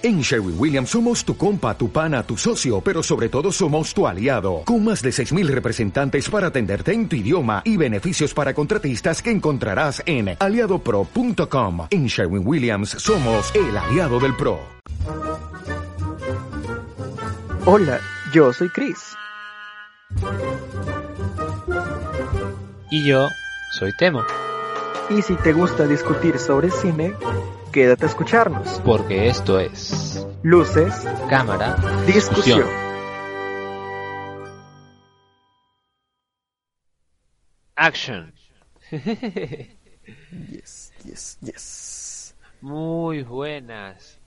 En 0.00 0.20
Sherwin 0.20 0.54
Williams 0.56 0.90
somos 0.90 1.24
tu 1.24 1.36
compa, 1.36 1.76
tu 1.76 1.90
pana, 1.90 2.22
tu 2.22 2.36
socio, 2.36 2.80
pero 2.80 3.02
sobre 3.02 3.28
todo 3.28 3.50
somos 3.50 3.92
tu 3.92 4.06
aliado, 4.06 4.62
con 4.64 4.84
más 4.84 5.02
de 5.02 5.10
6.000 5.10 5.48
representantes 5.48 6.30
para 6.30 6.46
atenderte 6.46 6.92
en 6.92 7.08
tu 7.08 7.16
idioma 7.16 7.62
y 7.64 7.76
beneficios 7.76 8.32
para 8.32 8.54
contratistas 8.54 9.20
que 9.20 9.32
encontrarás 9.32 10.00
en 10.06 10.36
aliadopro.com. 10.38 11.88
En 11.90 12.06
Sherwin 12.06 12.46
Williams 12.46 12.90
somos 12.90 13.52
el 13.56 13.76
aliado 13.76 14.20
del 14.20 14.36
PRO. 14.36 14.60
Hola, 17.66 17.98
yo 18.32 18.52
soy 18.52 18.68
Chris. 18.68 19.16
Y 22.92 23.04
yo 23.04 23.28
soy 23.72 23.90
Temo. 23.98 24.22
Y 25.10 25.22
si 25.22 25.34
te 25.34 25.52
gusta 25.52 25.88
discutir 25.88 26.38
sobre 26.38 26.70
cine, 26.70 27.14
quédate 27.72 28.04
a 28.04 28.08
escucharnos. 28.08 28.80
Porque 28.84 29.28
esto 29.28 29.60
es 29.60 30.26
Luces, 30.42 31.06
Cámara, 31.28 31.76
discusión. 32.06 32.64
Action. 37.76 38.32
Yes, 40.50 40.92
yes, 41.04 41.38
yes. 41.42 42.34
Muy 42.62 43.22
buenas 43.22 44.18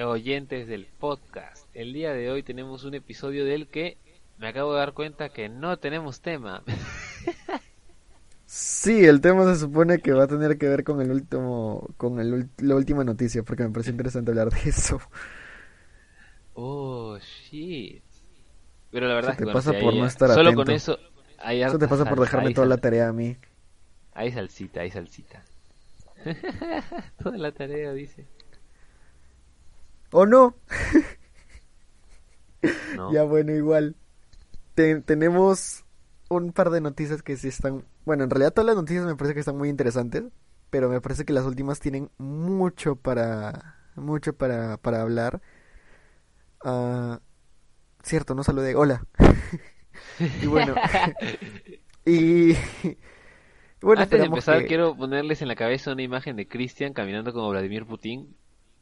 oyentes 0.00 0.66
del 0.66 0.86
podcast. 0.86 1.66
El 1.74 1.92
día 1.92 2.12
de 2.12 2.30
hoy 2.30 2.42
tenemos 2.42 2.82
un 2.84 2.94
episodio 2.94 3.44
del 3.44 3.68
que 3.68 3.98
me 4.38 4.48
acabo 4.48 4.72
de 4.72 4.80
dar 4.80 4.94
cuenta 4.94 5.28
que 5.28 5.48
no 5.48 5.76
tenemos 5.76 6.20
tema. 6.20 6.62
Sí, 8.54 9.06
el 9.06 9.22
tema 9.22 9.44
se 9.46 9.58
supone 9.60 10.00
que 10.02 10.12
va 10.12 10.24
a 10.24 10.26
tener 10.26 10.58
que 10.58 10.68
ver 10.68 10.84
con 10.84 11.00
el 11.00 11.10
último, 11.10 11.88
con 11.96 12.20
el, 12.20 12.50
la 12.58 12.76
última 12.76 13.02
noticia, 13.02 13.42
porque 13.44 13.62
me 13.62 13.70
parece 13.70 13.90
interesante 13.92 14.30
hablar 14.30 14.50
de 14.50 14.68
eso. 14.68 15.00
Oh, 16.54 17.18
shit. 17.18 18.02
Pero 18.90 19.08
la 19.08 19.14
verdad 19.14 19.30
Eso 19.30 19.32
es 19.32 19.38
que 19.38 19.46
te 19.46 19.52
pasa 19.52 19.72
por 19.78 19.94
no 19.94 20.06
estar 20.06 20.30
Solo 20.30 20.50
atento. 20.50 20.64
con 20.64 20.70
eso 20.70 20.98
hay 21.38 21.62
Eso 21.62 21.78
te 21.78 21.88
pasa 21.88 22.04
por 22.04 22.20
dejarme 22.20 22.50
toda 22.50 22.66
la 22.66 22.76
tarea 22.76 23.08
a 23.08 23.12
mí. 23.12 23.36
Hay 24.14 24.30
salsita, 24.32 24.80
hay 24.82 24.90
salsita. 24.90 25.42
toda 27.22 27.36
la 27.38 27.52
tarea, 27.52 27.92
dice. 27.92 28.26
¿O 30.12 30.26
no? 30.26 30.54
No. 32.90 33.12
Ya 33.12 33.24
bueno, 33.24 33.52
igual. 33.52 33.96
Te- 34.74 35.00
tenemos 35.02 35.84
un 36.32 36.52
par 36.52 36.70
de 36.70 36.80
noticias 36.80 37.22
que 37.22 37.36
sí 37.36 37.48
están... 37.48 37.84
Bueno, 38.04 38.24
en 38.24 38.30
realidad 38.30 38.52
todas 38.52 38.66
las 38.66 38.76
noticias 38.76 39.04
me 39.06 39.16
parece 39.16 39.34
que 39.34 39.40
están 39.40 39.56
muy 39.58 39.68
interesantes, 39.68 40.24
pero 40.70 40.88
me 40.88 41.00
parece 41.00 41.24
que 41.24 41.32
las 41.32 41.44
últimas 41.44 41.80
tienen 41.80 42.10
mucho 42.18 42.96
para... 42.96 43.76
mucho 43.96 44.32
para, 44.34 44.76
para 44.78 45.02
hablar. 45.02 45.40
Ah, 46.64 47.20
cierto, 48.02 48.34
no 48.34 48.44
saludé. 48.44 48.74
Hola. 48.74 49.06
y 50.42 50.46
bueno... 50.46 50.74
y... 52.06 52.54
bueno, 53.80 54.02
Antes 54.02 54.20
de 54.20 54.26
empezar, 54.26 54.60
que- 54.60 54.66
quiero 54.68 54.96
ponerles 54.96 55.42
en 55.42 55.48
la 55.48 55.56
cabeza 55.56 55.92
una 55.92 56.02
imagen 56.02 56.36
de 56.36 56.48
Cristian 56.48 56.92
caminando 56.92 57.32
como 57.32 57.50
Vladimir 57.50 57.86
Putin. 57.86 58.36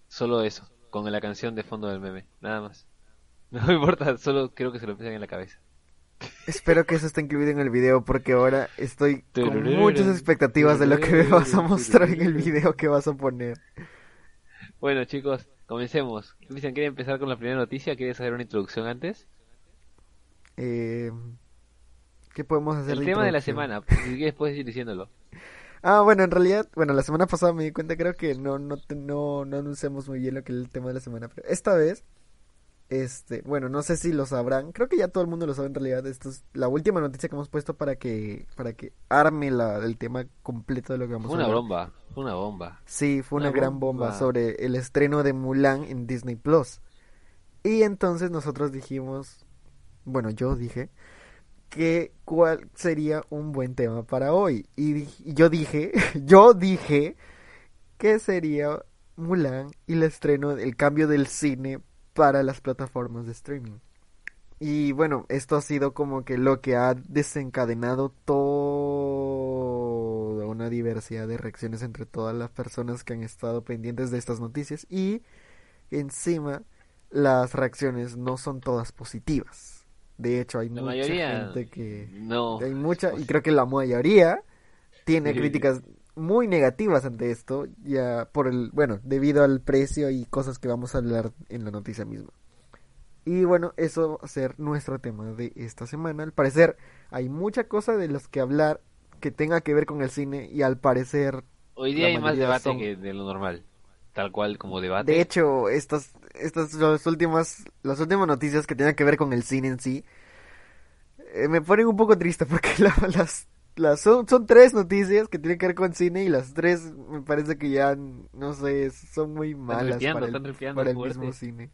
Solo 0.08 0.42
eso, 0.42 0.68
con 0.90 1.10
la 1.10 1.20
canción 1.20 1.54
de 1.54 1.62
fondo 1.62 1.88
del 1.88 2.00
meme, 2.00 2.26
nada 2.40 2.60
más. 2.60 2.86
No 3.50 3.66
me 3.66 3.74
importa, 3.74 4.16
solo 4.18 4.54
quiero 4.54 4.72
que 4.72 4.78
se 4.78 4.86
lo 4.86 4.92
empiecen 4.92 5.14
en 5.14 5.20
la 5.20 5.26
cabeza. 5.26 5.60
Espero 6.46 6.84
que 6.84 6.96
eso 6.96 7.06
esté 7.06 7.20
incluido 7.20 7.50
en 7.50 7.60
el 7.60 7.70
video 7.70 8.04
porque 8.04 8.32
ahora 8.32 8.68
estoy 8.76 9.22
con 9.34 9.62
muchas 9.62 10.08
expectativas 10.08 10.78
de 10.78 10.86
lo 10.86 10.98
que 10.98 11.10
me 11.10 11.22
vas 11.24 11.54
a 11.54 11.62
mostrar 11.62 12.08
en 12.10 12.20
el 12.20 12.34
video 12.34 12.74
que 12.74 12.88
vas 12.88 13.06
a 13.06 13.14
poner. 13.14 13.58
Bueno, 14.80 15.04
chicos, 15.04 15.48
comencemos. 15.66 16.36
Cristian, 16.48 16.74
¿quiere 16.74 16.88
empezar 16.88 17.18
con 17.18 17.28
la 17.28 17.36
primera 17.36 17.56
noticia? 17.56 17.96
¿Quieres 17.96 18.20
hacer 18.20 18.32
una 18.32 18.42
introducción 18.42 18.86
antes? 18.86 19.28
Eh, 20.56 21.10
¿qué 22.34 22.44
podemos 22.44 22.76
hacer 22.76 22.92
El 22.92 23.00
de 23.00 23.06
tema 23.06 23.24
de 23.24 23.32
la 23.32 23.40
semana, 23.40 23.82
si 23.88 24.16
quieres 24.16 24.34
puedes 24.34 24.56
ir 24.56 24.64
diciéndolo. 24.64 25.08
Ah, 25.82 26.02
bueno, 26.02 26.22
en 26.22 26.30
realidad, 26.30 26.68
bueno, 26.74 26.92
la 26.92 27.02
semana 27.02 27.26
pasada 27.26 27.54
me 27.54 27.64
di 27.64 27.72
cuenta, 27.72 27.96
creo 27.96 28.14
que 28.14 28.34
no, 28.34 28.58
no, 28.58 28.76
no, 28.94 29.44
no 29.46 29.56
anunciamos 29.56 30.08
muy 30.08 30.20
bien 30.20 30.34
lo 30.34 30.42
que 30.42 30.52
es 30.52 30.58
el 30.58 30.68
tema 30.68 30.88
de 30.88 30.94
la 30.94 31.00
semana, 31.00 31.28
pero 31.28 31.48
esta 31.48 31.74
vez, 31.74 32.04
este, 32.90 33.42
bueno, 33.42 33.68
no 33.70 33.82
sé 33.82 33.96
si 33.96 34.12
lo 34.12 34.26
sabrán, 34.26 34.72
creo 34.72 34.88
que 34.88 34.98
ya 34.98 35.08
todo 35.08 35.22
el 35.24 35.30
mundo 35.30 35.46
lo 35.46 35.54
sabe 35.54 35.68
en 35.68 35.74
realidad, 35.74 36.06
esto 36.06 36.28
es 36.28 36.44
la 36.52 36.68
última 36.68 37.00
noticia 37.00 37.28
que 37.28 37.36
hemos 37.36 37.48
puesto 37.48 37.74
para 37.74 37.96
que, 37.96 38.46
para 38.56 38.72
que 38.74 38.92
arme 39.08 39.50
la, 39.50 39.78
el 39.78 39.96
tema 39.96 40.26
completo 40.42 40.92
de 40.92 40.98
lo 40.98 41.06
que 41.06 41.14
vamos 41.14 41.28
Fue 41.28 41.36
a 41.36 41.38
una 41.38 41.44
hablar. 41.46 41.62
bomba, 41.62 41.92
fue 42.14 42.24
una 42.24 42.34
bomba. 42.34 42.80
Sí, 42.84 43.22
fue 43.22 43.38
una 43.38 43.50
Una 43.50 43.56
gran 43.56 43.80
bomba 43.80 44.06
bomba. 44.06 44.18
sobre 44.18 44.66
el 44.66 44.74
estreno 44.76 45.22
de 45.22 45.32
Mulan 45.32 45.84
en 45.84 46.06
Disney 46.06 46.36
Plus. 46.36 46.80
Y 47.62 47.82
entonces 47.82 48.30
nosotros 48.30 48.72
dijimos, 48.72 49.46
bueno, 50.04 50.30
yo 50.30 50.56
dije 50.56 50.90
que 51.68 52.12
cuál 52.24 52.68
sería 52.74 53.22
un 53.30 53.52
buen 53.52 53.74
tema 53.76 54.02
para 54.02 54.32
hoy. 54.32 54.66
Y 54.76 55.02
y 55.24 55.34
yo 55.34 55.48
dije, 55.48 55.92
yo 56.24 56.54
dije 56.54 57.16
que 57.98 58.18
sería 58.18 58.82
Mulan 59.16 59.70
y 59.86 59.92
el 59.94 60.02
estreno, 60.02 60.52
el 60.52 60.76
cambio 60.76 61.06
del 61.06 61.26
cine 61.28 61.80
para 62.20 62.42
las 62.42 62.60
plataformas 62.60 63.24
de 63.24 63.32
streaming. 63.32 63.78
Y 64.58 64.92
bueno, 64.92 65.24
esto 65.30 65.56
ha 65.56 65.62
sido 65.62 65.94
como 65.94 66.22
que 66.26 66.36
lo 66.36 66.60
que 66.60 66.76
ha 66.76 66.92
desencadenado 66.92 68.12
toda 69.20 70.46
una 70.46 70.68
diversidad 70.68 71.26
de 71.26 71.38
reacciones 71.38 71.80
entre 71.82 72.04
todas 72.04 72.36
las 72.36 72.50
personas 72.50 73.04
que 73.04 73.14
han 73.14 73.22
estado 73.22 73.64
pendientes 73.64 74.10
de 74.10 74.18
estas 74.18 74.38
noticias 74.38 74.86
y 74.90 75.22
encima 75.90 76.62
las 77.08 77.54
reacciones 77.54 78.18
no 78.18 78.36
son 78.36 78.60
todas 78.60 78.92
positivas. 78.92 79.86
De 80.18 80.42
hecho, 80.42 80.58
hay 80.58 80.68
La 80.68 80.82
mucha 80.82 80.84
mayoría 80.84 81.30
gente 81.54 81.70
que 81.70 82.10
no. 82.12 82.58
hay 82.60 82.74
mucha 82.74 83.14
y 83.18 83.24
creo 83.24 83.42
que 83.42 83.52
la 83.52 83.64
mayoría 83.64 84.42
tiene 85.06 85.32
Sí. 85.32 85.38
críticas 85.38 85.80
muy 86.20 86.46
negativas 86.46 87.04
ante 87.04 87.30
esto 87.30 87.66
ya 87.82 88.28
por 88.32 88.46
el 88.46 88.70
bueno 88.72 89.00
debido 89.02 89.42
al 89.42 89.60
precio 89.60 90.10
y 90.10 90.24
cosas 90.26 90.58
que 90.58 90.68
vamos 90.68 90.94
a 90.94 90.98
hablar 90.98 91.32
en 91.48 91.64
la 91.64 91.70
noticia 91.70 92.04
misma 92.04 92.30
y 93.24 93.44
bueno 93.44 93.72
eso 93.76 94.18
va 94.20 94.24
a 94.24 94.28
ser 94.28 94.58
nuestro 94.58 94.98
tema 94.98 95.32
de 95.32 95.52
esta 95.56 95.86
semana 95.86 96.22
al 96.22 96.32
parecer 96.32 96.76
hay 97.10 97.28
mucha 97.28 97.64
cosa 97.64 97.96
de 97.96 98.08
los 98.08 98.28
que 98.28 98.40
hablar 98.40 98.80
que 99.20 99.30
tenga 99.30 99.60
que 99.60 99.74
ver 99.74 99.86
con 99.86 100.02
el 100.02 100.10
cine 100.10 100.48
y 100.52 100.62
al 100.62 100.78
parecer 100.78 101.44
Hoy 101.74 101.94
día 101.94 102.06
hay 102.08 102.18
más 102.18 102.36
debate 102.36 102.64
son- 102.64 102.78
que 102.78 102.96
de 102.96 103.14
lo 103.14 103.24
normal. 103.24 103.64
Tal 104.12 104.32
cual 104.32 104.58
como 104.58 104.80
debate. 104.80 105.12
de 105.12 105.20
hecho 105.20 105.68
estas 105.68 106.12
estas 106.34 106.74
las 106.74 107.06
últimas 107.06 107.64
las 107.82 108.00
últimas 108.00 108.26
noticias 108.26 108.66
que 108.66 108.74
tengan 108.74 108.94
que 108.94 109.04
ver 109.04 109.16
con 109.16 109.32
el 109.32 109.42
cine 109.44 109.68
en 109.68 109.78
sí 109.80 110.04
eh, 111.34 111.48
me 111.48 111.60
ponen 111.60 111.86
un 111.86 111.96
poco 111.96 112.16
triste 112.18 112.44
porque 112.46 112.70
la- 112.78 112.94
las 113.16 113.46
las 113.76 114.00
son, 114.00 114.28
son 114.28 114.46
tres 114.46 114.74
noticias 114.74 115.28
que 115.28 115.38
tienen 115.38 115.58
que 115.58 115.66
ver 115.66 115.74
con 115.74 115.94
cine 115.94 116.24
y 116.24 116.28
las 116.28 116.54
tres 116.54 116.92
me 116.92 117.22
parece 117.22 117.56
que 117.58 117.70
ya 117.70 117.96
no 117.96 118.52
sé 118.54 118.90
son 118.90 119.34
muy 119.34 119.54
malas 119.54 120.02
para 120.12 120.26
el, 120.26 120.74
para 120.74 120.94
mismo 120.94 121.32
cine 121.32 121.70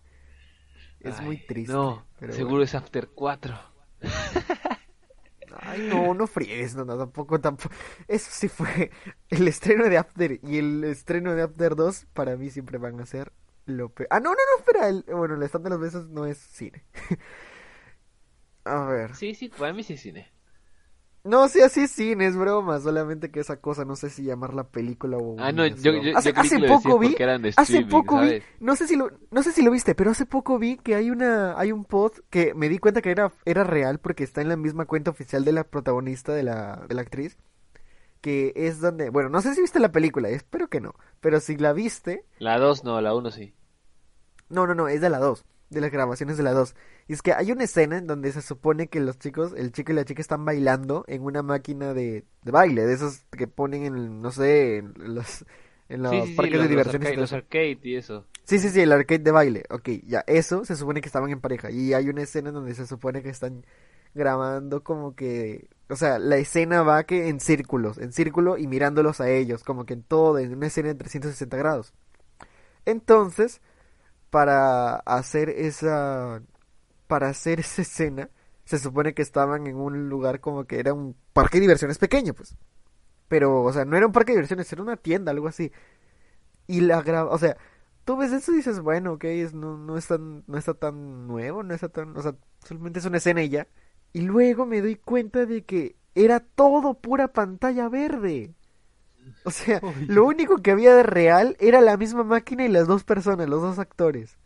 es 1.00 1.18
Ay, 1.18 1.26
muy 1.26 1.36
triste 1.46 1.72
No, 1.72 2.06
pero 2.18 2.32
seguro 2.32 2.62
es 2.62 2.74
After 2.74 3.08
4. 3.08 3.58
bueno. 4.00 4.14
ay 5.60 5.88
no 5.88 6.14
no 6.14 6.26
fríes 6.26 6.74
no, 6.76 6.84
no 6.84 6.98
tampoco 6.98 7.40
tampoco 7.40 7.74
eso 8.08 8.28
sí 8.30 8.48
fue 8.48 8.90
el 9.30 9.48
estreno 9.48 9.84
de 9.88 9.98
After 9.98 10.38
y 10.42 10.58
el 10.58 10.84
estreno 10.84 11.34
de 11.34 11.42
After 11.42 11.74
2 11.76 12.06
para 12.12 12.36
mí 12.36 12.50
siempre 12.50 12.78
van 12.78 13.00
a 13.00 13.06
ser 13.06 13.32
lo 13.64 13.88
peor 13.88 14.08
ah 14.10 14.20
no 14.20 14.30
no 14.30 14.36
no 14.36 14.58
espera 14.58 14.88
el, 14.88 15.04
bueno 15.08 15.34
el 15.34 15.42
stand 15.44 15.64
de 15.64 15.70
los 15.70 15.80
besos 15.80 16.08
no 16.10 16.26
es 16.26 16.38
cine 16.38 16.84
a 18.64 18.84
ver 18.86 19.14
Sí, 19.14 19.34
sí, 19.34 19.48
para 19.48 19.72
mí 19.72 19.82
sí 19.82 19.94
es 19.94 20.00
cine. 20.00 20.35
No, 21.26 21.48
sí, 21.48 21.60
así 21.60 21.80
es 21.80 21.90
cine, 21.90 22.26
es 22.26 22.36
broma, 22.36 22.78
solamente 22.80 23.30
que 23.30 23.40
esa 23.40 23.60
cosa, 23.60 23.84
no 23.84 23.96
sé 23.96 24.10
si 24.10 24.22
llamarla 24.22 24.68
película 24.68 25.16
o... 25.16 25.36
Ah, 25.38 25.50
no, 25.50 25.66
yo, 25.66 25.92
yo, 25.92 26.16
hace, 26.16 26.28
yo 26.28 26.34
creí 26.34 26.46
hace 26.46 26.56
que 26.56 26.62
lo 26.62 26.68
poco 26.68 26.98
vi, 26.98 27.08
porque 27.08 27.22
eran 27.22 27.42
de 27.42 27.52
hace 27.56 27.84
poco 27.84 28.20
vi, 28.20 28.42
no 28.60 28.76
sé 28.76 28.86
si 28.86 28.96
lo, 28.96 29.10
no 29.30 29.42
sé 29.42 29.50
si 29.50 29.62
lo 29.62 29.72
viste, 29.72 29.94
pero 29.96 30.12
hace 30.12 30.24
poco 30.24 30.58
vi 30.58 30.76
que 30.76 30.94
hay 30.94 31.10
una, 31.10 31.58
hay 31.58 31.72
un 31.72 31.84
post 31.84 32.20
que 32.30 32.54
me 32.54 32.68
di 32.68 32.78
cuenta 32.78 33.02
que 33.02 33.10
era, 33.10 33.32
era 33.44 33.64
real 33.64 33.98
porque 33.98 34.22
está 34.22 34.40
en 34.40 34.48
la 34.48 34.56
misma 34.56 34.86
cuenta 34.86 35.10
oficial 35.10 35.44
de 35.44 35.52
la 35.52 35.64
protagonista 35.64 36.32
de 36.32 36.44
la, 36.44 36.84
de 36.88 36.94
la 36.94 37.02
actriz, 37.02 37.36
que 38.20 38.52
es 38.54 38.80
donde, 38.80 39.10
bueno, 39.10 39.28
no 39.28 39.40
sé 39.42 39.54
si 39.54 39.60
viste 39.60 39.80
la 39.80 39.90
película, 39.92 40.28
espero 40.28 40.68
que 40.68 40.80
no, 40.80 40.94
pero 41.20 41.40
si 41.40 41.56
la 41.56 41.72
viste, 41.72 42.24
La 42.38 42.58
2 42.58 42.84
no, 42.84 43.00
la 43.00 43.14
1 43.14 43.30
sí. 43.32 43.52
no, 44.48 44.66
no, 44.66 44.74
no, 44.74 44.86
es 44.86 45.00
de 45.00 45.10
la 45.10 45.18
2, 45.18 45.44
de 45.70 45.80
las 45.80 45.90
grabaciones 45.90 46.36
de 46.36 46.42
la 46.44 46.52
2. 46.52 46.74
Y 47.08 47.12
es 47.14 47.22
que 47.22 47.32
hay 47.32 47.52
una 47.52 47.64
escena 47.64 47.98
en 47.98 48.06
donde 48.06 48.32
se 48.32 48.42
supone 48.42 48.88
que 48.88 49.00
los 49.00 49.18
chicos, 49.18 49.52
el 49.56 49.72
chico 49.72 49.92
y 49.92 49.94
la 49.96 50.04
chica 50.04 50.20
están 50.22 50.44
bailando 50.44 51.04
en 51.08 51.22
una 51.22 51.42
máquina 51.42 51.94
de, 51.94 52.24
de 52.42 52.50
baile, 52.52 52.86
de 52.86 52.94
esos 52.94 53.24
que 53.36 53.48
ponen 53.48 53.84
en, 53.84 54.22
no 54.22 54.30
sé, 54.32 54.78
en 54.78 55.14
los, 55.14 55.44
en 55.88 56.02
los 56.02 56.12
Sí, 56.12 56.22
sí, 56.22 56.36
sí, 56.36 56.36
parques 56.36 56.58
los, 56.58 56.68
de 56.68 56.68
diversiones. 56.68 57.14
los 57.16 57.32
arcade 57.32 57.78
y 57.82 57.96
eso. 57.96 58.26
Sí, 58.44 58.58
sí, 58.60 58.68
sí, 58.70 58.80
el 58.80 58.92
arcade 58.92 59.18
de 59.20 59.30
baile. 59.32 59.64
Ok, 59.70 59.88
ya, 60.06 60.22
eso 60.26 60.64
se 60.64 60.76
supone 60.76 61.00
que 61.00 61.08
estaban 61.08 61.30
en 61.30 61.40
pareja. 61.40 61.70
Y 61.70 61.94
hay 61.94 62.08
una 62.08 62.22
escena 62.22 62.50
en 62.50 62.54
donde 62.54 62.74
se 62.74 62.86
supone 62.86 63.22
que 63.22 63.28
están 63.30 63.64
grabando 64.14 64.82
como 64.84 65.14
que, 65.16 65.68
o 65.90 65.96
sea, 65.96 66.18
la 66.18 66.36
escena 66.38 66.82
va 66.82 67.04
que 67.04 67.28
en 67.28 67.40
círculos, 67.40 67.98
en 67.98 68.12
círculo 68.12 68.56
y 68.58 68.66
mirándolos 68.68 69.20
a 69.20 69.28
ellos, 69.30 69.64
como 69.64 69.84
que 69.84 69.94
en 69.94 70.02
todo, 70.04 70.38
en 70.38 70.52
una 70.54 70.68
escena 70.68 70.88
de 70.88 70.94
360 70.94 71.56
grados. 71.56 71.92
Entonces, 72.84 73.60
para 74.30 74.96
hacer 74.96 75.50
esa 75.50 76.42
para 77.06 77.28
hacer 77.28 77.60
esa 77.60 77.82
escena 77.82 78.30
se 78.66 78.78
supone 78.78 79.14
que 79.14 79.22
estaban 79.22 79.66
en 79.68 79.76
un 79.76 80.08
lugar 80.08 80.40
como 80.40 80.66
que 80.66 80.80
era 80.80 80.92
un 80.92 81.16
parque 81.32 81.58
de 81.58 81.62
diversiones 81.62 81.98
pequeño, 81.98 82.34
pues. 82.34 82.56
Pero, 83.28 83.62
o 83.62 83.72
sea, 83.72 83.84
no 83.84 83.96
era 83.96 84.06
un 84.06 84.12
parque 84.12 84.32
de 84.32 84.38
diversiones, 84.38 84.72
era 84.72 84.82
una 84.82 84.96
tienda, 84.96 85.32
algo 85.32 85.48
así. 85.48 85.72
Y 86.66 86.80
la 86.80 87.02
graba, 87.02 87.30
o 87.30 87.38
sea, 87.38 87.56
tú 88.04 88.16
ves 88.16 88.32
eso 88.32 88.52
y 88.52 88.56
dices, 88.56 88.80
bueno, 88.80 89.14
ok, 89.14 89.24
no, 89.54 89.78
no, 89.78 89.94
no 90.46 90.58
está 90.58 90.74
tan 90.74 91.26
nuevo, 91.28 91.62
no 91.62 91.74
está 91.74 91.88
tan, 91.88 92.16
o 92.16 92.22
sea, 92.22 92.34
solamente 92.64 92.98
es 92.98 93.06
una 93.06 93.18
escena 93.18 93.44
ya. 93.44 93.68
Y 94.12 94.22
luego 94.22 94.66
me 94.66 94.80
doy 94.80 94.96
cuenta 94.96 95.46
de 95.46 95.64
que 95.64 95.96
era 96.14 96.40
todo 96.40 96.94
pura 96.94 97.28
pantalla 97.28 97.88
verde. 97.88 98.54
O 99.44 99.50
sea, 99.50 99.80
lo 100.06 100.24
único 100.24 100.58
que 100.58 100.70
había 100.72 100.94
de 100.94 101.02
real 101.02 101.56
era 101.60 101.80
la 101.80 101.96
misma 101.96 102.24
máquina 102.24 102.64
y 102.64 102.68
las 102.68 102.86
dos 102.86 103.04
personas, 103.04 103.48
los 103.48 103.62
dos 103.62 103.78
actores. 103.78 104.38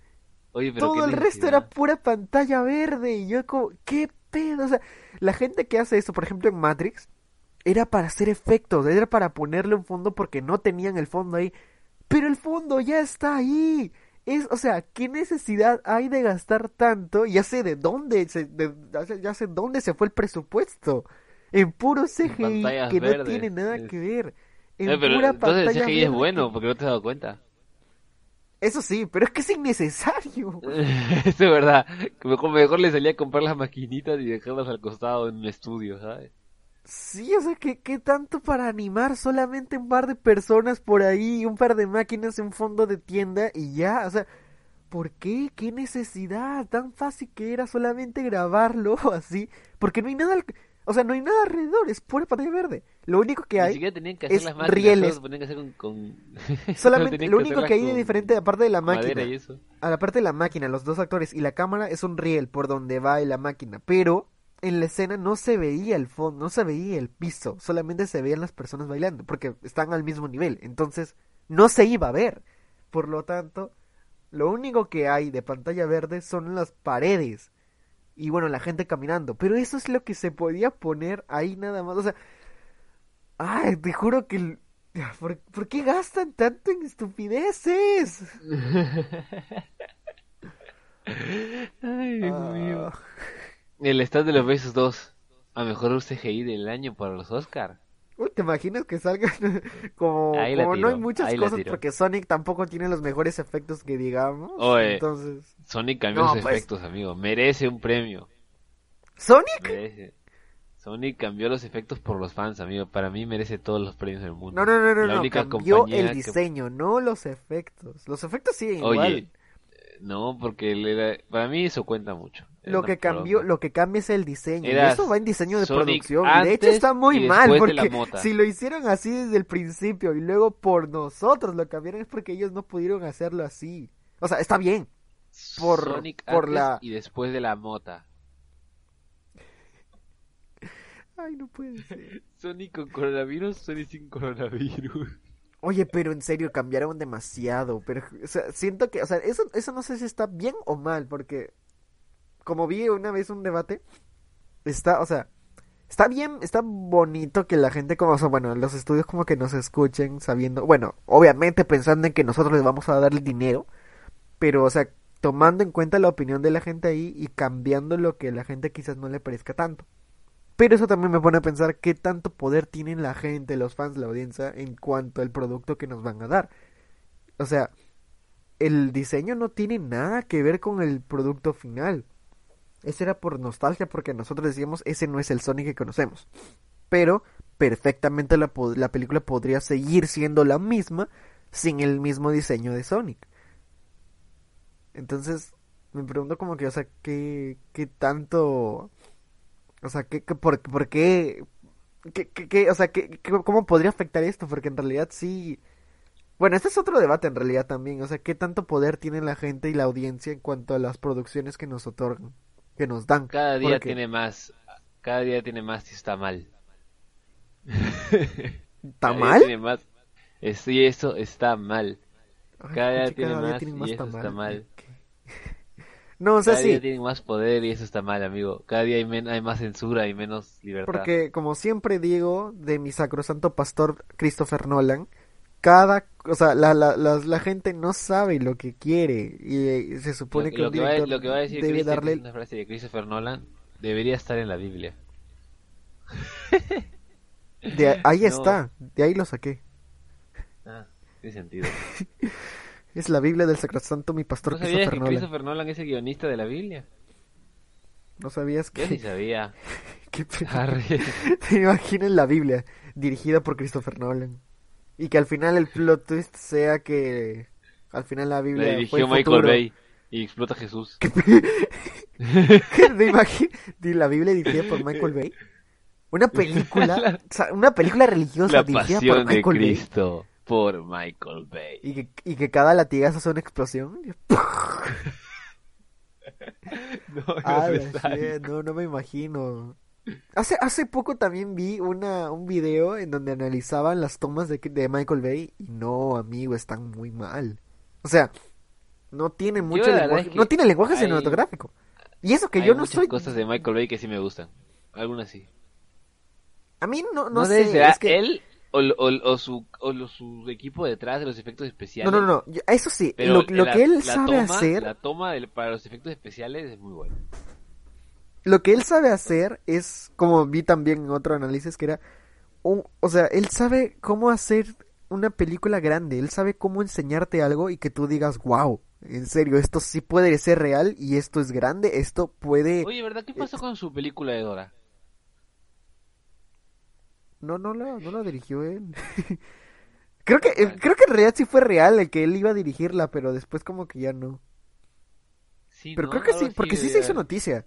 Oye, 0.53 0.73
pero 0.73 0.89
Todo 0.89 1.05
el 1.05 1.13
resto 1.13 1.47
era 1.49 1.69
pura 1.69 2.03
pantalla 2.03 2.63
verde. 2.63 3.13
Y 3.15 3.29
yo 3.29 3.47
como, 3.47 3.71
¿qué 3.85 4.11
pedo? 4.31 4.65
O 4.65 4.69
sea, 4.69 4.81
la 5.21 5.33
gente 5.33 5.69
que 5.69 5.79
hace 5.79 5.99
eso, 5.99 6.13
por 6.13 6.25
ejemplo 6.25 6.49
en 6.51 6.57
Matrix, 6.57 7.09
era 7.65 7.87
para 7.87 8.09
hacer 8.09 8.29
efectos, 8.29 8.87
era 8.87 9.07
para 9.09 9.35
ponerle 9.35 9.75
un 9.75 9.85
fondo 9.85 10.15
porque 10.15 10.43
no 10.43 10.61
tenían 10.61 10.97
el 10.99 11.07
fondo 11.07 11.37
ahí. 11.39 11.53
Pero 12.09 12.27
el 12.29 12.37
fondo 12.37 12.81
ya 12.81 13.01
está 13.01 13.37
ahí. 13.37 13.93
Es, 14.27 14.47
o 14.51 14.57
sea, 14.57 14.83
¿qué 14.83 15.09
necesidad 15.09 15.81
hay 15.85 16.09
de 16.09 16.23
gastar 16.23 16.69
tanto? 16.69 17.27
Ya 17.27 17.43
sé 17.43 17.63
de 17.63 17.77
dónde 17.77 18.29
se, 18.29 18.45
de- 18.47 18.75
ya 19.23 19.35
sé- 19.35 19.47
dónde 19.49 19.81
se 19.81 19.95
fue 19.95 20.09
el 20.09 20.13
presupuesto. 20.13 21.05
En 21.53 21.73
puro 21.73 22.07
CGI 22.07 22.37
pantallas 22.63 22.89
que 22.89 23.01
no 23.01 23.17
tiene 23.25 23.51
nada 23.51 23.77
Es- 23.77 23.89
que 23.89 23.99
ver. 23.99 24.35
En 24.81 24.93
Eh, 24.93 24.99
pero 25.01 25.15
pura 25.15 25.31
entonces 25.31 25.73
CGI 25.73 26.03
es 26.05 26.11
bueno, 26.11 26.49
que- 26.49 26.53
porque 26.53 26.67
no 26.69 26.75
te 26.75 26.85
has 26.85 26.91
dado 26.91 27.03
cuenta. 27.03 27.41
Eso 28.61 28.83
sí, 28.83 29.07
pero 29.07 29.25
es 29.27 29.31
que 29.33 29.41
es 29.43 29.51
innecesario. 29.51 30.63
Eso 31.25 31.45
es 31.45 31.51
verdad. 31.51 31.87
Mejor, 32.25 32.51
mejor 32.51 32.81
le 32.81 32.91
salía 32.91 33.13
a 33.13 33.17
comprar 33.17 33.43
las 33.43 33.57
maquinitas 33.57 34.19
y 34.21 34.25
dejarlas 34.27 34.69
al 34.69 34.81
costado 34.81 35.29
en 35.29 35.37
un 35.37 35.47
estudio, 35.47 35.99
¿sabes? 35.99 36.33
Sí, 36.85 37.35
o 37.37 37.41
sea, 37.41 37.55
¿qué, 37.57 37.79
qué 37.81 37.99
tanto 37.99 38.41
para 38.41 38.67
animar 38.69 39.17
solamente 39.17 39.77
un 39.79 39.89
par 39.89 40.07
de 40.07 40.17
personas 40.17 40.81
por 40.81 41.03
ahí, 41.03 41.45
un 41.47 41.57
par 41.57 41.77
de 41.77 41.87
máquinas 41.87 42.39
en 42.39 42.53
fondo 42.53 42.87
de 42.87 42.97
tienda 42.99 43.51
y 43.55 43.75
ya? 43.77 44.07
O 44.07 44.11
sea, 44.11 44.27
¿por 44.91 45.11
qué? 45.13 45.51
¿Qué 45.57 45.73
necesidad? 45.73 46.67
Tan 46.69 46.93
fácil 46.95 47.31
que 47.35 47.53
era 47.55 47.67
solamente 47.69 48.23
grabarlo 48.25 48.97
así, 49.13 49.51
porque 49.79 50.03
no 50.03 50.09
hay 50.09 50.17
nada, 50.17 50.35
al- 50.35 50.47
o 50.91 50.95
sea, 50.95 51.05
no 51.05 51.13
hay 51.15 51.21
nada 51.21 51.45
alrededor, 51.45 51.89
es 51.89 52.01
pura 52.01 52.27
pantalla 52.27 52.51
verde. 52.51 52.83
Lo 53.05 53.21
único 53.21 53.45
que 53.45 53.59
Ni 53.59 53.63
hay, 53.63 53.73
siquiera 53.75 53.95
tenían 53.95 54.17
que 54.17 54.27
hacer 54.27 54.39
es 54.39 54.45
las 54.45 54.57
máquinas, 54.57 54.75
rieles. 54.75 55.15
solo 55.15 55.29
tenían 55.31 55.39
que 55.39 55.45
hacer 55.45 55.57
con... 55.57 55.73
con- 55.73 56.17
solo 56.77 56.77
solamente, 56.77 57.19
tenían 57.19 57.31
lo 57.31 57.39
que 57.39 57.43
único 57.45 57.65
que 57.65 57.75
hay 57.75 57.87
de 57.87 57.95
diferente 57.95 58.37
aparte 58.37 58.65
de 58.65 58.71
la 58.71 58.81
máquina, 58.81 59.23
y 59.23 59.35
eso. 59.35 59.61
a 59.81 59.89
la 59.91 59.99
parte 59.99 60.19
de 60.19 60.23
la 60.25 60.33
máquina, 60.33 60.69
los 60.69 60.85
dos 60.85 60.99
actores 60.99 61.33
y 61.33 61.41
la 61.41 61.53
cámara 61.53 61.89
es 61.89 62.03
un 62.03 62.19
riel 62.19 62.49
por 62.49 62.67
donde 62.67 62.99
va 62.99 63.21
la 63.21 63.39
máquina, 63.39 63.79
pero 63.79 64.29
en 64.63 64.81
la 64.81 64.87
escena 64.87 65.17
no 65.17 65.37
se 65.37 65.57
veía 65.57 65.97
el 65.97 66.07
fondo, 66.09 66.41
no 66.45 66.51
se 66.51 66.65
veía 66.65 66.99
el 66.99 67.09
piso, 67.09 67.57
solamente 67.61 68.07
se 68.09 68.21
veían 68.23 68.41
las 68.41 68.53
personas 68.53 68.89
bailando, 68.89 69.25
porque 69.25 69.55
están 69.63 69.93
al 69.93 70.03
mismo 70.05 70.29
nivel, 70.29 70.59
entonces 70.63 71.15
no 71.49 71.69
se 71.69 71.85
iba 71.85 72.09
a 72.09 72.13
ver. 72.13 72.43
Por 72.91 73.09
lo 73.09 73.25
tanto, 73.25 73.73
lo 74.31 74.51
único 74.51 74.89
que 74.89 75.09
hay 75.09 75.31
de 75.31 75.43
pantalla 75.43 75.87
verde 75.87 76.21
son 76.21 76.55
las 76.55 76.73
paredes 76.73 77.53
y 78.21 78.31
bueno, 78.31 78.49
la 78.49 78.61
gente 78.61 78.87
caminando, 78.87 79.35
pero 79.37 79.57
eso 79.57 79.77
es 79.77 79.89
lo 79.89 80.05
que 80.05 80.15
se 80.15 80.31
podía 80.33 80.71
poner 80.71 81.25
ahí 81.29 81.57
nada 81.57 81.83
más, 81.83 81.97
o 81.97 82.03
sea, 82.03 82.15
ay, 83.39 83.77
te 83.77 83.93
juro 83.93 84.27
que 84.27 84.37
el- 84.37 84.59
¿Por, 85.21 85.39
por 85.39 85.69
qué 85.69 85.83
gastan 85.85 86.33
tanto 86.33 86.73
en 86.73 86.83
estupideces? 86.83 88.25
Ay, 91.83 92.19
Dios 92.19 92.41
mío. 92.55 92.87
Ah. 92.89 92.99
El 93.81 94.01
stand 94.03 94.27
de 94.27 94.33
los 94.33 94.47
besos 94.47 94.75
2. 94.75 95.15
A 95.55 95.65
mejor 95.65 96.01
CGI 96.03 96.45
del 96.45 96.69
año 96.69 96.95
para 96.95 97.15
los 97.15 97.31
Oscar. 97.31 97.81
Uy, 98.23 98.31
¿te 98.35 98.43
imaginas 98.43 98.85
que 98.85 98.99
salgan 98.99 99.33
como, 99.97 100.35
no 100.77 100.89
hay 100.89 100.97
muchas 100.97 101.29
ahí 101.29 101.39
cosas 101.39 101.61
porque 101.67 101.91
Sonic 101.91 102.27
tampoco 102.27 102.67
tiene 102.67 102.87
los 102.89 103.01
mejores 103.01 103.39
efectos 103.39 103.83
que 103.83 103.97
digamos? 103.97 104.53
Oye. 104.59 104.95
Entonces, 104.95 105.57
Sonic 105.65 106.01
cambió 106.03 106.25
No, 106.25 106.33
sus 106.35 106.43
pues. 106.43 106.57
efectos, 106.57 106.83
amigo. 106.83 107.15
Merece 107.15 107.67
un 107.67 107.81
premio. 107.81 108.29
¿Sonic? 109.17 109.63
Merece. 109.63 110.15
Sonic 110.77 111.17
cambió 111.19 111.49
los 111.49 111.65
efectos 111.65 111.99
por 111.99 112.19
los 112.21 112.35
fans, 112.35 112.61
amigo. 112.61 112.87
Para 112.87 113.09
mí 113.11 113.25
merece 113.25 113.59
todos 113.59 113.81
los 113.81 113.97
premios 113.97 114.23
del 114.23 114.33
mundo. 114.33 114.65
No, 114.65 114.71
no, 114.71 114.79
no, 114.81 114.95
no, 114.95 115.07
La 115.07 115.15
no, 115.15 115.21
única 115.21 115.47
cambió 115.49 115.79
compañía 115.79 116.01
el 116.03 116.09
que- 116.09 116.15
diseño, 116.15 116.69
no 116.71 117.01
los 117.01 117.25
efectos. 117.27 118.07
Los 118.07 118.23
efectos 118.23 118.55
siguen 118.57 118.83
Oye, 118.85 119.09
igual. 119.09 119.29
no, 120.01 120.37
porque 120.39 120.73
él 120.73 120.87
era- 120.87 121.19
para 121.31 121.49
mí 121.49 121.65
eso 121.65 121.85
cuenta 121.85 122.15
mucho. 122.15 122.47
Lo 122.63 122.83
que 122.83 122.99
cambió, 122.99 123.43
lo 123.43 123.59
que 123.59 123.73
cambia 123.73 124.01
es 124.01 124.11
el 124.11 124.25
diseño. 124.25 124.69
y 124.69 124.73
Era 124.73 124.93
eso 124.93 125.09
va 125.09 125.17
en 125.17 125.25
diseño 125.25 125.59
de 125.61 125.67
Sonic 125.67 126.05
producción. 126.05 126.27
Y 126.27 126.45
de 126.45 126.55
hecho 126.55 126.67
está 126.69 126.93
muy 126.95 127.17
mal, 127.27 127.49
porque 127.59 127.91
si 128.19 128.33
lo 128.35 128.45
hicieron 128.45 128.87
así 128.87 129.11
desde 129.11 129.37
el 129.39 129.45
principio 129.47 130.15
y 130.15 130.21
luego 130.21 130.51
por 130.51 130.89
nosotros 130.89 131.55
lo 131.55 131.69
cambiaron 131.69 132.03
es 132.03 132.07
porque 132.07 132.33
ellos 132.33 132.53
no 132.53 132.63
pudieron 132.63 133.03
hacerlo 133.05 133.45
así. 133.45 133.91
O 134.21 134.29
sea, 134.29 134.39
está 134.39 134.59
bien. 134.59 134.89
por- 135.59 135.85
Sonic 135.85 136.25
por 136.25 136.45
antes 136.45 136.55
la- 136.55 136.79
y 136.83 136.91
después 136.91 137.33
de 137.33 137.41
la 137.41 137.57
mota. 137.57 138.05
Ay, 141.17 141.37
no 141.37 141.49
puede 141.49 141.79
ser. 141.83 142.23
Sonic 142.37 142.73
con 142.75 142.89
coronavirus, 142.89 143.57
Sonic 143.57 143.89
sin 143.89 144.09
coronavirus. 144.09 145.09
Oye, 145.61 145.85
pero 145.85 146.13
en 146.13 146.23
serio, 146.23 146.51
cambiaron 146.53 146.99
demasiado. 146.99 147.83
Pero, 147.87 148.03
o 148.25 148.27
sea, 148.27 148.51
siento 148.53 148.91
que, 148.91 149.03
o 149.03 149.07
sea, 149.07 149.19
eso, 149.19 149.43
eso 149.53 149.73
no 149.73 149.83
sé 149.83 149.99
si 149.99 150.05
está 150.07 150.27
bien 150.27 150.55
o 150.65 150.77
mal, 150.77 151.07
porque 151.07 151.53
como 152.45 152.67
vi 152.67 152.89
una 152.89 153.11
vez 153.11 153.31
un 153.31 153.43
debate, 153.43 153.83
está, 154.65 155.01
o 155.01 155.07
sea, 155.07 155.29
está 155.89 156.09
bien, 156.09 156.39
está 156.43 156.61
bonito 156.63 157.47
que 157.47 157.57
la 157.57 157.71
gente, 157.71 157.97
como, 157.97 158.13
o 158.13 158.19
sea, 158.19 158.29
bueno, 158.29 158.55
los 158.55 158.75
estudios 158.75 159.07
como 159.07 159.25
que 159.25 159.37
nos 159.37 159.53
escuchen 159.55 160.21
sabiendo, 160.21 160.67
bueno, 160.67 160.95
obviamente 161.07 161.65
pensando 161.65 162.07
en 162.07 162.13
que 162.13 162.25
nosotros 162.25 162.53
les 162.55 162.63
vamos 162.63 162.89
a 162.89 163.01
dar 163.01 163.13
el 163.13 163.25
dinero, 163.25 163.67
pero, 164.39 164.65
o 164.65 164.71
sea, 164.71 164.89
tomando 165.21 165.63
en 165.65 165.73
cuenta 165.73 165.99
la 165.99 166.09
opinión 166.09 166.43
de 166.43 166.51
la 166.51 166.61
gente 166.61 166.89
ahí 166.89 167.13
y 167.17 167.29
cambiando 167.29 167.97
lo 167.99 168.17
que 168.19 168.33
la 168.33 168.45
gente 168.45 168.73
quizás 168.73 168.97
no 168.97 169.09
le 169.09 169.21
parezca 169.21 169.55
tanto. 169.55 169.85
Pero 170.57 170.75
eso 170.75 170.87
también 170.87 171.13
me 171.13 171.21
pone 171.21 171.39
a 171.39 171.43
pensar 171.43 171.77
qué 171.77 171.95
tanto 171.95 172.31
poder 172.35 172.67
tienen 172.67 173.03
la 173.03 173.15
gente, 173.15 173.57
los 173.57 173.75
fans, 173.75 173.97
la 173.97 174.07
audiencia 174.07 174.53
en 174.55 174.77
cuanto 174.77 175.23
al 175.23 175.31
producto 175.31 175.79
que 175.79 175.87
nos 175.87 176.03
van 176.03 176.23
a 176.23 176.29
dar. 176.29 176.51
O 177.39 177.47
sea, 177.47 177.71
el 178.59 178.93
diseño 178.93 179.35
no 179.35 179.51
tiene 179.51 179.79
nada 179.79 180.23
que 180.23 180.43
ver 180.43 180.61
con 180.61 180.83
el 180.83 181.01
producto 181.01 181.55
final. 181.55 182.05
Ese 182.83 183.05
era 183.05 183.21
por 183.21 183.39
nostalgia 183.41 183.89
porque 183.89 184.15
nosotros 184.15 184.47
decíamos 184.49 184.83
ese 184.87 185.07
no 185.07 185.21
es 185.21 185.31
el 185.31 185.41
Sonic 185.41 185.67
que 185.67 185.75
conocemos. 185.75 186.29
Pero 186.89 187.23
perfectamente 187.59 188.37
la, 188.37 188.51
la 188.77 188.93
película 188.93 189.21
podría 189.21 189.61
seguir 189.61 190.07
siendo 190.09 190.45
la 190.45 190.59
misma 190.59 191.09
sin 191.53 191.81
el 191.81 192.01
mismo 192.01 192.31
diseño 192.31 192.73
de 192.73 192.85
Sonic. 192.85 193.27
Entonces, 194.95 195.53
me 195.93 196.05
pregunto 196.05 196.39
como 196.39 196.57
que, 196.57 196.67
o 196.67 196.71
sea, 196.71 196.87
qué, 197.03 197.59
qué 197.73 197.87
tanto... 197.87 198.91
O 199.83 199.89
sea, 199.89 200.05
¿qué, 200.05 200.21
por, 200.23 200.61
por 200.61 200.89
qué, 200.89 201.45
qué, 202.15 202.29
qué- 202.31 202.71
o 202.71 202.75
sea, 202.75 202.91
cómo 203.45 203.67
podría 203.67 203.91
afectar 203.91 204.25
esto? 204.25 204.49
Porque 204.49 204.69
en 204.69 204.77
realidad 204.77 205.09
sí... 205.13 205.61
Bueno, 206.39 206.57
este 206.57 206.69
es 206.69 206.79
otro 206.79 207.01
debate 207.01 207.29
en 207.29 207.37
realidad 207.37 207.67
también. 207.67 208.03
O 208.03 208.09
sea, 208.09 208.19
¿qué 208.19 208.35
tanto 208.35 208.67
poder 208.67 208.97
tiene 208.99 209.21
la 209.23 209.37
gente 209.37 209.71
y 209.71 209.75
la 209.75 209.85
audiencia 209.85 210.33
en 210.33 210.41
cuanto 210.41 210.75
a 210.75 210.79
las 210.81 210.99
producciones 210.99 211.59
que 211.59 211.67
nos 211.69 211.87
otorgan, 211.87 212.35
que 212.81 212.87
nos 212.87 213.07
dan? 213.07 213.29
Cada 213.29 213.59
día 213.59 213.71
Porque- 213.71 213.89
tiene 213.91 214.09
más. 214.09 214.53
Cada 215.03 215.21
día 215.21 215.43
tiene 215.43 215.63
más 215.63 215.91
y 215.91 215.95
está 215.95 216.17
mal. 216.17 216.47
¿Está 217.67 218.59
Cada 219.01 219.15
día 219.15 219.25
mal? 219.25 219.39
Tiene 219.41 219.59
más. 219.59 219.81
Sí, 220.55 220.85
eso 220.85 221.17
está 221.17 221.57
mal. 221.57 221.99
Ay, 222.59 222.71
cada 222.75 222.91
día 222.93 223.15
tiene 223.15 223.31
cada 223.33 223.43
día 223.43 223.51
más 223.53 223.59
tienen 223.59 223.77
y 223.77 223.81
más 223.81 223.91
eso 223.91 224.05
está 224.05 224.23
tamal. 224.23 224.35
mal. 224.35 224.67
No, 226.19 226.35
o 226.35 226.43
sea, 226.43 226.53
Cada 226.53 226.67
día 226.67 226.81
tienen 226.83 227.01
más 227.01 227.23
poder 227.23 227.65
y 227.65 227.71
eso 227.71 227.83
está 227.83 228.03
mal, 228.03 228.23
amigo. 228.23 228.63
Cada 228.67 228.83
día 228.83 228.97
hay, 228.97 229.07
men- 229.07 229.27
hay 229.27 229.41
más 229.41 229.59
censura 229.59 230.07
y 230.07 230.13
menos 230.13 230.59
libertad. 230.63 230.93
porque 230.93 231.31
como 231.31 231.55
siempre 231.55 231.99
digo 231.99 232.53
de 232.55 232.79
mi 232.79 232.93
sacrosanto 232.93 233.55
pastor 233.55 234.05
Christopher 234.19 234.67
Nolan, 234.67 235.09
cada, 235.63 236.05
o 236.25 236.35
sea, 236.35 236.55
la, 236.55 236.75
la, 236.75 236.97
la, 236.97 237.17
la 237.19 237.41
gente 237.41 237.73
no 237.73 237.93
sabe 237.93 238.39
lo 238.41 238.57
que 238.57 238.75
quiere 238.75 239.37
y 239.41 239.69
eh, 239.69 239.99
se 240.01 240.13
Lo, 240.13 240.15
supone 240.15 240.53
que 240.53 240.63
lo 240.63 240.69
un 240.69 240.73
que 240.73 240.81
va, 240.81 240.99
lo 241.07 241.21
que 241.21 241.29
va 241.29 241.37
a 241.37 241.41
decir 241.41 241.63
debe 241.63 241.85
darle 241.85 242.15
una 242.15 242.33
frase 242.33 242.57
de 242.57 242.67
Christopher 242.67 243.07
Nolan, 243.07 243.45
debería 243.81 244.17
estar 244.17 244.39
en 244.39 244.49
la 244.49 244.57
Biblia. 244.57 244.95
de 247.63 248.01
ahí 248.05 248.25
No. 248.27 248.27
está, 248.27 248.71
de 248.79 249.03
ahí 249.03 249.15
lo 249.15 249.25
saqué. 249.25 249.63
Ah, 250.67 250.87
tiene 251.21 251.35
sentido. 251.35 251.67
Es 252.93 253.09
la 253.09 253.21
Biblia 253.21 253.47
del 253.47 253.57
sacrosanto 253.57 254.13
mi 254.13 254.25
pastor 254.25 254.55
¿No 254.55 254.59
sabías 254.59 254.91
Christopher 254.91 254.91
que 254.91 254.99
Nolan. 254.99 255.15
Christopher 255.15 255.45
Nolan 255.45 255.69
es 255.69 255.79
el 255.79 255.87
guionista 255.87 256.27
de 256.27 256.37
la 256.37 256.45
Biblia? 256.45 256.85
¿No 258.19 258.31
sabías 258.31 258.73
Yo 258.75 258.87
sí 258.87 258.97
que, 258.97 258.99
sabía. 258.99 259.55
que 260.11 260.27
Arre. 260.49 260.83
te 261.49 261.57
imaginas 261.57 262.11
la 262.11 262.27
Biblia 262.27 262.65
dirigida 262.97 263.43
por 263.43 263.57
Christopher 263.57 263.99
Nolan? 264.01 264.41
Y 265.03 265.09
que 265.09 265.17
al 265.19 265.25
final 265.27 265.57
el 265.57 265.67
plot 265.67 266.05
twist 266.07 266.37
sea 266.37 266.81
que 266.81 267.47
Al 267.91 268.05
final 268.05 268.29
la 268.29 268.37
La 268.37 268.43
Biblia 268.43 268.65
fue 268.67 268.77
dirigió 268.77 268.99
el 268.99 269.05
Michael 269.07 269.25
futuro. 269.25 269.49
Bay 269.49 269.73
y 270.11 270.23
explota 270.25 270.55
Jesús. 270.55 270.99
¿Te 272.99 273.07
imaginas? 273.07 273.53
Di- 273.79 273.95
La 273.95 274.09
Biblia 274.09 274.35
dirigida 274.35 274.63
por 274.69 274.85
Michael 274.85 275.13
Bay. 275.15 275.33
Una 276.11 276.29
película, 276.29 277.19
o 277.31 277.35
sea, 277.35 277.53
una 277.53 277.73
película 277.75 278.05
religiosa 278.07 278.57
La 278.59 278.63
dirigida 278.65 279.01
por 279.01 279.09
pasión 279.09 279.27
de 279.27 279.35
Michael 279.37 279.59
Bay. 279.59 279.67
Cristo 279.77 280.27
por 280.45 280.85
Michael 280.85 281.47
Bay. 281.47 281.79
Y 281.83 281.95
que, 281.95 282.09
y 282.25 282.35
que 282.37 282.51
cada 282.51 282.75
latigazo 282.75 283.21
sea 283.21 283.33
una 283.33 283.41
explosión. 283.41 284.01
No, 287.09 287.25
Ah, 287.45 287.69
la 287.69 287.71
necesario. 287.71 288.35
shit, 288.35 288.47
no, 288.47 288.63
no 288.63 288.75
me 288.75 288.85
imagino. 288.85 289.77
Hace, 290.35 290.57
hace 290.61 290.87
poco 290.87 291.17
también 291.17 291.55
vi 291.55 291.79
una, 291.79 292.31
un 292.31 292.47
video 292.47 292.97
en 292.97 293.11
donde 293.11 293.33
analizaban 293.33 294.01
las 294.01 294.19
tomas 294.19 294.49
de, 294.49 294.59
de 294.59 294.89
Michael 294.89 295.21
Bay 295.21 295.53
y 295.59 295.65
no, 295.71 296.17
amigo, 296.17 296.55
están 296.55 296.91
muy 296.91 297.11
mal. 297.11 297.61
O 298.03 298.09
sea, 298.09 298.33
no 299.11 299.31
tiene 299.31 299.63
mucho 299.63 299.91
lenguaje, 299.95 300.23
es 300.23 300.29
que 300.31 300.35
no 300.37 300.47
tiene 300.47 300.65
lenguaje 300.65 300.95
hay- 300.95 301.01
cinematográfico. 301.01 301.71
Y 302.23 302.33
eso 302.35 302.49
que 302.51 302.61
Hay 302.61 302.67
yo 302.69 302.75
no 302.75 302.81
muchas 302.81 302.95
soy, 302.97 303.09
cosas 303.09 303.35
de 303.35 303.45
Michael 303.47 303.75
Bay 303.75 303.89
que 303.89 303.99
sí 303.99 304.07
me 304.09 304.19
gustan. 304.19 304.49
Algunas 304.93 305.29
sí. 305.29 305.47
a 306.81 306.87
mí 306.87 307.03
no, 307.15 307.25
no, 307.25 307.31
No, 307.31 307.45
sé, 307.45 307.67
será 307.69 307.91
es 307.91 307.99
que... 307.99 308.19
él 308.19 308.43
o, 308.73 308.79
o, 308.81 309.33
o 309.33 309.39
su, 309.39 309.67
o 309.81 309.93
lo- 309.93 310.07
su 310.09 310.45
equipo 310.49 310.87
detrás 310.87 311.21
de 311.21 311.27
los 311.27 311.39
efectos 311.39 311.67
especiales. 311.67 312.11
No, 312.13 312.21
no, 312.21 312.27
no, 312.27 312.45
yo- 312.47 312.61
eso 312.67 312.89
sí, 312.89 313.13
Pero 313.17 313.35
lo, 313.35 313.43
lo 313.49 313.65
la- 313.65 313.73
que 313.73 313.83
él 313.85 314.03
sabe 314.03 314.27
toma- 314.27 314.43
hacer, 314.57 314.83
La 314.83 314.95
toma 314.95 315.33
para 315.53 315.71
los 315.73 315.85
efectos 315.87 316.13
especiales 316.13 316.71
es 316.73 316.79
muy 316.79 316.93
buena. 316.93 317.17
Lo 318.45 318.63
que 318.63 318.73
él 318.73 318.83
sabe 318.83 319.11
hacer 319.11 319.61
es, 319.67 320.13
como 320.17 320.47
vi 320.47 320.63
también 320.63 321.05
en 321.05 321.11
otro 321.11 321.35
análisis, 321.35 321.77
que 321.77 321.87
era, 321.87 322.01
un, 322.63 322.85
o 323.01 323.09
sea, 323.09 323.27
él 323.27 323.49
sabe 323.49 323.97
cómo 324.01 324.31
hacer 324.31 324.77
una 325.09 325.31
película 325.31 325.81
grande, 325.81 326.19
él 326.19 326.31
sabe 326.31 326.55
cómo 326.55 326.83
enseñarte 326.83 327.43
algo 327.43 327.69
y 327.69 327.77
que 327.77 327.91
tú 327.91 328.07
digas, 328.07 328.39
wow, 328.39 328.81
en 329.03 329.27
serio, 329.27 329.59
esto 329.59 329.81
sí 329.81 330.01
puede 330.01 330.37
ser 330.39 330.59
real 330.59 330.95
y 330.99 331.17
esto 331.17 331.41
es 331.41 331.53
grande, 331.53 331.99
esto 331.99 332.29
puede... 332.29 332.85
Oye, 332.87 333.03
¿verdad? 333.03 333.25
¿Qué 333.25 333.35
pasó 333.35 333.59
con 333.59 333.77
su 333.77 333.93
película 333.93 334.33
de 334.33 334.41
Dora? 334.41 334.73
No, 337.41 337.59
no 337.59 337.75
la, 337.75 337.99
no 337.99 338.11
la 338.11 338.23
dirigió 338.23 338.63
él. 338.63 338.95
creo 340.25 340.41
que, 340.41 340.51
eh, 340.51 340.77
creo 340.79 340.95
que 340.95 341.05
en 341.05 341.11
realidad 341.11 341.35
sí 341.35 341.45
fue 341.45 341.61
real 341.63 341.99
el 341.99 342.11
que 342.11 342.23
él 342.25 342.37
iba 342.37 342.51
a 342.51 342.55
dirigirla, 342.55 343.11
pero 343.11 343.33
después 343.33 343.65
como 343.65 343.89
que 343.89 344.01
ya 344.01 344.13
no. 344.13 344.41
Sí, 345.71 345.95
Pero 345.97 346.09
¿no? 346.09 346.11
creo 346.11 346.23
que 346.23 346.33
sí, 346.35 346.53
porque 346.55 346.77
sí 346.77 346.91
se 346.91 346.99
hizo 346.99 347.15
noticia. 347.15 347.65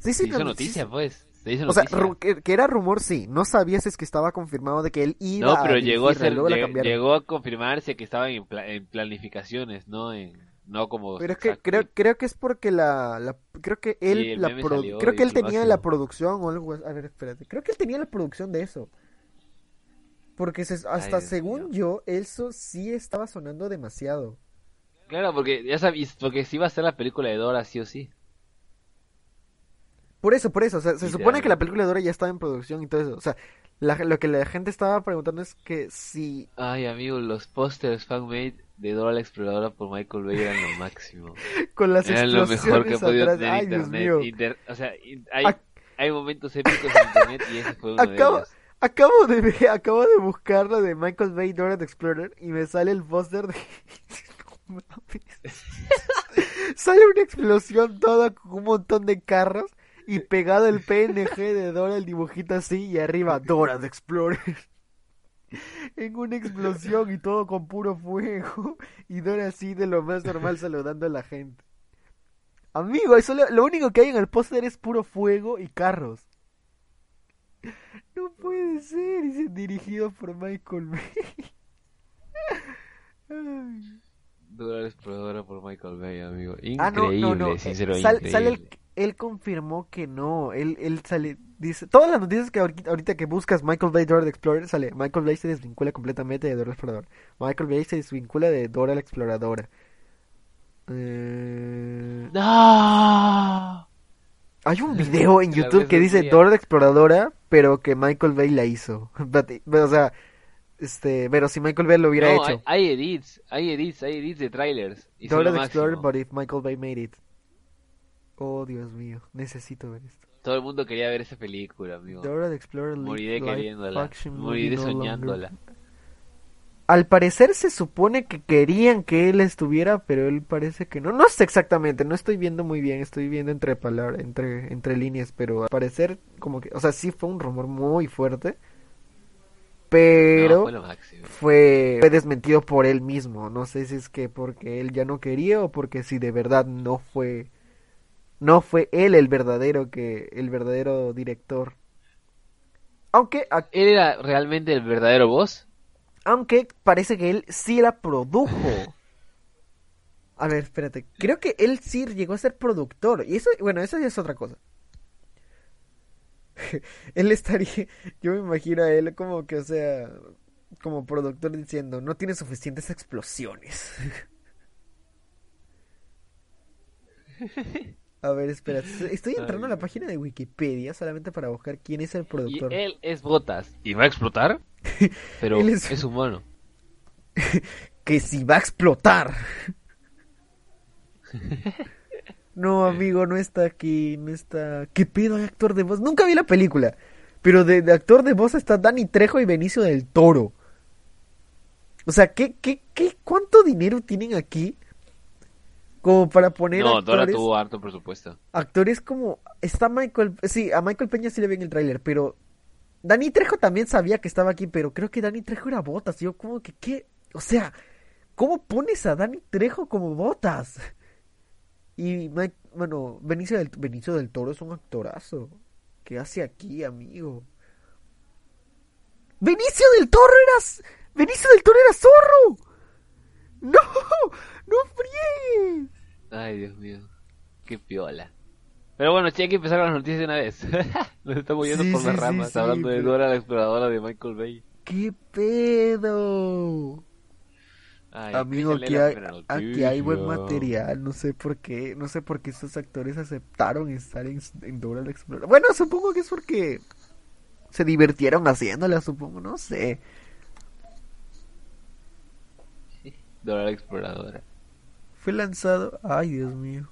Sí, 0.00 0.12
Se 0.12 0.24
sí, 0.24 0.28
hizo 0.30 0.38
no- 0.40 0.44
noticia, 0.46 0.84
sí- 0.84 0.88
pues. 0.90 1.26
Se 1.42 1.52
hizo 1.54 1.68
O 1.68 1.72
sea, 1.72 1.82
noticia. 1.84 2.14
que, 2.36 2.42
que 2.42 2.52
era 2.52 2.66
rumor, 2.68 3.00
sí. 3.00 3.26
No 3.28 3.44
sabías 3.44 3.84
es 3.86 3.96
que 3.96 4.04
estaba 4.04 4.30
confirmado 4.32 4.82
de 4.84 4.90
que 4.92 5.02
él 5.02 5.16
iba 5.18 5.46
No, 5.48 5.52
a 5.54 5.62
pero 5.64 5.78
llegó 5.78 6.08
a 6.08 6.14
ser, 6.14 6.32
luego 6.34 6.48
la 6.48 6.56
lle- 6.56 6.60
cambiaron. 6.62 6.90
llegó 6.92 7.14
a 7.14 7.24
confirmarse 7.26 7.96
que 7.96 8.04
estaban 8.04 8.30
en, 8.30 8.44
pla- 8.46 8.66
en 8.68 8.86
planificaciones, 8.86 9.88
no 9.88 10.12
en, 10.12 10.38
no 10.66 10.88
como 10.88 11.18
Pero 11.18 11.32
es 11.32 11.38
que 11.40 11.48
exacto. 11.48 11.62
creo, 11.70 11.82
creo 11.94 12.16
que 12.16 12.26
es 12.26 12.34
porque 12.34 12.70
la, 12.70 13.18
la- 13.18 13.36
creo 13.60 13.80
que 13.80 13.98
él, 14.00 14.18
Sí, 14.18 14.36
la 14.36 14.48
salió 14.50 14.98
creo 14.98 15.14
que 15.14 15.22
él 15.24 15.32
tenía 15.32 15.44
máximo. 15.60 15.64
la 15.66 15.82
producción 15.82 16.42
o 16.44 16.48
algo, 16.50 16.74
a 16.74 16.92
ver, 16.92 17.06
espérate, 17.06 17.44
creo 17.46 17.62
que 17.62 17.72
él 17.72 17.76
tenía 17.78 17.98
la 17.98 18.06
producción 18.06 18.52
de 18.52 18.62
eso. 18.62 18.88
Porque 20.36 20.64
se- 20.64 20.86
hasta 20.88 21.20
según 21.20 21.70
mío. 21.70 21.72
yo, 21.72 22.02
eso 22.06 22.52
sí 22.52 22.92
estaba 22.92 23.26
sonando 23.26 23.68
demasiado. 23.68 24.38
Claro, 25.08 25.34
porque 25.34 25.62
ya 25.64 25.78
sabías, 25.78 26.16
porque 26.18 26.44
si 26.44 26.56
iba 26.56 26.66
a 26.66 26.70
ser 26.70 26.84
la 26.84 26.96
película 26.96 27.28
de 27.28 27.36
Dora 27.36 27.64
sí 27.64 27.80
o 27.80 27.84
sí. 27.84 28.10
Por 30.22 30.32
eso, 30.32 30.50
por 30.50 30.64
eso, 30.64 30.78
o 30.78 30.80
sea, 30.80 30.96
se 30.96 31.10
supone 31.10 31.42
que 31.42 31.50
la 31.50 31.58
película 31.58 31.82
de 31.82 31.88
Dora 31.88 32.00
ya 32.00 32.10
estaba 32.10 32.30
en 32.30 32.38
producción 32.38 32.82
y 32.82 32.86
todo 32.86 33.00
eso. 33.02 33.14
O 33.14 33.20
sea, 33.20 33.36
la- 33.80 33.96
lo 34.04 34.18
que 34.18 34.28
la 34.28 34.46
gente 34.46 34.70
estaba 34.70 35.02
preguntando 35.02 35.42
es 35.42 35.54
que 35.56 35.90
si 35.90 36.48
Ay, 36.56 36.86
amigo, 36.86 37.18
los 37.18 37.46
pósters 37.48 38.06
fanmade 38.06 38.54
de 38.78 38.92
Dora 38.92 39.12
la 39.12 39.20
Exploradora 39.20 39.70
por 39.70 39.90
Michael 39.90 40.24
Bay 40.24 40.38
eran 40.40 40.62
lo 40.62 40.78
máximo. 40.78 41.34
con 41.74 41.92
las 41.92 42.08
Eran 42.08 42.32
lo 42.32 42.46
mejor 42.46 42.84
que 42.84 42.90
explosiones 42.94 43.34
atrás, 43.34 43.38
tener 43.38 43.52
ay 43.52 43.66
Dios 43.66 43.80
internet. 43.86 44.00
mío, 44.00 44.20
Inter- 44.22 44.58
o 44.68 44.74
sea, 44.74 44.92
hay, 45.32 45.44
Ac- 45.44 45.58
hay 45.98 46.10
momentos 46.12 46.54
épicos 46.56 46.84
en 46.94 47.06
internet 47.08 47.42
y 47.52 47.58
ese 47.58 47.74
fue 47.74 47.92
uno 47.94 48.02
Acabo, 48.02 48.36
de 48.36 48.42
ellos. 48.42 48.50
acabo 48.80 49.26
de 49.26 49.40
ver- 49.40 49.68
acabo 49.70 50.02
de 50.06 50.16
buscar 50.20 50.70
la 50.70 50.80
de 50.80 50.94
Michael 50.94 51.30
Bay 51.32 51.52
Dora 51.52 51.76
the 51.76 51.84
Explorer 51.84 52.32
y 52.40 52.46
me 52.46 52.64
sale 52.66 52.92
el 52.92 53.02
póster 53.02 53.48
de. 53.48 53.54
Sale 56.76 57.00
una 57.06 57.22
explosión 57.22 58.00
toda 58.00 58.30
con 58.30 58.54
un 58.54 58.64
montón 58.64 59.04
de 59.04 59.20
carros 59.20 59.70
y 60.06 60.20
pegado 60.20 60.66
el 60.66 60.80
PNG 60.80 61.36
de 61.36 61.72
Dora 61.72 61.96
el 61.96 62.04
dibujito 62.04 62.54
así 62.54 62.86
y 62.86 62.98
arriba 62.98 63.38
Dora 63.40 63.78
the 63.78 63.86
Explorer. 63.86 64.38
En 65.96 66.16
una 66.16 66.36
explosión 66.36 67.12
y 67.12 67.18
todo 67.18 67.46
con 67.46 67.68
puro 67.68 67.94
fuego 67.96 68.78
y 69.08 69.20
Dora 69.20 69.48
así 69.48 69.74
de 69.74 69.86
lo 69.86 70.02
más 70.02 70.24
normal 70.24 70.56
saludando 70.58 71.04
a 71.04 71.10
la 71.10 71.22
gente. 71.22 71.62
Amigo, 72.72 73.16
eso 73.16 73.34
lo, 73.34 73.48
lo 73.50 73.62
único 73.64 73.90
que 73.90 74.00
hay 74.00 74.08
en 74.08 74.16
el 74.16 74.28
póster 74.28 74.64
es 74.64 74.78
puro 74.78 75.04
fuego 75.04 75.58
y 75.58 75.68
carros. 75.68 76.26
No 78.16 78.32
puede 78.32 78.80
ser, 78.80 79.22
dice 79.24 79.48
dirigido 79.50 80.10
por 80.10 80.34
Michael 80.34 80.86
Bay. 80.86 81.00
Ay. 83.28 84.00
Dora 84.48 84.86
Exploradora 84.86 85.42
por 85.44 85.62
Michael 85.64 85.98
Bay, 85.98 86.20
amigo. 86.20 86.56
Ah, 86.78 86.90
no, 86.90 87.04
Increíble, 87.04 87.20
no, 87.20 87.34
no. 87.34 87.58
sincero, 87.58 87.94
eh, 87.94 88.02
sal- 88.02 88.16
increíble. 88.16 88.30
sale 88.32 88.48
el- 88.48 88.68
él 88.96 89.16
confirmó 89.16 89.88
que 89.90 90.06
no. 90.06 90.52
Él, 90.52 90.76
él 90.80 91.00
sale, 91.04 91.38
dice, 91.58 91.86
todas 91.86 92.10
las 92.10 92.20
noticias 92.20 92.50
que 92.50 92.60
ahorita, 92.60 92.90
ahorita 92.90 93.14
que 93.16 93.26
buscas 93.26 93.62
Michael 93.62 93.92
Bay 93.92 94.04
Dora 94.04 94.22
the 94.22 94.28
Explorer 94.30 94.68
sale, 94.68 94.90
Michael 94.94 95.24
Bay 95.24 95.36
se 95.36 95.48
desvincula 95.48 95.92
completamente 95.92 96.46
de 96.48 96.54
Dora 96.54 96.68
la 96.68 96.74
Exploradora. 96.74 97.08
Michael 97.40 97.68
Bay 97.70 97.84
se 97.84 97.96
desvincula 97.96 98.50
de 98.50 98.68
Dora 98.68 98.94
la 98.94 99.00
Exploradora. 99.00 99.68
Eh, 100.88 102.28
¡No! 102.32 103.88
Hay 104.64 104.80
un 104.80 104.96
video 104.96 105.40
en 105.42 105.52
YouTube 105.54 105.88
que 105.88 105.98
dice. 105.98 106.22
Dora 106.24 106.50
la 106.50 106.56
Exploradora, 106.56 107.32
pero 107.48 107.78
que 107.80 107.94
Michael 107.96 108.32
Bay 108.32 108.50
la 108.50 108.64
hizo. 108.64 109.10
O 109.66 109.88
sea, 109.88 110.12
este, 110.78 111.30
pero 111.30 111.48
si 111.48 111.60
Michael 111.60 111.86
Bay 111.88 111.98
lo 111.98 112.08
hubiera 112.10 112.34
No, 112.34 112.42
hecho. 112.44 112.62
hay, 112.66 112.88
hay 112.88 112.92
edits, 112.92 113.40
hay 113.50 113.70
edits, 113.72 114.02
hay 114.02 114.18
edits 114.18 114.38
de 114.40 114.50
trailers. 114.50 115.08
Y 115.18 115.28
Dora 115.28 115.52
the 115.52 115.58
Explorer, 115.58 115.96
máximo. 115.96 116.02
but 116.02 116.16
if 116.16 116.32
Michael 116.32 116.62
Bay 116.62 116.76
made 116.76 117.00
it. 117.00 117.14
Oh, 118.44 118.66
Dios 118.66 118.92
mío, 118.92 119.20
necesito 119.32 119.90
ver 119.90 120.02
esto. 120.04 120.26
Todo 120.42 120.56
el 120.56 120.62
mundo 120.62 120.84
quería 120.84 121.08
ver 121.08 121.20
esa 121.20 121.36
película, 121.36 121.94
amigo. 121.94 122.22
Dora 122.22 122.48
the 122.48 122.56
Explorer 122.56 122.96
Moriré 122.96 123.40
queriéndola. 123.40 124.10
Moriré 124.32 124.76
no 124.76 124.82
longer. 124.82 124.94
soñándola. 124.94 125.52
Al 126.88 127.06
parecer 127.06 127.54
se 127.54 127.70
supone 127.70 128.24
que 128.24 128.42
querían 128.42 129.04
que 129.04 129.30
él 129.30 129.40
estuviera, 129.40 130.04
pero 130.04 130.26
él 130.26 130.42
parece 130.42 130.88
que 130.88 131.00
no. 131.00 131.12
No 131.12 131.28
sé 131.28 131.44
exactamente, 131.44 132.04
no 132.04 132.16
estoy 132.16 132.36
viendo 132.36 132.64
muy 132.64 132.80
bien, 132.80 133.00
estoy 133.00 133.28
viendo 133.28 133.52
entre 133.52 133.76
palabras, 133.76 134.20
entre, 134.20 134.72
entre 134.72 134.96
líneas, 134.96 135.32
pero 135.32 135.62
al 135.62 135.68
parecer 135.68 136.18
como 136.40 136.60
que, 136.60 136.70
o 136.74 136.80
sea, 136.80 136.90
sí 136.90 137.12
fue 137.12 137.30
un 137.30 137.38
rumor 137.38 137.68
muy 137.68 138.08
fuerte, 138.08 138.58
pero 139.88 140.66
fue, 141.22 141.98
fue 142.00 142.10
desmentido 142.10 142.60
por 142.60 142.86
él 142.86 143.00
mismo. 143.00 143.48
No 143.48 143.64
sé 143.66 143.86
si 143.86 143.94
es 143.94 144.08
que 144.08 144.28
porque 144.28 144.80
él 144.80 144.92
ya 144.92 145.04
no 145.04 145.20
quería 145.20 145.62
o 145.62 145.70
porque 145.70 146.02
si 146.02 146.18
de 146.18 146.32
verdad 146.32 146.66
no 146.66 146.98
fue, 146.98 147.46
no 148.42 148.60
fue 148.60 148.88
él 148.92 149.14
el 149.14 149.28
verdadero 149.28 149.90
que, 149.90 150.28
el 150.32 150.50
verdadero 150.50 151.12
director. 151.12 151.74
Aunque, 153.12 153.46
a- 153.50 153.68
¿Él 153.72 153.88
era 153.88 154.16
realmente 154.20 154.72
el 154.72 154.82
verdadero 154.82 155.28
boss? 155.28 155.66
aunque 156.24 156.68
parece 156.84 157.16
que 157.18 157.30
él 157.30 157.44
sí 157.48 157.80
la 157.80 158.00
produjo. 158.00 158.94
A 160.36 160.46
ver, 160.48 160.64
espérate. 160.64 161.06
Creo 161.18 161.40
que 161.40 161.54
él 161.58 161.78
sí 161.80 162.04
llegó 162.06 162.34
a 162.34 162.38
ser 162.38 162.56
productor. 162.58 163.24
Y 163.26 163.36
eso, 163.36 163.50
bueno, 163.60 163.80
eso 163.82 163.98
ya 163.98 164.06
es 164.06 164.18
otra 164.18 164.34
cosa. 164.34 164.56
él 167.14 167.32
estaría, 167.32 167.86
yo 168.20 168.32
me 168.32 168.38
imagino 168.38 168.82
a 168.82 168.92
él 168.92 169.14
como 169.14 169.46
que, 169.46 169.56
o 169.56 169.64
sea, 169.64 170.10
como 170.82 171.06
productor 171.06 171.52
diciendo, 171.56 172.00
no 172.00 172.16
tiene 172.16 172.34
suficientes 172.34 172.90
explosiones. 172.90 173.92
A 178.22 178.30
ver, 178.32 178.50
espera. 178.50 178.80
Estoy 179.10 179.34
entrando 179.36 179.66
a 179.66 179.70
la 179.70 179.78
página 179.78 180.06
de 180.06 180.16
Wikipedia 180.16 180.94
solamente 180.94 181.32
para 181.32 181.48
buscar 181.48 181.78
quién 181.80 182.00
es 182.00 182.14
el 182.14 182.22
Y 182.22 182.24
productor. 182.24 182.72
él 182.72 182.98
es 183.02 183.22
Botas. 183.22 183.78
¿Y 183.82 183.94
va 183.94 184.04
a 184.04 184.06
explotar? 184.06 184.60
Pero 185.40 185.68
es... 185.68 185.90
es- 185.90 186.04
humano. 186.04 186.42
que 188.04 188.20
si 188.20 188.44
va 188.44 188.56
a 188.56 188.58
explotar. 188.58 189.34
No, 192.54 192.84
amigo, 192.86 193.26
no 193.26 193.36
está 193.36 193.64
aquí, 193.64 194.16
no 194.18 194.30
está. 194.32 194.86
¿Qué 194.92 195.06
pedo 195.06 195.36
hay 195.36 195.44
actor 195.44 195.74
de 195.74 195.84
voz? 195.84 196.00
Nunca 196.00 196.26
vi 196.26 196.34
la 196.34 196.44
película, 196.44 196.96
pero 197.40 197.64
de, 197.64 197.80
de 197.82 197.92
actor 197.92 198.22
de 198.22 198.34
voz 198.34 198.54
está 198.54 198.76
Danny 198.76 199.06
Trejo 199.06 199.40
y 199.40 199.46
Benicio 199.46 199.82
del 199.82 200.06
Toro. 200.06 200.52
O 202.04 202.12
sea, 202.12 202.32
¿qué, 202.34 202.54
qué, 202.60 202.82
qué, 202.94 203.16
cuánto 203.24 203.62
dinero 203.62 204.00
tienen 204.00 204.34
aquí? 204.34 204.76
Como 206.02 206.28
para 206.28 206.50
poner 206.50 206.82
No, 206.82 207.00
Dora 207.00 207.22
actores, 207.22 207.36
tuvo 207.36 207.56
harto 207.56 207.80
presupuesto. 207.80 208.38
actores 208.52 209.00
como 209.00 209.38
está 209.62 209.88
Michael, 209.88 210.34
sí, 210.42 210.70
a 210.72 210.82
Michael 210.82 211.08
Peña 211.08 211.30
sí 211.30 211.40
le 211.40 211.46
vi 211.46 211.54
en 211.54 211.62
el 211.62 211.70
tráiler, 211.70 212.02
pero 212.02 212.36
Danny 213.02 213.30
Trejo 213.30 213.56
también 213.56 213.86
sabía 213.86 214.18
que 214.18 214.28
estaba 214.28 214.50
aquí, 214.50 214.66
pero 214.66 214.92
creo 214.92 215.10
que 215.10 215.22
Danny 215.22 215.42
Trejo 215.42 215.68
era 215.68 215.80
botas, 215.80 216.18
yo 216.18 216.34
como 216.34 216.60
que 216.60 216.72
qué, 216.72 217.06
o 217.32 217.40
sea, 217.40 217.72
¿Cómo 218.34 218.64
pones 218.64 219.04
a 219.06 219.14
Dani 219.14 219.40
Trejo 219.50 219.88
como 219.88 220.14
botas? 220.14 220.78
Y 221.96 222.28
Mike, 222.30 222.56
bueno, 222.74 223.18
Benicio 223.22 223.58
del, 223.58 223.70
Benicio 223.76 224.14
del 224.14 224.30
Toro 224.30 224.52
es 224.52 224.60
un 224.62 224.72
actorazo. 224.72 225.50
¿Qué 226.04 226.18
hace 226.18 226.42
aquí, 226.42 226.82
amigo? 226.82 227.44
Benicio 229.40 229.86
del 229.98 230.08
Toro 230.08 230.32
era... 230.32 230.86
Benicio 231.14 231.50
del 231.50 231.62
Toro 231.62 231.78
era 231.84 231.94
zorro. 231.94 232.71
No, 233.62 233.80
no 234.66 234.76
fríes. 234.96 235.88
Ay, 236.30 236.58
Dios 236.58 236.76
mío. 236.76 236.98
Qué 237.64 237.78
piola. 237.78 238.32
Pero 238.96 239.12
bueno, 239.12 239.30
che, 239.30 239.42
hay 239.44 239.48
que 239.48 239.56
empezar 239.56 239.78
con 239.78 239.86
las 239.86 239.94
noticias 239.96 240.18
de 240.18 240.24
una 240.24 240.36
vez. 240.36 240.64
Nos 241.24 241.36
estamos 241.36 241.66
yendo 241.66 241.84
Sí, 241.84 241.92
por 241.92 242.02
las 242.02 242.14
sí, 242.14 242.20
ramas 242.20 242.52
sí, 242.52 242.58
hablando 242.58 242.88
de 242.88 243.02
Dora 243.02 243.28
la 243.28 243.36
exploradora 243.36 243.88
de 243.88 244.00
Michael 244.00 244.34
Bay. 244.34 244.64
¿Qué 244.84 245.12
pedo? 245.32 247.04
Ay, 248.10 248.34
Amigo, 248.34 248.74
aquí 248.74 248.96
hay, 248.96 249.16
aquí 249.48 249.84
hay 249.84 250.00
buen 250.02 250.26
material, 250.26 251.02
no 251.02 251.12
sé 251.12 251.32
por 251.32 251.56
qué, 251.58 251.94
no 251.96 252.08
sé 252.08 252.20
por 252.20 252.42
qué 252.42 252.50
estos 252.50 252.76
actores 252.76 253.16
aceptaron 253.16 253.88
estar 253.88 254.26
en, 254.26 254.40
en 254.62 254.80
Dora 254.80 255.00
la 255.02 255.10
Exploradora. 255.10 255.48
Bueno, 255.48 255.68
supongo 255.74 256.12
que 256.12 256.20
es 256.20 256.28
porque 256.28 256.80
se 257.70 257.84
divirtieron 257.84 258.46
haciéndola, 258.46 259.00
supongo, 259.00 259.40
no 259.40 259.56
sé. 259.56 260.00
Dora 263.42 263.64
la 263.64 263.70
exploradora. 263.70 264.42
Fue 265.16 265.32
lanzado, 265.32 266.00
ay 266.02 266.30
Dios 266.30 266.54
mío. 266.54 266.88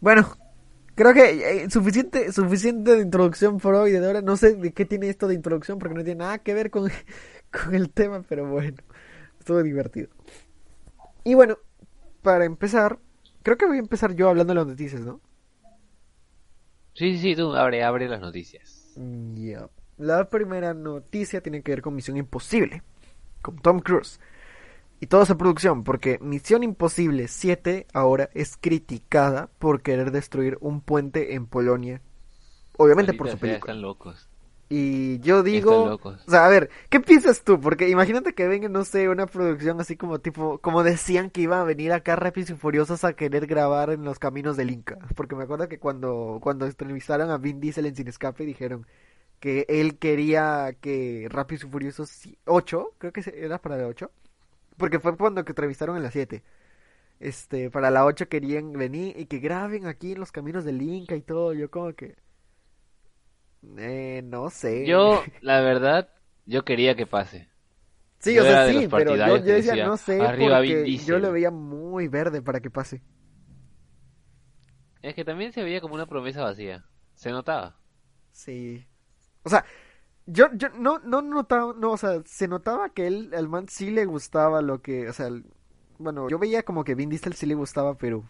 Bueno, 0.00 0.28
creo 0.94 1.14
que 1.14 1.62
eh, 1.62 1.70
suficiente, 1.70 2.32
suficiente 2.32 2.96
de 2.96 3.02
introducción 3.02 3.58
por 3.58 3.74
hoy 3.74 3.92
de 3.92 4.00
Dora. 4.00 4.22
No 4.22 4.36
sé 4.36 4.54
de 4.54 4.72
qué 4.72 4.84
tiene 4.84 5.08
esto 5.08 5.28
de 5.28 5.34
introducción 5.34 5.78
porque 5.78 5.94
no 5.94 6.04
tiene 6.04 6.20
nada 6.20 6.38
que 6.38 6.54
ver 6.54 6.70
con, 6.70 6.90
con 7.50 7.74
el 7.74 7.90
tema, 7.90 8.22
pero 8.28 8.46
bueno, 8.48 8.76
estuvo 9.38 9.62
divertido. 9.62 10.08
Y 11.24 11.34
bueno, 11.34 11.58
para 12.22 12.44
empezar, 12.44 12.98
creo 13.42 13.56
que 13.56 13.66
voy 13.66 13.76
a 13.76 13.80
empezar 13.80 14.14
yo 14.14 14.28
hablando 14.28 14.52
de 14.52 14.60
las 14.60 14.66
noticias, 14.66 15.02
¿no? 15.02 15.20
Sí, 16.94 17.12
sí, 17.12 17.18
sí, 17.18 17.36
tú 17.36 17.54
abre, 17.54 17.84
abre 17.84 18.08
las 18.08 18.20
noticias. 18.20 18.92
Ya. 19.34 19.68
La 19.98 20.28
primera 20.28 20.74
noticia 20.74 21.40
tiene 21.40 21.62
que 21.62 21.72
ver 21.72 21.82
con 21.82 21.94
Misión 21.94 22.16
Imposible, 22.16 22.82
con 23.40 23.58
Tom 23.58 23.80
Cruise. 23.80 24.20
Y 25.00 25.06
toda 25.06 25.26
su 25.26 25.36
producción, 25.36 25.84
porque 25.84 26.18
Misión 26.20 26.64
Imposible 26.64 27.28
7 27.28 27.86
ahora 27.92 28.30
es 28.34 28.56
criticada 28.56 29.48
por 29.58 29.80
querer 29.80 30.10
destruir 30.10 30.58
un 30.60 30.80
puente 30.80 31.34
en 31.34 31.46
Polonia. 31.46 32.00
Obviamente 32.76 33.14
por 33.14 33.30
su 33.30 33.38
película. 33.38 33.72
Están 33.72 33.82
locos. 33.82 34.28
Y 34.70 35.18
yo 35.20 35.42
digo, 35.42 35.98
o 36.02 36.30
sea, 36.30 36.44
a 36.44 36.48
ver, 36.48 36.68
¿qué 36.90 37.00
piensas 37.00 37.42
tú? 37.42 37.58
Porque 37.58 37.88
imagínate 37.88 38.34
que 38.34 38.46
venga, 38.46 38.68
no 38.68 38.84
sé, 38.84 39.08
una 39.08 39.26
producción 39.26 39.80
así 39.80 39.96
como 39.96 40.18
tipo, 40.18 40.58
como 40.58 40.82
decían 40.82 41.30
que 41.30 41.40
iban 41.40 41.60
a 41.60 41.64
venir 41.64 41.92
acá 41.92 42.16
Rápidos 42.16 42.50
y 42.50 42.54
Furiosos 42.54 43.02
a 43.04 43.14
querer 43.14 43.46
grabar 43.46 43.90
en 43.90 44.04
los 44.04 44.18
caminos 44.18 44.58
del 44.58 44.70
Inca. 44.70 44.98
Porque 45.16 45.36
me 45.36 45.44
acuerdo 45.44 45.68
que 45.68 45.78
cuando, 45.78 46.38
cuando 46.42 46.66
entrevistaron 46.66 47.30
a 47.30 47.38
Vin 47.38 47.60
Diesel 47.60 47.86
en 47.86 47.96
Sin 47.96 48.08
Escape 48.08 48.44
dijeron 48.44 48.86
que 49.40 49.64
él 49.68 49.96
quería 49.96 50.76
que 50.78 51.28
Rápidos 51.30 51.64
y 51.64 51.68
Furiosos 51.68 52.28
8, 52.44 52.94
creo 52.98 53.12
que 53.12 53.22
era 53.34 53.58
para 53.58 53.78
la 53.78 53.86
8, 53.86 54.10
porque 54.78 55.00
fue 55.00 55.16
cuando 55.16 55.44
que 55.44 55.52
entrevistaron 55.52 55.96
en 55.96 56.02
la 56.02 56.10
7. 56.10 56.42
Este, 57.20 57.70
para 57.70 57.90
la 57.90 58.04
8 58.04 58.28
querían 58.28 58.72
venir 58.72 59.18
y 59.18 59.26
que 59.26 59.38
graben 59.38 59.86
aquí 59.86 60.12
en 60.12 60.20
los 60.20 60.32
caminos 60.32 60.64
del 60.64 60.80
Inca 60.82 61.16
y 61.16 61.22
todo. 61.22 61.52
Yo 61.52 61.70
como 61.70 61.92
que... 61.94 62.16
Eh, 63.76 64.22
no 64.24 64.50
sé. 64.50 64.86
Yo, 64.86 65.22
la 65.42 65.60
verdad, 65.60 66.08
yo 66.46 66.64
quería 66.64 66.94
que 66.94 67.06
pase. 67.06 67.48
Sí, 68.20 68.34
Yo 68.34 68.42
o 68.42 68.44
sea, 68.44 68.68
sí, 68.68 68.88
pero 68.88 69.14
yo, 69.16 69.38
decía, 69.38 69.54
decía, 69.54 69.86
no 69.86 69.96
sé, 69.96 70.20
"Arriba 70.20 70.60
Vin 70.60 70.72
porque 70.72 70.82
Diesel". 70.82 71.06
yo 71.06 71.18
lo 71.20 71.32
veía 71.32 71.50
muy 71.50 72.08
verde 72.08 72.42
para 72.42 72.60
que 72.60 72.70
pase. 72.70 73.02
Es 75.02 75.14
que 75.14 75.24
también 75.24 75.52
se 75.52 75.62
veía 75.62 75.80
como 75.80 75.94
una 75.94 76.06
promesa 76.06 76.42
vacía. 76.42 76.84
Se 77.14 77.30
notaba. 77.30 77.76
Sí. 78.32 78.86
O 79.44 79.48
sea, 79.48 79.64
yo, 80.28 80.48
yo 80.54 80.68
no, 80.70 80.98
no 81.00 81.22
notaba, 81.22 81.74
no, 81.78 81.92
o 81.92 81.96
sea, 81.96 82.22
se 82.26 82.48
notaba 82.48 82.90
que 82.90 83.06
él, 83.06 83.32
al 83.34 83.48
man 83.48 83.68
sí 83.68 83.90
le 83.90 84.04
gustaba 84.06 84.62
lo 84.62 84.82
que, 84.82 85.08
o 85.08 85.12
sea, 85.12 85.28
bueno, 85.98 86.28
yo 86.28 86.38
veía 86.38 86.62
como 86.64 86.84
que 86.84 86.94
Vin 86.94 87.10
Diesel 87.10 87.34
sí 87.34 87.46
le 87.46 87.54
gustaba, 87.54 87.96
pero, 87.98 88.24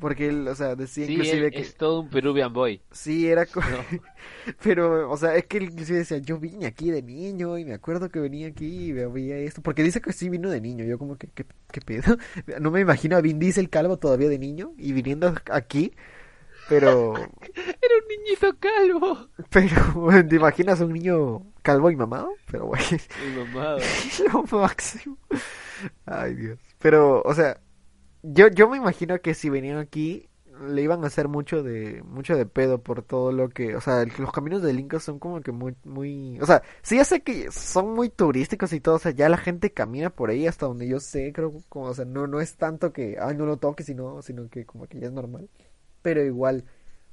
porque 0.00 0.28
él, 0.28 0.48
o 0.48 0.54
sea, 0.54 0.76
decía 0.76 1.04
Sí, 1.04 1.06
inclusive 1.06 1.52
él 1.52 1.52
que, 1.52 1.62
es 1.62 1.76
todo 1.76 2.00
un 2.00 2.08
Peruvian 2.10 2.52
boy. 2.52 2.82
sí, 2.90 3.28
era 3.28 3.46
co- 3.46 3.60
¿no? 3.64 3.86
Pero, 4.62 5.10
o 5.10 5.16
sea, 5.16 5.36
es 5.36 5.46
que 5.46 5.58
él 5.58 5.64
inclusive 5.64 5.98
decía, 6.00 6.18
yo 6.18 6.38
vine 6.38 6.66
aquí 6.66 6.90
de 6.90 7.02
niño 7.02 7.58
y 7.58 7.64
me 7.64 7.74
acuerdo 7.74 8.08
que 8.10 8.20
venía 8.20 8.48
aquí 8.48 8.88
y 8.88 8.92
veía 8.92 9.36
esto, 9.38 9.62
porque 9.62 9.82
dice 9.82 10.00
que 10.00 10.12
sí 10.12 10.30
vino 10.30 10.50
de 10.50 10.60
niño, 10.60 10.84
yo 10.84 10.98
como 10.98 11.16
que, 11.18 11.28
¿qué, 11.28 11.46
qué 11.72 11.80
pedo? 11.80 12.16
No 12.60 12.70
me 12.70 12.80
imagino 12.80 13.16
a 13.16 13.20
Vin 13.22 13.38
Diesel 13.38 13.70
calvo 13.70 13.98
todavía 13.98 14.28
de 14.28 14.38
niño 14.38 14.74
y 14.78 14.92
viniendo 14.92 15.34
aquí, 15.50 15.94
pero, 16.66 17.14
Era 17.54 17.94
un 18.02 18.08
niñito 18.08 18.56
calvo. 18.58 19.28
pero, 19.50 20.26
¿te 20.28 20.36
imaginas 20.36 20.80
un 20.80 20.92
niño 20.92 21.42
calvo 21.62 21.90
y 21.90 21.96
mamado? 21.96 22.30
Pero, 22.50 22.66
güey, 22.66 22.82
Y 23.26 23.36
mamado. 23.38 23.78
lo 24.32 24.58
máximo. 24.58 25.18
Ay, 26.06 26.34
Dios. 26.34 26.58
Pero, 26.78 27.22
o 27.22 27.34
sea, 27.34 27.60
yo, 28.22 28.48
yo 28.48 28.68
me 28.68 28.76
imagino 28.78 29.20
que 29.20 29.34
si 29.34 29.50
venían 29.50 29.78
aquí 29.78 30.28
le 30.68 30.82
iban 30.82 31.02
a 31.02 31.08
hacer 31.08 31.26
mucho 31.28 31.64
de 31.64 32.02
mucho 32.04 32.36
de 32.36 32.46
pedo 32.46 32.80
por 32.82 33.02
todo 33.02 33.32
lo 33.32 33.48
que, 33.48 33.74
o 33.74 33.80
sea, 33.80 34.02
el- 34.02 34.12
los 34.18 34.32
caminos 34.32 34.62
del 34.62 34.78
Inca 34.78 35.00
son 35.00 35.18
como 35.18 35.40
que 35.40 35.50
muy 35.52 35.74
muy, 35.84 36.38
o 36.40 36.46
sea, 36.46 36.62
sí 36.82 36.96
ya 36.96 37.04
sé 37.04 37.22
que 37.24 37.50
son 37.50 37.92
muy 37.94 38.08
turísticos 38.08 38.72
y 38.72 38.80
todo, 38.80 38.94
o 38.96 38.98
sea, 39.00 39.10
ya 39.12 39.28
la 39.28 39.36
gente 39.36 39.72
camina 39.72 40.10
por 40.10 40.30
ahí 40.30 40.46
hasta 40.46 40.66
donde 40.66 40.86
yo 40.88 41.00
sé, 41.00 41.32
creo 41.32 41.52
como, 41.68 41.86
o 41.86 41.94
sea, 41.94 42.04
no 42.04 42.28
no 42.28 42.40
es 42.40 42.56
tanto 42.56 42.92
que 42.92 43.16
ay, 43.20 43.36
no 43.36 43.46
lo 43.46 43.56
toques, 43.56 43.86
sino 43.86 44.22
sino 44.22 44.48
que 44.48 44.64
como 44.64 44.86
que 44.86 45.00
ya 45.00 45.08
es 45.08 45.12
normal. 45.12 45.48
Pero 46.04 46.22
igual 46.22 46.64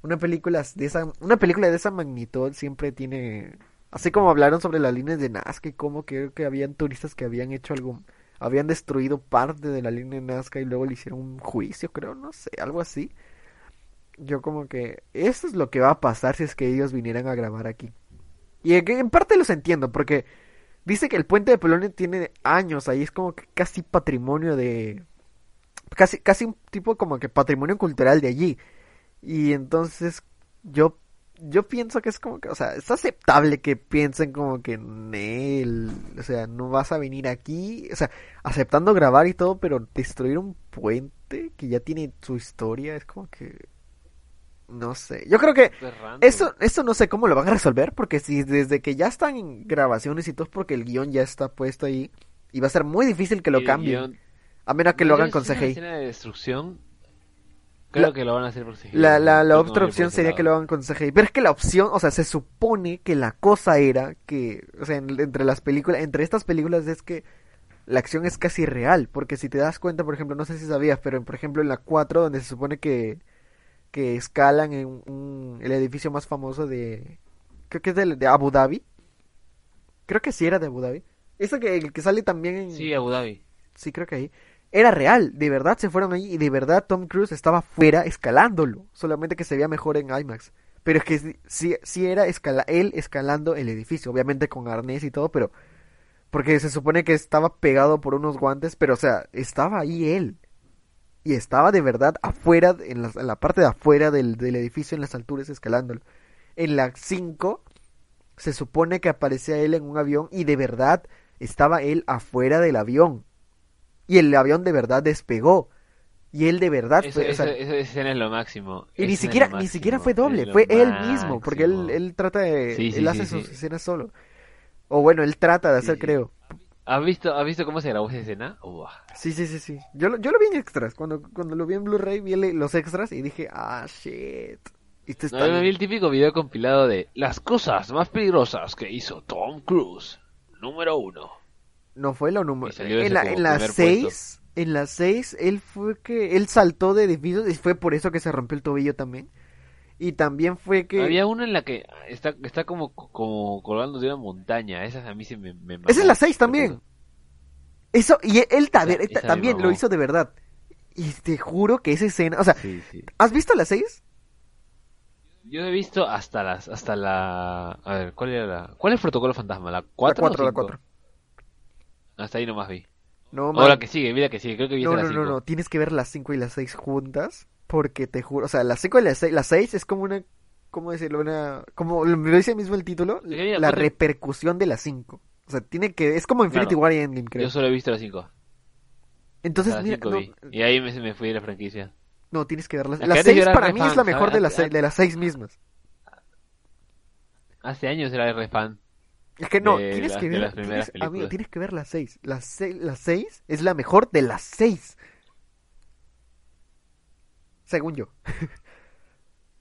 una 0.02 0.18
película 0.18 0.62
de 0.76 0.84
esa 0.84 1.12
una 1.20 1.38
película 1.38 1.68
de 1.68 1.76
esa 1.76 1.90
magnitud 1.90 2.52
siempre 2.52 2.92
tiene 2.92 3.58
así 3.90 4.10
como 4.12 4.30
hablaron 4.30 4.60
sobre 4.60 4.78
las 4.78 4.94
líneas 4.94 5.18
de 5.18 5.30
Nazca 5.30 5.68
y 5.70 5.72
como 5.72 6.04
creo 6.04 6.32
que 6.34 6.44
habían 6.44 6.74
turistas 6.74 7.14
que 7.14 7.24
habían 7.24 7.52
hecho 7.52 7.74
algo 7.74 8.00
habían 8.42 8.66
destruido 8.66 9.18
parte 9.20 9.68
de 9.68 9.82
la 9.82 9.90
línea 9.90 10.20
de 10.20 10.26
Nazca 10.26 10.60
y 10.60 10.64
luego 10.64 10.84
le 10.84 10.94
hicieron 10.94 11.20
un 11.20 11.38
juicio, 11.38 11.92
creo, 11.92 12.14
no 12.14 12.32
sé, 12.32 12.50
algo 12.60 12.80
así. 12.80 13.12
Yo 14.18 14.42
como 14.42 14.66
que 14.66 15.04
eso 15.14 15.46
es 15.46 15.54
lo 15.54 15.70
que 15.70 15.80
va 15.80 15.90
a 15.90 16.00
pasar 16.00 16.36
si 16.36 16.44
es 16.44 16.54
que 16.54 16.66
ellos 16.68 16.92
vinieran 16.92 17.28
a 17.28 17.34
grabar 17.34 17.66
aquí. 17.66 17.92
Y 18.62 18.74
en, 18.74 18.88
en 18.90 19.10
parte 19.10 19.36
los 19.36 19.50
entiendo, 19.50 19.92
porque 19.92 20.24
dice 20.84 21.08
que 21.08 21.16
el 21.16 21.24
puente 21.26 21.52
de 21.52 21.58
Polonia 21.58 21.90
tiene 21.90 22.32
años 22.42 22.88
ahí, 22.88 23.02
es 23.02 23.10
como 23.10 23.32
que 23.34 23.44
casi 23.54 23.82
patrimonio 23.82 24.56
de... 24.56 25.04
Casi, 25.90 26.18
casi 26.18 26.46
un 26.46 26.56
tipo 26.70 26.96
como 26.96 27.18
que 27.18 27.28
patrimonio 27.28 27.78
cultural 27.78 28.20
de 28.20 28.28
allí. 28.28 28.58
Y 29.22 29.52
entonces 29.52 30.22
yo, 30.64 30.98
yo 31.40 31.68
pienso 31.68 32.02
que 32.02 32.08
es 32.08 32.18
como 32.18 32.40
que, 32.40 32.48
o 32.48 32.54
sea, 32.54 32.74
es 32.74 32.90
aceptable 32.90 33.60
que 33.60 33.76
piensen 33.76 34.32
como 34.32 34.62
que 34.62 34.78
Nel, 34.78 35.90
o 36.18 36.22
sea, 36.22 36.46
no 36.46 36.68
vas 36.70 36.92
a 36.92 36.98
venir 36.98 37.28
aquí, 37.28 37.88
o 37.92 37.96
sea, 37.96 38.10
aceptando 38.42 38.94
grabar 38.94 39.26
y 39.28 39.34
todo, 39.34 39.58
pero 39.58 39.86
destruir 39.94 40.38
un 40.38 40.54
puente 40.70 41.52
que 41.56 41.68
ya 41.68 41.80
tiene 41.80 42.12
su 42.20 42.36
historia 42.36 42.96
es 42.96 43.04
como 43.06 43.28
que 43.28 43.68
no 44.68 44.94
sé. 44.94 45.26
Yo 45.28 45.38
creo 45.38 45.52
que 45.54 45.72
Es 45.80 45.98
random. 46.00 46.18
eso 46.22 46.54
eso 46.60 46.82
no 46.82 46.94
sé 46.94 47.08
cómo 47.08 47.28
lo 47.28 47.34
van 47.34 47.48
a 47.48 47.52
resolver 47.52 47.92
porque 47.92 48.20
si 48.20 48.42
desde 48.42 48.80
que 48.80 48.96
ya 48.96 49.06
están 49.08 49.36
en 49.36 49.66
grabaciones 49.68 50.26
y 50.28 50.32
todo 50.32 50.44
es 50.44 50.50
porque 50.50 50.74
el 50.74 50.84
guion 50.84 51.12
ya 51.12 51.22
está 51.22 51.48
puesto 51.52 51.86
ahí 51.86 52.10
y 52.52 52.60
va 52.60 52.68
a 52.68 52.70
ser 52.70 52.84
muy 52.84 53.04
difícil 53.06 53.42
que 53.42 53.50
lo 53.50 53.62
cambien, 53.64 54.12
guión- 54.12 54.18
a 54.64 54.74
menos 54.74 54.94
que 54.94 55.04
No, 55.04 55.10
lo 55.10 55.14
hagan 55.16 55.30
con 55.30 55.42
una 55.42 55.54
CGI. 55.54 55.64
escena 55.72 55.96
de 55.96 56.06
destrucción, 56.06 56.78
creo 57.92 58.08
La- 58.08 58.12
que 58.12 58.24
lo 58.24 58.34
van 58.34 58.44
a 58.44 58.48
hacer 58.48 58.64
por 58.64 58.76
CGI. 58.76 58.96
La, 58.96 59.18
la, 59.20 59.44
la 59.44 59.60
otra 59.60 59.84
opción 59.84 60.10
sería 60.10 60.34
que 60.34 60.42
lo 60.42 60.52
hagan 60.54 60.66
con 60.66 60.82
CGI. 60.82 61.12
Pero 61.12 61.24
es 61.26 61.30
que 61.30 61.40
la 61.40 61.50
opción, 61.52 61.88
o 61.92 62.00
sea, 62.00 62.10
se 62.10 62.24
supone 62.24 62.98
que 62.98 63.14
la 63.14 63.32
cosa 63.32 63.78
era 63.78 64.16
que, 64.26 64.66
o 64.80 64.84
sea, 64.84 64.96
en- 64.96 65.20
entre 65.20 65.44
las 65.44 65.60
películas, 65.60 66.00
entre 66.02 66.24
estas 66.24 66.42
películas 66.44 66.86
es 66.88 67.02
que 67.02 67.22
la 67.86 68.00
acción 68.00 68.26
es 68.26 68.38
casi 68.38 68.66
real. 68.66 69.08
Porque 69.12 69.36
si 69.36 69.48
te 69.48 69.58
das 69.58 69.78
cuenta, 69.78 70.02
por 70.04 70.14
ejemplo, 70.14 70.34
no 70.34 70.44
sé 70.44 70.58
si 70.58 70.66
sabías, 70.66 70.98
pero 70.98 71.22
por 71.22 71.34
ejemplo 71.36 71.62
en 71.62 71.68
la 71.68 71.76
4, 71.76 72.22
donde 72.22 72.40
se 72.40 72.46
supone 72.46 72.78
que, 72.78 73.18
que 73.92 74.16
escalan 74.16 74.72
en 74.72 74.86
un- 75.06 75.58
el 75.62 75.70
edificio 75.72 76.10
más 76.10 76.26
famoso 76.26 76.66
de, 76.66 77.18
creo 77.68 77.82
que 77.82 77.90
es 77.90 77.96
del- 77.96 78.18
de 78.18 78.26
Abu 78.26 78.50
Dhabi. 78.50 78.82
Creo 80.06 80.20
que 80.20 80.32
sí 80.32 80.46
era 80.46 80.58
de 80.58 80.66
Abu 80.66 80.80
Dhabi. 80.80 81.02
Eso 81.38 81.58
que, 81.58 81.76
el 81.76 81.92
que 81.92 82.02
sale 82.02 82.22
también 82.22 82.56
en... 82.56 82.70
Sí, 82.72 82.92
Abu 82.94 83.10
Dhabi. 83.10 83.42
Sí, 83.74 83.90
creo 83.92 84.06
que 84.06 84.14
ahí. 84.14 84.30
Era 84.72 84.90
real, 84.90 85.38
de 85.38 85.50
verdad 85.50 85.76
se 85.78 85.90
fueron 85.90 86.14
ahí 86.14 86.32
y 86.32 86.38
de 86.38 86.48
verdad 86.48 86.86
Tom 86.86 87.06
Cruise 87.06 87.30
estaba 87.32 87.60
fuera 87.60 88.04
escalándolo. 88.04 88.86
Solamente 88.92 89.36
que 89.36 89.44
se 89.44 89.54
veía 89.54 89.68
mejor 89.68 89.98
en 89.98 90.08
IMAX. 90.08 90.52
Pero 90.82 90.98
es 90.98 91.04
que 91.04 91.38
sí, 91.46 91.76
sí, 91.82 92.06
era 92.06 92.24
él 92.66 92.92
escalando 92.94 93.54
el 93.54 93.68
edificio, 93.68 94.10
obviamente 94.10 94.48
con 94.48 94.66
arnés 94.68 95.04
y 95.04 95.10
todo, 95.10 95.30
pero 95.30 95.52
porque 96.30 96.58
se 96.58 96.70
supone 96.70 97.04
que 97.04 97.12
estaba 97.12 97.56
pegado 97.56 98.00
por 98.00 98.14
unos 98.14 98.38
guantes, 98.38 98.74
pero 98.74 98.94
o 98.94 98.96
sea, 98.96 99.26
estaba 99.32 99.78
ahí 99.80 100.10
él. 100.10 100.38
Y 101.22 101.34
estaba 101.34 101.70
de 101.70 101.82
verdad 101.82 102.16
afuera, 102.22 102.74
en 102.80 103.02
la, 103.02 103.12
en 103.14 103.26
la 103.26 103.36
parte 103.36 103.60
de 103.60 103.68
afuera 103.68 104.10
del, 104.10 104.36
del 104.36 104.56
edificio, 104.56 104.96
en 104.96 105.02
las 105.02 105.14
alturas, 105.14 105.50
escalándolo. 105.50 106.00
En 106.56 106.74
la 106.74 106.92
5 106.96 107.62
se 108.36 108.52
supone 108.52 109.00
que 109.00 109.10
aparecía 109.10 109.58
él 109.58 109.74
en 109.74 109.84
un 109.84 109.98
avión 109.98 110.28
y 110.32 110.44
de 110.44 110.56
verdad 110.56 111.04
estaba 111.38 111.82
él 111.82 112.02
afuera 112.06 112.58
del 112.58 112.76
avión. 112.76 113.24
Y 114.06 114.18
el 114.18 114.34
avión 114.34 114.64
de 114.64 114.72
verdad 114.72 115.02
despegó. 115.02 115.68
Y 116.34 116.48
él 116.48 116.60
de 116.60 116.70
verdad 116.70 117.04
Eso, 117.04 117.20
fue, 117.20 117.28
o 117.28 117.30
eso- 117.32 117.42
sea, 117.44 117.52
eso- 117.52 117.74
esa 117.74 117.76
escena 117.76 118.10
es 118.12 118.16
lo 118.16 118.30
máximo. 118.30 118.86
y 118.96 119.06
ni 119.06 119.16
siquiera, 119.16 119.48
ni 119.48 119.68
siquiera 119.68 119.98
fue 119.98 120.14
doble, 120.14 120.50
fue 120.50 120.66
él 120.70 120.88
mismo, 121.00 121.40
porque 121.40 121.64
él, 121.64 121.90
él 121.90 122.14
trata 122.14 122.38
de, 122.40 122.74
Sí, 122.74 122.90
sí, 122.90 122.98
él 122.98 123.08
hace 123.08 123.26
sus 123.26 123.48
escenas 123.50 123.82
solo. 123.82 124.12
O 124.88 125.02
bueno, 125.02 125.22
él 125.22 125.36
trata 125.36 125.72
de 125.72 125.78
hacer, 125.78 125.98
creo. 125.98 126.30
¿Has 126.84 127.04
visto, 127.04 127.34
¿Has 127.34 127.44
visto 127.46 127.64
cómo 127.64 127.80
se 127.80 127.90
grabó 127.90 128.08
esa 128.08 128.18
escena? 128.18 128.58
Uah. 128.62 128.90
Sí, 129.14 129.32
sí, 129.32 129.46
sí, 129.46 129.58
sí. 129.60 129.78
Yo 129.94 130.08
lo, 130.08 130.16
yo 130.18 130.30
lo 130.32 130.38
vi 130.38 130.46
en 130.46 130.56
extras. 130.56 130.94
Cuando, 130.94 131.22
cuando 131.22 131.54
lo 131.54 131.64
vi 131.64 131.74
en 131.74 131.84
Blu-ray, 131.84 132.20
vi 132.20 132.34
los 132.52 132.74
extras 132.74 133.12
y 133.12 133.22
dije, 133.22 133.48
ah, 133.52 133.86
shit. 133.86 134.58
Esto 135.06 135.26
No, 135.32 135.38
está 135.38 135.46
yo 135.46 135.52
me 135.52 135.60
vi 135.60 135.68
el 135.68 135.78
típico 135.78 136.10
video 136.10 136.32
compilado 136.32 136.88
de 136.88 137.08
las 137.14 137.40
cosas 137.40 137.92
más 137.92 138.08
peligrosas 138.08 138.74
que 138.74 138.90
hizo 138.90 139.22
Tom 139.22 139.60
Cruise. 139.60 140.18
Número 140.60 140.96
uno. 140.96 141.30
No 141.94 142.14
fue 142.14 142.32
lo 142.32 142.44
número. 142.44 142.72
En 142.78 143.12
la, 143.12 143.22
en 143.22 143.42
la 143.42 143.58
6, 143.58 144.40
en 144.56 144.72
la 144.72 144.86
6, 144.86 145.36
él 145.38 145.60
fue 145.60 145.98
que, 145.98 146.36
él 146.36 146.48
saltó 146.48 146.94
de 146.94 147.04
edificios 147.04 147.48
y 147.48 147.54
fue 147.54 147.74
por 147.74 147.94
eso 147.94 148.10
que 148.10 148.20
se 148.20 148.32
rompió 148.32 148.56
el 148.56 148.62
tobillo 148.62 148.94
también. 148.94 149.28
Y 149.98 150.12
también 150.12 150.56
fue 150.56 150.86
que... 150.86 151.02
Había 151.02 151.26
una 151.26 151.44
en 151.44 151.52
la 151.52 151.62
que 151.62 151.84
está, 152.08 152.34
está 152.42 152.64
como, 152.64 152.92
como 152.94 153.62
colgando 153.62 154.00
de 154.00 154.08
una 154.08 154.16
montaña. 154.16 154.84
Esa 154.84 155.08
a 155.08 155.14
mí 155.14 155.24
sí 155.24 155.36
me, 155.36 155.54
me 155.54 155.74
Esa 155.86 156.00
es 156.00 156.06
la 156.06 156.14
6 156.14 156.38
también. 156.38 156.80
Eso, 157.92 158.18
y 158.22 158.38
él, 158.38 158.70
Esa- 158.72 158.92
esa 158.94 159.20
también 159.20 159.60
lo 159.60 159.70
hizo 159.70 159.88
de 159.88 159.96
verdad. 159.98 160.32
Y 160.94 161.10
te 161.12 161.38
juro 161.38 161.78
que 161.78 161.92
esa 161.92 162.06
escena, 162.06 162.38
o 162.40 162.44
sea, 162.44 162.54
Sí, 162.54 162.80
sí. 162.90 163.02
¿has 163.18 163.32
visto 163.32 163.54
la 163.54 163.64
6? 163.64 164.02
Yo 165.44 165.60
he 165.62 165.70
visto 165.70 166.06
hasta 166.06 166.42
las, 166.42 166.68
hasta 166.68 166.94
la, 166.96 167.72
a 167.72 167.94
ver, 167.94 168.14
¿cuál 168.14 168.30
era 168.30 168.46
la, 168.46 168.74
cuál 168.78 168.92
es 168.92 168.98
el 168.98 169.02
protocolo 169.02 169.34
fantasma? 169.34 169.70
¿La 169.70 169.82
4 169.94 170.22
la 170.24 170.28
4, 170.28 170.44
la 170.44 170.52
4. 170.52 170.80
Hasta 172.16 172.38
ahí 172.38 172.46
nomás 172.46 172.68
vi. 172.68 172.86
No, 173.32 173.52
man. 173.52 173.68
la 173.68 173.78
que 173.78 173.86
sigue, 173.86 174.12
mira 174.12 174.28
que 174.28 174.38
sigue, 174.38 174.56
creo 174.56 174.68
que 174.68 174.74
vi 174.76 174.84
No, 174.84 174.90
no, 174.90 174.96
la 174.96 175.02
no, 175.04 175.08
5. 175.08 175.24
no, 175.24 175.40
tienes 175.40 175.68
que 175.68 175.78
ver 175.78 175.90
las 175.92 176.08
5 176.08 176.34
y 176.34 176.36
las 176.36 176.52
6 176.52 176.74
juntas, 176.74 177.48
porque 177.66 178.06
te 178.06 178.20
juro, 178.22 178.44
o 178.46 178.48
sea, 178.48 178.62
las 178.64 178.80
5 178.80 178.98
y 178.98 179.02
las 179.02 179.18
6, 179.18 179.32
las 179.32 179.46
6 179.46 179.72
es 179.74 179.84
como 179.86 180.02
una, 180.02 180.22
¿cómo 180.70 180.92
decirlo? 180.92 181.20
Una, 181.20 181.64
como 181.74 182.04
lo 182.04 182.36
dice 182.36 182.54
mismo 182.54 182.74
el 182.74 182.84
título, 182.84 183.22
la 183.24 183.70
ponte- 183.70 183.70
repercusión 183.80 184.58
de 184.58 184.66
las 184.66 184.82
5. 184.82 185.20
O 185.46 185.50
sea, 185.50 185.60
tiene 185.62 185.94
que, 185.94 186.16
es 186.16 186.26
como 186.26 186.44
Infinity. 186.44 186.74
War 186.74 186.92
y 186.92 186.98
Endgame, 186.98 187.28
creo. 187.28 187.44
Yo 187.44 187.50
solo 187.50 187.66
he 187.68 187.70
visto 187.70 187.90
las 187.90 188.00
5. 188.00 188.28
Entonces, 189.42 189.74
Las 189.74 189.82
mira, 189.84 189.96
5 189.96 190.10
no, 190.10 190.18
vi. 190.18 190.32
Y 190.50 190.62
ahí 190.62 190.80
me, 190.80 190.92
me 191.00 191.14
fui 191.14 191.28
de 191.28 191.34
la 191.34 191.40
franquicia. 191.40 191.92
no, 192.30 192.46
tienes 192.46 192.68
que 192.68 192.76
verlas. 192.76 193.00
La 193.00 193.06
Las 193.06 193.14
que 193.16 193.20
antes 193.20 193.32
6 193.32 193.36
yo 193.38 193.42
era 193.50 193.52
para 193.54 193.72
mí 193.72 193.80
fan, 193.80 193.88
es 193.90 193.96
la 193.96 194.04
mejor 194.04 194.30
de 194.30 194.40
las, 194.40 194.52
seis- 194.54 194.70
de 194.70 194.82
las 194.82 194.94
6 194.94 195.16
mismas. 195.16 195.58
Hace 197.62 197.88
años 197.88 198.12
era 198.12 198.32
re 198.32 198.48
fan. 198.48 198.78
Es 199.38 199.48
que 199.48 199.60
no, 199.60 199.78
de 199.78 199.92
tienes 199.92 200.16
que 200.16 200.28
ver, 200.28 200.40
las 200.40 200.54
tienes- 200.54 200.92
amigo, 201.00 201.28
tienes 201.28 201.48
que 201.48 201.58
ver 201.58 201.72
las 201.72 201.88
6. 201.88 202.18
Las 202.22 202.44
6 202.44 202.76
las 202.76 202.98
seis 202.98 203.42
es 203.48 203.62
la 203.62 203.74
mejor 203.74 204.10
de 204.10 204.22
las 204.22 204.42
6. 204.42 204.96
Según 207.64 207.94
yo. 207.94 208.08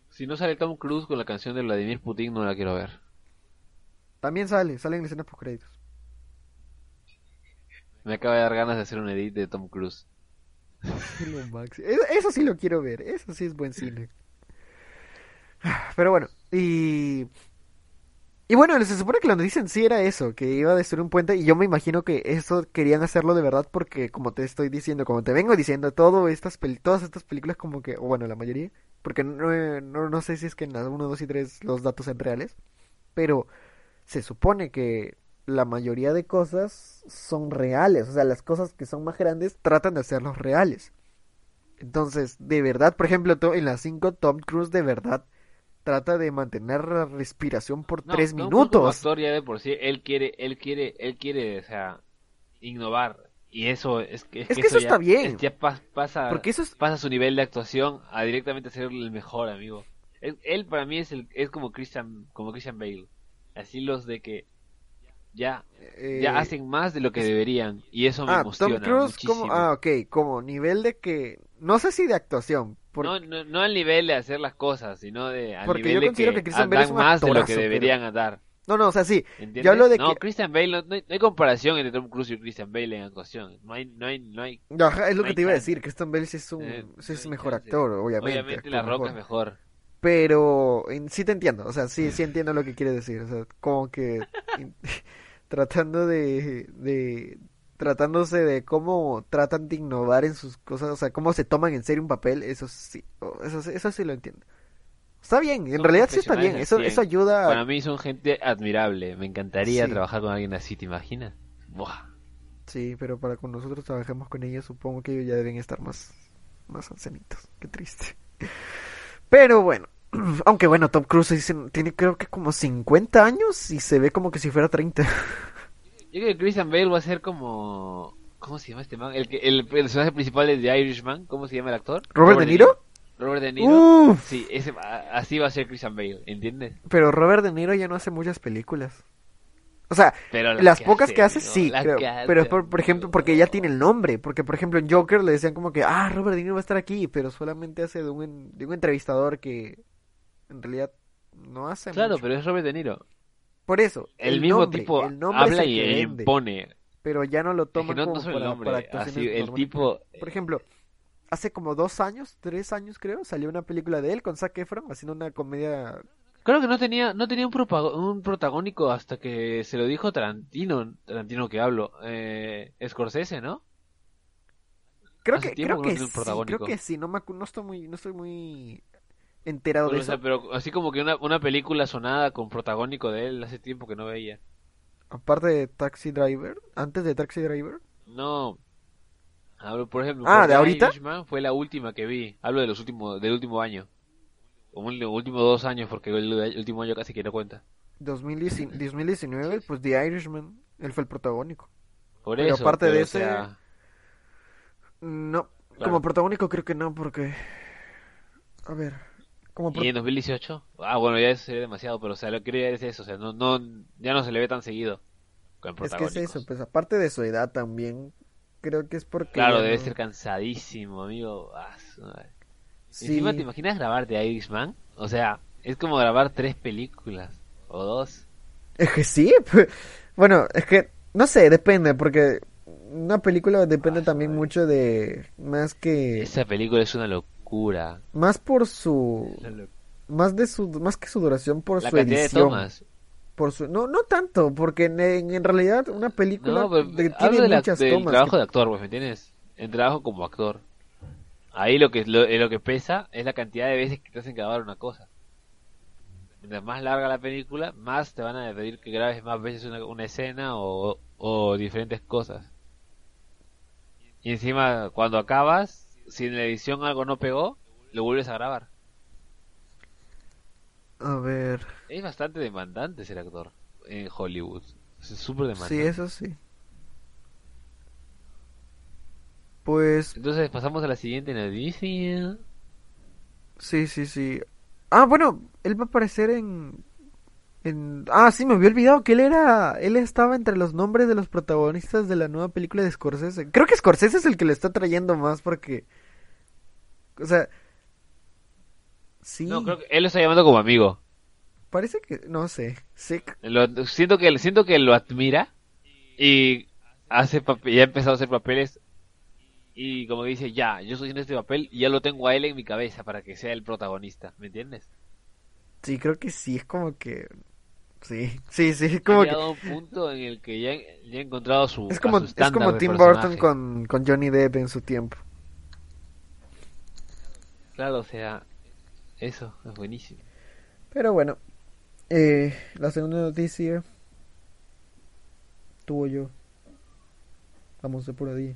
Si 0.10 0.28
no 0.28 0.36
sale 0.38 0.56
Tom 0.58 0.76
Cruise 0.76 1.08
con 1.08 1.18
la 1.18 1.26
canción 1.26 1.56
de 1.56 1.62
Vladimir 1.64 2.00
Putin, 2.00 2.34
no 2.34 2.46
la 2.46 2.54
quiero 2.54 2.76
ver. 2.76 3.00
También 4.20 4.48
sale, 4.48 4.78
salen 4.78 5.04
escenas 5.06 5.26
post 5.26 5.40
créditos. 5.42 5.70
Me 8.04 8.16
acaba 8.16 8.36
de 8.36 8.42
dar 8.42 8.54
ganas 8.54 8.76
de 8.76 8.82
hacer 8.84 9.00
un 9.00 9.10
edit 9.10 9.34
de 9.34 9.48
Tom 9.48 9.68
Cruise. 9.68 10.06
Eso 12.10 12.32
sí 12.32 12.44
lo 12.44 12.58
quiero 12.58 12.82
ver, 12.82 13.02
eso 13.02 13.34
sí 13.34 13.46
es 13.46 13.56
buen 13.56 13.74
cine. 13.74 14.10
Pero 15.96 16.12
bueno, 16.12 16.28
y... 16.52 17.28
Y 18.52 18.56
bueno, 18.56 18.78
se 18.84 18.98
supone 18.98 19.20
que 19.22 19.30
lo 19.30 19.38
que 19.38 19.44
dicen 19.44 19.70
sí 19.70 19.86
era 19.86 20.02
eso, 20.02 20.36
que 20.36 20.46
iba 20.46 20.74
a 20.74 20.76
destruir 20.76 21.04
un 21.04 21.10
puente 21.10 21.38
y 21.38 21.46
yo 21.46 21.56
me 21.56 21.64
imagino 21.64 22.04
que 22.04 22.22
eso 22.26 22.66
querían 22.74 23.02
hacerlo 23.02 23.34
de 23.34 23.42
verdad 23.42 23.66
porque 23.72 24.10
como 24.10 24.34
te 24.34 24.44
estoy 24.44 24.68
diciendo, 24.68 25.06
como 25.06 25.24
te 25.24 25.32
vengo 25.32 25.56
diciendo, 25.56 25.94
todo 25.94 26.28
estas 26.28 26.60
todas 26.84 27.02
estas 27.02 27.24
películas 27.24 27.56
como 27.56 27.82
que, 27.82 27.96
o 27.96 28.02
bueno, 28.02 28.28
la 28.28 28.36
mayoría, 28.36 28.70
porque 29.04 29.24
no, 29.24 29.80
no, 29.80 30.10
no 30.10 30.22
sé 30.22 30.36
si 30.36 30.48
es 30.48 30.56
que 30.56 30.66
en 30.66 30.74
las 30.74 30.86
1, 30.86 31.08
2 31.08 31.22
y 31.22 31.28
3 31.28 31.64
los 31.64 31.82
datos 31.82 32.08
son 32.08 32.20
reales, 32.20 32.58
pero 33.14 33.48
se 34.04 34.22
supone 34.22 34.70
que 34.70 35.18
la 35.46 35.64
mayoría 35.64 36.12
de 36.12 36.26
cosas 36.26 37.06
son 37.08 37.52
reales, 37.52 38.10
o 38.10 38.12
sea, 38.12 38.26
las 38.26 38.42
cosas 38.42 38.74
que 38.74 38.86
son 38.86 39.06
más 39.06 39.18
grandes 39.18 39.60
tratan 39.62 39.94
de 39.94 40.02
hacerlos 40.02 40.38
reales. 40.38 40.92
Entonces, 41.78 42.36
de 42.38 42.62
verdad, 42.62 42.98
por 42.98 43.06
ejemplo, 43.06 43.38
en 43.54 43.64
las 43.64 43.80
5 43.80 44.14
Tom 44.16 44.40
Cruise 44.40 44.72
de 44.72 44.82
verdad 44.82 45.24
trata 45.84 46.18
de 46.18 46.32
mantener 46.32 46.86
la 46.88 47.06
respiración 47.06 47.84
por 47.84 48.06
No, 48.06 48.14
3 48.14 48.32
Tom 48.32 48.38
Cruise 48.38 48.50
como 48.50 48.60
minutos. 48.62 48.96
actor 48.98 49.20
ya 49.20 49.32
de 49.32 49.42
por 49.42 49.60
sí, 49.60 49.76
él 49.80 50.02
quiere, 50.02 50.34
él 50.38 50.58
quiere, 50.58 50.96
él 51.00 51.18
quiere, 51.18 51.60
o 51.60 51.64
sea, 51.64 52.02
innovar. 52.60 53.30
Y 53.50 53.68
eso 53.68 54.00
es 54.00 54.24
que, 54.24 54.42
Es 54.42 54.48
que 54.56 54.62
eso 54.62 54.80
ya- 54.80 54.88
está 54.88 54.98
bien. 54.98 55.26
es- 55.26 55.38
ya 55.38 55.58
pas- 55.58 55.82
pasa, 55.94 56.30
Porque 56.30 56.50
eso 56.52 56.62
es 56.62 56.74
pasa 56.76 56.98
su 56.98 57.10
nivel 57.10 57.36
de 57.36 57.42
actuación 57.42 58.02
a 58.12 58.24
directamente 58.24 58.70
ser 58.70 58.84
el 58.92 59.12
mejor, 59.12 59.50
amigo. 59.50 59.84
Él, 60.22 60.38
él 60.44 60.66
para 60.66 60.86
mí 60.86 61.00
es 61.00 61.12
el, 61.12 61.28
es 61.34 61.50
como 61.50 61.72
Christian, 61.72 62.28
como 62.34 62.52
Christian 62.52 62.78
Bale. 62.80 63.08
Así 63.56 63.82
los 63.82 64.06
de 64.06 64.22
que 64.22 64.46
ya, 65.34 65.64
eh, 65.98 66.20
ya 66.22 66.38
hacen 66.38 66.68
más 66.68 66.94
de 66.94 67.00
lo 67.02 67.12
que 67.12 67.24
deberían. 67.24 67.82
Y 67.92 68.08
eso 68.08 68.26
me 68.26 68.32
Ah, 68.34 68.42
emociona 68.42 68.76
Tom 68.76 68.84
Cruise 68.84 69.12
muchísimo. 69.14 69.34
como 69.42 69.54
ah, 69.54 69.74
ok, 69.74 69.88
como 70.10 70.42
nivel 70.42 70.84
de 70.84 70.98
que 70.98 71.40
no 71.60 71.80
sé 71.80 71.92
si 71.92 72.08
de 72.08 72.14
actuación, 72.16 72.78
por- 72.92 73.06
No, 73.06 73.20
no, 73.20 73.44
no 73.46 73.62
al 73.62 73.74
nivel 73.74 74.08
de 74.08 74.16
hacer 74.16 74.40
las 74.40 74.54
cosas, 74.56 75.00
sino 75.00 75.30
de 75.30 75.56
al 75.56 75.66
Porque 75.66 75.82
nivel 75.84 75.94
yo 75.96 76.00
de 76.02 76.08
considero 76.08 76.32
que, 76.34 76.38
que 76.40 76.44
Christian 76.44 76.70
Bale 76.70 76.84
es 76.84 76.90
un 76.92 76.98
más 76.98 77.22
de 77.22 77.28
lo 77.28 77.34
que 77.34 77.40
actorazo, 77.40 77.54
pero- 77.56 77.62
deberían 77.70 78.14
dar. 78.14 78.40
no, 78.68 78.78
no, 78.78 78.88
o 78.90 78.92
sea, 78.92 79.04
sí, 79.06 79.24
¿Entiendes? 79.38 79.64
yo 79.64 79.72
hablo 79.72 79.88
de 79.90 79.98
no, 79.98 80.10
que 80.10 80.16
Christian 80.18 80.52
Bale, 80.52 80.68
no, 80.68 80.82
no 80.82 80.96
hay, 80.96 81.02
no 81.08 81.14
hay 81.14 81.20
comparación 81.20 81.78
entre 81.78 81.92
Tom 81.92 82.10
Cruise 82.10 82.32
y 82.32 82.38
Christian 82.40 82.72
Bale 82.72 82.98
en 82.98 83.04
actuación. 83.04 83.58
No 83.64 83.74
hay, 83.74 83.86
no 83.86 84.06
hay, 84.08 84.20
no 84.20 84.42
hay. 84.42 84.60
Ajá, 84.80 85.10
es 85.10 85.16
lo 85.16 85.24
que 85.24 85.34
te 85.34 85.42
iba 85.42 85.52
a 85.52 85.56
decir, 85.56 85.82
Christian 85.82 86.12
Bale 86.12 86.26
sí 86.26 86.38
es 86.38 86.52
un 86.52 86.64
eh, 86.64 86.86
sí 87.00 87.14
es 87.14 87.26
mejor 87.28 87.54
actor, 87.54 87.92
obviamente. 87.92 88.40
Obviamente 88.42 88.70
La 88.70 88.82
Roca 88.82 89.06
mejor. 89.06 89.08
es 89.10 89.16
mejor. 89.16 89.58
Pero 90.02 90.90
en- 90.90 91.10
sí 91.10 91.24
te 91.24 91.32
entiendo, 91.32 91.64
o 91.66 91.72
sea, 91.72 91.88
sí, 91.88 92.12
sí 92.12 92.24
entiendo 92.24 92.54
lo 92.54 92.64
que 92.64 92.74
quiere 92.76 92.92
decir, 92.92 93.22
o 93.22 93.28
sea, 93.28 93.46
como 93.60 93.90
que 93.90 94.20
tratando 95.52 96.08
de, 96.08 96.66
de, 96.74 97.40
tratándose 97.78 98.40
de 98.40 98.66
cómo 98.66 99.26
tratan 99.30 99.68
de 99.68 99.76
innovar 99.78 100.26
en 100.26 100.34
sus 100.36 100.58
cosas, 100.58 100.90
o 100.90 100.96
sea, 100.96 101.12
cómo 101.12 101.34
se 101.34 101.46
toman 101.46 101.74
en 101.76 101.84
serio 101.84 102.02
un 102.02 102.08
papel, 102.08 102.44
eso 102.44 102.68
sí, 102.70 103.04
o- 103.20 103.44
eso, 103.44 103.62
sí- 103.62 103.72
eso 103.76 103.92
sí 103.92 104.06
lo 104.06 104.14
entiendo. 104.14 104.46
Está 105.22 105.40
bien, 105.40 105.68
en 105.68 105.76
Son 105.78 105.84
realidad 105.84 106.10
sí 106.10 106.20
está 106.20 106.36
bien, 106.36 106.58
eso, 106.58 106.80
eso 106.80 107.02
100. 107.02 107.08
ayuda 107.10 107.48
Para 107.48 107.66
mí 107.66 107.82
son 107.82 108.00
gente 108.00 108.40
admirable. 108.42 109.16
Me 109.18 109.28
encantaría 109.28 109.86
Sí. 109.86 109.92
trabajar 109.92 110.22
con 110.22 110.32
alguien 110.32 110.54
así, 110.54 110.76
¿te 110.78 110.86
imaginas? 110.86 111.36
Buah. 111.68 112.10
Sí, 112.68 112.96
pero 112.98 113.20
para 113.20 113.38
cuando 113.38 113.60
nosotros 113.60 113.84
trabajemos 113.86 114.30
con 114.30 114.44
ellos, 114.44 114.66
supongo 114.66 115.02
que 115.02 115.14
ellos 115.14 115.28
ya 115.28 115.36
deben 115.36 115.58
estar 115.58 115.80
más, 115.82 116.14
más 116.68 116.90
ancianitos. 116.92 117.50
Qué 117.60 117.68
triste. 117.68 118.16
Pero 119.30 119.62
bueno, 119.62 119.88
aunque 120.46 120.68
bueno, 120.68 120.90
Tom 120.90 121.04
Cruise 121.04 121.32
dicen- 121.32 121.70
tiene 121.72 121.94
creo 121.94 122.18
que 122.18 122.28
como 122.28 122.52
50 122.52 123.24
años 123.26 123.72
y 123.72 123.80
se 123.80 124.00
ve 124.00 124.12
como 124.12 124.32
que 124.32 124.40
si 124.40 124.52
fuera 124.52 124.70
30. 124.70 125.04
Yo 126.12 126.20
creo 126.20 126.28
que 126.28 126.38
Christian 126.38 126.70
Bale 126.70 126.88
va 126.88 126.98
a 126.98 127.02
ser 127.02 127.22
como. 127.22 128.18
¿Cómo 128.40 128.58
se 128.58 128.70
llama 128.70 128.82
este 128.82 128.98
man? 128.98 129.14
El, 129.14 129.28
que, 129.30 129.38
el 129.38 129.66
personaje 129.68 130.12
principal 130.12 130.50
es 130.50 130.62
de 130.62 130.78
Irishman. 130.80 131.26
¿Cómo 131.26 131.48
se 131.48 131.56
llama 131.56 131.70
el 131.70 131.76
actor? 131.76 132.02
¿Robert 132.14 132.40
De 132.40 132.48
Niro? 132.48 132.84
Robert 133.20 133.42
De 133.44 133.54
Niro. 133.54 133.72
Uf, 133.72 134.28
Sí, 134.28 134.48
ese, 134.50 134.74
así 135.14 135.38
va 135.38 135.48
a 135.48 135.52
ser 135.52 135.68
Christian 135.68 135.96
Bale, 135.96 136.22
¿entiendes? 136.26 136.74
pero 136.90 137.12
Robert 137.12 137.44
De 137.44 137.52
Niro 137.52 137.76
ya 137.76 137.88
no 137.88 137.94
hace 137.96 138.10
muchas 138.10 138.40
películas. 138.40 139.06
O 139.90 139.96
sea, 139.96 140.14
Pero 140.32 140.54
las 140.54 140.82
pocas 140.82 141.12
que 141.12 141.22
hace, 141.22 141.40
sí, 141.42 141.70
creo, 141.70 141.98
que 141.98 142.08
hace, 142.08 142.26
pero 142.26 142.46
por, 142.46 142.68
por 142.70 142.80
ejemplo, 142.80 143.12
porque 143.12 143.36
ya 143.38 143.46
tiene 143.46 143.68
el 143.68 143.78
nombre, 143.78 144.18
porque 144.18 144.44
por 144.44 144.56
ejemplo 144.56 144.80
en 144.80 144.90
Joker 144.90 145.22
le 145.22 145.34
decían 145.34 145.54
como 145.54 145.72
que, 145.72 145.84
ah, 145.84 146.10
Robert 146.10 146.36
De 146.36 146.42
Niro 146.44 146.56
va 146.56 146.60
a 146.60 146.62
estar 146.62 146.78
aquí, 146.78 147.08
pero 147.08 147.30
solamente 147.30 147.84
hace 147.84 148.02
de 148.02 148.10
un, 148.10 148.58
de 148.58 148.66
un 148.66 148.74
entrevistador 148.74 149.40
que 149.40 149.80
en 150.52 150.62
realidad 150.64 150.92
no 151.34 151.68
hace 151.70 151.94
Claro, 151.94 152.18
mucho. 152.18 152.20
pero 152.20 152.36
es 152.36 152.46
Robert 152.46 152.66
De 152.66 152.74
Niro. 152.74 153.06
Por 153.66 153.80
eso, 153.82 154.10
El, 154.18 154.40
mismo 154.40 154.66
nombre, 154.66 154.68
tipo 154.68 155.04
el 155.04 155.20
nombre 155.20 155.50
es 155.50 155.60
habla 155.60 155.66
y 155.66 155.80
e 155.80 156.00
impone. 156.00 156.76
pero 157.02 157.24
ya 157.24 157.44
no 157.44 157.54
lo 157.54 157.70
Es 157.74 157.86
que 157.88 157.94
toman 157.94 157.96
no, 157.96 158.08
como 158.08 158.20
no 158.20 158.22
solo 158.22 158.38
el 158.38 158.40
para, 158.40 158.46
nombre, 158.46 158.66
para 158.66 158.78
actuaciones 158.80 159.26
así, 159.26 159.28
el 159.28 159.52
normales. 159.52 159.54
tipo... 159.54 160.02
Por 160.18 160.28
ejemplo, 160.30 160.64
hace 161.30 161.52
como 161.52 161.76
dos 161.76 162.00
años, 162.00 162.38
tres 162.42 162.74
años 162.74 163.00
creo, 163.00 163.24
salió 163.24 163.50
una 163.50 163.64
película 163.64 164.02
de 164.02 164.14
él 164.14 164.22
con 164.22 164.38
Zac 164.38 164.58
Efron 164.60 164.86
haciendo 164.92 165.14
una 165.14 165.32
comedia. 165.32 166.02
Creo 166.44 166.60
que 166.62 166.68
no 166.68 166.78
tenía, 166.80 167.14
no 167.14 167.28
tenía 167.28 167.48
un, 167.48 167.54
un 167.96 168.22
protagónico 168.24 168.92
hasta 168.92 169.18
que 169.18 169.64
se 169.64 169.78
lo 169.78 169.86
dijo 169.86 170.12
Tarantino, 170.12 170.96
Tarantino 171.06 171.50
que 171.50 171.60
hablo, 171.60 171.94
eh, 172.04 172.74
Scorsese, 172.88 173.42
¿no? 173.42 173.64
Creo 175.24 175.38
Hace 175.38 175.54
que, 175.54 175.58
creo 175.60 175.82
que 175.82 175.94
no 175.94 176.08
sí, 176.08 176.42
creo 176.46 176.60
que 176.60 176.78
sí, 176.78 176.98
no 176.98 177.08
me 177.08 177.20
no 177.28 177.44
estoy 177.44 177.64
muy, 177.64 177.88
no 177.88 177.96
estoy 177.96 178.14
muy 178.14 178.84
enterado 179.46 179.90
Pero, 179.90 179.98
de 179.98 180.00
o 180.00 180.04
sea, 180.04 180.16
eso. 180.16 180.22
pero 180.22 180.54
así 180.54 180.72
como 180.72 180.92
que 180.92 181.02
una, 181.02 181.16
una 181.18 181.40
película 181.40 181.86
sonada 181.88 182.32
con 182.32 182.50
protagónico 182.50 183.12
de 183.12 183.28
él 183.28 183.44
hace 183.44 183.60
tiempo 183.60 183.86
que 183.88 183.96
no 183.96 184.06
veía. 184.06 184.40
Aparte 185.10 185.48
de 185.48 185.68
Taxi 185.68 186.12
Driver, 186.12 186.58
antes 186.76 187.04
de 187.04 187.14
Taxi 187.14 187.42
Driver. 187.42 187.80
No. 188.06 188.60
Hablo, 189.60 189.88
por 189.88 190.04
ejemplo, 190.04 190.26
Ah, 190.28 190.48
¿de 190.48 190.56
ahorita? 190.56 190.88
Irishman 190.88 191.26
fue 191.26 191.42
la 191.42 191.54
última 191.54 191.94
que 191.94 192.06
vi. 192.06 192.38
Hablo 192.42 192.62
de 192.62 192.68
los 192.68 192.80
últimos, 192.80 193.22
del 193.22 193.34
último 193.34 193.62
año. 193.62 193.88
Como 194.74 194.90
el 194.92 195.04
último 195.06 195.40
dos 195.42 195.66
años, 195.66 195.90
porque 195.90 196.12
el, 196.12 196.34
el 196.34 196.58
último 196.58 196.84
año 196.84 196.96
casi 196.96 197.14
que 197.14 197.24
no 197.24 197.32
cuenta. 197.32 197.64
2019, 198.00 198.78
2019, 198.86 199.62
pues 199.68 199.82
The 199.82 200.06
Irishman, 200.08 200.60
él 200.80 200.94
fue 200.94 201.04
el 201.04 201.08
protagónico. 201.08 201.70
Por 202.24 202.40
Pero 202.40 202.56
eso, 202.56 202.64
aparte 202.64 202.88
de 202.92 202.92
pero, 202.92 203.02
o 203.02 203.04
ese- 203.04 203.20
sea, 203.20 203.58
No, 205.02 205.50
Claro. 205.78 205.92
como 205.92 206.02
protagónico 206.02 206.50
creo 206.50 206.64
que 206.66 206.76
no, 206.76 206.94
porque... 206.94 207.34
A 208.66 208.74
ver, 208.74 208.94
como 209.64 209.84
¿Y 209.84 209.88
en 209.90 209.96
2018? 209.96 210.64
Ah, 210.80 210.98
bueno, 210.98 211.20
ya 211.20 211.30
eso 211.30 211.46
sería 211.46 211.62
demasiado, 211.62 212.00
pero 212.00 212.14
o 212.14 212.18
sea, 212.18 212.32
lo 212.32 212.40
que 212.40 212.46
quería 212.46 212.70
es 212.70 212.84
eso, 212.84 213.04
o 213.04 213.06
sea, 213.06 213.18
no, 213.18 213.34
no, 213.34 213.60
ya 214.00 214.14
no 214.14 214.24
se 214.24 214.32
le 214.32 214.40
ve 214.40 214.48
tan 214.48 214.62
seguido 214.62 215.02
con 215.60 215.76
Es 215.84 215.94
que 215.94 216.04
es 216.06 216.16
eso, 216.16 216.46
pues 216.46 216.60
aparte 216.60 216.98
de 216.98 217.10
su 217.10 217.24
edad 217.24 217.52
también, 217.52 218.14
creo 218.62 218.88
que 218.90 218.98
es 218.98 219.06
porque... 219.06 219.34
Claro, 219.34 219.62
debe 219.62 219.78
no- 219.78 219.84
ser 219.84 219.94
cansadísimo, 219.94 221.04
amigo. 221.04 221.52
Ah. 221.56 221.76
Sí, 222.90 223.06
Encima, 223.08 223.34
¿te 223.34 223.42
imaginas 223.42 223.78
grabar 223.78 224.06
de 224.08 224.24
Irishman? 224.26 224.76
O 224.96 225.08
sea, 225.08 225.40
es 225.64 225.78
como 225.78 225.96
grabar 225.98 226.32
tres 226.32 226.56
películas 226.56 227.32
o 227.68 227.84
dos. 227.84 228.26
Es 228.78 228.92
que 228.92 229.04
sí, 229.04 229.34
pues, 229.52 229.68
bueno, 230.16 230.46
es 230.54 230.66
que, 230.66 230.90
no 231.14 231.28
sé, 231.28 231.50
depende, 231.50 231.94
porque 231.94 232.40
una 232.66 233.20
película 233.20 233.66
depende 233.66 234.02
Ah, 234.02 234.04
también 234.04 234.32
madre. 234.32 234.40
mucho 234.40 234.66
de, 234.68 235.26
más 235.38 235.74
que, 235.74 236.22
Esa 236.22 236.46
película 236.46 236.82
es 236.84 236.94
una 236.96 237.08
locura. 237.08 237.32
Más 238.14 238.38
por 238.38 238.66
su, 238.68 239.38
más 240.08 240.36
de 240.36 240.48
su, 240.48 240.68
más 240.80 240.98
que 240.98 241.08
su 241.08 241.20
duración, 241.20 241.62
por 241.62 241.84
La 241.84 241.90
su 241.90 241.96
cantidad 241.96 242.16
de 242.18 242.22
edición, 242.24 242.44
tomas. 242.50 242.84
por 243.36 243.52
su, 243.52 243.68
no, 243.68 243.88
no 243.88 244.04
tanto, 244.04 244.54
porque 244.54 244.86
en, 244.86 245.00
en 245.00 245.44
realidad 245.44 245.90
una 245.90 246.10
película 246.10 246.62
No, 246.62 246.70
pero 246.70 246.84
de- 246.86 247.06
hablo 247.08 247.18
tiene 247.18 247.42
de 247.42 247.48
la- 247.50 247.56
muchas 247.58 247.80
del 247.80 247.92
tomas 247.94 248.12
trabajo 248.12 248.32
que- 248.32 248.38
de 248.38 248.44
actor, 248.44 248.68
pues, 248.70 248.80
¿me 248.82 248.86
entiendes? 248.86 249.34
El 249.58 249.70
trabajo 249.72 250.02
como 250.04 250.24
actor. 250.26 250.60
Ahí 251.54 251.78
lo 251.78 251.92
que 251.92 252.06
lo, 252.06 252.24
eh, 252.24 252.38
lo 252.40 252.50
que 252.50 252.60
pesa 252.60 253.10
es 253.12 253.26
la 253.26 253.34
cantidad 253.34 253.68
de 253.68 253.76
veces 253.76 254.00
que 254.00 254.10
te 254.12 254.20
hacen 254.20 254.34
grabar 254.36 254.62
una 254.62 254.76
cosa. 254.78 255.08
Mientras 256.42 256.64
más 256.64 256.82
larga 256.82 257.08
la 257.08 257.20
película, 257.20 257.72
más 257.74 258.14
te 258.14 258.22
van 258.24 258.36
a 258.38 258.54
pedir 258.56 258.80
que 258.80 258.90
grabes 258.92 259.24
más 259.24 259.42
veces 259.42 259.66
una, 259.66 259.86
una 259.86 260.06
escena 260.06 260.56
o, 260.58 260.98
o 261.18 261.58
diferentes 261.58 262.02
cosas. 262.02 262.46
Y 264.24 264.32
encima, 264.32 264.90
cuando 264.92 265.18
acabas, 265.18 265.81
si 266.12 266.26
en 266.26 266.36
la 266.36 266.44
edición 266.44 266.84
algo 266.84 267.06
no 267.06 267.18
pegó, 267.18 267.58
lo 267.94 268.04
vuelves 268.04 268.28
a 268.28 268.34
grabar. 268.34 268.70
A 271.00 271.16
ver, 271.16 271.66
Es 271.90 272.04
bastante 272.04 272.40
demandante 272.40 273.06
ser 273.06 273.18
actor 273.20 273.52
en 273.88 274.08
Hollywood. 274.16 274.64
Es 275.00 275.08
súper 275.08 275.48
demandante. 275.48 275.76
sí, 275.76 275.82
eso 275.82 276.08
sí. 276.08 276.36
Pues 279.64 280.16
Entonces 280.16 280.50
pasamos 280.50 280.84
a 280.84 280.88
la 280.88 280.96
siguiente 280.96 281.34
noticia. 281.34 282.38
Sí, 283.58 283.88
sí, 283.88 284.06
sí. 284.06 284.42
Ah, 284.90 285.06
bueno, 285.06 285.42
él 285.64 285.80
va 285.80 285.86
a 285.86 285.88
aparecer 285.88 286.30
en... 286.32 286.84
en... 287.64 288.06
Ah, 288.12 288.32
sí, 288.32 288.46
me 288.46 288.56
había 288.56 288.70
olvidado 288.70 289.04
que 289.04 289.14
él 289.14 289.20
era... 289.22 289.80
Él 289.80 289.98
estaba 289.98 290.36
entre 290.36 290.58
los 290.58 290.74
nombres 290.74 291.08
de 291.08 291.16
los 291.16 291.30
protagonistas 291.30 292.08
de 292.08 292.16
la 292.16 292.28
nueva 292.28 292.50
película 292.50 292.84
de 292.84 292.92
Scorsese. 292.92 293.52
Creo 293.52 293.68
que 293.68 293.76
Scorsese 293.78 294.18
es 294.18 294.26
el 294.26 294.38
que 294.38 294.46
le 294.46 294.54
está 294.54 294.72
trayendo 294.72 295.16
más 295.16 295.42
porque... 295.42 295.86
O 297.22 297.26
sea... 297.26 297.48
Sí, 299.22 299.48
No, 299.48 299.64
creo 299.64 299.78
que 299.78 299.86
él 299.90 300.04
lo 300.04 300.08
está 300.08 300.20
llamando 300.20 300.44
como 300.44 300.58
amigo. 300.58 301.00
parece 301.70 302.00
que... 302.02 302.22
No 302.28 302.48
sé. 302.48 302.78
Sí, 302.96 303.22
Lo- 303.42 303.86
siento 303.86 304.18
que 304.18 304.38
siento 304.40 304.66
que 304.66 304.80
lo 304.80 304.94
admira 304.94 305.54
y 306.18 306.68
hace 307.10 307.42
ya 307.66 307.82
ha 307.82 307.86
empezado 307.86 308.12
a 308.14 308.16
hacer 308.16 308.30
papeles 308.30 308.80
y 309.74 310.08
como 310.08 310.24
que 310.24 310.30
dice 310.30 310.54
ya 310.54 310.82
yo 310.82 310.94
estoy 310.94 311.08
haciendo 311.08 311.22
este 311.22 311.36
papel 311.36 311.70
y 311.72 311.80
ya 311.82 311.90
lo 311.90 312.02
tengo 312.02 312.28
a 312.28 312.36
él 312.36 312.46
en 312.46 312.56
mi 312.56 312.64
cabeza 312.64 313.04
para 313.04 313.24
que 313.24 313.36
sea 313.38 313.54
el 313.54 313.64
protagonista 313.64 314.34
¿me 314.38 314.48
entiendes? 314.48 314.90
sí, 315.84 315.98
creo 316.00 316.18
que 316.20 316.30
sí. 316.32 316.58
Es 316.58 316.66
como 316.66 316.98
que... 316.98 317.28
Sí, 318.02 318.40
sí, 318.50 318.74
sí. 318.74 319.02
Ha 319.04 319.04
Como 319.06 319.24
que... 319.24 319.30
llegado 319.30 319.44
a 319.44 319.52
un 319.52 319.60
punto 319.62 320.12
en 320.12 320.20
el 320.20 320.42
que 320.42 320.60
ya, 320.62 320.74
ya 321.04 321.20
ha 321.20 321.22
encontrado 321.22 321.68
su 321.68 321.84
Es 321.92 322.00
como, 322.00 322.20
su 322.20 322.34
es 322.36 322.50
como 322.52 322.76
Tim. 322.76 322.98
Burton 322.98 323.38
con, 323.38 323.86
con 323.86 324.06
Johnny 324.06 324.30
Depp 324.32 324.56
en 324.56 324.68
su 324.68 324.82
tiempo. 324.82 325.18
Claro 327.82 327.98
o 327.98 328.04
sea 328.04 328.44
eso 329.20 329.56
es 329.66 329.74
buenísimo 329.74 330.20
Pero 330.94 331.14
bueno, 331.14 331.38
eh, 332.10 332.54
la 332.76 332.92
segunda 332.92 333.22
noticia 333.22 333.84
tuvo 335.86 336.06
yo. 336.06 336.30
Vamos 337.82 338.08
por 338.16 338.30
ahí. 338.30 338.56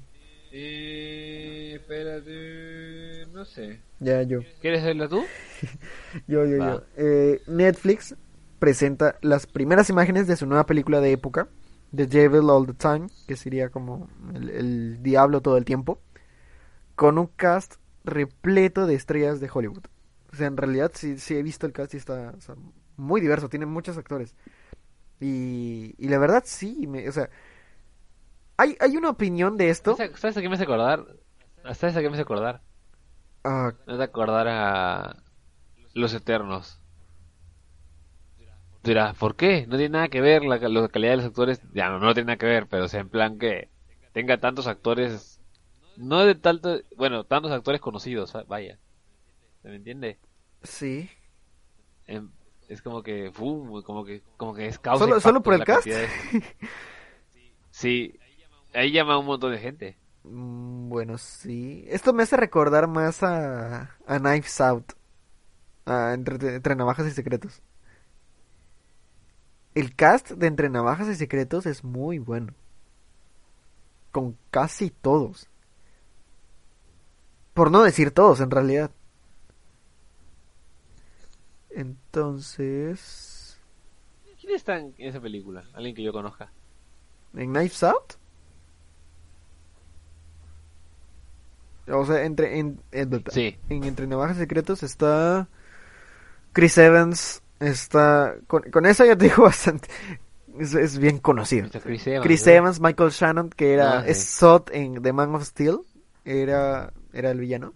eh, 0.52 1.74
espérate 1.76 3.26
no 3.34 3.46
sé 3.46 3.80
Ya 4.00 4.22
yo, 4.22 4.42
¿quieres 4.62 4.84
verla 4.84 5.08
tú? 5.08 5.24
yo, 6.28 6.46
yo, 6.46 6.58
Va. 6.60 6.74
yo. 6.74 6.84
Eh, 6.98 7.42
Netflix 7.48 8.16
presenta 8.60 9.16
las 9.22 9.48
primeras 9.48 9.90
imágenes 9.90 10.28
de 10.28 10.36
su 10.36 10.46
nueva 10.46 10.68
película 10.68 11.02
de 11.02 11.14
época, 11.14 11.48
The 11.96 12.06
Devil 12.06 12.48
All 12.52 12.68
the 12.68 12.74
Time, 12.74 13.08
que 13.28 13.36
sería 13.36 13.70
como 13.70 14.08
el, 14.36 14.50
el 14.52 15.02
diablo 15.02 15.42
todo 15.42 15.58
el 15.58 15.66
tiempo, 15.66 16.00
con 16.96 17.18
un 17.18 17.28
cast 17.28 17.76
repleto 18.06 18.88
de 18.88 18.96
estrellas 18.96 19.39
de 19.39 19.50
Hollywood. 19.54 19.86
O 20.32 20.36
sea, 20.36 20.48
en 20.48 20.58
realidad 20.58 20.91
sí, 20.96 21.18
sí 21.18 21.36
he 21.36 21.44
visto 21.44 21.65
el 21.65 21.74
cast 21.74 21.94
y 21.94 21.98
está 21.98 22.34
o 22.38 22.41
sea, 22.41 22.56
muy 22.98 23.22
diverso, 23.22 23.50
tiene 23.50 23.65
muchos 23.65 23.98
actores. 23.98 24.36
Y, 25.22 25.96
y 25.98 26.10
la 26.10 26.20
verdad 26.20 26.44
sí, 26.46 26.88
me, 26.88 27.08
o 27.10 27.12
sea, 27.12 27.30
hay, 28.58 28.78
hay 28.80 28.98
una 28.98 29.10
opinión 29.10 29.58
de 29.58 29.70
esto. 29.70 29.96
¿sabes 29.96 30.13
a- 30.13 30.18
¿sabes 30.18 30.38
a 30.38 30.41
qué 30.41 30.50
me 30.50 30.56
hace 30.56 30.63
acordar? 30.63 31.06
¿sabes 31.74 31.96
a 31.96 32.02
qué 32.02 32.10
me 32.10 32.13
hace 32.13 32.22
acordar? 32.22 32.62
Ah, 33.44 33.74
Me 33.86 33.94
hace 33.94 34.04
acordar 34.04 34.48
a 34.48 35.15
Los 35.94 36.13
Eternos 36.13 36.80
Dirás, 38.84 39.18
¿por 39.18 39.36
qué? 39.36 39.65
No 39.68 39.78
tiene 39.78 39.89
nada 39.94 40.08
que 40.10 40.22
ver 40.22 40.44
la, 40.46 40.58
la 40.58 40.88
calidad 40.89 41.12
de 41.13 41.18
los 41.18 41.26
actores. 41.26 41.60
Ya 41.74 41.89
no, 41.89 42.00
no 42.00 42.13
tiene 42.13 42.28
nada 42.28 42.38
que 42.38 42.46
ver, 42.46 42.68
pero 42.68 42.86
o 42.86 42.88
sea, 42.88 43.00
en 43.02 43.10
plan 43.10 43.39
que 43.39 43.70
tenga 44.13 44.38
tantos 44.39 44.68
actores. 44.68 45.35
No 45.98 46.26
de 46.26 46.36
tanto. 46.36 46.80
Bueno, 46.98 47.24
tantos 47.24 47.52
actores 47.52 47.82
conocidos, 47.82 48.36
¿va- 48.36 48.44
vaya. 48.44 48.78
¿Se 49.62 49.70
me 49.70 49.76
entiende? 49.76 50.20
sí. 50.64 51.10
Em, 52.08 52.30
es 52.70 52.82
como 52.82 53.02
que. 53.02 53.32
¡fum! 53.32 53.82
como 53.84 54.06
que 54.06 54.22
como 54.38 54.54
que 54.54 54.68
es 54.68 54.78
causa 54.80 55.06
¿Solo- 55.06 55.20
solo 55.20 55.42
por 55.42 55.54
el 55.56 55.64
cast? 55.64 55.88
de- 55.88 56.08
Sí, 57.72 58.18
ahí 58.74 58.92
llama 58.92 59.14
a 59.16 59.18
un 59.18 59.26
montón 59.26 59.52
de 59.52 59.58
gente. 59.60 59.98
Mm, 60.24 60.90
Bueno, 60.90 61.18
sí. 61.18 61.86
Esto 61.90 62.14
me 62.14 62.24
hace 62.24 62.38
recordar 62.38 62.88
más 62.88 63.22
a, 63.24 63.96
a 64.08 64.20
Knives 64.20 64.62
Out. 64.62 64.94
A 65.86 66.14
entre, 66.14 66.56
Entre 66.56 66.76
Navajas 66.76 67.06
y 67.08 67.12
Secretos. 67.12 67.62
El 69.74 69.94
cast 69.96 70.32
de 70.32 70.48
Entre 70.48 70.70
Navajas 70.70 71.08
y 71.10 71.16
Secretos 71.16 71.66
es 71.66 71.84
muy 71.84 72.18
bueno. 72.18 72.54
Con 74.12 74.38
casi 74.52 74.90
todos. 74.90 75.50
Por 77.56 77.72
no 77.72 77.82
decir 77.84 78.12
todos, 78.12 78.39
en 78.41 78.52
realidad. 78.52 78.91
Entonces... 81.72 83.58
¿Quién 84.39 84.56
está 84.56 84.78
en 84.78 84.94
esa 85.00 85.20
película? 85.20 85.63
Alguien 85.74 85.96
que 85.96 86.04
yo 86.04 86.12
conozca. 86.13 86.52
¿En 87.36 87.52
Knives 87.52 87.84
Out? 87.84 88.13
O 91.88 92.06
sea, 92.06 92.24
entre... 92.26 92.60
En, 92.60 92.80
en- 92.91 93.24
Sí. 93.30 93.58
en 93.70 93.84
Entre 93.84 94.08
Navajas 94.08 94.38
y 94.38 94.39
Secretos 94.41 94.84
está 94.84 95.48
Chris 96.54 96.78
Evans, 96.78 97.41
está... 97.60 98.36
Con, 98.48 98.63
con 98.72 98.86
eso 98.86 99.06
ya 99.06 99.15
te 99.15 99.26
digo 99.26 99.44
bastante. 99.46 99.88
Es, 100.60 100.74
es 100.74 100.98
bien 100.98 101.20
conocido. 101.20 101.70
Chris 101.84 102.08
Evans, 102.08 102.26
Chris. 102.26 102.48
Evans, 102.48 102.80
Michael 102.80 103.12
Shannon, 103.12 103.50
que 103.50 103.74
era... 103.74 104.00
Ah, 104.00 104.04
sí. 104.04 104.12
Es 104.12 104.24
Sot 104.26 104.70
en 104.74 105.02
The 105.02 105.13
Man 105.13 105.36
of 105.36 105.44
Steel. 105.46 105.80
Era, 106.24 106.91
era 107.15 107.32
el 107.32 107.39
villano. 107.39 107.73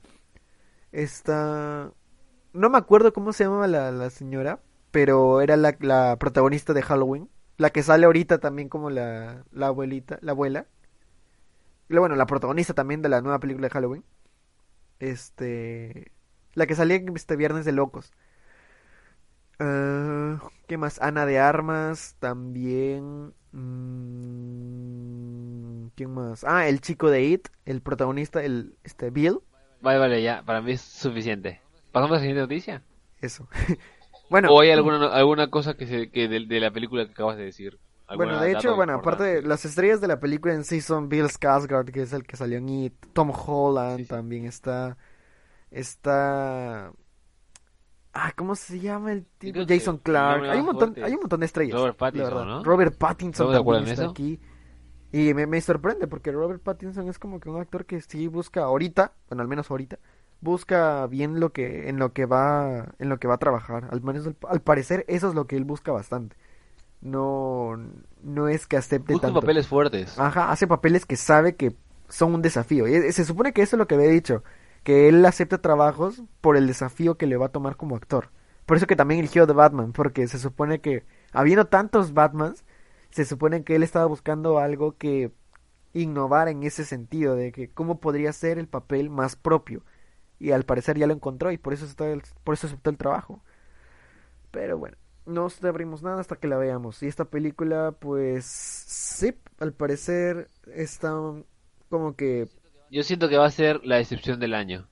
Está... 0.92 1.94
No 2.54 2.70
me 2.70 2.78
acuerdo 2.78 3.14
cómo 3.14 3.34
se 3.34 3.46
llamaba 3.46 3.68
la, 3.68 3.92
la 3.92 4.10
señora, 4.12 4.62
pero 4.92 5.42
era 5.42 5.58
la, 5.58 5.78
la 5.82 6.18
protagonista 6.20 6.74
de 6.74 6.82
Halloween. 6.84 7.30
La 7.58 7.72
que 7.72 7.84
sale 7.84 8.06
ahorita 8.06 8.40
también 8.40 8.70
como 8.70 8.90
la, 8.92 9.46
la 9.52 9.68
abuelita, 9.68 10.20
la 10.22 10.32
abuela. 10.34 10.68
Bueno, 11.90 12.16
la 12.16 12.26
protagonista 12.28 12.74
también 12.74 13.02
de 13.02 13.10
la 13.10 13.22
nueva 13.22 13.40
película 13.40 13.68
de 13.68 13.74
Halloween. 13.74 14.06
Este... 15.00 16.12
La 16.54 16.68
que 16.68 16.76
salía 16.76 17.02
este 17.16 17.36
Viernes 17.36 17.66
de 17.66 17.72
Locos. 17.74 18.14
Ah, 19.60 20.40
¿Qué 20.68 20.78
más? 20.78 21.00
Ana 21.02 21.26
de 21.26 21.40
Armas 21.40 22.16
también. 22.20 23.34
mm, 23.52 25.19
¿Quién 26.00 26.14
más? 26.14 26.46
Ah, 26.46 26.66
el 26.70 26.80
chico 26.80 27.10
de 27.10 27.26
It, 27.26 27.50
el 27.66 27.82
protagonista, 27.82 28.42
el 28.42 28.78
este 28.86 29.10
Bill. 29.10 29.40
Vale, 29.82 30.00
vale, 30.00 30.24
ya. 30.24 30.44
Para 30.46 30.62
mí 30.62 30.72
es 30.72 30.80
suficiente. 30.80 31.60
¿Pasamos 31.92 32.12
a 32.12 32.14
la 32.14 32.20
siguiente 32.22 32.40
noticia? 32.40 32.84
Eso. 33.20 33.50
bueno, 34.30 34.48
¿O 34.50 34.62
hay 34.62 34.72
alguna, 34.72 35.08
alguna 35.08 35.50
cosa 35.50 35.74
que, 35.74 35.86
se, 35.88 36.10
que 36.10 36.30
de, 36.30 36.46
de 36.46 36.60
la 36.62 36.72
película 36.72 37.06
que 37.06 37.12
acabas 37.12 37.36
de 37.36 37.44
decir? 37.44 37.78
bueno, 38.08 38.32
¿Alguna 38.32 38.44
de 38.44 38.54
hecho, 38.54 38.78
bueno, 38.78 38.94
aparte 38.94 39.24
de 39.26 39.42
las 39.42 39.66
estrellas 39.66 40.00
de 40.00 40.08
la 40.08 40.22
película 40.22 40.54
en 40.54 40.64
sí 40.64 40.80
son 40.80 41.10
Bill 41.10 41.26
Skarsgård, 41.26 41.92
que 41.92 42.04
es 42.04 42.14
el 42.14 42.24
que 42.24 42.38
salió 42.38 42.60
en 42.60 42.70
It, 42.70 42.94
Tom 43.12 43.34
Holland 43.36 43.98
Sí, 43.98 44.04
sí. 44.04 44.10
también 44.10 44.46
está, 44.46 44.96
está, 45.70 46.94
ah, 48.14 48.32
¿cómo 48.38 48.56
se 48.56 48.80
llama 48.80 49.12
el 49.12 49.26
tipo? 49.38 49.60
Jason 49.68 49.98
Clark. 49.98 50.46
Hay 50.46 50.62
un 50.62 50.66
montón, 50.68 50.94
fuerte 50.94 51.04
hay 51.04 51.14
un 51.14 51.20
montón 51.20 51.42
de 51.42 51.46
estrellas. 51.46 51.78
Robert 51.78 51.98
Pattinson. 51.98 52.48
¿no? 52.48 52.64
Robert 52.64 52.98
Pattinson 52.98 53.48
¿Estamos 53.48 53.54
de 53.54 53.60
acuerdo 53.60 53.80
también 53.82 53.94
está 53.96 54.10
aquí. 54.10 54.40
Y 55.12 55.34
me, 55.34 55.48
me 55.48 55.60
sorprende 55.62 56.08
porque 56.08 56.32
Robert 56.32 56.62
Pattinson 56.62 57.10
es 57.10 57.18
como 57.20 57.40
que 57.40 57.50
un 57.50 57.60
actor 57.60 57.86
que 57.86 58.02
sí 58.02 58.28
busca 58.28 58.64
ahorita, 58.64 59.14
bueno, 59.30 59.42
al 59.42 59.48
menos 59.48 59.72
ahorita, 59.72 59.98
busca 60.42 61.08
bien 61.08 61.40
lo 61.40 61.52
que 61.52 61.90
en 61.90 61.98
lo 62.00 62.14
que 62.14 62.26
va 62.26 62.94
en 63.00 63.10
lo 63.10 63.20
que 63.20 63.28
va 63.28 63.36
a 63.36 63.38
trabajar. 63.40 63.88
Al 63.92 64.02
menos 64.02 64.28
al, 64.28 64.36
al 64.48 64.62
parecer 64.62 65.06
eso 65.08 65.30
es 65.30 65.36
lo 65.36 65.48
que 65.48 65.56
él 65.58 65.66
busca 65.66 65.92
bastante. 65.92 66.36
No 67.02 67.78
no 68.24 68.48
es 68.50 68.68
que 68.68 68.78
acepte 68.78 69.14
Busca 69.14 69.28
tanto. 69.28 69.42
papeles 69.42 69.68
fuertes. 69.68 70.18
Ajá, 70.20 70.52
hace 70.52 70.68
papeles 70.68 71.06
que 71.06 71.16
sabe 71.16 71.56
que 71.56 71.76
son 72.10 72.34
un 72.36 72.42
desafío. 72.42 72.88
Y 72.88 72.96
e- 72.96 73.12
se 73.14 73.26
supone 73.26 73.54
que 73.54 73.62
eso 73.62 73.76
es 73.76 73.80
lo 73.80 73.88
que 73.88 73.96
había 73.96 74.10
dicho, 74.10 74.44
que 74.84 75.08
él 75.10 75.26
acepta 75.26 75.60
trabajos 75.62 76.24
por 76.42 76.58
el 76.58 76.68
desafío 76.68 77.18
que 77.18 77.28
le 77.28 77.38
va 77.38 77.48
a 77.48 77.52
tomar 77.52 77.78
como 77.78 77.96
actor. 77.96 78.30
Por 78.66 78.78
eso 78.78 78.88
que 78.88 78.96
también 78.96 79.20
eligió 79.20 79.48
The 79.48 79.54
Batman, 79.54 79.94
porque 79.94 80.28
se 80.28 80.40
supone 80.40 80.82
que 80.82 81.06
habiendo 81.34 81.66
tantos 81.68 82.14
Batmans, 82.14 82.66
se 83.12 83.26
supone 83.26 83.64
que 83.64 83.76
él 83.76 83.84
estaba 83.84 84.06
buscando 84.06 84.60
algo 84.60 84.98
que 84.98 85.32
innovar 85.94 86.50
en 86.50 86.64
ese 86.64 86.86
sentido 86.86 87.36
de 87.36 87.52
que 87.52 87.72
cómo 87.72 88.00
podría 88.02 88.34
ser 88.34 88.60
el 88.60 88.68
papel 88.68 89.10
más 89.10 89.36
propio. 89.36 89.84
Y 90.40 90.52
al 90.52 90.66
parecer 90.66 90.98
ya 91.00 91.08
lo 91.08 91.14
encontró 91.14 91.52
y 91.52 91.58
por 91.60 91.74
eso 91.74 91.86
está 91.86 92.08
el- 92.12 92.24
por 92.44 92.56
eso 92.56 92.68
aceptó 92.68 92.90
el 92.92 92.98
trabajo. 92.98 93.44
Pero 94.52 94.78
bueno, 94.78 94.98
no 95.26 95.50
sabremos 95.50 96.02
nada 96.04 96.22
hasta 96.22 96.36
que 96.38 96.48
la 96.48 96.58
veamos. 96.58 97.02
Y 97.04 97.08
esta 97.08 97.26
película, 97.26 97.92
pues, 98.00 98.46
sí, 98.46 99.34
al 99.60 99.74
parecer 99.74 100.48
está 100.74 101.12
como 101.90 102.16
que... 102.16 102.48
Yo 102.90 103.04
siento 103.04 103.30
que 103.30 103.38
va 103.38 103.46
a 103.46 103.52
ser 103.52 103.80
la 103.86 103.96
decepción 103.96 104.40
del 104.40 104.54
año. 104.54 104.89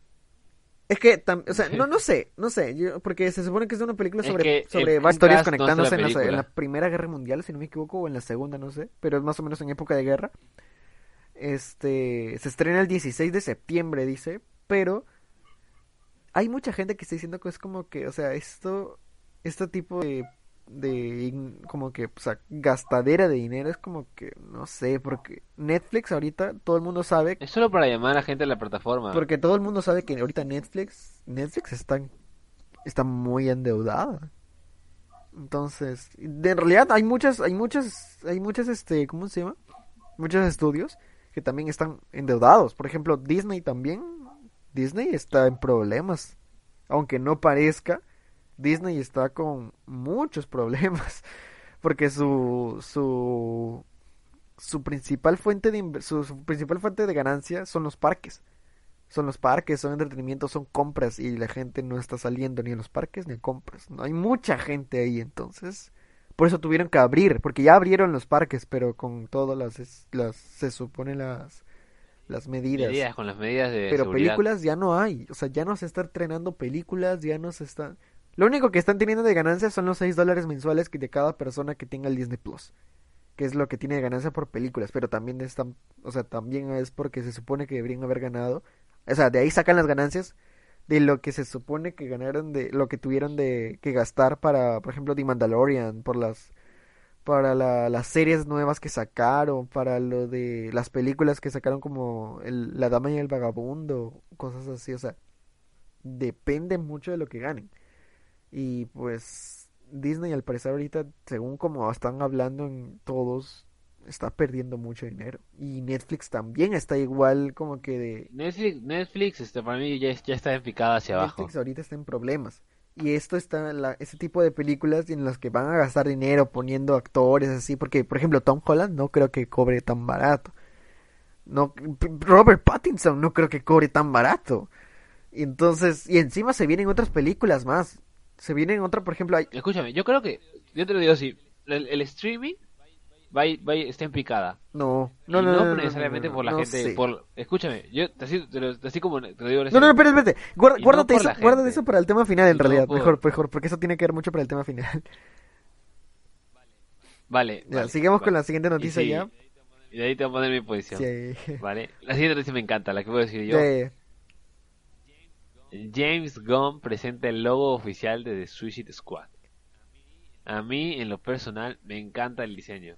Es 0.89 0.99
que, 0.99 1.23
tam- 1.23 1.43
o 1.49 1.53
sea, 1.53 1.67
no, 1.69 1.85
no 1.85 1.99
sé, 1.99 2.31
no 2.37 2.49
sé, 2.49 2.75
yo- 2.77 2.99
porque 3.01 3.29
se 3.31 3.43
supone 3.43 3.67
que 3.67 3.75
es 3.75 3.81
una 3.81 3.95
película 3.95 4.21
Es 4.23 4.27
sobre, 4.29 4.43
que 4.43 4.69
sobre 4.69 4.99
varias 4.99 5.15
historias 5.15 5.39
no 5.39 5.45
conectándose 5.45 5.95
en 5.95 6.01
la, 6.01 6.07
en 6.07 6.35
la 6.37 6.43
Primera 6.43 6.89
Guerra 6.89 7.07
Mundial, 7.09 7.43
si 7.43 7.51
no 7.53 7.59
me 7.59 7.65
equivoco, 7.65 7.99
o 7.99 8.07
en 8.07 8.13
la 8.13 8.21
Segunda, 8.21 8.57
no 8.57 8.71
sé, 8.71 8.89
pero 9.01 9.17
es 9.17 9.23
más 9.23 9.39
o 9.39 9.43
menos 9.43 9.59
en 9.61 9.69
época 9.69 9.95
de 9.95 10.03
guerra. 10.03 10.31
Este, 11.35 12.37
se 12.39 12.49
estrena 12.49 12.81
el 12.81 12.87
16 12.87 13.31
de 13.31 13.41
septiembre, 13.41 14.05
dice, 14.05 14.41
pero 14.65 15.05
hay 16.33 16.49
mucha 16.49 16.71
gente 16.73 16.95
que 16.95 17.03
está 17.05 17.15
diciendo 17.15 17.39
que 17.39 17.49
es 17.49 17.59
como 17.59 17.89
que, 17.89 18.07
o 18.07 18.11
sea, 18.11 18.33
esto, 18.33 18.99
este 19.43 19.67
tipo 19.67 19.99
de, 20.01 20.23
de, 20.69 21.53
como 21.67 21.91
que, 21.91 22.05
o 22.05 22.11
sea, 22.19 22.39
gastadera 22.49 23.27
de 23.27 23.35
dinero 23.35 23.69
es 23.69 23.77
como 23.77 24.07
que, 24.15 24.31
no 24.51 24.65
sé, 24.65 24.99
porque 24.99 25.43
Netflix 25.55 26.11
ahorita 26.11 26.53
todo 26.63 26.75
el 26.77 26.81
mundo 26.83 27.03
sabe, 27.03 27.37
Es 27.39 27.51
solo 27.51 27.69
para 27.71 27.87
llamar 27.87 28.11
a 28.11 28.15
la 28.15 28.21
gente 28.23 28.43
a 28.43 28.47
la 28.47 28.57
plataforma. 28.59 29.13
porque 29.13 29.37
todo 29.37 29.55
el 29.55 29.61
mundo 29.61 29.81
sabe 29.81 30.03
que 30.03 30.19
ahorita 30.19 30.43
Netflix, 30.43 31.21
Netflix 31.25 31.73
está, 31.73 32.01
está 32.85 33.03
muy 33.03 33.49
endeudada. 33.49 34.31
Entonces, 35.35 36.09
de- 36.17 36.51
en 36.51 36.57
realidad 36.57 36.91
hay 36.91 37.03
muchas, 37.03 37.39
hay 37.39 37.53
muchas, 37.53 38.17
hay 38.25 38.39
muchas, 38.39 38.67
este, 38.67 39.05
¿cómo 39.07 39.27
se 39.27 39.41
llama? 39.41 39.55
Muchos 40.17 40.45
estudios 40.45 40.97
que 41.31 41.41
también 41.41 41.69
están 41.69 41.99
endeudados. 42.11 42.73
Por 42.73 42.87
ejemplo, 42.87 43.17
Disney 43.17 43.61
también. 43.61 44.03
Disney 44.73 45.09
está 45.13 45.45
en 45.47 45.57
problemas. 45.59 46.37
Aunque 46.89 47.19
no 47.19 47.39
parezca, 47.39 48.01
Disney 48.57 48.97
está 48.97 49.29
con 49.29 49.73
muchos 49.85 50.47
problemas. 50.47 51.23
Porque 51.81 52.09
su, 52.09 52.79
su, 52.81 53.85
su 54.57 54.83
principal 54.83 55.37
fuente 55.37 55.71
de, 55.71 56.01
su, 56.01 56.23
su 56.23 56.43
principal 56.43 56.79
fuente 56.79 57.05
de 57.05 57.13
ganancia 57.13 57.65
son 57.65 57.83
los 57.83 57.97
parques. 57.97 58.41
Son 59.09 59.25
los 59.25 59.37
parques, 59.37 59.79
son 59.79 59.93
entretenimiento, 59.93 60.47
son 60.47 60.65
compras 60.65 61.17
y 61.19 61.37
la 61.37 61.47
gente 61.47 61.81
no 61.81 61.97
está 61.97 62.17
saliendo 62.17 62.61
ni 62.61 62.73
a 62.73 62.75
los 62.75 62.89
parques 62.89 63.27
ni 63.27 63.35
a 63.35 63.39
compras. 63.39 63.89
No 63.89 64.03
hay 64.03 64.11
mucha 64.11 64.57
gente 64.57 64.99
ahí, 64.99 65.21
entonces 65.21 65.93
por 66.35 66.47
eso 66.47 66.59
tuvieron 66.59 66.89
que 66.89 66.99
abrir, 66.99 67.39
porque 67.41 67.63
ya 67.63 67.75
abrieron 67.75 68.11
los 68.11 68.25
parques, 68.27 68.65
pero 68.65 68.95
con 68.95 69.27
todas 69.27 69.57
las, 69.57 70.07
las 70.11 70.35
se 70.35 70.71
supone 70.71 71.15
las 71.15 71.63
las 72.27 72.47
medidas. 72.47 72.91
medidas, 72.91 73.15
con 73.15 73.25
las 73.25 73.37
medidas 73.37 73.71
de 73.71 73.87
Pero 73.89 74.03
seguridad. 74.03 74.35
películas 74.35 74.61
ya 74.61 74.75
no 74.75 74.99
hay, 74.99 75.25
o 75.29 75.33
sea, 75.33 75.47
ya 75.47 75.65
no 75.65 75.75
se 75.77 75.85
está 75.85 76.01
estrenando 76.01 76.51
películas, 76.53 77.21
ya 77.21 77.37
no 77.37 77.51
se 77.51 77.63
está... 77.63 77.95
Lo 78.37 78.47
único 78.47 78.71
que 78.71 78.79
están 78.79 78.99
teniendo 78.99 79.23
de 79.23 79.35
ganancia 79.35 79.71
son 79.71 79.85
los 79.87 79.99
6 79.99 80.15
dólares 80.17 80.47
mensuales 80.47 80.89
que 80.89 80.99
de 80.99 81.09
cada 81.09 81.37
persona 81.37 81.75
que 81.75 81.87
tenga 81.87 82.09
el 82.09 82.17
Disney 82.17 82.37
Plus, 82.37 82.73
que 83.37 83.45
es 83.45 83.55
lo 83.55 83.67
que 83.69 83.77
tiene 83.77 83.95
de 83.95 84.01
ganancia 84.01 84.31
por 84.31 84.49
películas, 84.49 84.91
pero 84.91 85.09
también 85.09 85.41
están, 85.41 85.75
o 86.03 86.11
sea, 86.11 86.23
también 86.23 86.71
es 86.71 86.91
porque 86.91 87.23
se 87.23 87.33
supone 87.33 87.67
que 87.67 87.75
deberían 87.75 88.03
haber 88.03 88.19
ganado, 88.21 88.63
o 89.07 89.15
sea, 89.15 89.29
de 89.31 89.39
ahí 89.39 89.51
sacan 89.51 89.77
las 89.77 89.87
ganancias 89.87 90.35
de 90.87 90.99
lo 91.01 91.21
que 91.21 91.31
se 91.33 91.45
supone 91.45 91.95
que 91.95 92.07
ganaron 92.09 92.53
de 92.53 92.71
lo 92.71 92.87
que 92.89 92.97
tuvieron 92.99 93.35
de 93.37 93.79
que 93.81 93.93
gastar 93.93 94.39
para, 94.39 94.81
por 94.81 94.93
ejemplo, 94.93 95.15
The 95.15 95.25
Mandalorian, 95.25 96.03
por 96.03 96.15
las 96.17 96.53
para 97.25 97.55
la- 97.55 97.89
las 97.89 98.07
series 98.07 98.47
nuevas 98.47 98.79
que 98.79 98.89
sacaron, 98.89 99.67
para 99.67 99.99
lo 99.99 100.27
de 100.27 100.71
las 100.73 100.89
películas 100.89 101.41
que 101.41 101.51
sacaron 101.51 101.81
como 101.81 102.41
el- 102.45 102.79
La 102.79 102.89
Dama 102.89 103.11
y 103.11 103.17
el 103.19 103.27
Vagabundo, 103.29 104.23
cosas 104.37 104.67
así, 104.69 104.93
o 104.93 104.97
sea, 104.99 105.15
depende 106.03 106.77
mucho 106.77 107.11
de 107.11 107.17
lo 107.17 107.27
que 107.27 107.39
ganen. 107.39 107.69
Y 108.51 108.85
pues 108.85 109.69
Disney 109.91 110.33
al 110.33 110.43
parecer 110.43 110.71
ahorita, 110.71 111.05
según 111.25 111.57
como 111.57 111.89
están 111.91 112.21
hablando 112.21 112.65
en 112.65 112.99
todos, 113.03 113.67
está 114.07 114.29
perdiendo 114.29 114.77
mucho 114.77 115.05
dinero. 115.05 115.39
Y 115.57 115.81
Netflix 115.81 116.29
también 116.29 116.73
está 116.73 116.97
igual 116.97 117.53
como 117.53 117.81
que 117.81 117.99
de... 117.99 118.29
Netflix, 118.31 118.81
Netflix 118.81 119.41
este, 119.41 119.61
para 119.61 119.77
mí 119.77 119.99
ya, 119.99 120.11
ya 120.11 120.35
está 120.35 120.61
picada 120.61 120.97
hacia 120.97 121.15
abajo. 121.15 121.41
Netflix 121.41 121.57
ahorita 121.57 121.81
está 121.81 121.95
en 121.95 122.05
problemas. 122.05 122.61
Y 122.95 123.13
esto 123.13 123.37
está, 123.37 123.73
la, 123.73 123.95
ese 123.99 124.17
tipo 124.17 124.41
de 124.41 124.51
películas 124.51 125.09
en 125.09 125.23
las 125.23 125.37
que 125.37 125.51
van 125.51 125.67
a 125.67 125.77
gastar 125.77 126.07
dinero 126.07 126.51
poniendo 126.51 126.95
actores 126.95 127.49
así, 127.49 127.75
porque 127.75 128.03
por 128.03 128.17
ejemplo 128.17 128.41
Tom 128.41 128.59
Holland 128.65 128.95
no 128.95 129.09
creo 129.09 129.29
que 129.31 129.47
cobre 129.47 129.81
tan 129.81 130.07
barato. 130.07 130.51
No, 131.45 131.73
Robert 132.19 132.63
Pattinson 132.63 133.21
no 133.21 133.33
creo 133.33 133.49
que 133.49 133.63
cobre 133.63 133.87
tan 133.87 134.11
barato. 134.11 134.69
Y 135.31 135.43
entonces, 135.43 136.09
y 136.09 136.17
encima 136.17 136.53
se 136.53 136.65
vienen 136.65 136.87
otras 136.87 137.09
películas 137.09 137.65
más. 137.65 138.01
Se 138.37 138.53
vienen 138.53 138.81
otra, 138.81 139.01
por 139.03 139.13
ejemplo, 139.13 139.37
hay, 139.37 139.47
Escúchame, 139.51 139.93
yo 139.93 140.03
creo 140.03 140.21
que, 140.21 140.39
yo 140.73 140.85
te 140.85 140.93
lo 140.93 140.99
digo 140.99 141.13
así, 141.13 141.37
el, 141.65 141.87
el 141.87 142.01
streaming 142.01 142.53
va, 143.35 143.43
va 143.67 143.75
está 143.75 144.05
en 144.05 144.11
picada. 144.11 144.59
no, 144.73 145.11
no, 145.27 145.41
no, 145.41 145.51
no, 145.51 145.57
no, 145.57 145.65
no, 145.65 145.75
necesariamente 145.75 146.29
no, 146.29 146.35
por 146.35 146.45
la 146.45 146.51
gente, 146.51 146.65
sé. 146.83 146.93
por, 146.93 147.25
escúchame, 147.35 147.89
yo 147.91 148.09
te- 148.11 148.25
así, 148.25 148.47
te 148.47 148.59
lo- 148.59 148.75
así 148.83 148.99
como 148.99 149.19
te 149.21 149.33
lo 149.37 149.49
digo 149.49 149.61
en 149.63 149.73
No, 149.73 149.79
no, 149.79 149.87
no, 149.87 149.91
espérate, 149.91 150.19
espérate. 150.19 150.41
Guarda- 150.55 150.77
guárdate 150.83 151.15
eso, 151.15 151.29
guárdate 151.41 151.69
eso 151.69 151.83
para 151.83 151.97
el 151.99 152.05
tema 152.05 152.25
final 152.25 152.47
en 152.49 152.59
realidad, 152.59 152.85
por- 152.87 152.97
mejor, 152.97 153.19
mejor, 153.23 153.49
porque 153.49 153.67
eso 153.67 153.77
tiene 153.77 153.97
que 153.97 154.05
ver 154.05 154.13
mucho 154.13 154.31
para 154.31 154.43
el 154.43 154.47
tema 154.47 154.63
final. 154.63 155.03
Vale, 157.29 157.65
Ya, 157.69 157.77
vale, 157.77 157.89
sigamos 157.89 158.21
con 158.21 158.33
la 158.33 158.43
siguiente 158.43 158.67
Y 158.67 158.71
noticia 158.71 159.01
sí, 159.01 159.09
ya. 159.09 159.27
Y 159.91 159.97
de 159.97 160.03
ahí 160.05 160.15
te 160.15 160.25
voy 160.25 160.31
a 160.31 160.33
poner 160.33 160.51
mi 160.51 160.61
posición. 160.65 161.01
Sí. 161.01 161.53
Vale, 161.59 161.89
la 162.01 162.13
siguiente 162.13 162.35
noticia 162.35 162.53
me 162.53 162.59
encanta, 162.59 162.93
la 162.93 163.03
que 163.03 163.09
voy 163.09 163.21
a 163.23 163.25
decir 163.25 163.43
yo. 163.43 163.57
De- 163.57 163.91
James 165.93 166.39
Gunn 166.39 166.79
presenta 166.81 167.27
el 167.29 167.43
logo 167.43 167.73
oficial 167.73 168.23
de 168.23 168.39
The 168.39 168.47
Suicide 168.47 168.93
Squad. 168.93 169.27
A 170.45 170.61
mí, 170.61 170.93
en 171.01 171.09
lo 171.09 171.17
personal, 171.17 171.77
me 171.83 171.97
encanta 171.99 172.43
el 172.43 172.55
diseño. 172.55 172.95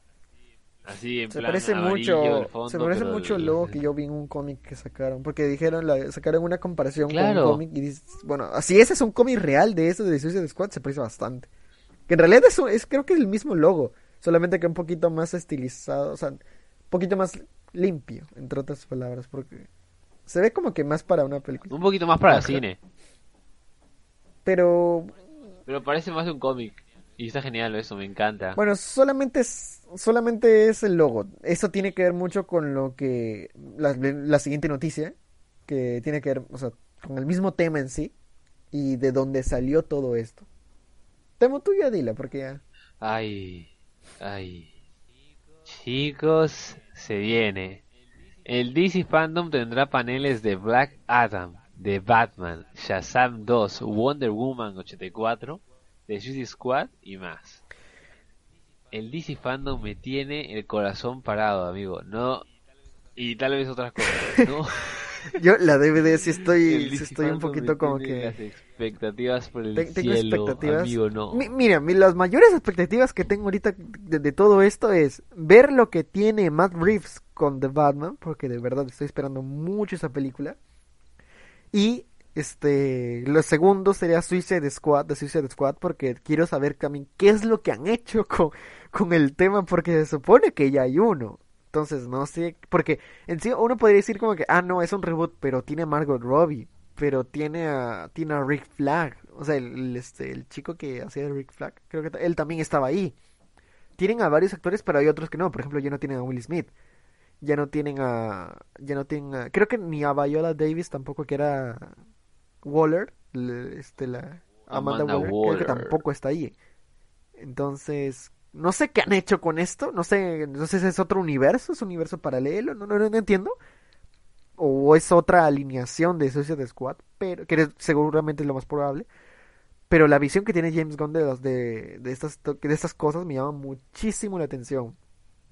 Así, 0.84 1.20
en 1.22 1.32
Se 1.32 1.40
plan 1.40 1.52
parece 1.52 1.76
mucho, 1.76 2.48
fondo, 2.50 2.70
se 2.70 2.78
parece 2.80 3.06
mucho 3.06 3.36
el 3.36 3.46
logo 3.46 3.68
que 3.68 3.80
yo 3.80 3.94
vi 3.94 4.06
en 4.06 4.12
un 4.12 4.28
cómic 4.28 4.62
que 4.62 4.76
sacaron, 4.76 5.22
porque 5.24 5.44
dijeron, 5.46 5.86
la, 5.86 6.12
sacaron 6.12 6.44
una 6.44 6.58
comparación 6.58 7.10
con 7.10 7.18
un 7.44 7.52
cómic 7.52 7.70
y 7.74 7.82
dices, 7.82 8.04
bueno, 8.24 8.46
así 8.46 8.80
ese 8.80 8.94
es 8.94 9.02
un 9.02 9.12
cómic 9.12 9.38
real 9.40 9.76
de 9.76 9.90
eso 9.90 10.04
de 10.04 10.20
Suicide 10.20 10.48
Squad, 10.48 10.70
se 10.72 10.80
parece 10.82 11.00
bastante. 11.02 11.48
Que 12.08 12.14
en 12.16 12.20
realidad 12.20 12.44
es, 12.48 12.58
un- 12.58 12.70
es 12.70 12.86
creo 12.88 13.06
que 13.06 13.14
es 13.14 13.20
el 13.20 13.28
mismo 13.28 13.56
logo, 13.56 13.92
solamente 14.20 14.60
que 14.60 14.66
un 14.68 14.74
poquito 14.74 15.10
más 15.12 15.34
estilizado, 15.34 16.14
o 16.14 16.18
sea, 16.18 16.30
un 16.30 16.40
poquito 16.90 17.16
más 17.18 17.40
limpio, 17.74 18.26
entre 18.36 18.60
otras 18.60 18.86
palabras, 18.88 19.28
porque 19.28 19.68
se 20.30 20.40
ve 20.42 20.54
como 20.54 20.76
que 20.76 20.84
más 20.84 21.02
para 21.02 21.26
una 21.26 21.40
película. 21.40 21.74
Un 21.74 21.82
poquito 21.82 22.06
más 22.06 22.20
para 22.20 22.38
Ajá. 22.38 22.44
cine, 22.44 22.78
Pero 24.44 25.08
pero 25.66 25.84
parece 25.84 26.12
más 26.12 26.26
de 26.26 26.32
un 26.34 26.40
cómic. 26.40 26.74
Y 27.18 27.28
está 27.28 27.42
genial 27.42 27.76
eso, 27.76 27.96
me 27.96 28.06
encanta. 28.06 28.54
Bueno, 28.54 28.76
solamente 28.76 29.40
es, 29.40 29.82
solamente 29.96 30.70
es 30.70 30.84
el 30.84 30.96
logo. 30.98 31.26
Eso 31.42 31.72
tiene 31.72 31.94
que 31.96 32.04
ver 32.04 32.14
mucho 32.14 32.46
con 32.46 32.76
lo 32.76 32.96
que 32.96 33.50
la, 33.78 33.94
la 34.00 34.38
siguiente 34.40 34.68
noticia, 34.70 35.16
que 35.66 36.00
tiene 36.04 36.22
que 36.22 36.30
ver, 36.30 36.44
o 36.52 36.58
sea, 36.60 36.72
con 37.06 37.18
el 37.18 37.26
mismo 37.26 37.54
tema 37.56 37.80
en 37.80 37.90
sí 37.90 38.14
y 38.72 38.98
de 38.98 39.12
dónde 39.12 39.42
salió 39.42 39.84
todo 39.84 40.16
esto. 40.16 40.46
Temo 41.40 41.62
tú 41.62 41.72
ya 41.80 41.90
dila, 41.90 42.14
porque 42.14 42.38
ya. 42.40 42.62
Ay, 43.00 43.68
ay. 44.20 44.72
Chicos, 45.64 46.78
se 46.94 47.18
viene. 47.18 47.84
El 48.52 48.74
DC 48.74 49.04
Fandom 49.04 49.52
tendrá 49.52 49.92
paneles 49.92 50.42
de 50.42 50.56
Black 50.56 50.98
Adam, 51.06 51.54
de 51.76 52.00
Batman, 52.00 52.66
Shazam 52.74 53.46
2, 53.46 53.82
Wonder 53.82 54.32
Woman 54.32 54.76
84, 54.76 55.62
de 56.08 56.20
Suicide 56.20 56.46
Squad 56.48 56.88
y 57.04 57.18
más. 57.18 57.64
El 58.92 59.12
DC 59.12 59.36
Fandom 59.36 59.80
me 59.80 59.94
tiene 59.94 60.58
el 60.58 60.66
corazón 60.66 61.22
parado, 61.22 61.68
amigo. 61.68 62.02
No. 62.02 62.42
Y 63.16 63.36
tal 63.36 63.52
vez 63.52 63.68
otras 63.68 63.94
cosas. 63.94 64.48
No. 64.48 64.66
Yo 65.44 65.58
la 65.60 65.78
DVD 65.78 66.18
sí 66.18 66.32
estoy, 66.32 66.98
sí 66.98 67.04
estoy 67.04 67.30
un 67.30 67.38
poquito 67.40 67.78
como 67.78 68.00
que... 68.00 68.24
Las 68.26 68.40
expectativas 68.40 69.50
por 69.50 69.64
el 69.64 69.76
Te- 69.76 69.86
tengo 69.94 70.14
cielo, 70.14 70.36
expectativas. 70.38 70.82
amigo, 70.84 71.10
no. 71.12 71.34
Mi- 71.36 71.50
mira, 71.50 71.80
mi- 71.80 71.94
las 71.94 72.16
mayores 72.16 72.52
expectativas 72.54 73.14
que 73.14 73.26
tengo 73.26 73.44
ahorita 73.44 73.76
de, 73.78 74.18
de 74.18 74.32
todo 74.32 74.64
esto 74.64 74.92
es 74.92 75.22
ver 75.36 75.72
lo 75.72 75.92
que 75.92 76.04
tiene 76.04 76.50
Matt 76.50 76.74
Reeves 76.74 77.22
con 77.40 77.62
The 77.62 77.70
Batman, 77.70 78.18
porque 78.18 78.50
de 78.50 78.60
verdad 78.60 78.86
estoy 78.86 79.06
esperando 79.06 79.42
mucho 79.42 79.96
esa 79.96 80.10
película. 80.10 80.58
Y 81.72 82.06
este, 82.36 83.24
lo 83.28 83.42
segundo 83.44 83.94
sería 83.94 84.22
Suicide 84.22 84.70
Squad, 84.70 85.06
de 85.06 85.16
Suicide 85.16 85.48
Squad, 85.50 85.78
porque 85.80 86.16
quiero 86.16 86.46
saber 86.46 86.74
también 86.74 87.08
qué 87.16 87.30
es 87.30 87.46
lo 87.46 87.62
que 87.62 87.72
han 87.72 87.88
hecho 87.88 88.26
con, 88.28 88.50
con 88.92 89.14
el 89.14 89.38
tema, 89.38 89.64
porque 89.64 89.94
se 89.94 90.06
supone 90.06 90.52
que 90.52 90.70
ya 90.70 90.82
hay 90.82 91.00
uno. 91.00 91.40
Entonces, 91.68 92.10
no 92.10 92.26
sé, 92.26 92.58
porque 92.68 93.00
en 93.26 93.40
sí 93.40 93.54
uno 93.58 93.78
podría 93.78 93.96
decir 93.96 94.18
como 94.18 94.36
que, 94.36 94.44
ah, 94.50 94.62
no, 94.62 94.82
es 94.82 94.92
un 94.92 95.02
reboot, 95.02 95.34
pero 95.40 95.64
tiene 95.64 95.84
a 95.84 95.86
Margot 95.86 96.22
Robbie, 96.22 96.68
pero 96.96 97.24
tiene 97.24 97.68
a, 97.68 98.12
Rick 98.46 98.66
Flag, 98.76 99.16
o 99.32 99.46
sea, 99.46 99.56
el, 99.56 99.96
este, 99.96 100.30
el 100.34 100.46
chico 100.50 100.76
que 100.76 101.04
hacía 101.04 101.30
Rick 101.30 101.54
Flag, 101.54 101.74
creo 101.88 102.04
que 102.04 102.18
él 102.18 102.36
también 102.36 102.60
estaba 102.60 102.88
ahí. 102.88 103.16
Tienen 103.96 104.22
a 104.22 104.28
varios 104.28 104.54
actores, 104.54 104.84
pero 104.84 105.00
hay 105.00 105.08
otros 105.08 105.30
que 105.30 105.38
no, 105.38 105.52
por 105.52 105.62
ejemplo, 105.62 105.80
ya 105.80 105.90
no 105.90 106.00
tienen 106.00 106.18
a 106.18 106.24
Will 106.24 106.42
Smith, 106.44 106.68
ya 107.42 107.56
no 107.56 107.70
tienen 107.70 107.98
a, 108.00 108.58
ya 108.80 108.96
no 108.96 109.06
tienen 109.06 109.36
a, 109.36 109.50
creo 109.50 109.68
que 109.68 109.78
ni 109.78 110.04
a 110.04 110.14
Viola 110.14 110.54
Davis 110.54 110.90
tampoco, 110.90 111.26
que 111.26 111.36
era 111.36 111.96
Waller, 112.64 113.14
le- 113.34 113.80
este, 113.80 114.08
la 114.08 114.44
Amanda, 114.68 115.04
Amanda 115.04 115.18
Waller, 115.18 115.40
creo 115.42 115.58
que 115.58 115.66
tampoco 115.66 116.12
está 116.12 116.30
ahí. 116.30 116.54
Entonces, 117.34 118.32
no 118.54 118.72
sé 118.74 118.92
qué 118.92 119.02
han 119.02 119.14
hecho 119.14 119.42
con 119.42 119.60
esto, 119.60 119.92
no 119.94 120.04
sé, 120.04 120.48
no 120.48 120.68
sé 120.68 120.80
si 120.80 120.88
es 120.88 121.00
otro 121.00 121.22
universo, 121.22 121.74
es 121.74 121.82
un 121.82 121.88
universo 121.90 122.20
paralelo, 122.20 122.76
no, 122.76 122.88
no, 122.88 122.98
no 123.00 123.18
entiendo. 123.18 123.52
O 124.56 124.96
es 124.96 125.12
otra 125.12 125.46
alineación 125.46 126.20
de 126.20 126.30
Suicide 126.32 126.68
Squad, 126.68 126.98
pero 127.18 127.46
que 127.48 127.56
es 127.56 127.70
seguramente 127.78 128.44
lo 128.44 128.54
más 128.54 128.66
probable. 128.66 129.08
Pero 129.90 130.08
la 130.08 130.20
visión 130.20 130.46
que 130.46 130.54
tiene 130.54 130.74
James 130.74 130.98
Gunn 130.98 131.14
de, 131.14 131.24
las- 131.26 131.42
de, 131.42 132.00
de 132.00 132.12
estas, 132.14 132.40
de 132.44 132.74
estas 132.74 132.94
cosas 132.96 133.26
me 133.26 133.36
llama 133.36 133.52
muchísimo 133.54 134.40
la 134.40 134.46
atención. 134.46 134.98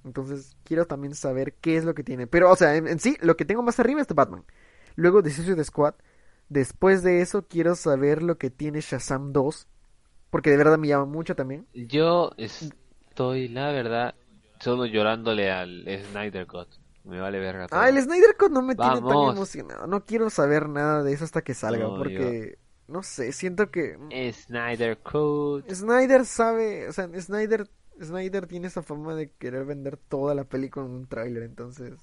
Entonces 0.07 0.55
quiero 0.63 0.85
también 0.85 1.15
saber 1.15 1.53
qué 1.53 1.77
es 1.77 1.85
lo 1.85 1.93
que 1.93 2.03
tiene. 2.03 2.27
Pero, 2.27 2.51
o 2.51 2.55
sea, 2.55 2.75
en, 2.75 2.87
en 2.87 2.99
sí, 2.99 3.17
lo 3.21 3.37
que 3.37 3.45
tengo 3.45 3.61
más 3.61 3.79
arriba 3.79 4.01
es 4.01 4.07
de 4.07 4.13
Batman. 4.15 4.43
Luego 4.95 5.21
de 5.21 5.31
Suicide 5.31 5.63
Squad. 5.63 5.95
Después 6.49 7.03
de 7.03 7.21
eso 7.21 7.45
quiero 7.47 7.75
saber 7.75 8.23
lo 8.23 8.37
que 8.37 8.49
tiene 8.49 8.81
Shazam 8.81 9.33
2. 9.33 9.67
Porque 10.29 10.49
de 10.49 10.57
verdad 10.57 10.77
me 10.77 10.87
llama 10.87 11.05
mucho 11.05 11.35
también. 11.35 11.67
Yo 11.73 12.31
estoy, 12.37 13.47
la 13.47 13.71
verdad, 13.71 14.15
solo 14.59 14.85
llorándole 14.85 15.51
al 15.51 15.85
Snyder 16.09 16.47
Cut. 16.47 16.67
Me 17.03 17.21
vale 17.21 17.39
verga 17.39 17.67
todo. 17.67 17.79
Ah, 17.79 17.87
el 17.87 18.01
Snyder 18.01 18.35
Cut 18.37 18.51
no 18.51 18.61
me 18.61 18.75
tiene 18.75 19.01
tan 19.01 19.29
emocionado. 19.29 19.87
No 19.87 20.03
quiero 20.05 20.29
saber 20.29 20.67
nada 20.67 21.03
de 21.03 21.13
eso 21.13 21.23
hasta 21.23 21.41
que 21.41 21.53
salga. 21.53 21.85
No, 21.85 21.95
porque, 21.95 22.57
no 22.87 23.01
sé, 23.01 23.31
siento 23.31 23.71
que... 23.71 23.97
Snyder 24.33 24.97
Cut. 24.97 25.69
Snyder 25.71 26.25
sabe, 26.25 26.89
o 26.89 26.91
sea, 26.91 27.07
Snyder, 27.19 27.69
Snyder 28.01 28.47
tiene 28.47 28.67
esa 28.67 28.83
fama 28.83 29.15
de 29.15 29.31
querer 29.31 29.65
vender 29.65 29.97
toda 29.97 30.35
la 30.35 30.45
peli 30.45 30.69
con 30.69 30.85
un 30.85 31.07
tráiler, 31.07 31.43
entonces, 31.43 31.93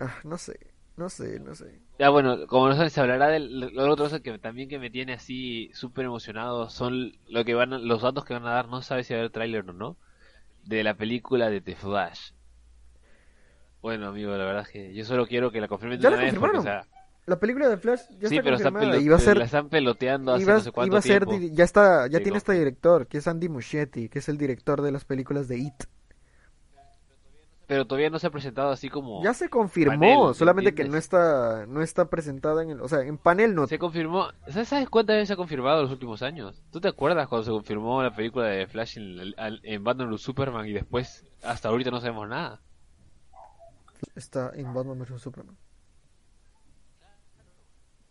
ah, 0.00 0.14
no 0.24 0.38
sé, 0.38 0.58
no 0.96 1.08
sé, 1.08 1.40
no 1.40 1.54
sé. 1.54 1.80
Ya 1.98 2.08
bueno, 2.10 2.46
como 2.48 2.68
no 2.68 2.74
sabes, 2.76 2.92
se 2.92 3.00
hablará 3.00 3.28
del 3.28 3.58
lo 3.60 3.82
otro 3.92 4.04
cosa 4.04 4.20
que 4.20 4.38
también 4.38 4.68
que 4.68 4.78
me 4.80 4.90
tiene 4.90 5.12
así 5.14 5.70
súper 5.74 6.04
emocionado 6.06 6.68
son 6.70 7.12
lo 7.28 7.44
que 7.44 7.54
van 7.54 7.86
los 7.88 8.02
datos 8.02 8.24
que 8.24 8.34
van 8.34 8.46
a 8.46 8.50
dar, 8.54 8.68
no 8.68 8.82
sabes 8.82 9.06
si 9.06 9.12
va 9.14 9.18
a 9.18 9.20
haber 9.22 9.32
tráiler 9.32 9.68
o 9.68 9.72
no, 9.72 9.96
de 10.64 10.84
la 10.84 10.96
película 10.96 11.50
de 11.50 11.60
The 11.60 11.76
Flash. 11.76 12.32
Bueno, 13.82 14.08
amigo, 14.08 14.30
la 14.36 14.44
verdad 14.44 14.62
es 14.62 14.68
que 14.68 14.94
yo 14.94 15.04
solo 15.04 15.26
quiero 15.26 15.50
que 15.52 15.60
la 15.60 15.68
confirmen 15.68 16.00
de 16.00 16.06
una 16.06 16.16
vez 16.18 16.34
porque, 16.34 16.56
o 16.56 16.60
confirmaron. 16.60 16.60
sea, 16.60 16.86
La 17.26 17.38
película 17.38 17.68
de 17.68 17.78
Flash 17.78 18.00
ya 18.20 18.28
sí, 18.28 18.36
está 18.36 18.44
pero 18.44 18.56
confirmada 18.56 18.98
y 18.98 19.08
va 19.08 19.16
a 19.16 19.20
ser, 19.20 19.38
la 19.38 19.46
están 19.46 19.70
peloteando 19.70 20.34
hace 20.34 20.42
iba, 20.42 20.54
no 20.54 20.60
sé 20.60 20.72
cuánto 20.72 20.92
iba 20.92 20.98
a 20.98 21.02
ser, 21.02 21.24
tiempo. 21.24 21.54
ya 21.54 21.64
está, 21.64 22.02
ya 22.02 22.18
Digo. 22.18 22.22
tiene 22.22 22.38
este 22.38 22.52
director, 22.52 23.06
que 23.06 23.18
es 23.18 23.26
Andy 23.26 23.48
Muschietti, 23.48 24.10
que 24.10 24.18
es 24.18 24.28
el 24.28 24.36
director 24.36 24.82
de 24.82 24.92
las 24.92 25.06
películas 25.06 25.48
de 25.48 25.58
It. 25.58 25.84
Pero 27.66 27.86
todavía 27.86 28.10
no 28.10 28.18
se 28.18 28.26
ha 28.26 28.30
presentado 28.30 28.70
así 28.70 28.90
como... 28.90 29.22
Ya 29.22 29.32
se 29.32 29.48
confirmó, 29.48 29.98
panel, 29.98 30.34
solamente 30.34 30.74
que 30.74 30.84
no 30.84 30.98
está, 30.98 31.64
no 31.66 31.80
está 31.80 32.10
presentada 32.10 32.62
en 32.62 32.70
el, 32.70 32.80
o 32.82 32.88
sea, 32.88 33.00
en 33.00 33.16
panel 33.16 33.54
no. 33.54 33.66
Se 33.66 33.78
confirmó. 33.78 34.28
¿Sabes 34.48 34.68
sabes 34.68 34.90
cuántas 34.90 35.14
veces 35.14 35.28
se 35.28 35.32
ha 35.32 35.36
confirmado 35.36 35.78
en 35.78 35.84
los 35.84 35.92
últimos 35.92 36.22
años? 36.22 36.62
¿Tú 36.70 36.80
te 36.80 36.88
acuerdas 36.88 37.26
cuando 37.26 37.44
se 37.44 37.50
confirmó 37.52 38.02
la 38.02 38.14
película 38.14 38.48
de 38.48 38.66
Flash 38.66 38.98
en, 38.98 39.34
en 39.38 39.82
Batman 39.82 40.10
vs 40.10 40.20
Superman 40.20 40.66
y 40.66 40.74
después 40.74 41.24
hasta 41.42 41.70
ahorita 41.70 41.90
no 41.90 42.00
sabemos 42.00 42.28
nada? 42.28 42.60
Está 44.14 44.52
en 44.54 44.74
Batman 44.74 44.98
vs 44.98 45.22
Superman. 45.22 45.56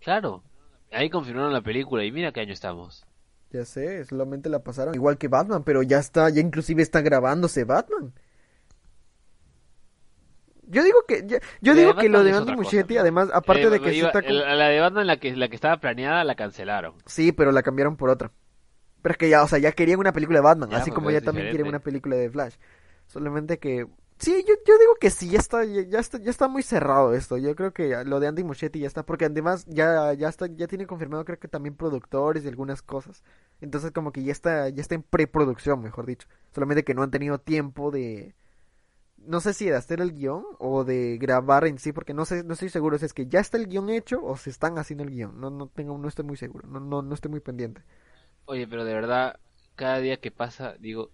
Claro. 0.03 0.43
Ahí 0.91 1.09
confirmaron 1.09 1.53
la 1.53 1.61
película 1.61 2.03
y 2.03 2.11
mira 2.11 2.31
qué 2.31 2.41
año 2.41 2.53
estamos. 2.53 3.05
Ya 3.51 3.65
sé, 3.65 4.03
solamente 4.05 4.49
la 4.49 4.63
pasaron 4.63 4.95
igual 4.95 5.17
que 5.17 5.27
Batman, 5.27 5.63
pero 5.63 5.83
ya 5.83 5.99
está, 5.99 6.29
ya 6.29 6.41
inclusive 6.41 6.81
está 6.81 7.01
grabándose 7.01 7.63
Batman. 7.63 8.13
Yo 10.65 10.83
digo 10.83 10.99
que 11.07 11.25
yo 11.61 11.73
La 11.73 11.79
digo 11.79 11.95
que 11.95 12.09
lo 12.09 12.23
de 12.23 12.31
Andy 12.31 12.55
Muschietti, 12.55 12.97
además, 12.97 13.29
aparte 13.33 13.63
Eh, 13.63 13.69
de 13.69 13.79
que 13.81 13.93
iba- 13.93 14.07
está 14.07 14.21
con- 14.21 14.31
el- 14.31 14.57
la 14.57 14.67
de 14.69 14.79
Batman 14.79 15.07
la 15.07 15.17
que 15.17 15.35
la 15.35 15.49
que 15.49 15.55
estaba 15.55 15.77
planeada 15.77 16.23
la 16.23 16.35
cancelaron. 16.35 16.95
Sí, 17.05 17.31
pero 17.31 17.51
la 17.51 17.61
cambiaron 17.63 17.97
por 17.97 18.09
otra. 18.09 18.31
Pero 19.01 19.11
es 19.11 19.17
que 19.17 19.29
ya, 19.29 19.43
o 19.43 19.47
sea, 19.47 19.59
ya 19.59 19.73
querían 19.73 19.99
una 19.99 20.13
película 20.13 20.39
de 20.39 20.43
Batman, 20.43 20.69
Ya, 20.69 20.77
así 20.77 20.89
como 20.91 21.11
ya 21.11 21.19
también 21.21 21.49
quieren 21.49 21.67
una 21.67 21.79
película 21.79 22.15
de 22.15 22.29
Flash. 22.29 22.55
Solamente 23.07 23.59
que 23.59 23.85
sí, 24.17 24.43
yo, 24.47 24.53
yo 24.65 24.77
digo 24.77 24.95
que 24.99 25.09
sí, 25.09 25.29
ya 25.29 25.39
está, 25.39 25.63
ya, 25.65 25.99
está, 25.99 26.17
ya 26.19 26.29
está 26.31 26.47
muy 26.47 26.63
cerrado 26.63 27.13
esto. 27.13 27.37
Yo 27.37 27.55
creo 27.55 27.73
que 27.73 28.03
lo 28.05 28.19
de 28.19 28.27
Andy 28.27 28.43
Muschietti 28.43 28.79
ya 28.79 28.87
está, 28.87 29.05
porque 29.05 29.25
además 29.25 29.65
ya, 29.67 30.13
ya 30.13 30.29
está, 30.29 30.47
ya 30.47 30.67
tiene 30.67 30.87
confirmado 30.87 31.25
creo 31.25 31.39
que 31.39 31.47
también 31.47 31.75
productores 31.75 32.45
y 32.45 32.47
algunas 32.47 32.81
cosas. 32.81 33.23
Entonces 33.61 33.91
como 33.91 34.11
que 34.11 34.23
ya 34.23 34.31
está, 34.31 34.69
ya 34.69 34.81
está 34.81 34.95
en 34.95 35.03
preproducción, 35.03 35.81
mejor 35.81 36.05
dicho. 36.05 36.27
Solamente 36.53 36.83
que 36.83 36.93
no 36.93 37.03
han 37.03 37.11
tenido 37.11 37.39
tiempo 37.39 37.91
de, 37.91 38.35
no 39.17 39.39
sé 39.41 39.53
si 39.53 39.65
de 39.65 39.75
hacer 39.75 40.01
el 40.01 40.13
guion 40.13 40.43
o 40.59 40.83
de 40.83 41.17
grabar 41.19 41.65
en 41.65 41.77
sí, 41.79 41.91
porque 41.93 42.13
no 42.13 42.25
sé, 42.25 42.43
no 42.43 42.53
estoy 42.53 42.69
seguro 42.69 42.97
si 42.97 43.05
es 43.05 43.13
que 43.13 43.27
ya 43.27 43.39
está 43.39 43.57
el 43.57 43.67
guion 43.67 43.89
hecho 43.89 44.23
o 44.23 44.37
se 44.37 44.49
están 44.49 44.77
haciendo 44.77 45.03
el 45.03 45.11
guion. 45.11 45.39
No, 45.39 45.49
no 45.49 45.67
tengo, 45.67 45.97
no 45.97 46.07
estoy 46.07 46.25
muy 46.25 46.37
seguro, 46.37 46.67
no, 46.67 46.79
no, 46.79 47.01
no 47.01 47.13
estoy 47.13 47.31
muy 47.31 47.39
pendiente. 47.39 47.81
Oye, 48.45 48.67
pero 48.67 48.85
de 48.85 48.93
verdad, 48.93 49.39
cada 49.75 49.99
día 49.99 50.17
que 50.19 50.31
pasa, 50.31 50.75
digo, 50.79 51.11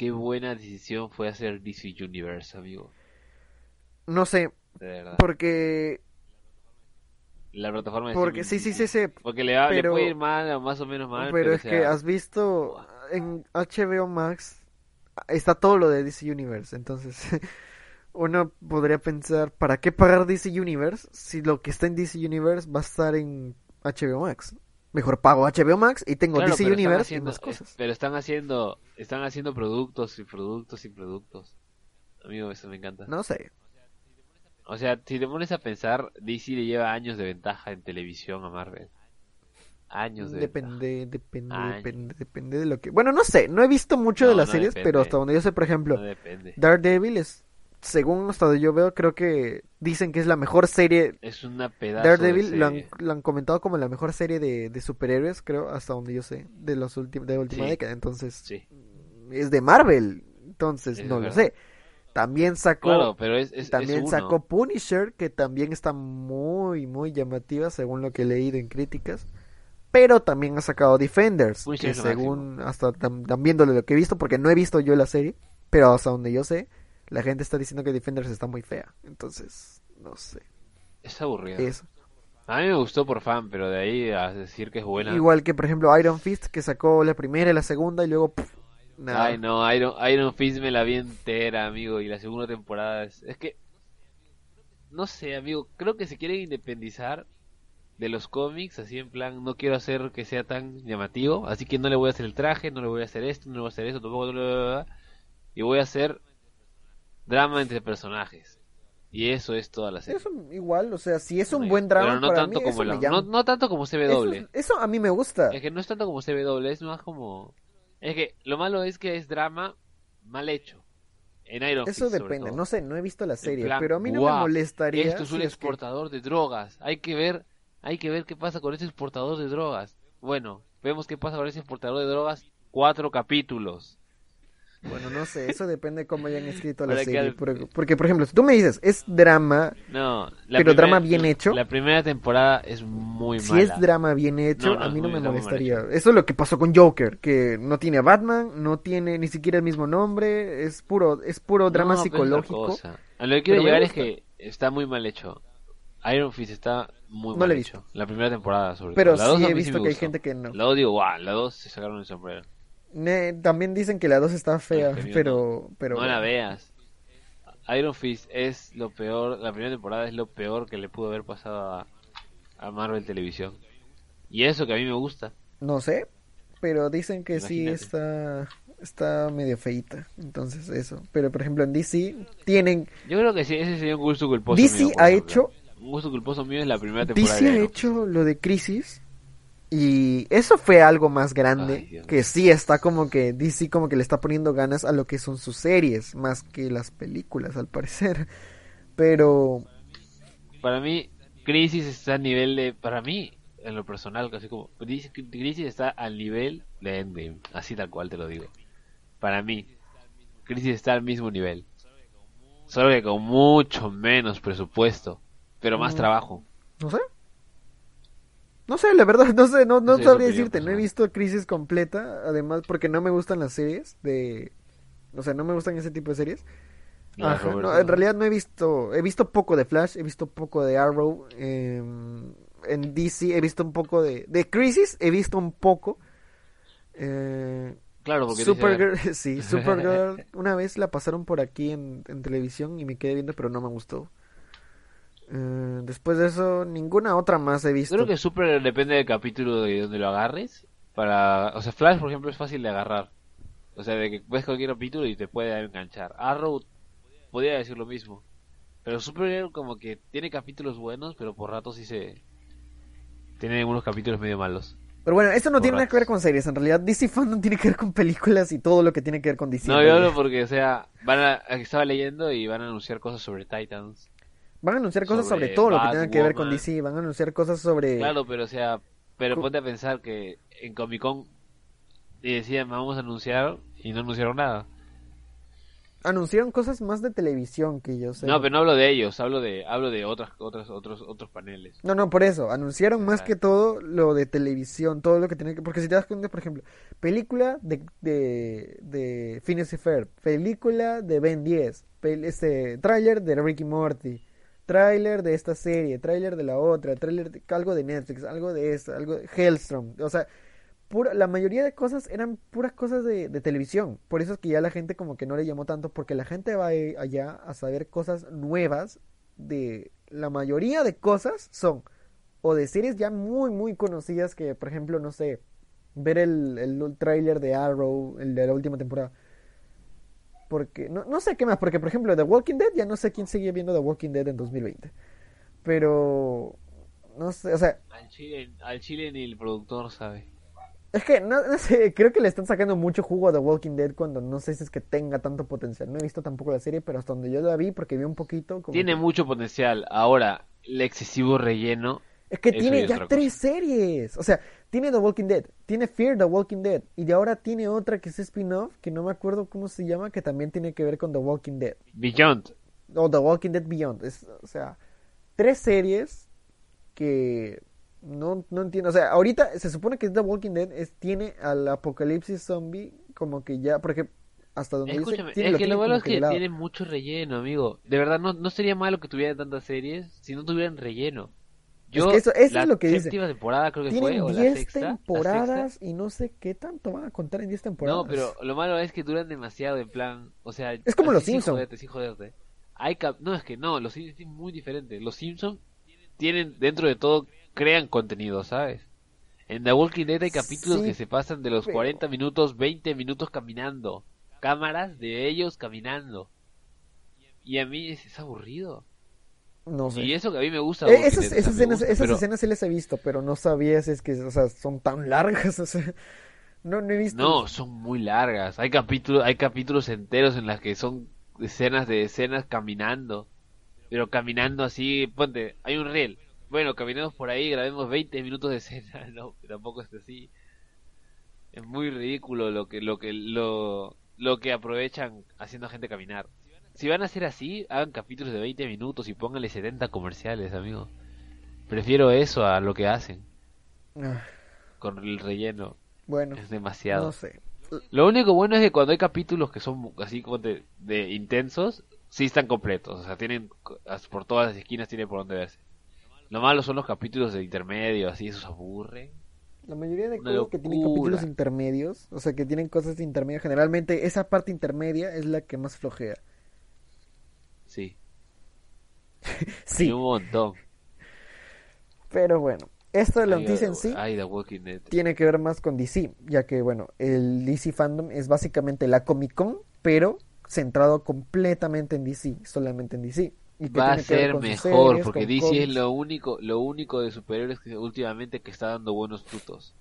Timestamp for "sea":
34.76-35.00, 100.24-100.42, 110.98-111.18, 225.22-225.34, 251.62-251.72, 253.84-253.94, 270.46-270.88, 278.46-278.80, 310.08-310.28, 337.58-337.78, 354.22-354.38, 364.46-364.78, 368.92-369.10, 390.52-390.72, 414.30-414.48, 415.66-415.94, 453.04-453.16, 462.18-462.32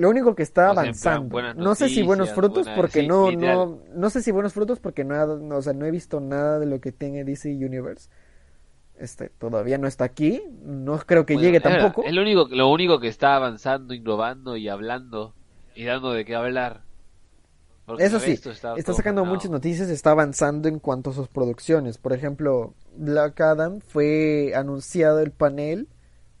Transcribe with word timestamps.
Lo 0.00 0.08
único 0.08 0.34
que 0.34 0.42
está 0.42 0.70
O 0.70 0.74
sea, 0.74 0.82
avanzando. 0.82 1.54
no 1.54 1.74
sé 1.74 1.88
si 1.88 2.02
buenos 2.02 2.30
frutos 2.30 2.64
buena- 2.64 2.76
porque 2.76 3.02
sí, 3.02 3.06
no, 3.06 3.30
no, 3.32 3.78
no 3.94 4.10
sé 4.10 4.22
si 4.22 4.30
buenos 4.30 4.52
frutos 4.54 4.80
porque 4.80 5.04
no, 5.04 5.36
no, 5.36 5.56
o 5.56 5.62
sea, 5.62 5.72
no 5.74 5.84
he 5.84 5.90
visto 5.90 6.20
nada 6.20 6.58
de 6.58 6.66
lo 6.66 6.80
que 6.80 6.90
tiene 6.92 7.24
DC 7.24 7.50
Universe. 7.50 8.08
Este, 8.98 9.28
todavía 9.28 9.78
no 9.78 9.86
está 9.86 10.04
aquí. 10.04 10.42
No 10.62 10.98
creo 10.98 11.26
que 11.26 11.34
Bueno, 11.34 11.46
llegue 11.46 11.60
tampoco. 11.60 12.02
Es 12.04 12.12
lo 12.12 12.22
único, 12.22 12.48
lo 12.50 12.68
único 12.68 12.98
que 13.00 13.08
está 13.08 13.36
avanzando, 13.36 13.94
innovando 13.94 14.56
y 14.56 14.68
hablando 14.68 15.34
y 15.74 15.84
dando 15.84 16.12
de 16.12 16.24
qué 16.24 16.34
hablar. 16.34 16.82
Porque 17.86 18.04
Eso 18.04 18.20
sí, 18.20 18.32
está 18.76 18.92
sacando 18.94 19.24
muchas 19.24 19.50
noticias, 19.50 19.88
está 19.90 20.12
avanzando 20.12 20.68
en 20.68 20.78
cuanto 20.78 21.10
a 21.10 21.12
sus 21.12 21.28
producciones. 21.28 21.98
Por 21.98 22.12
ejemplo, 22.12 22.72
Black 22.96 23.40
Adam 23.40 23.80
fue 23.80 24.52
anunciado 24.54 25.18
el 25.20 25.32
panel 25.32 25.88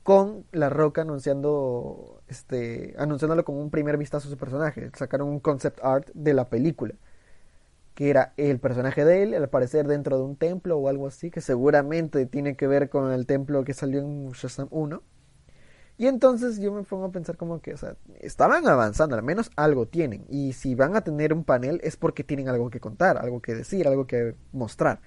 con 0.04 0.44
La 0.52 0.68
Roca 0.68 1.02
anunciando, 1.02 2.19
este, 2.30 2.94
anunciándolo 2.96 3.44
como 3.44 3.60
un 3.60 3.70
primer 3.70 3.96
vistazo 3.96 4.28
a 4.28 4.30
su 4.30 4.36
personaje. 4.36 4.90
Sacaron 4.96 5.28
un 5.28 5.40
concept 5.40 5.80
art 5.82 6.08
de 6.14 6.32
la 6.32 6.48
película, 6.48 6.94
que 7.94 8.08
era 8.08 8.32
el 8.36 8.60
personaje 8.60 9.04
de 9.04 9.24
él, 9.24 9.34
al 9.34 9.48
parecer 9.48 9.86
dentro 9.88 10.16
de 10.16 10.24
un 10.24 10.36
templo 10.36 10.78
o 10.78 10.88
algo 10.88 11.08
así, 11.08 11.30
que 11.30 11.40
seguramente 11.40 12.26
tiene 12.26 12.56
que 12.56 12.68
ver 12.68 12.88
con 12.88 13.12
el 13.12 13.26
templo 13.26 13.64
que 13.64 13.74
salió 13.74 14.00
en 14.00 14.30
Shazam 14.30 14.68
1. 14.70 15.02
Y 15.98 16.06
entonces 16.06 16.58
yo 16.60 16.72
me 16.72 16.82
pongo 16.82 17.06
a 17.06 17.12
pensar 17.12 17.36
como 17.36 17.60
que, 17.60 17.74
o 17.74 17.76
sea, 17.76 17.94
estaban 18.20 18.66
avanzando, 18.66 19.16
al 19.16 19.22
menos 19.22 19.50
algo 19.56 19.86
tienen. 19.86 20.24
Y 20.30 20.54
si 20.54 20.74
van 20.74 20.96
a 20.96 21.02
tener 21.02 21.34
un 21.34 21.44
panel 21.44 21.80
es 21.82 21.96
porque 21.96 22.24
tienen 22.24 22.48
algo 22.48 22.70
que 22.70 22.80
contar, 22.80 23.18
algo 23.18 23.42
que 23.42 23.54
decir, 23.54 23.86
algo 23.86 24.06
que 24.06 24.34
mostrar. 24.52 25.00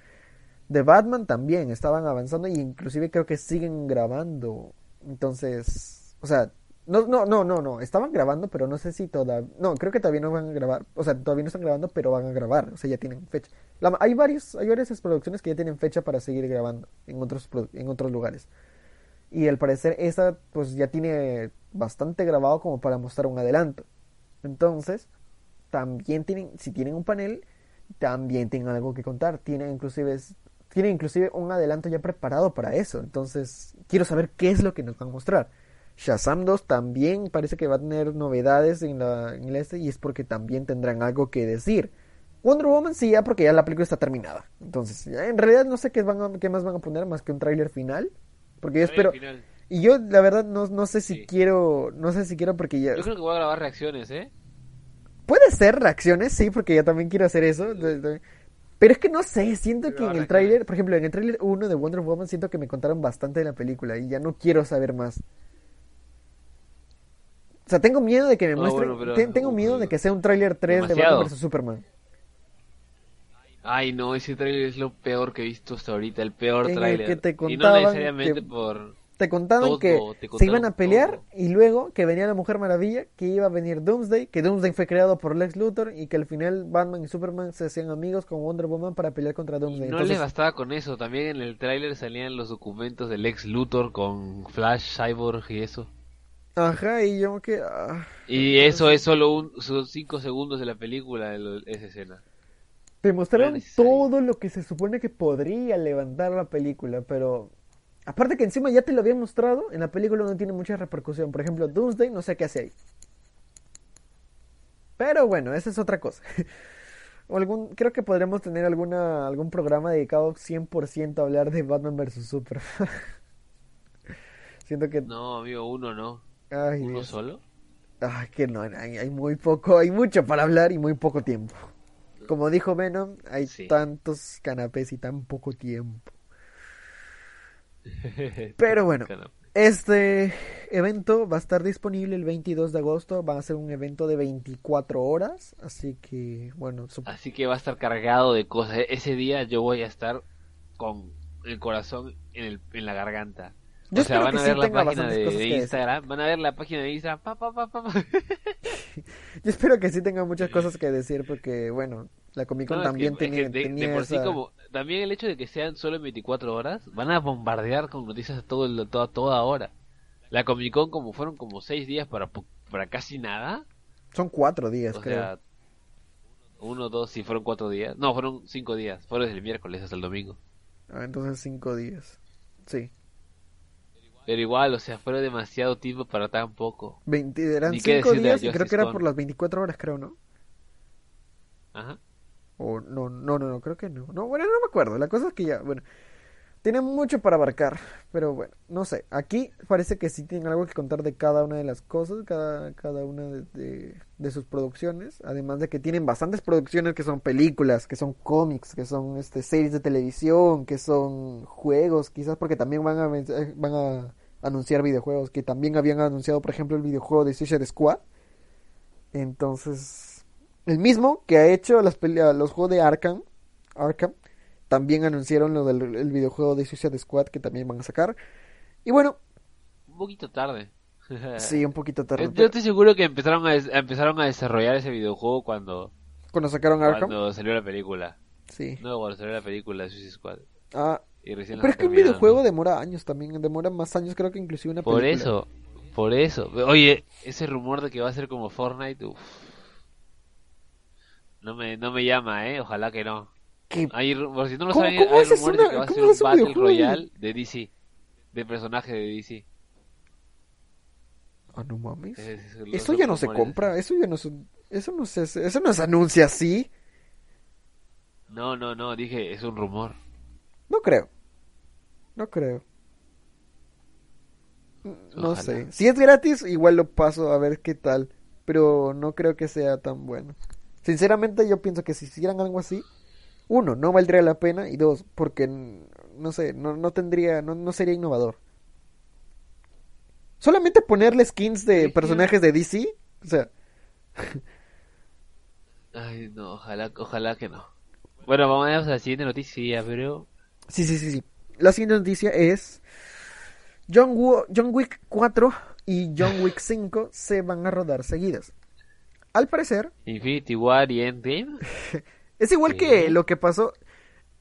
De 0.68 0.82
Batman 0.82 1.26
también 1.26 1.70
estaban 1.70 2.06
avanzando 2.06 2.48
y 2.48 2.54
inclusive 2.54 3.10
creo 3.10 3.26
que 3.26 3.36
siguen 3.36 3.88
grabando. 3.88 4.72
Entonces, 5.04 6.16
o 6.20 6.26
sea, 6.26 6.52
no, 6.86 7.06
no, 7.06 7.24
no, 7.24 7.44
no, 7.44 7.62
no, 7.62 7.80
estaban 7.80 8.12
grabando, 8.12 8.48
pero 8.48 8.66
no 8.66 8.78
sé 8.78 8.92
si 8.92 9.08
todavía, 9.08 9.48
no, 9.58 9.74
creo 9.74 9.90
que 9.90 10.00
todavía 10.00 10.20
no 10.20 10.30
van 10.30 10.50
a 10.50 10.52
grabar, 10.52 10.84
o 10.94 11.02
sea, 11.02 11.14
todavía 11.14 11.44
no 11.44 11.48
están 11.48 11.62
grabando, 11.62 11.88
pero 11.88 12.10
van 12.10 12.26
a 12.26 12.32
grabar, 12.32 12.70
o 12.72 12.76
sea, 12.76 12.90
ya 12.90 12.98
tienen 12.98 13.26
fecha. 13.28 13.50
Hay 14.00 14.14
varios, 14.14 14.54
hay 14.54 14.68
varias 14.68 15.00
producciones 15.00 15.42
que 15.42 15.50
ya 15.50 15.56
tienen 15.56 15.78
fecha 15.78 16.02
para 16.02 16.20
seguir 16.20 16.46
grabando 16.48 16.88
en 17.06 17.22
otros, 17.22 17.48
en 17.72 17.88
otros 17.88 18.10
lugares. 18.10 18.48
Y 19.30 19.48
al 19.48 19.58
parecer 19.58 19.96
esa 19.98 20.38
pues 20.52 20.74
ya 20.74 20.88
tiene 20.88 21.50
bastante 21.72 22.24
grabado 22.24 22.60
como 22.60 22.80
para 22.80 22.98
mostrar 22.98 23.26
un 23.26 23.38
adelanto. 23.38 23.84
Entonces, 24.42 25.08
también 25.70 26.24
tienen, 26.24 26.52
si 26.58 26.70
tienen 26.70 26.94
un 26.94 27.02
panel, 27.04 27.44
también 27.98 28.48
tienen 28.50 28.68
algo 28.68 28.94
que 28.94 29.02
contar. 29.02 29.38
Tienen 29.38 29.72
inclusive, 29.72 30.16
tienen 30.68 30.92
inclusive 30.92 31.30
un 31.32 31.50
adelanto 31.50 31.88
ya 31.88 31.98
preparado 31.98 32.54
para 32.54 32.74
eso. 32.76 33.00
Entonces, 33.00 33.74
quiero 33.88 34.04
saber 34.04 34.30
qué 34.36 34.50
es 34.50 34.62
lo 34.62 34.74
que 34.74 34.82
nos 34.82 34.96
van 34.96 35.08
a 35.08 35.12
mostrar. 35.12 35.50
Shazam 35.96 36.44
2 36.44 36.66
también 36.66 37.28
parece 37.30 37.56
que 37.56 37.66
va 37.66 37.76
a 37.76 37.78
tener 37.78 38.14
novedades 38.14 38.82
en 38.82 38.98
la 38.98 39.34
en 39.34 39.54
este 39.56 39.78
y 39.78 39.88
es 39.88 39.98
porque 39.98 40.24
también 40.24 40.66
tendrán 40.66 41.02
algo 41.02 41.30
que 41.30 41.46
decir. 41.46 41.92
Wonder 42.42 42.66
Woman 42.66 42.94
sí, 42.94 43.10
ya 43.10 43.24
porque 43.24 43.44
ya 43.44 43.52
la 43.52 43.64
película 43.64 43.84
está 43.84 43.96
terminada. 43.96 44.44
Entonces, 44.60 45.06
en 45.06 45.38
realidad 45.38 45.64
no 45.64 45.76
sé 45.76 45.90
qué, 45.92 46.02
van 46.02 46.20
a- 46.20 46.38
qué 46.38 46.48
más 46.48 46.62
van 46.64 46.76
a 46.76 46.78
poner 46.80 47.06
más 47.06 47.22
que 47.22 47.32
un 47.32 47.38
tráiler 47.38 47.70
final. 47.70 48.10
Porque 48.60 48.80
yo 48.80 48.84
espero... 48.84 49.12
final. 49.12 49.42
Y 49.70 49.80
yo 49.80 49.98
la 49.98 50.20
verdad 50.20 50.44
no, 50.44 50.66
no 50.66 50.86
sé 50.86 51.00
si 51.00 51.14
Sí. 51.14 51.26
quiero, 51.26 51.90
no 51.96 52.12
sé 52.12 52.26
si 52.26 52.36
quiero 52.36 52.54
porque 52.56 52.80
ya... 52.82 52.96
Yo 52.96 53.02
creo 53.02 53.14
que 53.14 53.20
voy 53.22 53.32
a 53.32 53.36
grabar 53.38 53.58
reacciones, 53.60 54.10
¿eh? 54.10 54.30
Puede 55.26 55.50
ser 55.52 55.76
reacciones, 55.80 56.32
sí, 56.32 56.50
porque 56.50 56.74
yo 56.74 56.84
también 56.84 57.08
quiero 57.08 57.24
hacer 57.24 57.44
eso. 57.44 57.68
Pero 58.78 58.92
es 58.92 58.98
que 58.98 59.08
no 59.08 59.22
sé, 59.22 59.56
siento 59.56 59.88
Pero 59.88 59.96
que 59.96 60.04
en 60.04 60.22
el 60.22 60.26
tráiler, 60.28 60.66
por 60.66 60.74
ejemplo, 60.74 60.96
en 60.96 61.04
el 61.06 61.10
tráiler 61.10 61.38
1 61.40 61.68
de 61.68 61.74
Wonder 61.74 62.00
Woman 62.00 62.28
siento 62.28 62.50
que 62.50 62.58
me 62.58 62.68
contaron 62.68 63.00
bastante 63.00 63.40
de 63.40 63.44
la 63.44 63.54
película 63.54 63.96
y 63.96 64.08
ya 64.08 64.18
no 64.20 64.36
quiero 64.36 64.64
saber 64.66 64.92
más. 64.92 65.22
O 67.66 67.70
sea, 67.70 67.80
tengo 67.80 68.00
miedo 68.00 68.28
de 68.28 68.36
que 68.36 68.48
me 68.48 68.54
No, 68.56 68.62
muestren, 68.62 68.88
bueno, 68.88 69.00
pero- 69.00 69.14
te- 69.14 69.26
tengo 69.32 69.50
miedo 69.50 69.78
de 69.78 69.88
que 69.88 69.98
sea 69.98 70.12
un 70.12 70.20
tráiler 70.20 70.54
3 70.54 70.86
de. 70.88 70.94
Batman 70.94 71.24
vs 71.24 71.38
Superman. 71.38 71.84
Ay, 73.62 73.92
no, 73.94 74.14
ese 74.14 74.36
tráiler 74.36 74.66
es 74.66 74.76
lo 74.76 74.92
peor 74.92 75.32
que 75.32 75.40
he 75.42 75.46
visto 75.46 75.74
hasta 75.74 75.92
ahorita, 75.92 76.20
el 76.20 76.32
peor 76.32 76.70
tráiler. 76.72 77.06
que 77.06 77.16
te 77.16 77.30
y 77.48 77.56
no 77.56 77.72
necesariamente 77.74 78.34
que- 78.34 78.42
por... 78.42 78.94
Te 79.16 79.28
contaban 79.28 79.68
Todo, 79.68 79.78
que 79.78 79.96
te 80.20 80.28
se 80.38 80.44
iban 80.44 80.64
a 80.64 80.72
pelear 80.72 81.10
todo. 81.12 81.22
y 81.36 81.48
luego 81.48 81.92
que 81.92 82.04
venía 82.04 82.26
la 82.26 82.34
Mujer 82.34 82.58
Maravilla, 82.58 83.04
que 83.16 83.26
iba 83.26 83.46
a 83.46 83.48
venir 83.48 83.80
Doomsday, 83.84 84.26
que 84.26 84.42
Doomsday 84.42 84.72
fue 84.72 84.88
creado 84.88 85.18
por 85.18 85.36
Lex 85.36 85.54
Luthor 85.54 85.92
y 85.94 86.08
que 86.08 86.16
al 86.16 86.26
final 86.26 86.64
Batman 86.64 87.04
y 87.04 87.08
Superman 87.08 87.52
se 87.52 87.66
hacían 87.66 87.90
amigos 87.90 88.26
con 88.26 88.40
Wonder 88.42 88.66
Woman 88.66 88.96
para 88.96 89.12
pelear 89.12 89.32
contra 89.34 89.56
Y 89.58 89.60
Doomsday. 89.60 89.80
no 89.88 89.98
Entonces, 89.98 90.08
les 90.08 90.18
bastaba 90.18 90.52
con 90.52 90.72
eso, 90.72 90.96
también 90.96 91.28
en 91.36 91.42
el 91.42 91.56
tráiler 91.58 91.94
salían 91.94 92.36
los 92.36 92.48
documentos 92.48 93.08
del 93.08 93.24
ex 93.24 93.44
Luthor 93.46 93.92
con 93.92 94.46
Flash, 94.48 94.96
Cyborg 94.96 95.44
y 95.48 95.62
eso. 95.62 95.86
Ajá, 96.56 97.02
y 97.04 97.20
yo 97.20 97.40
que... 97.40 97.60
ah, 97.62 98.06
Y 98.26 98.58
eso 98.58 98.90
es 98.90 99.02
solo 99.02 99.32
un, 99.32 99.62
son 99.62 99.86
cinco 99.86 100.20
segundos 100.20 100.60
de 100.60 100.66
la 100.66 100.74
película, 100.74 101.30
de 101.30 101.38
lo- 101.38 101.66
esa 101.66 101.86
escena. 101.86 102.22
te 103.00 103.12
mostraron 103.12 103.62
todo 103.74 104.20
lo 104.20 104.38
que 104.38 104.48
se 104.48 104.62
supone 104.62 105.00
que 105.00 105.10
podría 105.10 105.76
levantar 105.76 106.32
la 106.32 106.48
película, 106.50 107.02
pero... 107.02 107.50
Aparte 108.06 108.36
que 108.36 108.44
encima 108.44 108.70
ya 108.70 108.82
te 108.82 108.92
lo 108.92 109.00
habían 109.00 109.18
mostrado, 109.20 109.72
en 109.72 109.80
la 109.80 109.90
película 109.90 110.24
no 110.24 110.36
tiene 110.36 110.52
mucha 110.52 110.76
repercusión. 110.76 111.32
Por 111.32 111.40
ejemplo, 111.40 111.68
Doomsday 111.68 112.10
no 112.10 112.20
sé 112.22 112.36
qué 112.36 112.44
hace 112.44 112.60
ahí. 112.60 112.72
Pero 114.96 115.26
bueno, 115.26 115.54
esa 115.54 115.70
es 115.70 115.78
otra 115.78 116.00
cosa. 116.00 116.22
O 117.28 117.38
algún, 117.38 117.74
creo 117.74 117.92
que 117.92 118.02
podremos 118.02 118.42
tener 118.42 118.66
alguna, 118.66 119.26
algún 119.26 119.50
programa 119.50 119.90
dedicado 119.92 120.34
100% 120.36 121.22
a 121.22 121.24
hablar 121.26 121.50
de 121.50 121.62
Batman 121.62 121.96
vs. 121.96 122.26
Superman. 122.26 122.64
Siento 124.66 124.88
que... 124.90 125.04
No, 125.04 125.36
amigo, 125.38 125.64
uno 125.70 125.94
no. 125.94 126.20
Ay, 126.50 126.80
¿Uno 126.80 127.02
Dios. 127.02 127.08
solo? 127.08 127.40
Ay, 128.00 128.28
que 128.30 128.46
no, 128.46 128.62
hay, 128.62 128.98
hay 128.98 129.10
muy 129.10 129.36
poco, 129.36 129.78
hay 129.78 129.90
mucho 129.90 130.26
para 130.26 130.44
hablar 130.44 130.72
y 130.72 130.78
muy 130.78 130.94
poco 130.94 131.22
tiempo. 131.24 131.54
Como 132.26 132.50
dijo 132.50 132.74
Venom, 132.76 133.18
hay 133.30 133.46
Sí. 133.46 133.68
tantos 133.68 134.40
canapés 134.42 134.92
y 134.92 134.98
tan 134.98 135.24
poco 135.26 135.52
tiempo. 135.52 136.12
Pero 138.56 138.84
bueno, 138.84 139.06
este 139.54 140.32
evento 140.70 141.28
va 141.28 141.36
a 141.36 141.40
estar 141.40 141.62
disponible 141.62 142.16
el 142.16 142.24
22 142.24 142.72
de 142.72 142.78
agosto. 142.78 143.24
Va 143.24 143.38
a 143.38 143.42
ser 143.42 143.56
un 143.56 143.70
evento 143.70 144.06
de 144.06 144.16
24 144.16 145.02
horas. 145.02 145.54
Así 145.60 145.96
que, 146.00 146.52
bueno, 146.56 146.88
Así 147.04 147.32
que 147.32 147.46
va 147.46 147.54
a 147.54 147.56
estar 147.56 147.78
cargado 147.78 148.32
de 148.34 148.46
cosas. 148.46 148.78
E- 148.78 148.86
Ese 148.90 149.14
día 149.16 149.42
yo 149.44 149.62
voy 149.62 149.82
a 149.82 149.86
estar 149.86 150.22
con 150.76 151.12
el 151.44 151.58
corazón 151.58 152.16
en, 152.32 152.44
el, 152.44 152.60
en 152.72 152.86
la 152.86 152.94
garganta. 152.94 153.54
Yo 153.94 154.02
o 154.02 154.04
sea, 154.04 154.16
espero 154.16 154.24
van 154.24 154.32
que 154.32 154.38
a 154.38 154.40
sí 154.42 154.48
ver 154.48 154.58
la 154.58 154.64
tenga 154.66 154.84
página 154.84 155.08
de, 155.08 155.24
de 155.24 155.30
que. 155.38 155.56
Instagram, 155.58 156.08
van 156.08 156.20
a 156.20 156.26
ver 156.26 156.38
la 156.38 156.54
página 156.56 156.82
de 156.82 156.90
Instagram, 156.92 157.20
pa, 157.20 157.34
pa, 157.36 157.52
pa, 157.52 157.66
pa, 157.68 157.82
pa. 157.84 157.92
Yo 159.44 159.50
espero 159.50 159.78
que 159.78 159.90
sí 159.90 160.02
tenga 160.02 160.24
muchas 160.24 160.50
cosas 160.50 160.76
que 160.76 160.90
decir 160.90 161.24
porque, 161.26 161.70
bueno, 161.70 162.08
la 162.34 162.46
Comic 162.46 162.68
Con 162.68 162.78
No, 162.78 162.82
es 162.82 162.88
también 162.88 163.16
que- 163.16 163.24
es 163.26 163.30
tenía, 163.30 163.44
que 163.44 163.50
de, 163.50 163.62
tenía 163.64 163.88
de 163.88 163.94
por 163.94 164.06
sí 164.06 164.14
esa- 164.16 164.24
como 164.24 164.50
también 164.72 165.02
el 165.02 165.12
hecho 165.12 165.26
de 165.26 165.36
que 165.36 165.46
sean 165.46 165.76
solo 165.76 165.96
en 165.96 166.02
24 166.02 166.54
horas 166.54 166.82
van 166.92 167.10
a 167.10 167.20
bombardear 167.20 167.88
con 167.88 168.06
noticias 168.06 168.38
a 168.38 168.42
todo 168.42 168.66
el, 168.66 168.88
toda, 168.88 169.08
toda 169.08 169.42
hora 169.42 169.70
la 170.30 170.44
Comic 170.44 170.72
Con 170.74 170.90
como 170.90 171.12
fueron 171.12 171.36
como 171.36 171.60
6 171.60 171.86
días 171.86 172.08
para 172.08 172.30
para 172.70 172.86
casi 172.88 173.18
nada 173.18 173.64
Son 174.14 174.28
cuatro 174.28 174.70
días, 174.70 174.96
o 174.96 175.00
creo. 175.00 175.14
sea 175.16 175.38
uno 176.60 176.88
dos 176.88 177.10
si 177.10 177.22
fueron 177.22 177.44
4 177.44 177.68
días 177.68 177.96
no 177.98 178.12
fueron 178.14 178.46
5 178.48 178.74
días 178.74 179.06
fueron 179.06 179.26
desde 179.28 179.36
el 179.38 179.44
miércoles 179.44 179.82
hasta 179.82 179.94
el 179.94 180.02
domingo 180.02 180.36
Ah, 180.90 181.04
entonces 181.04 181.40
cinco 181.40 181.74
días. 181.76 182.20
Sí. 182.66 182.90
Pero 184.26 184.40
igual 184.40 184.74
o 184.74 184.78
sea 184.78 184.98
fueron 184.98 185.22
demasiado 185.22 185.78
tiempo 185.78 186.04
para 186.06 186.28
tan 186.28 186.54
poco 186.54 187.02
20, 187.06 187.56
eran 187.56 187.72
Ni 187.72 187.80
qué 187.80 187.96
cinco 187.96 187.96
decir 187.96 188.22
de 188.22 188.28
días 188.28 188.42
y 188.42 188.50
creo 188.50 188.68
que 188.68 188.74
era 188.76 188.90
por 188.90 189.02
las 189.02 189.14
24 189.16 189.62
horas, 189.62 189.76
creo, 189.78 189.98
¿no? 189.98 190.16
ajá 191.72 191.98
O 192.56 192.80
no, 192.80 193.08
no, 193.10 193.38
no, 193.38 193.48
no, 193.48 193.60
creo 193.60 193.76
que 193.76 193.90
no. 193.90 194.06
No, 194.12 194.26
bueno, 194.26 194.44
no 194.44 194.60
me 194.60 194.66
acuerdo. 194.68 194.98
La 194.98 195.08
cosa 195.08 195.28
es 195.28 195.34
que 195.34 195.44
ya, 195.44 195.60
bueno, 195.62 195.82
tiene 196.64 196.80
mucho 196.80 197.18
para 197.18 197.36
abarcar, 197.36 197.78
pero 198.10 198.32
bueno, 198.32 198.54
no 198.70 198.86
sé. 198.86 199.04
Aquí 199.10 199.50
parece 199.68 199.98
que 199.98 200.08
sí 200.08 200.22
tienen 200.22 200.48
algo 200.48 200.64
que 200.64 200.72
contar 200.72 201.02
de 201.02 201.12
cada 201.14 201.44
una 201.44 201.56
de 201.56 201.64
las 201.64 201.82
cosas, 201.82 202.24
cada, 202.24 202.72
cada 202.72 203.04
una 203.04 203.28
de, 203.28 204.30
sus 204.30 204.46
producciones. 204.46 205.20
Además 205.26 205.60
de 205.60 205.68
que 205.68 205.78
tienen 205.78 206.06
bastantes 206.06 206.40
producciones 206.40 206.94
que 206.94 207.02
son 207.02 207.20
películas, 207.20 207.86
que 207.86 207.96
son 207.96 208.14
cómics, 208.14 208.74
que 208.74 208.86
son 208.86 209.18
este, 209.18 209.42
series 209.42 209.72
de 209.72 209.80
televisión, 209.80 210.64
que 210.64 210.78
son 210.78 211.44
juegos, 211.44 212.08
quizás 212.08 212.38
porque 212.38 212.56
también 212.56 212.82
van 212.82 212.96
a, 212.98 213.08
van 213.08 213.74
a 213.74 214.14
anunciar 214.40 214.82
videojuegos, 214.82 215.30
que 215.30 215.42
también 215.42 215.76
habían 215.76 216.00
anunciado, 216.00 216.40
por 216.40 216.50
ejemplo, 216.50 216.78
el 216.78 216.82
videojuego 216.82 217.26
de 217.26 217.34
Suicide 217.34 217.66
Squad. 217.66 217.98
Entonces, 219.12 220.24
el 220.64 220.78
mismo 220.78 221.24
que 221.26 221.36
ha 221.36 221.46
hecho 221.46 221.82
las 221.82 221.98
los 222.00 222.52
juegos 222.52 222.70
de 222.70 222.80
Arkham, 222.80 223.22
Arkham, 223.74 224.14
también 224.74 225.04
anunciaron 225.04 225.54
lo 225.54 225.64
del 225.64 225.94
el 225.94 226.10
videojuego 226.10 226.56
de 226.56 226.64
Suicide 226.64 226.98
Squad 226.98 227.26
que 227.26 227.38
también 227.38 227.68
van 227.68 227.78
a 227.78 227.84
sacar. 227.84 228.16
Y 228.84 228.90
bueno, 228.90 229.18
un 229.86 229.96
poquito 229.96 230.30
tarde 230.32 230.68
sí, 231.38 231.64
un 231.64 231.72
poquito 231.72 232.04
tarde. 232.04 232.28
yo 232.34 232.46
estoy 232.46 232.60
seguro 232.60 232.96
que 232.96 233.04
empezaron 233.04 233.46
a 233.46 233.54
empezaron 233.54 234.20
a 234.20 234.24
desarrollar 234.24 234.74
ese 234.74 234.90
videojuego 234.90 235.44
cuando 235.44 235.92
Cuando 236.32 236.48
sacaron 236.48 236.82
Arkham, 236.82 237.08
cuando 237.08 237.32
salió 237.32 237.54
la 237.54 237.62
película 237.62 238.16
sí. 238.48 238.76
no 238.82 238.98
cuando 238.98 239.16
salió 239.16 239.32
la 239.32 239.42
película 239.42 239.84
de 239.84 239.90
Suicide 239.90 240.10
Squad 240.10 240.38
Ah, 240.74 241.00
y 241.22 241.36
recién 241.36 241.60
pero 241.60 241.70
es 241.70 241.76
que 241.76 241.86
un 241.86 241.92
videojuego 241.92 242.42
demora 242.42 242.80
años 242.80 243.04
también, 243.04 243.40
demora 243.40 243.70
más 243.70 243.94
años 243.94 244.16
creo 244.16 244.32
que 244.32 244.40
inclusive 244.40 244.72
una 244.72 244.82
Por 244.82 245.02
película. 245.02 245.22
eso, 245.22 245.48
por 245.94 246.12
eso. 246.12 246.50
Oye, 246.66 247.04
ese 247.22 247.46
rumor 247.46 247.80
de 247.80 247.92
que 247.92 248.00
va 248.00 248.08
a 248.08 248.12
ser 248.12 248.26
como 248.26 248.50
Fortnite, 248.50 249.06
uf. 249.06 249.20
No 251.42 251.54
me, 251.54 251.76
no 251.76 251.92
me 251.92 252.04
llama, 252.04 252.48
eh. 252.48 252.60
Ojalá 252.60 252.90
que 252.90 253.04
no. 253.04 253.28
¿Qué? 253.68 253.88
Hay, 253.92 254.14
por 254.14 254.48
si 254.48 254.56
no 254.58 254.68
¿Cómo- 254.68 254.74
saben, 254.84 254.96
cómo 255.04 255.18
hay 255.18 255.24
rumores 255.24 255.42
una- 255.42 255.62
de 255.64 255.68
que 255.70 255.76
va 255.76 255.84
a 255.84 255.88
ser 255.88 256.02
un 256.04 256.18
Battle 256.18 256.42
videojuego 256.42 256.48
de- 256.48 256.54
Royale 256.54 257.10
de 257.18 257.32
DC. 257.34 257.70
De 258.32 258.44
personaje 258.44 258.92
de 258.92 259.00
DC. 259.06 259.44
Ah, 261.54 261.64
no 261.64 261.78
mames. 261.78 262.18
Ese- 262.18 262.58
los- 262.66 262.74
Eso 262.74 262.92
ya 262.94 263.06
no 263.06 263.16
se 263.16 263.26
compra, 263.26 263.78
eso 263.78 263.94
ya 264.00 264.06
no 264.06 264.16
se, 264.16 264.32
eso 264.70 264.92
no 264.92 265.06
se, 265.06 265.22
eso 265.22 265.60
no 265.60 265.72
se 265.72 265.82
anuncia 265.82 266.24
así. 266.26 266.70
No, 268.28 268.56
no, 268.56 268.74
no, 268.74 268.96
dije, 268.96 269.32
es 269.32 269.42
un 269.44 269.56
rumor. 269.56 269.94
No 270.68 270.78
creo. 270.80 271.08
No 272.16 272.28
creo. 272.28 272.64
No 274.84 275.30
Ojalá. 275.30 275.36
sé. 275.42 275.72
Si 275.72 275.86
es 275.86 275.98
gratis, 275.98 276.42
igual 276.42 276.76
lo 276.76 276.90
paso 276.90 277.32
a 277.32 277.38
ver 277.38 277.60
qué 277.60 277.74
tal. 277.74 278.10
Pero 278.44 278.92
no 278.92 279.14
creo 279.14 279.36
que 279.36 279.48
sea 279.48 279.78
tan 279.78 280.04
bueno. 280.04 280.34
Sinceramente, 280.82 281.48
yo 281.48 281.62
pienso 281.62 281.82
que 281.82 281.94
si 281.94 282.04
hicieran 282.04 282.40
algo 282.40 282.58
así, 282.58 282.82
uno, 283.48 283.76
no 283.76 283.92
valdría 283.92 284.22
la 284.22 284.38
pena. 284.38 284.68
Y 284.68 284.76
dos, 284.76 285.04
porque 285.14 285.46
no 285.48 286.32
sé, 286.32 286.52
no, 286.54 286.76
no 286.76 286.92
tendría, 286.92 287.42
no, 287.42 287.54
no 287.54 287.72
sería 287.72 287.94
innovador. 287.94 288.38
Solamente 290.38 290.82
ponerle 290.82 291.24
skins 291.24 291.64
de 291.64 291.88
personajes 291.88 292.40
de 292.40 292.52
DC. 292.52 292.88
O 293.22 293.26
sea, 293.26 293.50
Ay, 295.92 296.28
no, 296.34 296.54
ojalá, 296.54 296.90
ojalá 296.96 297.36
que 297.36 297.48
no. 297.48 297.64
Bueno, 298.26 298.48
vamos 298.48 298.86
a 298.86 298.90
la 298.90 298.98
siguiente 298.98 299.24
noticia, 299.24 299.82
pero... 299.84 300.26
Sí, 300.68 300.84
sí, 300.84 300.98
sí, 300.98 301.10
sí. 301.12 301.22
La 301.58 301.72
siguiente 301.72 301.96
noticia 301.98 302.30
es 302.30 302.82
John, 303.92 304.14
Wo- 304.16 304.46
John 304.54 304.70
Wick 304.72 305.00
4 305.08 305.52
y 305.86 306.12
John 306.16 306.42
Wick 306.42 306.58
5 306.58 307.10
se 307.12 307.42
van 307.42 307.66
a 307.66 307.70
rodar 307.70 308.02
seguidas. 308.02 308.52
Al 309.32 309.48
parecer, 309.48 309.92
Infinity 310.06 310.54
War 310.56 310.90
y 310.90 311.02
Endgame. 311.02 311.58
es 312.38 312.52
igual 312.52 312.72
Sí. 312.72 312.78
que 312.78 313.10
lo 313.10 313.26
que 313.26 313.36
pasó. 313.36 313.72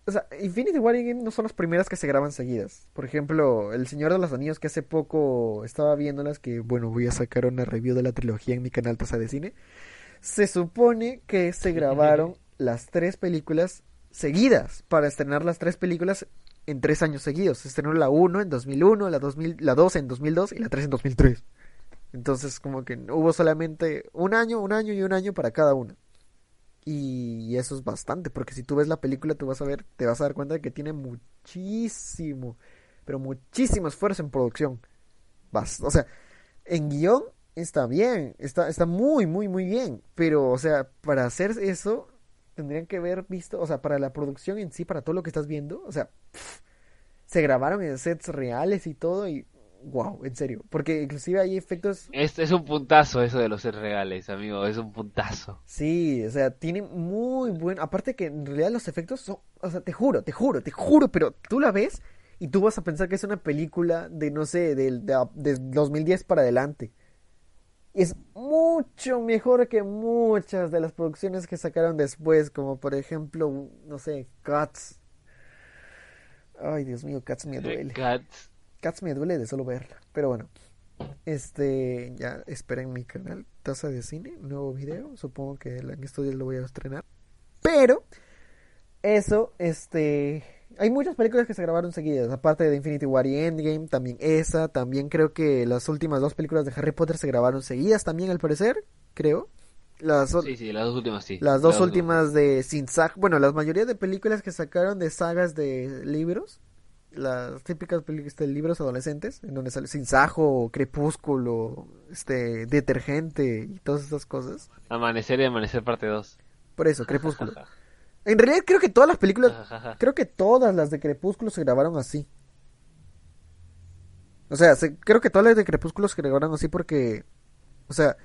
O 0.06 0.12
sea, 0.12 0.28
Infinity 0.42 0.80
War 0.80 0.96
y 0.96 1.00
Endgame 1.00 1.24
no 1.24 1.32
son 1.32 1.44
las 1.44 1.54
primeras 1.54 1.88
que 1.88 1.96
se 1.96 2.08
graban 2.08 2.34
seguidas. 2.34 2.90
Por 2.94 3.06
ejemplo, 3.06 3.72
El 3.74 3.88
Señor 3.88 4.12
de 4.12 4.20
los 4.20 4.34
Anillos, 4.34 4.60
que 4.60 4.68
hace 4.68 4.84
poco 4.84 5.64
estaba 5.64 5.96
viéndolas, 5.96 6.40
que 6.40 6.60
bueno, 6.60 6.90
voy 6.90 7.08
a 7.08 7.12
sacar 7.12 7.46
una 7.46 7.64
review 7.64 7.96
de 7.96 8.04
la 8.04 8.12
trilogía 8.12 8.56
en 8.56 8.64
mi 8.64 8.70
canal 8.70 8.98
Taza 8.98 9.18
de 9.18 9.30
Cine. 9.30 9.54
Se 10.20 10.48
supone 10.48 11.22
que 11.26 11.54
se 11.54 11.72
grabaron 11.72 12.36
las 12.58 12.88
tres 12.88 13.16
películas 13.16 13.84
seguidas 14.12 14.84
para 14.90 15.08
estrenar 15.08 15.46
las 15.46 15.58
tres 15.58 15.78
películas 15.78 16.28
en 16.66 16.82
tres 16.82 17.02
años 17.02 17.22
seguidos. 17.22 17.60
Se 17.60 17.70
estrenó 17.70 17.94
la 17.94 18.10
1 18.10 18.42
en 18.42 18.50
2001, 18.50 19.10
la, 19.10 19.20
2000, 19.20 19.58
la 19.60 19.74
2 19.76 19.96
en 19.96 20.08
2002 20.10 20.52
y 20.52 20.60
la 20.60 20.70
3 20.70 20.84
en 20.86 20.90
2003. 20.90 21.44
Entonces, 22.14 22.60
como 22.60 22.84
que 22.84 22.96
hubo 23.10 23.34
solamente 23.34 24.04
un 24.14 24.34
año, 24.34 24.60
un 24.62 24.72
año 24.72 24.94
y 24.94 25.02
un 25.02 25.14
año 25.14 25.34
para 25.34 25.52
cada 25.52 25.74
una. 25.74 25.96
Y 26.86 27.56
eso 27.58 27.76
es 27.76 27.84
bastante, 27.84 28.30
porque 28.30 28.54
si 28.54 28.64
tú 28.64 28.76
ves 28.76 28.88
la 28.88 29.00
película, 29.02 29.36
tú 29.36 29.46
vas 29.48 29.62
a 29.62 29.66
ver, 29.66 29.86
te 29.96 30.06
vas 30.06 30.20
a 30.22 30.26
dar 30.26 30.34
cuenta 30.34 30.56
de 30.56 30.62
que 30.62 30.72
tiene 30.72 30.94
muchísimo, 30.94 32.58
pero 33.06 33.20
muchísimo 33.20 33.88
esfuerzo 33.88 34.22
en 34.24 34.30
producción. 34.32 34.82
Bas- 35.52 35.82
o 35.84 35.92
sea, 35.92 36.08
en 36.66 36.90
guion 36.90 37.24
está 37.56 37.88
bien, 37.88 38.36
está, 38.40 38.70
está 38.70 38.86
muy, 38.88 39.28
muy, 39.28 39.48
muy 39.50 39.66
bien. 39.66 40.04
Pero, 40.16 40.50
o 40.52 40.58
sea, 40.60 40.90
para 41.02 41.26
hacer 41.26 41.52
eso, 41.62 42.10
tendrían 42.56 42.88
que 42.88 42.98
haber 42.98 43.26
visto, 43.30 43.60
o 43.62 43.68
sea, 43.68 43.82
para 43.82 44.00
la 44.00 44.14
producción 44.14 44.60
en 44.60 44.72
sí, 44.72 44.86
para 44.86 45.02
todo 45.04 45.14
lo 45.16 45.24
que 45.24 45.30
estás 45.32 45.48
viendo, 45.48 45.84
o 45.86 45.92
sea, 45.92 46.10
se 47.26 47.42
grabaron 47.42 47.82
en 47.84 47.98
sets 47.98 48.28
reales 48.30 48.88
y 48.88 48.94
todo, 48.94 49.28
y 49.28 49.46
wow, 49.86 50.24
en 50.24 50.36
serio. 50.36 50.64
Porque 50.70 51.02
inclusive 51.02 51.40
hay 51.40 51.58
efectos 51.58 52.10
Es, 52.12 52.40
es 52.40 52.52
un 52.52 52.66
puntazo 52.66 53.22
eso 53.22 53.40
de 53.40 53.50
los 53.50 53.62
ser 53.62 53.76
reales, 53.76 54.30
amigo. 54.30 54.66
Es 54.66 54.78
un 54.78 54.92
puntazo. 54.92 55.62
Sí, 55.66 56.24
o 56.26 56.30
sea, 56.30 56.52
tiene 56.52 56.82
muy 56.82 57.52
buen... 57.52 57.80
Aparte 57.80 58.16
que 58.16 58.26
en 58.26 58.46
realidad 58.46 58.72
los 58.72 58.88
efectos 58.88 59.22
son... 59.22 59.38
O 59.62 59.70
sea, 59.70 59.82
te 59.82 59.92
juro, 59.94 60.24
te 60.24 60.32
juro, 60.32 60.62
te 60.62 60.72
juro, 60.72 61.10
pero 61.10 61.32
tú 61.48 61.60
la 61.60 61.72
ves 61.72 62.02
y 62.40 62.50
tú 62.50 62.62
vas 62.62 62.78
a 62.78 62.84
pensar 62.84 63.08
que 63.10 63.16
es 63.16 63.24
una 63.24 63.38
película 63.38 64.10
de, 64.10 64.32
no 64.32 64.46
sé, 64.46 64.76
del 64.76 65.06
de, 65.06 65.16
de 65.36 65.56
2010 65.60 66.24
para 66.26 66.42
adelante. 66.42 66.92
Y 67.94 68.02
es 68.02 68.16
mucho 68.34 69.22
mejor 69.22 69.68
que 69.68 69.84
muchas 69.84 70.72
de 70.72 70.80
las 70.80 70.92
producciones 70.94 71.48
que 71.48 71.58
sacaron 71.58 71.96
después, 71.96 72.50
como 72.50 72.80
por 72.80 72.96
ejemplo, 72.96 73.70
no 73.86 74.00
sé, 74.00 74.28
Cats. 74.42 75.00
Ay, 76.60 76.86
Dios 76.86 77.04
mío, 77.04 77.24
Cats 77.24 77.46
me 77.46 77.60
duele. 77.60 77.94
Cats. 77.94 78.53
Cats 78.84 79.02
me 79.02 79.14
duele 79.14 79.38
de 79.38 79.48
solo 79.48 79.64
verla. 79.64 79.98
Pero 80.12 80.28
bueno. 80.28 80.50
Este, 81.26 82.14
ya 82.18 82.44
esperen 82.48 82.94
mi 82.94 83.04
canal 83.04 83.46
Taza 83.64 83.88
de 83.88 84.04
Cine, 84.04 84.38
nuevo 84.42 84.74
video. 84.74 85.16
Supongo 85.16 85.56
que 85.56 85.78
en 85.78 86.04
estos 86.04 86.26
días 86.26 86.36
lo 86.36 86.46
voy 86.46 86.58
a 86.58 86.66
estrenar. 86.66 87.06
Pero, 87.62 88.04
eso, 89.02 89.54
este. 89.58 90.44
Hay 90.78 90.90
muchas 90.90 91.16
películas 91.16 91.48
que 91.48 91.54
se 91.54 91.62
grabaron 91.62 91.94
seguidas. 91.94 92.30
Aparte 92.30 92.70
de 92.70 92.76
Infinity 92.76 93.06
War 93.06 93.26
y 93.26 93.38
Endgame, 93.38 93.88
también 93.88 94.18
esa. 94.20 94.68
También 94.68 95.08
creo 95.08 95.34
que 95.34 95.66
las 95.66 95.88
últimas 95.88 96.20
dos 96.20 96.34
películas 96.34 96.66
de 96.66 96.74
Harry 96.76 96.92
Potter 96.92 97.18
se 97.18 97.28
grabaron 97.28 97.62
seguidas 97.62 98.04
también, 98.04 98.32
al 98.32 98.40
parecer. 98.40 98.84
Creo. 99.14 99.50
Las, 100.00 100.32
Sí, 100.32 100.58
sí, 100.58 100.74
las 100.74 100.86
dos 100.86 100.98
últimas 100.98 101.24
sí. 101.24 101.38
las 101.40 101.62
dos 101.62 101.80
últimas 101.80 102.34
de 102.34 102.64
Sin 102.64 102.88
Sag, 102.88 103.14
bueno, 103.16 103.40
la 103.40 103.52
mayoría 103.54 103.86
de 103.86 103.96
películas 103.96 104.42
que 104.42 104.52
sacaron 104.52 105.00
de 105.00 105.10
sagas 105.10 105.56
de 105.56 106.02
libros, 106.04 106.60
las 107.14 107.64
típicas 107.64 108.02
películas 108.04 108.36
de 108.36 108.48
libros 108.48 108.82
adolescentes, 108.82 109.44
en 109.44 109.54
donde 109.54 109.72
sale 109.72 109.88
Sin 109.88 110.06
Sajo, 110.06 110.70
Crepúsculo, 110.72 111.88
este, 112.12 112.66
Detergente 112.66 113.68
y 113.70 113.80
todas 113.80 114.04
esas 114.04 114.26
cosas. 114.26 114.70
Amanecer 114.90 115.40
y 115.40 115.46
Amanecer 115.46 115.84
parte 115.84 116.08
2. 116.08 116.38
Por 116.76 116.88
eso, 116.88 117.06
Crepúsculo. 117.06 117.54
En 118.26 118.40
realidad 118.40 118.64
creo 118.66 118.80
que 118.80 118.88
todas 118.88 119.10
las 119.10 119.18
películas, 119.18 119.52
creo 120.00 120.16
que 120.16 120.24
todas 120.26 120.74
las 120.74 120.90
de 120.90 120.98
Crepúsculo 121.02 121.52
se 121.52 121.60
grabaron 121.62 121.98
así. 121.98 122.26
O 124.50 124.56
sea, 124.56 124.76
se- 124.76 124.96
creo 124.98 125.20
que 125.20 125.30
todas 125.30 125.46
las 125.46 125.56
de 125.58 125.66
Crepúsculo 125.66 126.08
se 126.08 126.22
grabaron 126.22 126.54
así 126.54 126.70
porque, 126.70 127.26
o 127.88 127.94
sea, 127.94 128.16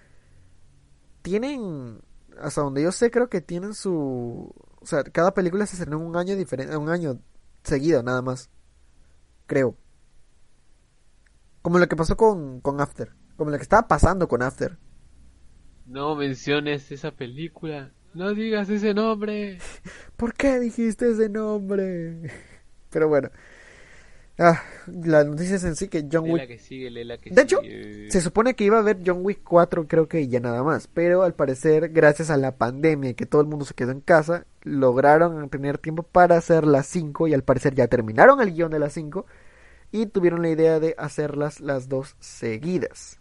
tienen, 1.22 2.00
hasta 2.40 2.60
donde 2.60 2.82
yo 2.82 2.92
sé, 2.92 3.10
creo 3.10 3.28
que 3.28 3.40
tienen 3.40 3.74
su, 3.74 4.52
o 4.80 4.86
sea, 4.86 5.02
cada 5.04 5.34
película 5.34 5.66
se 5.66 5.74
estrenó 5.76 5.96
en 5.98 6.06
un 6.06 6.16
año 6.16 6.36
diferente, 6.36 6.76
un 6.76 6.90
año 6.90 7.18
seguido, 7.64 8.02
nada 8.02 8.22
más. 8.22 8.50
Creo. 9.48 9.76
Como 11.62 11.78
lo 11.78 11.88
que 11.88 11.96
pasó 11.96 12.16
con, 12.16 12.60
con 12.60 12.80
After. 12.80 13.14
Como 13.36 13.50
lo 13.50 13.56
que 13.56 13.62
estaba 13.62 13.88
pasando 13.88 14.28
con 14.28 14.42
After. 14.42 14.78
No 15.86 16.14
menciones 16.14 16.92
esa 16.92 17.12
película. 17.12 17.90
No 18.12 18.34
digas 18.34 18.68
ese 18.68 18.92
nombre. 18.92 19.58
¿Por 20.16 20.34
qué 20.34 20.60
dijiste 20.60 21.10
ese 21.10 21.30
nombre? 21.30 22.30
Pero 22.90 23.08
bueno. 23.08 23.30
Ah, 24.40 24.62
la 24.86 25.24
noticia 25.24 25.56
es 25.56 25.64
en 25.64 25.74
sí 25.74 25.88
que 25.88 26.06
John 26.10 26.30
Wick... 26.30 26.46
que 26.46 26.58
sigue, 26.58 26.90
lee 26.90 27.02
la 27.02 27.18
que 27.18 27.30
De 27.30 27.42
hecho, 27.42 27.60
sigue. 27.60 28.08
Se 28.08 28.20
supone 28.20 28.54
que 28.54 28.62
iba 28.62 28.76
a 28.76 28.80
haber 28.80 28.98
John 29.04 29.18
Wick 29.22 29.40
4, 29.42 29.88
creo 29.88 30.06
que 30.06 30.28
ya 30.28 30.38
nada 30.38 30.62
más. 30.62 30.86
Pero 30.86 31.24
al 31.24 31.34
parecer, 31.34 31.88
gracias 31.88 32.30
a 32.30 32.36
la 32.36 32.56
pandemia 32.56 33.10
y 33.10 33.14
que 33.14 33.26
todo 33.26 33.40
el 33.42 33.48
mundo 33.48 33.64
se 33.64 33.74
quedó 33.74 33.90
en 33.90 34.00
casa, 34.00 34.46
lograron 34.62 35.48
tener 35.48 35.78
tiempo 35.78 36.04
para 36.04 36.36
hacer 36.36 36.66
las 36.66 36.86
5 36.86 37.26
y 37.26 37.34
al 37.34 37.42
parecer 37.42 37.74
ya 37.74 37.88
terminaron 37.88 38.40
el 38.40 38.54
guion 38.54 38.70
de 38.70 38.78
las 38.78 38.92
5 38.92 39.26
y 39.90 40.06
tuvieron 40.06 40.42
la 40.42 40.50
idea 40.50 40.78
de 40.78 40.94
hacerlas 40.98 41.60
las 41.60 41.88
dos 41.88 42.14
seguidas. 42.20 43.18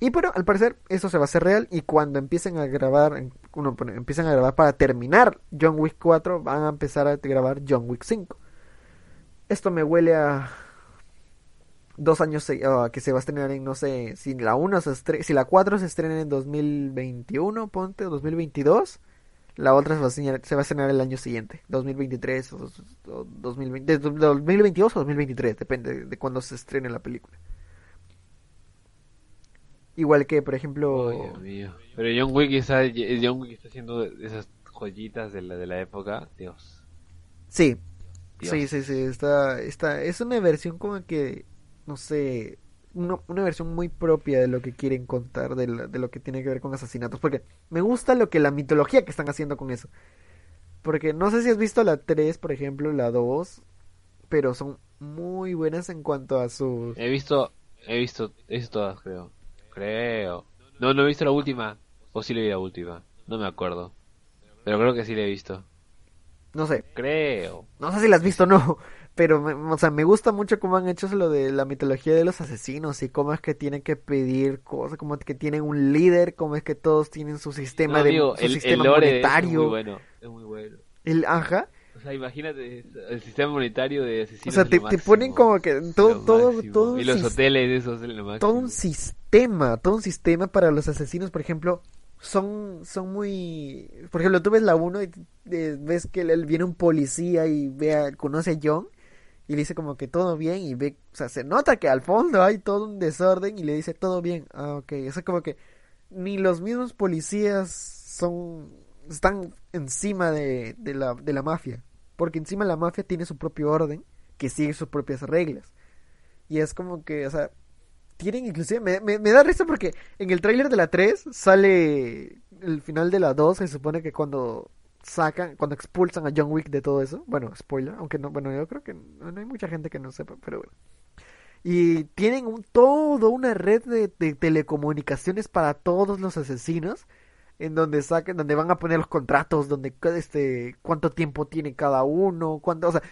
Y 0.00 0.10
pero 0.10 0.32
al 0.34 0.44
parecer 0.44 0.76
eso 0.90 1.08
se 1.08 1.16
va 1.16 1.24
a 1.24 1.26
hacer 1.26 1.44
real 1.44 1.66
y 1.70 1.80
cuando 1.80 2.18
empiecen 2.18 2.58
a 2.58 2.66
grabar, 2.66 3.30
uno 3.54 3.76
empiezan 3.94 4.26
a 4.26 4.32
grabar 4.32 4.54
para 4.54 4.74
terminar 4.74 5.40
John 5.58 5.76
Wick 5.78 5.96
4, 5.98 6.42
van 6.42 6.64
a 6.64 6.68
empezar 6.68 7.06
a 7.06 7.16
grabar 7.16 7.62
John 7.66 7.88
Wick 7.88 8.02
5. 8.04 8.38
Esto 9.48 9.70
me 9.70 9.82
huele 9.82 10.14
a 10.14 10.50
dos 11.96 12.20
años 12.20 12.46
que 12.46 13.00
se 13.00 13.12
va 13.12 13.18
a 13.18 13.20
estrenar 13.20 13.50
en, 13.50 13.62
no 13.64 13.74
sé, 13.74 14.16
si 14.16 14.34
la 14.34 14.56
1 14.56 14.80
se 14.80 14.90
estre- 14.90 15.22
si 15.22 15.32
la 15.32 15.44
4 15.44 15.78
se 15.78 15.86
estrena 15.86 16.20
en 16.20 16.28
2021, 16.28 17.68
ponte, 17.68 18.06
o 18.06 18.10
2022, 18.10 19.00
la 19.56 19.74
otra 19.74 19.94
se 19.94 20.00
va 20.00 20.06
a 20.06 20.08
estrenar, 20.08 20.40
se 20.44 20.54
va 20.56 20.60
a 20.60 20.62
estrenar 20.62 20.90
el 20.90 21.00
año 21.00 21.16
siguiente, 21.16 21.62
2023 21.68 22.52
o, 22.54 22.70
o 23.08 23.24
2020, 23.24 23.98
de 23.98 24.10
2022 24.10 24.96
o 24.96 25.00
2023, 25.00 25.56
depende 25.56 26.04
de 26.06 26.18
cuándo 26.18 26.40
se 26.40 26.56
estrene 26.56 26.90
la 26.90 26.98
película. 26.98 27.38
Igual 29.96 30.26
que, 30.26 30.42
por 30.42 30.54
ejemplo, 30.56 31.06
Oh, 31.06 31.12
Dios 31.12 31.40
mío. 31.40 31.74
Pero 31.94 32.08
John 32.26 32.34
Wick 32.34 32.50
está, 32.52 32.82
John 33.22 33.40
Wick 33.40 33.52
está 33.52 33.68
haciendo 33.68 34.00
de 34.00 34.26
esas 34.26 34.48
joyitas 34.72 35.32
de 35.32 35.42
la, 35.42 35.54
de 35.56 35.66
la 35.68 35.80
época. 35.80 36.28
Dios. 36.36 36.82
sí, 37.48 37.76
Dios. 38.44 38.52
sí, 38.52 38.68
sí, 38.68 38.82
sí, 38.82 38.98
está, 39.02 39.60
está, 39.60 40.02
es 40.02 40.20
una 40.20 40.40
versión 40.40 40.78
como 40.78 41.04
que, 41.06 41.46
no 41.86 41.96
sé, 41.96 42.58
una, 42.94 43.18
una 43.28 43.44
versión 43.44 43.74
muy 43.74 43.88
propia 43.88 44.40
de 44.40 44.48
lo 44.48 44.60
que 44.62 44.72
quieren 44.72 45.06
contar, 45.06 45.54
de, 45.56 45.66
la- 45.68 45.86
de 45.86 45.98
lo 45.98 46.10
que 46.10 46.20
tiene 46.20 46.42
que 46.42 46.48
ver 46.50 46.60
con 46.60 46.74
asesinatos, 46.74 47.20
porque 47.20 47.42
me 47.70 47.80
gusta 47.80 48.14
lo 48.14 48.30
que 48.30 48.40
la 48.40 48.50
mitología 48.50 49.04
que 49.04 49.10
están 49.10 49.28
haciendo 49.28 49.56
con 49.56 49.70
eso. 49.70 49.88
Porque 50.82 51.14
no 51.14 51.30
sé 51.30 51.42
si 51.42 51.50
has 51.50 51.56
visto 51.56 51.82
la 51.84 51.96
3, 51.98 52.38
por 52.38 52.52
ejemplo, 52.52 52.92
la 52.92 53.10
2, 53.10 53.62
pero 54.28 54.54
son 54.54 54.78
muy 55.00 55.54
buenas 55.54 55.88
en 55.88 56.02
cuanto 56.02 56.38
a 56.40 56.48
sus... 56.48 56.96
He 56.98 57.08
visto, 57.08 57.52
he 57.86 57.98
visto, 57.98 58.32
he 58.48 58.56
visto 58.56 58.80
todas, 58.80 59.00
creo. 59.00 59.30
Creo. 59.70 60.44
No, 60.78 60.92
no 60.94 61.02
he 61.02 61.06
visto 61.06 61.24
la 61.24 61.30
última. 61.30 61.78
O 62.12 62.22
sí 62.22 62.34
le 62.34 62.42
vi 62.42 62.48
la 62.50 62.58
última. 62.58 63.02
No 63.26 63.38
me 63.38 63.46
acuerdo. 63.46 63.92
Pero 64.64 64.78
creo 64.78 64.94
que 64.94 65.04
sí 65.04 65.14
la 65.14 65.22
he 65.22 65.26
visto. 65.26 65.64
No 66.54 66.66
sé, 66.66 66.84
Creo. 66.94 67.66
no 67.78 67.92
sé 67.92 68.00
si 68.00 68.08
la 68.08 68.16
has 68.16 68.22
visto 68.22 68.44
o 68.44 68.46
no, 68.46 68.78
pero 69.14 69.40
me, 69.40 69.52
o 69.72 69.78
sea, 69.78 69.90
me 69.90 70.04
gusta 70.04 70.32
mucho 70.32 70.58
cómo 70.60 70.76
han 70.76 70.88
hecho 70.88 71.08
lo 71.08 71.28
de 71.30 71.52
la 71.52 71.64
mitología 71.64 72.14
de 72.14 72.24
los 72.24 72.40
asesinos 72.40 73.02
y 73.02 73.08
cómo 73.10 73.32
es 73.32 73.40
que 73.40 73.54
tienen 73.54 73.82
que 73.82 73.96
pedir 73.96 74.60
cosas, 74.62 74.96
cómo 74.98 75.14
es 75.14 75.20
que 75.24 75.34
tienen 75.34 75.62
un 75.62 75.92
líder, 75.92 76.34
cómo 76.34 76.56
es 76.56 76.62
que 76.62 76.74
todos 76.74 77.10
tienen 77.10 77.38
su 77.38 77.52
sistema 77.52 78.02
No, 78.12 78.34
de 78.34 78.36
su 78.36 78.46
el, 78.46 78.52
sistema 78.52 78.84
el 78.84 78.86
es 78.86 78.90
monetario, 78.92 79.60
muy 79.60 79.66
bueno. 79.68 80.00
Es 80.20 80.28
muy 80.28 80.44
bueno. 80.44 80.78
el 81.04 81.24
ajá, 81.26 81.68
O 81.96 82.00
sea, 82.00 82.12
imagínate 82.14 82.84
el 83.10 83.20
sistema 83.22 83.52
monetario 83.52 84.04
de 84.04 84.22
o 84.22 84.24
asesinos. 84.24 84.54
sea, 84.54 84.64
es 84.64 84.70
te, 84.70 84.80
te 84.80 84.98
ponen 84.98 85.32
como 85.32 85.60
que 85.60 85.80
todo 85.94 86.20
todo 86.24 86.98
Y 86.98 87.04
los 87.04 87.22
hoteles 87.22 87.82
esos 87.82 88.02
es 88.02 88.08
lo 88.08 88.24
máximo. 88.24 88.38
todo 88.38 88.52
un 88.54 88.70
sistema, 88.70 89.76
todo 89.78 89.94
un 89.96 90.02
sistema 90.02 90.46
para 90.48 90.70
los 90.70 90.88
asesinos, 90.88 91.30
por 91.30 91.40
ejemplo, 91.40 91.82
son, 92.20 92.84
son 92.84 93.12
muy... 93.12 93.90
Por 94.10 94.20
ejemplo, 94.20 94.42
tú 94.42 94.50
ves 94.50 94.62
la 94.62 94.76
1 94.76 95.02
y 95.02 95.10
eh, 95.50 95.76
ves 95.78 96.08
que 96.10 96.22
él- 96.22 96.46
viene 96.46 96.64
un 96.64 96.74
policía 96.74 97.46
y 97.46 97.68
ve 97.68 98.14
conoce 98.16 98.52
a 98.52 98.58
John 98.62 98.88
y 99.48 99.52
le 99.54 99.58
dice 99.60 99.74
como 99.74 99.96
que 99.96 100.08
todo 100.08 100.36
bien 100.38 100.58
y 100.58 100.74
ve, 100.74 100.96
o 101.12 101.16
sea, 101.16 101.28
se 101.28 101.44
nota 101.44 101.76
que 101.76 101.88
al 101.88 102.02
fondo 102.02 102.42
hay 102.42 102.58
todo 102.58 102.86
un 102.86 102.98
desorden 102.98 103.58
y 103.58 103.64
le 103.64 103.74
dice 103.74 103.94
todo 103.94 104.22
bien. 104.22 104.46
Ah, 104.54 104.76
ok, 104.76 104.92
eso 104.92 105.24
como 105.24 105.42
que 105.42 105.56
ni 106.10 106.38
los 106.38 106.60
mismos 106.60 106.92
policías 106.94 107.70
son... 107.72 108.72
están 109.10 109.54
encima 109.72 110.30
de, 110.30 110.74
de 110.78 110.94
la, 110.94 111.14
de 111.14 111.32
la 111.32 111.42
mafia, 111.42 111.84
porque 112.16 112.38
encima 112.38 112.64
la 112.64 112.76
mafia 112.76 113.04
tiene 113.04 113.26
su 113.26 113.36
propio 113.36 113.70
orden 113.70 114.04
que 114.38 114.48
sigue 114.50 114.72
sus 114.74 114.88
propias 114.88 115.22
reglas. 115.22 115.72
Y 116.48 116.60
es 116.60 116.74
como 116.74 117.04
que, 117.04 117.26
o 117.26 117.30
sea, 117.30 117.50
tienen 118.16 118.46
inclusive, 118.46 118.80
me, 118.80 119.18
me, 119.18 119.30
da 119.32 119.42
risa 119.42 119.64
porque 119.64 119.92
en 120.18 120.30
el 120.30 120.40
tráiler 120.40 120.68
de 120.68 120.76
la 120.76 120.88
3 120.88 121.24
sale 121.32 122.40
el 122.60 122.80
final 122.82 123.10
de 123.10 123.20
la 123.20 123.34
2, 123.34 123.58
se 123.58 123.68
supone 123.68 124.02
que 124.02 124.12
cuando 124.12 124.70
sacan, 125.02 125.56
cuando 125.56 125.74
expulsan 125.74 126.26
a 126.26 126.32
John 126.34 126.50
Wick 126.50 126.70
de 126.70 126.82
todo 126.82 127.02
eso, 127.02 127.24
bueno, 127.26 127.54
spoiler, 127.54 127.94
aunque 127.98 128.18
no, 128.18 128.30
bueno, 128.30 128.52
yo 128.52 128.66
creo 128.66 128.82
que 128.82 128.94
no, 128.94 129.38
hay 129.38 129.44
mucha 129.44 129.68
gente 129.68 129.90
que 129.90 129.98
no 129.98 130.12
sepa, 130.12 130.36
pero 130.44 130.58
bueno. 130.58 130.72
Y 131.62 132.04
tienen 132.04 132.46
un, 132.46 132.62
todo 132.62 133.30
una 133.30 133.54
red 133.54 133.82
de, 133.84 134.08
telecomunicaciones 134.08 135.48
para 135.48 135.74
todos 135.74 136.20
los 136.20 136.36
asesinos, 136.36 137.06
en 137.58 137.74
donde 137.74 138.02
sacan, 138.02 138.36
donde 138.36 138.54
van 138.54 138.70
a 138.70 138.78
poner 138.78 138.98
los 138.98 139.06
contratos, 139.06 139.68
donde 139.68 139.94
este, 140.16 140.76
cuánto 140.82 141.10
tiempo 141.10 141.46
tiene 141.46 141.74
cada 141.74 142.02
uno, 142.02 142.58
cuánto, 142.60 142.88
o 142.88 142.92
sea, 142.92 143.02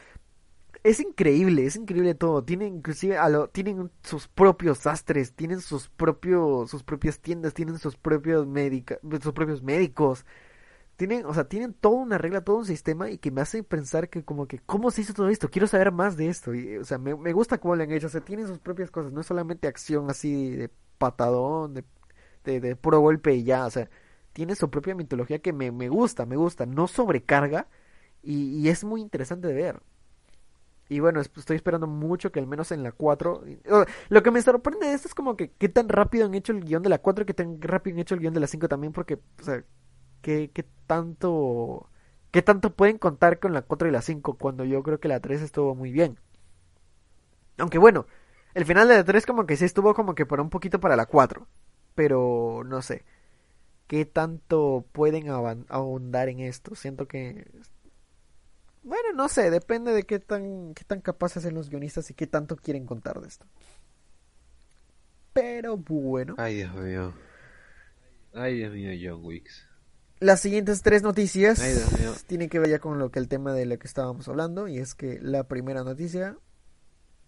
es 0.83 1.01
increíble, 1.01 1.67
es 1.67 1.77
increíble 1.77 2.15
todo. 2.15 2.45
Tienen 2.45 2.77
inclusive 2.77 3.17
a 3.19 3.29
lo, 3.29 3.49
tienen 3.49 3.91
sus 4.03 4.27
propios 4.29 4.79
sastres, 4.79 5.33
tienen 5.35 5.61
sus 5.61 5.89
propios, 5.89 6.71
sus 6.71 6.83
propias 6.83 7.21
tiendas, 7.21 7.55
tienen 7.55 7.79
sus 7.79 7.97
propios 7.97 8.47
médica, 8.47 8.99
sus 9.23 9.33
propios 9.33 9.63
médicos. 9.63 10.27
Tienen, 10.97 11.27
o 11.27 11.35
sea, 11.35 11.45
tienen 11.49 11.75
toda 11.75 11.97
una 12.03 12.19
regla, 12.19 12.43
todo 12.45 12.57
un 12.59 12.67
sistema 12.67 13.11
y 13.11 13.19
que 13.19 13.31
me 13.33 13.41
hace 13.43 13.63
pensar 13.65 14.09
que 14.11 14.25
como 14.25 14.47
que, 14.49 14.61
¿cómo 14.61 14.91
se 14.91 15.03
hizo 15.03 15.15
todo 15.15 15.29
esto? 15.31 15.51
Quiero 15.51 15.67
saber 15.69 15.93
más 15.93 16.17
de 16.17 16.29
esto. 16.29 16.55
Y, 16.55 16.77
o 16.79 16.85
sea, 16.85 16.99
me, 16.99 17.17
me 17.17 17.33
gusta 17.33 17.59
cómo 17.59 17.77
lo 17.77 17.83
han 17.85 17.93
hecho. 17.93 18.09
O 18.09 18.11
sea, 18.11 18.23
tienen 18.23 18.47
sus 18.49 18.59
propias 18.61 18.91
cosas, 18.91 19.13
no 19.13 19.21
es 19.23 19.27
solamente 19.27 19.69
acción 19.69 20.11
así 20.11 20.51
de 20.57 20.71
patadón, 20.99 21.75
de, 21.75 21.85
de, 22.45 22.61
de 22.61 22.77
puro 22.77 23.01
golpe 23.01 23.35
y 23.35 23.45
ya. 23.45 23.67
O 23.67 23.71
sea, 23.71 23.91
tiene 24.33 24.55
su 24.57 24.71
propia 24.71 24.95
mitología 24.95 25.41
que 25.41 25.53
me, 25.53 25.73
me 25.73 25.89
gusta, 25.89 26.27
me 26.27 26.37
gusta. 26.37 26.67
No 26.67 26.87
sobrecarga 26.89 27.69
y, 28.23 28.59
y 28.61 28.69
es 28.69 28.85
muy 28.85 29.01
interesante 29.01 29.49
de 29.49 29.55
ver. 29.55 29.83
Y 30.93 31.01
bueno, 31.01 31.21
es- 31.21 31.31
estoy 31.37 31.57
esperando 31.57 31.87
mucho 31.87 32.33
que 32.33 32.41
al 32.41 32.47
menos 32.47 32.73
en 32.73 32.83
la 32.83 32.93
4... 32.93 33.43
o- 33.71 33.85
Lo 34.09 34.23
que 34.23 34.31
me 34.31 34.43
sorprende 34.43 34.87
de 34.89 34.95
esto 34.95 35.09
es 35.09 35.15
como 35.15 35.37
que 35.37 35.51
qué 35.53 35.69
tan 35.69 35.89
rápido 35.89 36.27
han 36.27 36.35
hecho 36.35 36.53
el 36.53 36.65
guion 36.65 36.83
de 36.83 36.89
la 36.91 36.99
4 37.01 37.23
y 37.23 37.27
qué 37.27 37.35
tan 37.35 37.61
rápido 37.63 37.97
han 37.97 38.01
hecho 38.01 38.15
el 38.15 38.21
guion 38.21 38.35
de 38.35 38.41
la 38.41 38.47
5 38.47 38.69
también, 38.69 38.93
porque, 38.93 39.15
o 39.41 39.43
sea, 39.45 39.65
qué, 40.23 40.51
qué 40.55 40.65
tanto... 40.87 41.89
¿Qué 42.33 42.43
tanto 42.43 42.75
pueden 42.77 42.99
contar 42.99 43.41
con 43.41 43.53
la 43.55 43.63
4 43.63 43.89
y 43.89 43.93
la 43.93 44.03
5 44.03 44.35
cuando 44.39 44.65
yo 44.65 44.83
creo 44.83 45.01
que 45.01 45.09
la 45.09 45.21
3 45.21 45.43
estuvo 45.43 45.75
muy 45.75 45.93
bien? 45.93 46.19
Aunque 47.59 47.79
bueno, 47.79 48.07
el 48.55 48.65
final 48.65 48.89
de 48.89 48.97
la 48.97 49.05
3 49.05 49.27
como 49.27 49.47
que 49.47 49.57
sí 49.57 49.65
estuvo 49.65 49.95
como 49.95 50.15
que 50.15 50.27
para 50.27 50.43
un 50.43 50.51
poquito 50.51 50.81
para 50.81 50.97
la 50.97 51.07
4. 51.07 51.47
Pero 51.95 52.63
no 52.67 52.83
sé. 52.83 53.05
¿Qué 53.89 54.07
tanto 54.07 54.87
pueden 54.93 55.29
ahondar 55.69 56.29
en 56.31 56.41
esto? 56.41 56.75
Siento 56.77 57.09
que 57.09 57.51
bueno, 58.83 59.13
no 59.15 59.29
sé, 59.29 59.51
depende 59.51 59.93
de 59.93 60.03
qué 60.05 60.19
tan, 60.19 60.75
qué 60.75 60.85
tan 60.85 61.01
capaces 61.01 61.43
son 61.43 61.55
los 61.55 61.69
guionistas 61.71 62.11
y 62.11 62.15
qué 62.15 62.27
tanto 62.27 62.57
quieren 62.57 62.87
contar 62.87 63.21
de 63.21 63.29
esto. 63.29 63.47
Pero 65.33 65.77
bueno, 65.77 66.35
Ay, 66.39 66.57
Dios 66.57 66.75
mío. 66.75 67.15
Ay, 68.35 68.57
Dios 68.59 68.73
mío, 68.73 68.91
John 69.01 69.25
Wicks. 69.25 69.67
las 70.21 70.41
siguientes 70.41 70.83
tres 70.83 71.03
noticias 71.03 71.61
Ay, 71.61 71.73
Dios 71.75 71.99
mío. 71.99 72.13
tienen 72.27 72.49
que 72.49 72.59
ver 72.59 72.71
ya 72.71 72.79
con 72.79 72.99
lo 72.99 73.11
que 73.11 73.19
el 73.19 73.29
tema 73.29 73.53
de 73.55 73.67
lo 73.67 73.79
que 73.79 73.87
estábamos 73.87 74.29
hablando 74.29 74.69
y 74.69 74.79
es 74.79 74.95
que 74.95 75.19
la 75.21 75.45
primera 75.49 75.85
noticia, 75.85 76.37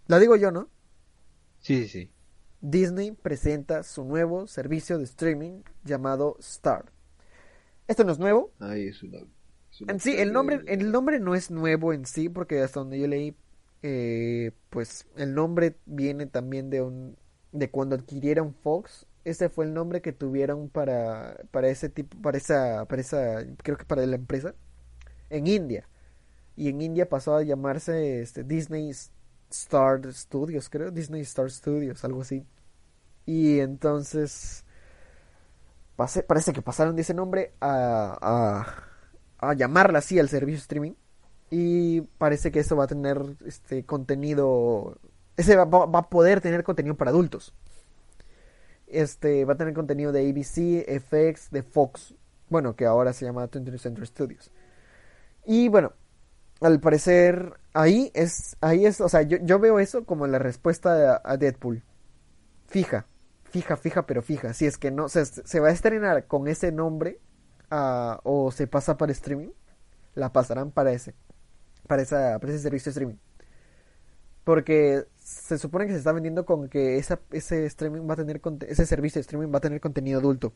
la 0.06 0.18
digo 0.18 0.36
yo, 0.36 0.50
¿no? 0.50 0.68
Sí, 1.60 1.82
sí, 1.84 1.88
sí. 1.88 2.10
Disney 2.60 3.12
presenta 3.12 3.82
su 3.82 4.04
nuevo 4.04 4.46
servicio 4.46 4.98
de 4.98 5.04
streaming 5.04 5.62
llamado 5.84 6.36
Star. 6.40 6.92
Esto 7.88 8.04
no 8.04 8.12
es 8.12 8.18
nuevo, 8.18 8.52
Ay, 8.60 8.88
es 8.88 9.02
una... 9.02 9.18
En 9.86 10.00
sí, 10.00 10.14
el 10.16 10.32
nombre, 10.32 10.62
el 10.66 10.90
nombre 10.92 11.18
no 11.20 11.34
es 11.34 11.50
nuevo 11.50 11.92
en 11.92 12.06
sí, 12.06 12.28
porque 12.28 12.60
hasta 12.62 12.80
donde 12.80 12.98
yo 12.98 13.06
leí, 13.08 13.36
eh, 13.82 14.52
pues 14.70 15.06
el 15.16 15.34
nombre 15.34 15.76
viene 15.86 16.26
también 16.26 16.70
de 16.70 16.82
un, 16.82 17.16
de 17.52 17.70
cuando 17.70 17.96
adquirieron 17.96 18.54
Fox. 18.54 19.06
Ese 19.24 19.48
fue 19.48 19.64
el 19.66 19.74
nombre 19.74 20.02
que 20.02 20.12
tuvieron 20.12 20.68
para, 20.68 21.36
para 21.50 21.68
ese 21.68 21.88
tipo, 21.88 22.16
para 22.22 22.38
esa, 22.38 22.86
para 22.86 23.00
esa, 23.00 23.44
creo 23.62 23.76
que 23.78 23.84
para 23.84 24.04
la 24.06 24.16
empresa, 24.16 24.54
en 25.30 25.46
India. 25.46 25.88
Y 26.56 26.68
en 26.70 26.80
India 26.82 27.08
pasó 27.08 27.36
a 27.36 27.42
llamarse 27.42 28.20
este, 28.22 28.44
Disney 28.44 28.90
Star 29.50 30.12
Studios, 30.12 30.68
creo, 30.70 30.90
Disney 30.92 31.22
Star 31.22 31.50
Studios, 31.50 32.04
algo 32.04 32.22
así. 32.22 32.46
Y 33.26 33.60
entonces, 33.60 34.64
pase- 35.96 36.22
parece 36.22 36.52
que 36.52 36.62
pasaron 36.62 36.96
de 36.96 37.02
ese 37.02 37.14
nombre 37.14 37.52
a, 37.60 38.83
a, 39.50 39.54
llamarla 39.54 39.98
así 39.98 40.18
al 40.18 40.28
servicio 40.28 40.58
streaming. 40.58 40.92
Y 41.50 42.00
parece 42.18 42.50
que 42.50 42.60
eso 42.60 42.76
va 42.76 42.84
a 42.84 42.88
tener 42.88 43.20
este 43.46 43.84
contenido. 43.84 44.98
Ese 45.36 45.56
va, 45.56 45.64
va 45.64 45.98
a 45.98 46.08
poder 46.08 46.40
tener 46.40 46.64
contenido 46.64 46.96
para 46.96 47.10
adultos. 47.10 47.54
Este 48.86 49.44
va 49.44 49.54
a 49.54 49.56
tener 49.56 49.74
contenido 49.74 50.12
de 50.12 50.28
ABC, 50.28 50.84
FX, 51.00 51.50
de 51.50 51.62
Fox. 51.62 52.14
Bueno, 52.48 52.76
que 52.76 52.86
ahora 52.86 53.12
se 53.12 53.24
llama 53.24 53.48
20th 53.48 53.78
Century 53.78 54.06
Studios. 54.06 54.50
Y 55.44 55.68
bueno, 55.68 55.92
al 56.60 56.80
parecer 56.80 57.54
ahí 57.72 58.10
es, 58.14 58.56
ahí 58.60 58.86
es, 58.86 59.00
o 59.00 59.08
sea, 59.08 59.22
yo, 59.22 59.38
yo 59.42 59.58
veo 59.58 59.78
eso 59.78 60.04
como 60.04 60.26
la 60.26 60.38
respuesta 60.38 61.16
a, 61.16 61.22
a 61.24 61.36
Deadpool. 61.36 61.82
Fija, 62.66 63.06
fija, 63.44 63.76
fija, 63.76 64.06
pero 64.06 64.22
fija. 64.22 64.52
Si 64.54 64.66
es 64.66 64.78
que 64.78 64.90
no, 64.90 65.08
se, 65.08 65.24
se 65.26 65.60
va 65.60 65.68
a 65.68 65.72
estrenar 65.72 66.26
con 66.26 66.48
ese 66.48 66.72
nombre 66.72 67.20
uh, 67.74 68.18
o 68.22 68.50
se 68.50 68.66
pasa 68.66 68.96
para 68.96 69.12
streaming, 69.12 69.50
la 70.14 70.32
pasarán 70.32 70.70
para 70.70 70.92
ese, 70.92 71.14
para, 71.86 72.02
esa, 72.02 72.38
para 72.38 72.52
ese 72.52 72.62
servicio 72.62 72.86
de 72.86 72.90
streaming. 72.90 73.18
Porque 74.44 75.06
se 75.16 75.58
supone 75.58 75.86
que 75.86 75.92
se 75.92 75.98
está 75.98 76.12
vendiendo 76.12 76.44
con 76.44 76.68
que 76.68 76.98
esa, 76.98 77.20
ese 77.30 77.64
streaming 77.66 78.08
va 78.08 78.14
a 78.14 78.16
tener 78.16 78.40
ese 78.68 78.86
servicio 78.86 79.18
de 79.18 79.22
streaming 79.22 79.52
va 79.52 79.58
a 79.58 79.62
tener 79.62 79.80
contenido 79.80 80.20
adulto 80.20 80.52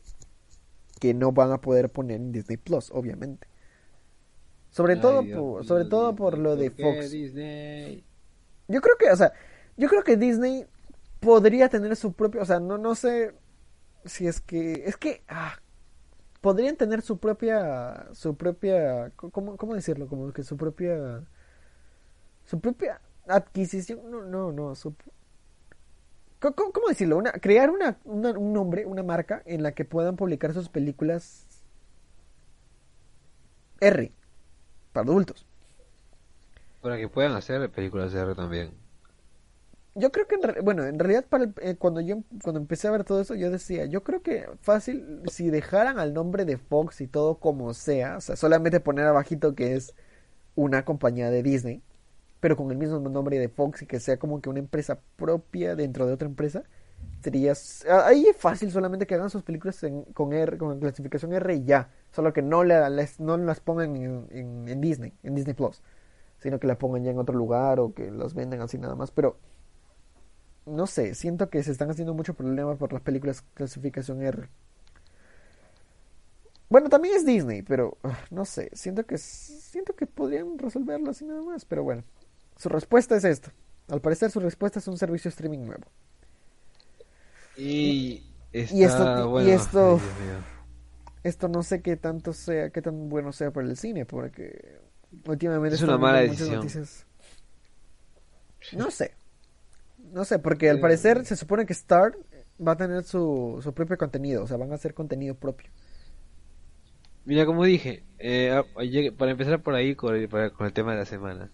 que 0.99 1.13
no 1.13 1.31
van 1.31 1.51
a 1.51 1.61
poder 1.61 1.89
poner 1.89 2.17
en 2.17 2.31
Disney 2.31 2.57
Plus, 2.57 2.91
obviamente. 2.91 3.47
Sobre 4.69 4.93
Ay, 4.93 5.01
todo 5.01 5.21
Dios, 5.23 5.39
por, 5.39 5.65
sobre 5.65 5.83
Dios, 5.83 5.89
todo 5.89 6.15
por 6.15 6.37
lo 6.37 6.55
de 6.55 6.69
Fox. 6.69 7.09
Disney? 7.09 8.03
Yo 8.67 8.81
creo 8.81 8.95
que, 8.97 9.09
o 9.09 9.15
sea, 9.15 9.33
yo 9.77 9.87
creo 9.87 10.03
que 10.03 10.17
Disney 10.17 10.67
podría 11.19 11.69
tener 11.69 11.95
su 11.95 12.13
propio, 12.13 12.41
o 12.41 12.45
sea, 12.45 12.59
no 12.59 12.77
no 12.77 12.93
sé 12.93 13.33
si 14.05 14.27
es 14.27 14.39
que 14.39 14.83
es 14.85 14.97
que 14.97 15.23
ah, 15.27 15.57
podrían 16.41 16.77
tener 16.77 17.01
su 17.01 17.17
propia 17.19 18.07
su 18.13 18.35
propia 18.35 19.11
cómo 19.15 19.75
decirlo, 19.75 20.07
como 20.07 20.31
que 20.33 20.43
su 20.43 20.57
propia 20.57 21.23
su 22.45 22.59
propia 22.59 23.01
adquisición, 23.27 24.09
no 24.09 24.23
no 24.23 24.51
no, 24.51 24.75
su 24.75 24.95
¿Cómo, 26.39 26.71
¿Cómo, 26.71 26.87
decirlo? 26.87 27.17
Una, 27.17 27.33
crear 27.33 27.69
una, 27.69 27.97
una, 28.05 28.31
un 28.31 28.53
nombre, 28.53 28.85
una 28.85 29.03
marca 29.03 29.43
en 29.45 29.61
la 29.61 29.73
que 29.73 29.83
puedan 29.83 30.15
publicar 30.15 30.53
sus 30.53 30.69
películas 30.69 31.45
R 33.81 34.13
para 34.93 35.03
adultos. 35.05 35.45
Para 36.81 36.97
que 36.97 37.09
puedan 37.09 37.33
hacer 37.33 37.69
películas 37.71 38.13
R 38.13 38.35
también. 38.35 38.71
Yo 39.99 40.11
creo 40.11 40.27
que, 40.27 40.35
en, 40.35 40.65
bueno, 40.65 40.85
en 40.85 40.99
realidad 40.99 41.25
para 41.27 41.45
el, 41.45 41.53
eh, 41.61 41.75
cuando 41.77 42.01
yo 42.01 42.23
cuando 42.43 42.59
empecé 42.59 42.87
a 42.87 42.91
ver 42.91 43.03
todo 43.03 43.21
eso, 43.21 43.35
yo 43.35 43.51
decía, 43.51 43.85
yo 43.85 44.03
creo 44.03 44.21
que 44.21 44.47
fácil, 44.61 45.21
si 45.31 45.49
dejaran 45.49 45.99
al 45.99 46.13
nombre 46.13 46.45
de 46.45 46.57
Fox 46.57 47.01
y 47.01 47.07
todo 47.07 47.39
como 47.39 47.73
sea, 47.73 48.17
o 48.17 48.21
sea, 48.21 48.35
solamente 48.35 48.79
poner 48.79 49.05
abajito 49.05 49.55
que 49.55 49.75
es 49.75 49.95
una 50.55 50.85
compañía 50.85 51.31
de 51.31 51.43
Disney, 51.43 51.81
pero 52.39 52.57
con 52.57 52.71
el 52.71 52.77
mismo 52.77 52.99
nombre 52.99 53.39
de 53.39 53.49
Fox 53.49 53.81
y 53.83 53.85
que 53.85 53.99
sea 53.99 54.17
como 54.17 54.41
que 54.41 54.49
una 54.49 54.59
empresa 54.59 54.99
propia 55.15 55.75
dentro 55.75 56.05
de 56.07 56.13
otra 56.13 56.27
empresa, 56.27 56.63
sería 57.21 57.53
ahí 58.05 58.27
es 58.27 58.37
fácil 58.37 58.71
solamente 58.71 59.05
que 59.05 59.15
hagan 59.15 59.29
sus 59.29 59.43
películas 59.43 59.83
en, 59.83 60.03
con 60.13 60.33
R 60.33 60.57
con 60.57 60.79
clasificación 60.79 61.33
R 61.33 61.53
y 61.55 61.65
ya 61.65 61.89
solo 62.11 62.31
que 62.33 62.41
no, 62.41 62.63
la, 62.63 62.89
les, 62.89 63.19
no 63.19 63.37
las 63.37 63.59
pongan 63.59 63.95
en, 63.95 64.81
Disney 64.81 65.13
en 65.23 65.35
Disney 65.35 65.53
Plus 65.53 65.81
sino 66.37 66.59
que 66.59 66.67
la 66.67 66.77
pongan 66.77 67.03
ya 67.03 67.11
en 67.11 67.19
otro 67.19 67.35
lugar 67.35 67.79
o 67.79 67.93
que 67.93 68.09
las 68.11 68.33
venden 68.33 68.61
así 68.61 68.77
nada 68.77 68.95
más 68.95 69.11
pero 69.11 69.37
no 70.69 70.87
sé 70.87 71.15
siento 71.15 71.49
que 71.49 71.63
se 71.63 71.71
están 71.71 71.89
haciendo 71.89 72.13
mucho 72.13 72.33
problema 72.33 72.75
por 72.75 72.93
las 72.93 73.01
películas 73.01 73.43
clasificación 73.53 74.21
R. 74.21 74.47
Bueno 76.69 76.89
también 76.89 77.15
es 77.15 77.25
Disney 77.25 77.61
pero 77.61 77.97
uh, 78.03 78.09
no 78.31 78.45
sé 78.45 78.69
siento 78.73 79.05
que 79.05 79.17
siento 79.17 79.95
que 79.95 80.05
podrían 80.05 80.57
resolverlo 80.57 81.11
así 81.11 81.25
nada 81.25 81.41
más 81.41 81.65
pero 81.65 81.83
bueno. 81.83 82.03
Su 82.57 82.67
respuesta 82.67 83.15
es 83.15 83.23
esto. 83.23 83.51
Al 83.87 84.01
parecer 84.01 84.31
su 84.31 84.39
respuesta 84.39 84.79
es 84.79 84.87
un 84.87 84.97
servicio 84.97 85.29
streaming 85.29 85.59
nuevo. 85.59 85.85
Y, 87.55 88.23
está, 88.53 88.75
y 88.75 88.83
esto, 88.83 89.29
bueno, 89.29 89.49
y 89.49 89.51
esto, 89.51 89.99
esto 91.23 91.47
no 91.47 91.63
sé 91.63 91.81
qué 91.81 91.97
tanto 91.97 92.33
sea, 92.33 92.69
qué 92.69 92.81
tan 92.81 93.09
bueno 93.09 93.33
sea 93.33 93.51
para 93.51 93.67
el 93.67 93.75
cine, 93.75 94.05
porque 94.05 94.79
últimamente 95.25 95.75
es 95.75 95.81
una 95.81 95.97
mala 95.97 96.19
decisión. 96.19 96.55
Noticias... 96.55 97.05
No 98.73 98.91
sé, 98.91 99.13
no 100.11 100.25
sé, 100.25 100.39
porque 100.39 100.69
al 100.69 100.79
parecer 100.79 101.25
se 101.25 101.35
supone 101.35 101.65
que 101.65 101.73
Star 101.73 102.13
va 102.65 102.73
a 102.73 102.77
tener 102.77 103.03
su, 103.03 103.59
su 103.63 103.73
propio 103.73 103.97
contenido, 103.97 104.43
o 104.43 104.47
sea, 104.47 104.57
van 104.57 104.71
a 104.71 104.75
hacer 104.75 104.93
contenido 104.93 105.35
propio. 105.35 105.69
Mira, 107.25 107.45
como 107.45 107.63
dije, 107.63 108.03
eh, 108.17 108.61
para 109.17 109.31
empezar 109.31 109.61
por 109.61 109.75
ahí 109.75 109.95
con 109.95 110.15
el, 110.15 110.29
con 110.29 110.65
el 110.65 110.73
tema 110.73 110.93
de 110.93 110.97
la 110.97 111.05
semana, 111.05 111.51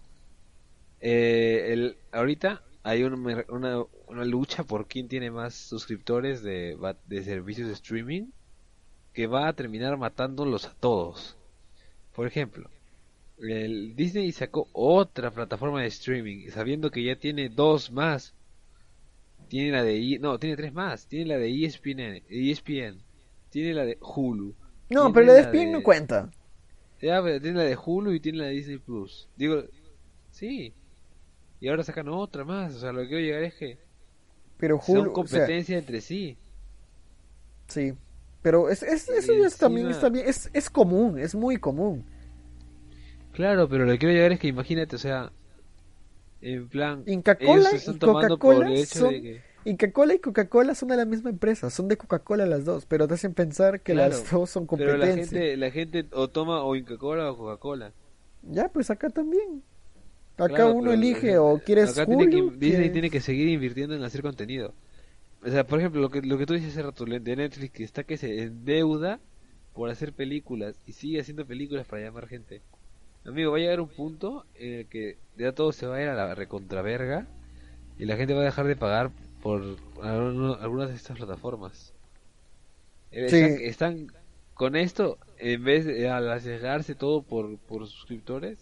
eh, 1.00 1.72
el, 1.72 1.96
ahorita 2.12 2.62
hay 2.82 3.02
una, 3.02 3.44
una, 3.48 3.82
una, 4.06 4.24
lucha 4.24 4.64
por 4.64 4.86
quién 4.86 5.08
tiene 5.08 5.30
más 5.30 5.54
suscriptores 5.54 6.42
de, 6.42 6.78
de 7.06 7.24
servicios 7.24 7.68
de 7.68 7.74
streaming 7.74 8.30
que 9.12 9.26
va 9.26 9.48
a 9.48 9.52
terminar 9.52 9.96
matándolos 9.96 10.66
a 10.66 10.74
todos. 10.74 11.36
Por 12.14 12.26
ejemplo, 12.26 12.70
el 13.38 13.94
Disney 13.96 14.32
sacó 14.32 14.68
otra 14.72 15.30
plataforma 15.30 15.82
de 15.82 15.88
streaming 15.88 16.48
sabiendo 16.50 16.90
que 16.90 17.04
ya 17.04 17.16
tiene 17.16 17.48
dos 17.48 17.90
más. 17.90 18.34
Tiene 19.48 19.70
la 19.70 19.82
de 19.82 20.18
no, 20.20 20.38
tiene 20.38 20.56
tres 20.56 20.72
más. 20.72 21.06
Tiene 21.06 21.26
la 21.26 21.38
de 21.38 21.64
ESPN, 21.64 22.22
ESPN. 22.28 23.02
Tiene 23.50 23.74
la 23.74 23.84
de 23.84 23.98
Hulu. 24.00 24.54
No, 24.90 25.12
pero 25.12 25.26
la 25.26 25.34
de 25.34 25.40
ESPN 25.40 25.72
no 25.72 25.82
cuenta. 25.82 26.30
Ya, 27.00 27.22
pero 27.22 27.40
tiene 27.40 27.58
la 27.58 27.64
de 27.64 27.76
Hulu 27.76 28.12
y 28.12 28.20
tiene 28.20 28.38
la 28.38 28.44
de 28.46 28.52
Disney 28.52 28.78
Plus. 28.78 29.28
Digo, 29.36 29.64
sí, 30.30 30.72
y 31.60 31.68
ahora 31.68 31.82
sacan 31.82 32.08
otra 32.08 32.44
más. 32.44 32.74
O 32.74 32.80
sea, 32.80 32.92
lo 32.92 33.02
que 33.02 33.08
quiero 33.08 33.24
llegar 33.24 33.42
es 33.42 33.54
que 33.54 33.78
pero 34.58 34.76
Hulu, 34.76 35.04
son 35.04 35.12
competencia 35.12 35.62
o 35.62 35.64
sea, 35.64 35.78
entre 35.78 36.00
sí. 36.00 36.38
Sí, 37.68 37.94
pero 38.42 38.70
es, 38.70 38.82
es 38.82 39.08
eso 39.08 39.32
Y 39.32 39.40
ya 39.40 39.46
es, 39.48 39.56
también, 39.56 39.90
es, 39.90 40.00
también 40.00 40.28
es, 40.28 40.50
es 40.52 40.70
común, 40.70 41.18
es 41.18 41.34
muy 41.34 41.56
común. 41.56 42.04
Claro, 43.32 43.68
pero 43.68 43.84
lo 43.84 43.92
que 43.92 43.98
quiero 43.98 44.14
llegar 44.14 44.32
es 44.32 44.40
que 44.40 44.48
imagínate, 44.48 44.96
o 44.96 44.98
sea, 44.98 45.32
en 46.42 46.68
plan, 46.68 47.02
Inca 47.06 47.34
Cola 47.36 47.70
y 47.72 47.76
están 47.76 47.98
Coca-Cola 47.98 48.76
son- 48.86 49.10
que, 49.10 49.40
Inca 49.64 49.90
Cola 49.90 50.14
y 50.14 50.18
Coca-Cola 50.20 50.74
son 50.74 50.90
de 50.90 50.96
la 50.96 51.04
misma 51.04 51.30
empresa, 51.30 51.70
son 51.70 51.88
de 51.88 51.96
Coca-Cola 51.96 52.46
las 52.46 52.64
dos, 52.64 52.86
pero 52.86 53.08
te 53.08 53.14
hacen 53.14 53.34
pensar 53.34 53.80
que 53.80 53.94
Claro, 53.94 54.10
las 54.10 54.30
dos 54.30 54.48
son 54.50 54.66
pero 54.66 54.96
la 54.96 55.06
competencia. 55.06 55.38
gente, 55.40 55.56
la 55.56 55.70
gente 55.70 56.06
o 56.12 56.28
toma 56.28 56.62
o 56.62 56.72
Coca-Cola 56.78 57.32
o 57.32 57.36
Coca-Cola. 57.36 57.92
Ya, 58.42 58.68
pues 58.68 58.90
acá 58.90 59.10
también. 59.10 59.62
Acá 60.36 60.48
Claro, 60.54 60.74
uno 60.74 60.92
elige 60.92 61.38
o 61.38 61.58
quieres 61.64 61.90
acá 61.90 62.06
tiene 62.06 62.28
que- 62.30 62.36
Hulu, 62.36 62.50
Disney 62.50 62.70
quieres- 62.70 62.92
tiene 62.92 63.10
que 63.10 63.20
seguir 63.20 63.48
invirtiendo 63.48 63.94
en 63.96 64.02
hacer 64.04 64.22
contenido. 64.22 64.72
O 65.44 65.48
sea, 65.50 65.66
por 65.66 65.78
ejemplo, 65.80 66.00
lo 66.00 66.10
que 66.10 66.20
lo 66.22 66.36
que 66.38 66.46
tú 66.46 66.54
dices 66.54 66.72
hace 66.72 66.82
rato 66.82 67.04
de 67.04 67.36
Netflix 67.36 67.70
que 67.72 67.84
está 67.84 68.04
que 68.04 68.16
se 68.18 68.42
endeuda 68.42 69.18
por 69.72 69.90
hacer 69.90 70.12
películas 70.12 70.76
y 70.86 70.92
sigue 70.92 71.20
haciendo 71.20 71.44
películas 71.46 71.86
para 71.86 72.02
llamar 72.02 72.28
gente. 72.28 72.62
Amigo, 73.26 73.50
va 73.52 73.56
a 73.56 73.60
llegar 73.60 73.80
un 73.80 73.88
punto 73.88 74.44
en 74.54 74.74
el 74.80 74.86
que 74.86 75.18
ya 75.36 75.52
todo 75.52 75.72
se 75.72 75.86
va 75.86 75.96
a 75.96 76.02
ir 76.02 76.08
a 76.08 76.14
la 76.14 76.34
recontraverga 76.34 77.26
y 77.98 78.04
la 78.04 78.16
gente 78.16 78.34
va 78.34 78.42
a 78.42 78.44
dejar 78.44 78.66
de 78.66 78.76
pagar 78.76 79.10
por 79.42 79.62
algunas 80.02 80.88
de 80.90 80.94
estas 80.96 81.16
plataformas. 81.16 81.92
Eh, 83.10 83.28
Sí. 83.28 83.36
Están, 83.36 83.60
están 84.06 84.12
con 84.54 84.76
esto, 84.76 85.18
en 85.38 85.64
vez 85.64 85.84
de 85.84 86.08
al 86.08 86.28
arriesgarse 86.30 86.94
todo 86.94 87.22
por, 87.22 87.58
por 87.58 87.86
suscriptores, 87.86 88.58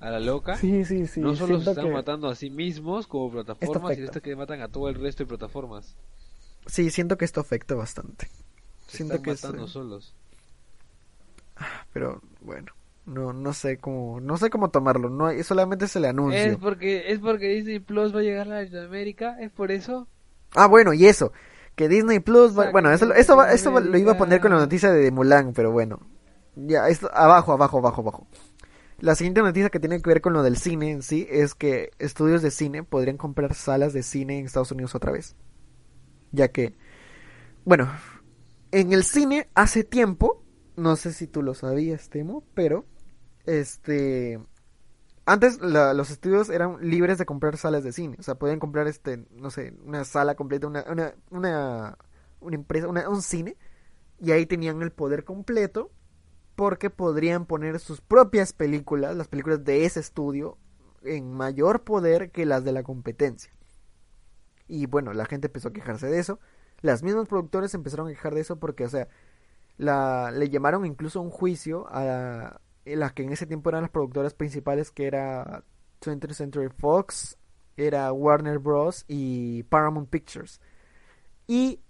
a 0.00 0.10
la 0.10 0.20
loca, 0.20 0.56
Sí, 0.58 0.84
sí, 0.84 1.06
sí. 1.06 1.20
no 1.20 1.34
solo 1.34 1.60
se 1.60 1.70
están 1.70 1.86
que- 1.86 1.90
matando 1.92 2.28
a 2.28 2.34
sí 2.34 2.50
mismos 2.50 3.06
como 3.06 3.30
plataformas, 3.32 3.76
afecta. 3.76 3.94
sino 3.94 4.06
hasta 4.08 4.20
que 4.20 4.36
matan 4.36 4.60
a 4.60 4.68
todo 4.68 4.88
el 4.88 4.96
resto 4.96 5.22
de 5.24 5.28
plataformas. 5.28 5.96
Sí, 6.66 6.90
siento 6.90 7.16
que 7.16 7.24
esto 7.24 7.40
afecta 7.40 7.74
bastante. 7.74 8.28
Se 8.86 8.98
Siento 8.98 9.14
están 9.14 9.24
que 9.24 9.30
es, 9.32 9.42
matando 9.44 9.64
eh, 9.64 9.68
solos. 9.68 10.14
pero 11.92 12.20
bueno, 12.40 12.72
no 13.06 13.32
no 13.32 13.52
sé 13.52 13.78
cómo 13.78 14.20
no 14.20 14.36
sé 14.36 14.50
cómo 14.50 14.70
tomarlo, 14.70 15.10
no 15.10 15.26
hay- 15.26 15.42
solamente 15.42 15.84
es 15.86 15.96
el 15.96 16.04
anuncio. 16.06 16.52
Es 16.52 16.56
porque, 16.58 17.12
es 17.12 17.18
porque 17.18 17.48
Disney 17.48 17.78
Plus 17.80 18.14
va 18.14 18.20
a 18.20 18.22
llegar 18.22 18.46
a 18.50 18.62
Latinoamérica, 18.62 19.36
es 19.40 19.50
por 19.50 19.70
eso. 19.70 20.08
Ah, 20.54 20.66
bueno, 20.66 20.92
y 20.94 21.06
eso, 21.06 21.32
que 21.74 21.88
Disney 21.88 22.20
Plus, 22.20 22.56
va- 22.58 22.70
bueno, 22.70 22.90
eso, 22.90 23.12
eso, 23.12 23.36
va- 23.36 23.52
eso 23.52 23.78
lo 23.80 23.98
iba 23.98 24.12
a 24.12 24.16
poner 24.16 24.40
con 24.40 24.52
la 24.52 24.58
noticia 24.58 24.90
de 24.92 25.10
Mulan, 25.10 25.52
pero 25.52 25.72
bueno. 25.72 26.00
Ya, 26.56 26.88
esto, 26.88 27.10
abajo, 27.12 27.52
abajo, 27.52 27.78
abajo, 27.78 28.00
abajo. 28.02 28.26
La 29.00 29.14
siguiente 29.16 29.42
noticia 29.42 29.70
que 29.70 29.80
tiene 29.80 30.00
que 30.00 30.08
ver 30.08 30.20
con 30.20 30.32
lo 30.32 30.42
del 30.42 30.56
cine 30.56 30.90
en 30.92 31.02
sí 31.02 31.26
es 31.30 31.54
que 31.54 31.90
estudios 31.98 32.42
de 32.42 32.50
cine 32.52 32.84
podrían 32.84 33.16
comprar 33.16 33.54
salas 33.54 33.92
de 33.92 34.02
cine 34.04 34.38
en 34.38 34.46
Estados 34.46 34.70
Unidos 34.72 34.94
otra 34.94 35.12
vez. 35.12 35.36
Ya 36.32 36.48
que, 36.48 36.74
bueno, 37.64 37.88
en 38.72 38.92
el 38.92 39.04
cine 39.04 39.48
hace 39.54 39.84
tiempo, 39.84 40.42
no 40.76 40.96
sé 40.96 41.12
si 41.12 41.26
tú 41.26 41.42
lo 41.42 41.54
sabías, 41.54 42.08
Temo, 42.10 42.44
pero, 42.54 42.84
este, 43.46 44.40
antes 45.26 45.60
los 45.60 46.10
estudios 46.10 46.50
eran 46.50 46.78
libres 46.80 47.18
de 47.18 47.26
comprar 47.26 47.56
salas 47.56 47.84
de 47.84 47.92
cine, 47.92 48.16
o 48.20 48.22
sea, 48.22 48.36
podían 48.36 48.60
comprar, 48.60 48.88
este, 48.88 49.24
no 49.32 49.50
sé, 49.50 49.74
una 49.84 50.04
sala 50.04 50.34
completa, 50.34 50.66
una, 50.66 50.84
una, 50.90 51.14
una, 51.30 51.98
una 52.40 52.56
empresa, 52.56 52.88
una- 52.88 53.08
un 53.08 53.22
cine, 53.22 53.56
y 54.20 54.32
ahí 54.32 54.46
tenían 54.46 54.82
el 54.82 54.92
poder 54.92 55.24
completo 55.24 55.90
porque 56.56 56.90
podrían 56.90 57.46
poner 57.46 57.80
sus 57.80 58.00
propias 58.00 58.52
películas, 58.52 59.16
las 59.16 59.28
películas 59.28 59.64
de 59.64 59.84
ese 59.86 60.00
estudio, 60.00 60.58
en 61.04 61.32
mayor 61.32 61.84
poder 61.84 62.30
que 62.32 62.46
las 62.46 62.64
de 62.64 62.72
la 62.72 62.82
competencia. 62.84 63.52
Y 64.66 64.86
bueno, 64.86 65.12
la 65.12 65.26
gente 65.26 65.48
empezó 65.48 65.68
a 65.68 65.72
quejarse 65.72 66.06
de 66.08 66.18
eso. 66.18 66.40
Las 66.80 67.02
mismas 67.02 67.28
productores 67.28 67.74
empezaron 67.74 68.06
a 68.08 68.10
quejar 68.10 68.34
de 68.34 68.40
eso 68.40 68.58
porque, 68.58 68.84
o 68.84 68.88
sea, 68.88 69.08
la, 69.78 70.32
le 70.32 70.50
llamaron 70.50 70.86
incluso 70.86 71.20
un 71.22 71.30
juicio 71.30 71.86
a 71.90 72.60
las 72.84 73.12
que 73.12 73.22
en 73.22 73.32
ese 73.32 73.46
tiempo 73.46 73.70
eran 73.70 73.82
las 73.82 73.90
productoras 73.90 74.34
principales, 74.34 74.90
que 74.90 75.06
era 75.06 75.64
20th 76.00 76.34
Century 76.34 76.68
Fox, 76.68 77.38
era 77.76 78.12
Warner 78.12 78.58
Bros. 78.58 79.04
y 79.08 79.62
Paramount 79.64 80.08
Pictures. 80.10 80.60
Y 81.46 81.80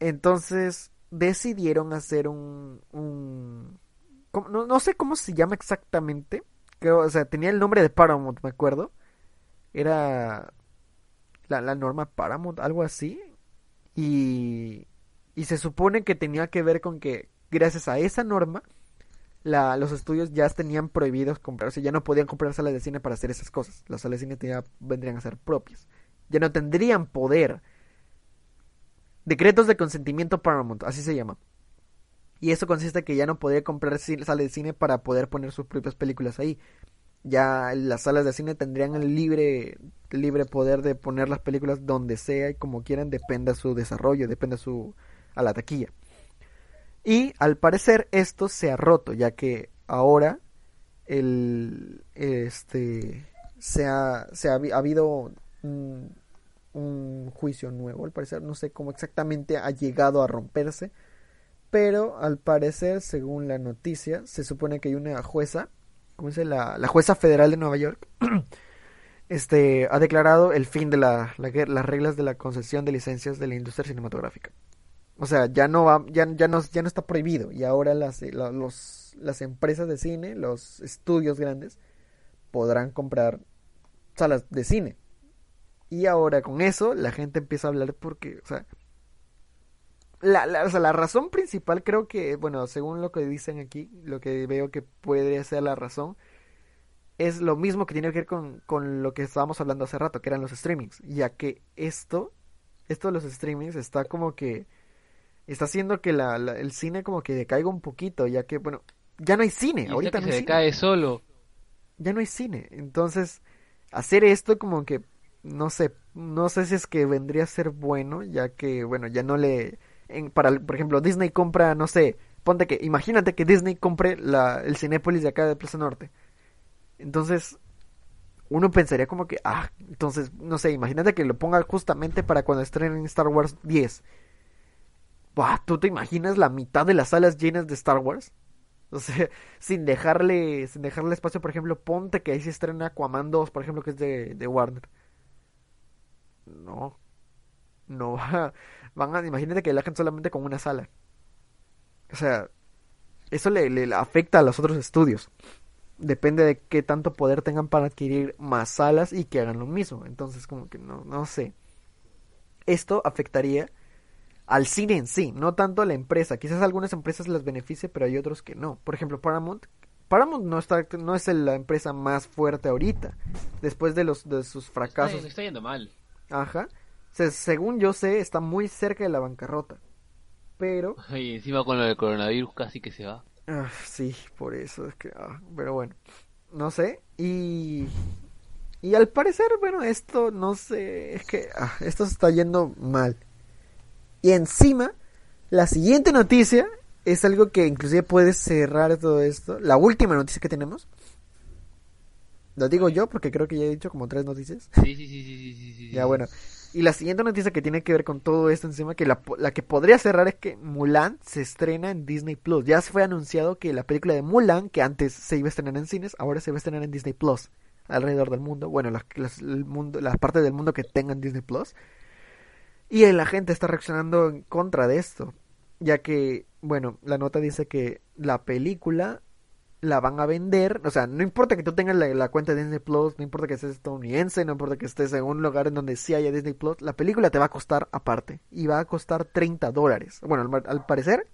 entonces 0.00 0.90
decidieron 1.10 1.92
hacer 1.92 2.28
un... 2.28 2.80
un 2.92 3.78
no, 4.32 4.66
no, 4.66 4.80
sé 4.80 4.94
cómo 4.94 5.14
se 5.16 5.34
llama 5.34 5.54
exactamente. 5.54 6.42
Creo, 6.78 7.00
o 7.00 7.10
sea, 7.10 7.26
tenía 7.26 7.50
el 7.50 7.58
nombre 7.58 7.82
de 7.82 7.90
Paramount, 7.90 8.40
me 8.42 8.50
acuerdo. 8.50 8.92
Era 9.74 10.52
la, 11.48 11.60
la 11.60 11.74
norma 11.74 12.06
Paramount, 12.06 12.60
algo 12.60 12.82
así. 12.82 13.20
Y, 13.94 14.86
y 15.34 15.44
se 15.44 15.58
supone 15.58 16.02
que 16.02 16.14
tenía 16.14 16.48
que 16.48 16.62
ver 16.62 16.80
con 16.80 16.98
que 16.98 17.28
gracias 17.50 17.88
a 17.88 17.98
esa 17.98 18.24
norma 18.24 18.62
la, 19.42 19.76
los 19.76 19.92
estudios 19.92 20.32
ya 20.32 20.48
tenían 20.48 20.88
prohibidos 20.88 21.38
comprarse, 21.38 21.82
ya 21.82 21.92
no 21.92 22.04
podían 22.04 22.26
comprar 22.26 22.54
salas 22.54 22.72
de 22.72 22.80
cine 22.80 23.00
para 23.00 23.14
hacer 23.14 23.30
esas 23.30 23.50
cosas. 23.50 23.84
Las 23.88 24.02
salas 24.02 24.20
de 24.20 24.26
cine 24.26 24.38
ya 24.40 24.64
vendrían 24.80 25.16
a 25.16 25.20
ser 25.20 25.36
propias. 25.36 25.88
Ya 26.28 26.40
no 26.40 26.52
tendrían 26.52 27.06
poder. 27.06 27.62
Decretos 29.24 29.66
de 29.66 29.76
consentimiento 29.76 30.42
Paramount, 30.42 30.84
así 30.84 31.02
se 31.02 31.14
llama. 31.14 31.38
Y 32.40 32.50
eso 32.50 32.66
consiste 32.66 33.00
en 33.00 33.04
que 33.04 33.16
ya 33.16 33.26
no 33.26 33.38
podía 33.38 33.62
comprar 33.62 33.98
salas 33.98 34.38
de 34.38 34.48
cine 34.48 34.72
para 34.74 35.02
poder 35.02 35.28
poner 35.28 35.52
sus 35.52 35.66
propias 35.66 35.94
películas 35.94 36.38
ahí. 36.40 36.58
Ya 37.24 37.72
las 37.76 38.02
salas 38.02 38.24
de 38.24 38.32
cine 38.32 38.56
tendrían 38.56 38.96
el 38.96 39.14
libre, 39.14 39.78
libre 40.10 40.44
poder 40.44 40.82
de 40.82 40.96
poner 40.96 41.28
las 41.28 41.38
películas 41.38 41.86
donde 41.86 42.16
sea 42.16 42.50
y 42.50 42.54
como 42.54 42.82
quieran, 42.82 43.10
dependa 43.10 43.54
su 43.54 43.74
desarrollo, 43.74 44.26
dependa 44.26 44.56
su 44.56 44.94
a 45.34 45.42
la 45.42 45.54
taquilla. 45.54 45.88
Y 47.04 47.34
al 47.38 47.56
parecer 47.56 48.08
esto 48.12 48.48
se 48.48 48.70
ha 48.70 48.76
roto, 48.76 49.12
ya 49.12 49.32
que 49.32 49.70
ahora 49.86 50.38
este 52.14 53.26
se 53.58 53.86
ha, 53.86 54.28
se 54.32 54.48
ha, 54.48 54.54
habido 54.54 55.32
un, 55.62 56.14
juicio 57.34 57.70
nuevo, 57.70 58.04
al 58.04 58.12
parecer 58.12 58.42
no 58.42 58.54
sé 58.54 58.70
cómo 58.70 58.90
exactamente 58.90 59.56
ha 59.56 59.70
llegado 59.70 60.22
a 60.22 60.26
romperse, 60.26 60.90
pero 61.70 62.18
al 62.18 62.38
parecer, 62.38 63.00
según 63.00 63.48
la 63.48 63.58
noticia, 63.58 64.22
se 64.26 64.44
supone 64.44 64.80
que 64.80 64.88
hay 64.90 64.94
una 64.94 65.22
jueza, 65.22 65.68
¿cómo 66.16 66.30
se 66.30 66.44
la, 66.44 66.78
la 66.78 66.88
jueza 66.88 67.14
federal 67.14 67.50
de 67.50 67.56
Nueva 67.56 67.76
York, 67.76 68.06
este 69.28 69.88
ha 69.90 69.98
declarado 69.98 70.52
el 70.52 70.66
fin 70.66 70.90
de 70.90 70.96
la, 70.98 71.34
las 71.38 71.86
reglas 71.86 72.16
de 72.16 72.22
la 72.22 72.34
concesión 72.34 72.84
de 72.84 72.92
licencias 72.92 73.38
de 73.38 73.46
la 73.46 73.54
industria 73.54 73.86
cinematográfica. 73.88 74.50
O 75.18 75.26
sea, 75.26 75.46
ya 75.46 75.68
no 75.68 75.84
va, 75.84 76.04
ya, 76.10 76.26
ya 76.34 76.48
no, 76.48 76.62
ya 76.62 76.82
no 76.82 76.88
está 76.88 77.06
prohibido. 77.06 77.52
Y 77.52 77.64
ahora 77.64 77.94
las, 77.94 78.22
eh, 78.22 78.32
los, 78.32 79.14
las 79.18 79.42
empresas 79.42 79.88
de 79.88 79.98
cine, 79.98 80.34
los 80.34 80.80
estudios 80.80 81.38
grandes, 81.38 81.78
podrán 82.50 82.90
comprar 82.90 83.40
salas 84.16 84.46
de 84.50 84.64
cine. 84.64 84.96
Y 85.90 86.06
ahora 86.06 86.42
con 86.42 86.60
eso 86.60 86.94
la 86.94 87.12
gente 87.12 87.40
empieza 87.40 87.68
a 87.68 87.70
hablar 87.70 87.94
porque, 87.94 88.40
o 88.42 88.46
sea, 88.46 88.66
la, 90.20 90.46
la, 90.46 90.64
o 90.64 90.70
sea, 90.70 90.80
la 90.80 90.92
razón 90.92 91.30
principal 91.30 91.82
creo 91.82 92.08
que, 92.08 92.36
bueno, 92.36 92.66
según 92.66 93.00
lo 93.02 93.12
que 93.12 93.26
dicen 93.26 93.58
aquí, 93.58 93.90
lo 94.04 94.20
que 94.20 94.46
veo 94.46 94.70
que 94.70 94.82
puede 94.82 95.42
ser 95.44 95.64
la 95.64 95.74
razón, 95.74 96.16
es 97.18 97.40
lo 97.40 97.56
mismo 97.56 97.86
que 97.86 97.94
tiene 97.94 98.08
que 98.12 98.20
ver 98.20 98.26
con, 98.26 98.60
con 98.66 99.02
lo 99.02 99.14
que 99.14 99.22
estábamos 99.22 99.60
hablando 99.60 99.84
hace 99.84 99.98
rato, 99.98 100.22
que 100.22 100.30
eran 100.30 100.40
los 100.40 100.52
streamings. 100.52 101.00
Ya 101.04 101.30
que 101.30 101.62
esto, 101.76 102.32
esto 102.88 103.08
de 103.08 103.12
los 103.12 103.24
streamings 103.24 103.76
está 103.76 104.04
como 104.04 104.34
que 104.34 104.66
está 105.46 105.64
haciendo 105.66 106.00
que 106.00 106.12
la, 106.12 106.36
el 106.36 106.72
cine 106.72 107.02
como 107.02 107.22
que 107.22 107.34
decaiga 107.34 107.68
un 107.68 107.80
poquito, 107.80 108.26
ya 108.26 108.44
que, 108.44 108.58
bueno, 108.58 108.82
ya 109.18 109.36
no 109.36 109.42
hay 109.42 109.50
cine, 109.50 109.88
ahorita 109.88 110.20
no 110.20 110.26
se 110.26 110.32
decae 110.34 110.72
solo. 110.72 111.22
Ya 111.98 112.12
no 112.12 112.20
hay 112.20 112.26
cine, 112.26 112.68
entonces 112.70 113.42
hacer 113.92 114.24
esto 114.24 114.58
como 114.58 114.84
que 114.84 115.02
no 115.42 115.70
sé, 115.70 115.92
no 116.14 116.48
sé 116.48 116.66
si 116.66 116.74
es 116.74 116.86
que 116.86 117.04
vendría 117.06 117.44
a 117.44 117.46
ser 117.46 117.70
bueno, 117.70 118.22
ya 118.22 118.50
que, 118.50 118.84
bueno, 118.84 119.08
ya 119.08 119.22
no 119.22 119.36
le 119.36 119.78
en, 120.08 120.30
para 120.30 120.50
por 120.60 120.74
ejemplo, 120.74 121.00
Disney 121.00 121.30
compra, 121.30 121.74
no 121.74 121.86
sé, 121.86 122.16
ponte 122.44 122.66
que 122.66 122.78
imagínate 122.82 123.34
que 123.34 123.44
Disney 123.44 123.76
compre 123.76 124.16
la 124.16 124.60
el 124.62 124.76
Cinépolis 124.76 125.22
de 125.22 125.28
acá 125.28 125.46
de 125.46 125.56
Plaza 125.56 125.78
Norte. 125.78 126.10
Entonces, 126.98 127.58
uno 128.48 128.70
pensaría 128.70 129.06
como 129.06 129.26
que, 129.26 129.38
ah, 129.44 129.70
entonces, 129.80 130.32
no 130.34 130.58
sé, 130.58 130.72
imagínate 130.72 131.14
que 131.14 131.24
lo 131.24 131.38
ponga 131.38 131.62
justamente 131.62 132.22
para 132.22 132.44
cuando 132.44 132.62
estrenen 132.62 133.04
Star 133.06 133.28
Wars 133.28 133.56
10 133.62 134.02
¿tú 135.64 135.78
te 135.78 135.88
imaginas 135.88 136.38
la 136.38 136.48
mitad 136.48 136.86
de 136.86 136.94
las 136.94 137.08
salas 137.08 137.36
llenas 137.38 137.66
de 137.66 137.74
Star 137.74 137.98
Wars? 137.98 138.32
O 138.90 139.00
sea, 139.00 139.28
sin 139.58 139.84
dejarle, 139.84 140.66
sin 140.68 140.82
dejarle 140.82 141.14
espacio, 141.14 141.40
por 141.40 141.50
ejemplo, 141.50 141.80
ponte 141.80 142.22
que 142.22 142.32
ahí 142.32 142.40
se 142.40 142.50
estrena 142.50 142.86
Aquaman 142.86 143.30
2, 143.30 143.50
por 143.50 143.62
ejemplo, 143.62 143.82
que 143.82 143.90
es 143.90 143.96
de, 143.96 144.34
de 144.34 144.46
Warner. 144.46 144.88
No. 146.46 146.98
No 147.88 148.12
va. 148.14 148.52
A, 148.96 149.26
imagínate 149.26 149.62
que 149.62 149.72
gente 149.72 149.96
solamente 149.96 150.30
con 150.30 150.44
una 150.44 150.58
sala. 150.58 150.90
O 152.12 152.16
sea, 152.16 152.50
eso 153.30 153.50
le, 153.50 153.70
le, 153.70 153.94
afecta 153.94 154.40
a 154.40 154.42
los 154.42 154.58
otros 154.58 154.76
estudios. 154.76 155.30
Depende 155.98 156.44
de 156.44 156.60
qué 156.60 156.82
tanto 156.82 157.14
poder 157.14 157.42
tengan 157.42 157.68
para 157.68 157.86
adquirir 157.86 158.34
más 158.38 158.68
salas 158.68 159.12
y 159.12 159.24
que 159.24 159.40
hagan 159.40 159.58
lo 159.58 159.66
mismo. 159.66 160.04
Entonces, 160.04 160.46
como 160.46 160.68
que 160.68 160.78
no, 160.78 161.04
no 161.04 161.24
sé. 161.26 161.54
Esto 162.66 163.02
afectaría 163.04 163.70
al 164.52 164.66
cine 164.66 164.98
en 164.98 165.06
sí, 165.06 165.32
no 165.32 165.54
tanto 165.54 165.80
a 165.80 165.86
la 165.86 165.94
empresa. 165.94 166.36
Quizás 166.36 166.60
algunas 166.60 166.92
empresas 166.92 167.26
les 167.26 167.42
beneficie, 167.42 167.88
pero 167.88 168.04
hay 168.04 168.18
otros 168.18 168.42
que 168.42 168.54
no. 168.54 168.78
Por 168.84 168.94
ejemplo, 168.94 169.18
Paramount. 169.18 169.64
Paramount 170.08 170.44
no 170.44 170.58
está 170.58 170.86
no 170.98 171.14
es 171.14 171.26
la 171.28 171.54
empresa 171.54 171.94
más 171.94 172.26
fuerte 172.26 172.68
ahorita. 172.68 173.16
Después 173.62 173.94
de 173.94 174.04
los 174.04 174.28
de 174.28 174.44
sus 174.44 174.68
fracasos. 174.68 175.16
Está, 175.16 175.28
está 175.28 175.42
yendo 175.42 175.62
mal. 175.62 175.90
Ajá. 176.28 176.68
según 177.12 177.80
yo 177.80 177.94
sé, 177.94 178.20
está 178.20 178.40
muy 178.40 178.68
cerca 178.68 179.04
de 179.04 179.10
la 179.10 179.20
bancarrota. 179.20 179.78
Pero 180.58 180.96
y 181.16 181.36
encima 181.36 181.64
con 181.64 181.78
lo 181.78 181.84
del 181.84 181.96
coronavirus 181.96 182.52
casi 182.52 182.82
que 182.82 182.92
se 182.92 183.06
va. 183.06 183.24
Ah, 183.46 183.70
sí, 183.84 184.14
por 184.36 184.54
eso 184.54 184.86
es 184.86 184.94
que 184.96 185.10
ah, 185.16 185.40
pero 185.56 185.72
bueno, 185.72 185.94
no 186.52 186.70
sé 186.70 187.00
y 187.16 187.86
y 188.82 188.94
al 188.94 189.08
parecer, 189.08 189.46
bueno, 189.60 189.82
esto 189.82 190.30
no 190.30 190.54
sé, 190.54 191.14
es 191.14 191.24
que 191.24 191.48
ah, 191.56 191.72
esto 191.80 192.04
se 192.04 192.12
está 192.12 192.30
yendo 192.30 192.74
mal. 192.76 193.16
Y 194.22 194.30
encima, 194.30 194.92
la 195.50 195.66
siguiente 195.66 196.12
noticia 196.12 196.66
es 197.04 197.24
algo 197.24 197.50
que 197.50 197.66
inclusive 197.66 198.02
puede 198.02 198.32
cerrar 198.32 198.96
todo 198.96 199.20
esto. 199.20 199.58
La 199.58 199.76
última 199.76 200.14
noticia 200.14 200.40
que 200.40 200.48
tenemos. 200.48 200.88
Lo 202.54 202.68
digo 202.68 202.88
yo 202.88 203.08
porque 203.08 203.30
creo 203.30 203.48
que 203.48 203.58
ya 203.58 203.64
he 203.64 203.70
dicho 203.70 203.90
como 203.90 204.08
tres 204.08 204.24
noticias. 204.24 204.68
Sí, 204.74 204.94
sí, 204.94 205.08
sí, 205.08 205.22
sí, 205.24 205.54
sí, 205.54 205.74
sí, 205.74 205.90
Ya 205.90 206.04
bueno. 206.04 206.26
Y 206.74 206.82
la 206.82 206.92
siguiente 206.92 207.22
noticia 207.22 207.50
que 207.50 207.60
tiene 207.60 207.82
que 207.82 207.92
ver 207.92 208.04
con 208.04 208.20
todo 208.20 208.48
esto 208.48 208.66
encima, 208.66 208.94
que 208.94 209.04
la, 209.04 209.20
la 209.36 209.50
que 209.50 209.62
podría 209.62 209.98
cerrar 209.98 210.28
es 210.28 210.36
que 210.36 210.56
Mulan 210.56 211.18
se 211.22 211.42
estrena 211.42 211.90
en 211.90 212.06
Disney 212.06 212.36
Plus. 212.36 212.64
Ya 212.64 212.80
se 212.80 212.92
fue 212.92 213.02
anunciado 213.02 213.58
que 213.58 213.74
la 213.74 213.82
película 213.82 214.14
de 214.14 214.22
Mulan, 214.22 214.70
que 214.70 214.80
antes 214.80 215.12
se 215.12 215.36
iba 215.36 215.48
a 215.48 215.50
estrenar 215.50 215.76
en 215.76 215.86
cines, 215.86 216.16
ahora 216.18 216.40
se 216.40 216.50
va 216.50 216.56
a 216.56 216.58
estrenar 216.58 216.82
en 216.82 216.90
Disney 216.90 217.12
Plus. 217.12 217.50
Alrededor 217.88 218.30
del 218.30 218.40
mundo. 218.40 218.70
Bueno, 218.70 218.90
las, 218.90 219.04
las, 219.16 219.40
el 219.40 219.66
mundo, 219.66 220.00
las 220.00 220.16
partes 220.16 220.42
del 220.42 220.54
mundo 220.54 220.72
que 220.72 220.84
tengan 220.84 221.20
Disney 221.20 221.42
Plus. 221.42 221.74
Y 222.92 223.10
la 223.10 223.24
gente 223.24 223.54
está 223.54 223.68
reaccionando 223.68 224.28
en 224.28 224.42
contra 224.42 224.86
de 224.86 224.98
esto, 224.98 225.32
ya 225.80 226.02
que, 226.02 226.44
bueno, 226.60 226.98
la 227.02 227.16
nota 227.16 227.38
dice 227.38 227.66
que 227.66 228.02
la 228.16 228.44
película 228.44 229.22
la 229.80 229.98
van 229.98 230.20
a 230.20 230.26
vender, 230.26 230.82
o 230.84 230.90
sea, 230.90 231.06
no 231.06 231.22
importa 231.22 231.56
que 231.56 231.62
tú 231.62 231.72
tengas 231.72 231.96
la, 231.96 232.28
cuenta 232.28 232.54
de 232.54 232.60
Disney 232.60 232.80
Plus, 232.80 233.16
no 233.16 233.24
importa 233.24 233.46
que 233.46 233.54
estés 233.54 233.70
estadounidense, 233.70 234.44
no 234.44 234.52
importa 234.52 234.76
que 234.76 234.84
estés 234.84 235.10
en 235.14 235.24
un 235.24 235.40
lugar 235.40 235.68
en 235.68 235.72
donde 235.72 235.96
sí 235.96 236.14
haya 236.14 236.30
Disney 236.30 236.52
Plus, 236.52 236.82
la 236.82 236.92
película 236.92 237.30
te 237.30 237.38
va 237.38 237.46
a 237.46 237.48
costar 237.48 237.88
aparte 237.92 238.40
y 238.50 238.66
va 238.66 238.78
a 238.78 238.84
costar 238.84 239.24
30 239.24 239.72
dólares. 239.72 240.20
Bueno, 240.20 240.50
al, 240.66 240.84
parecer, 240.84 241.26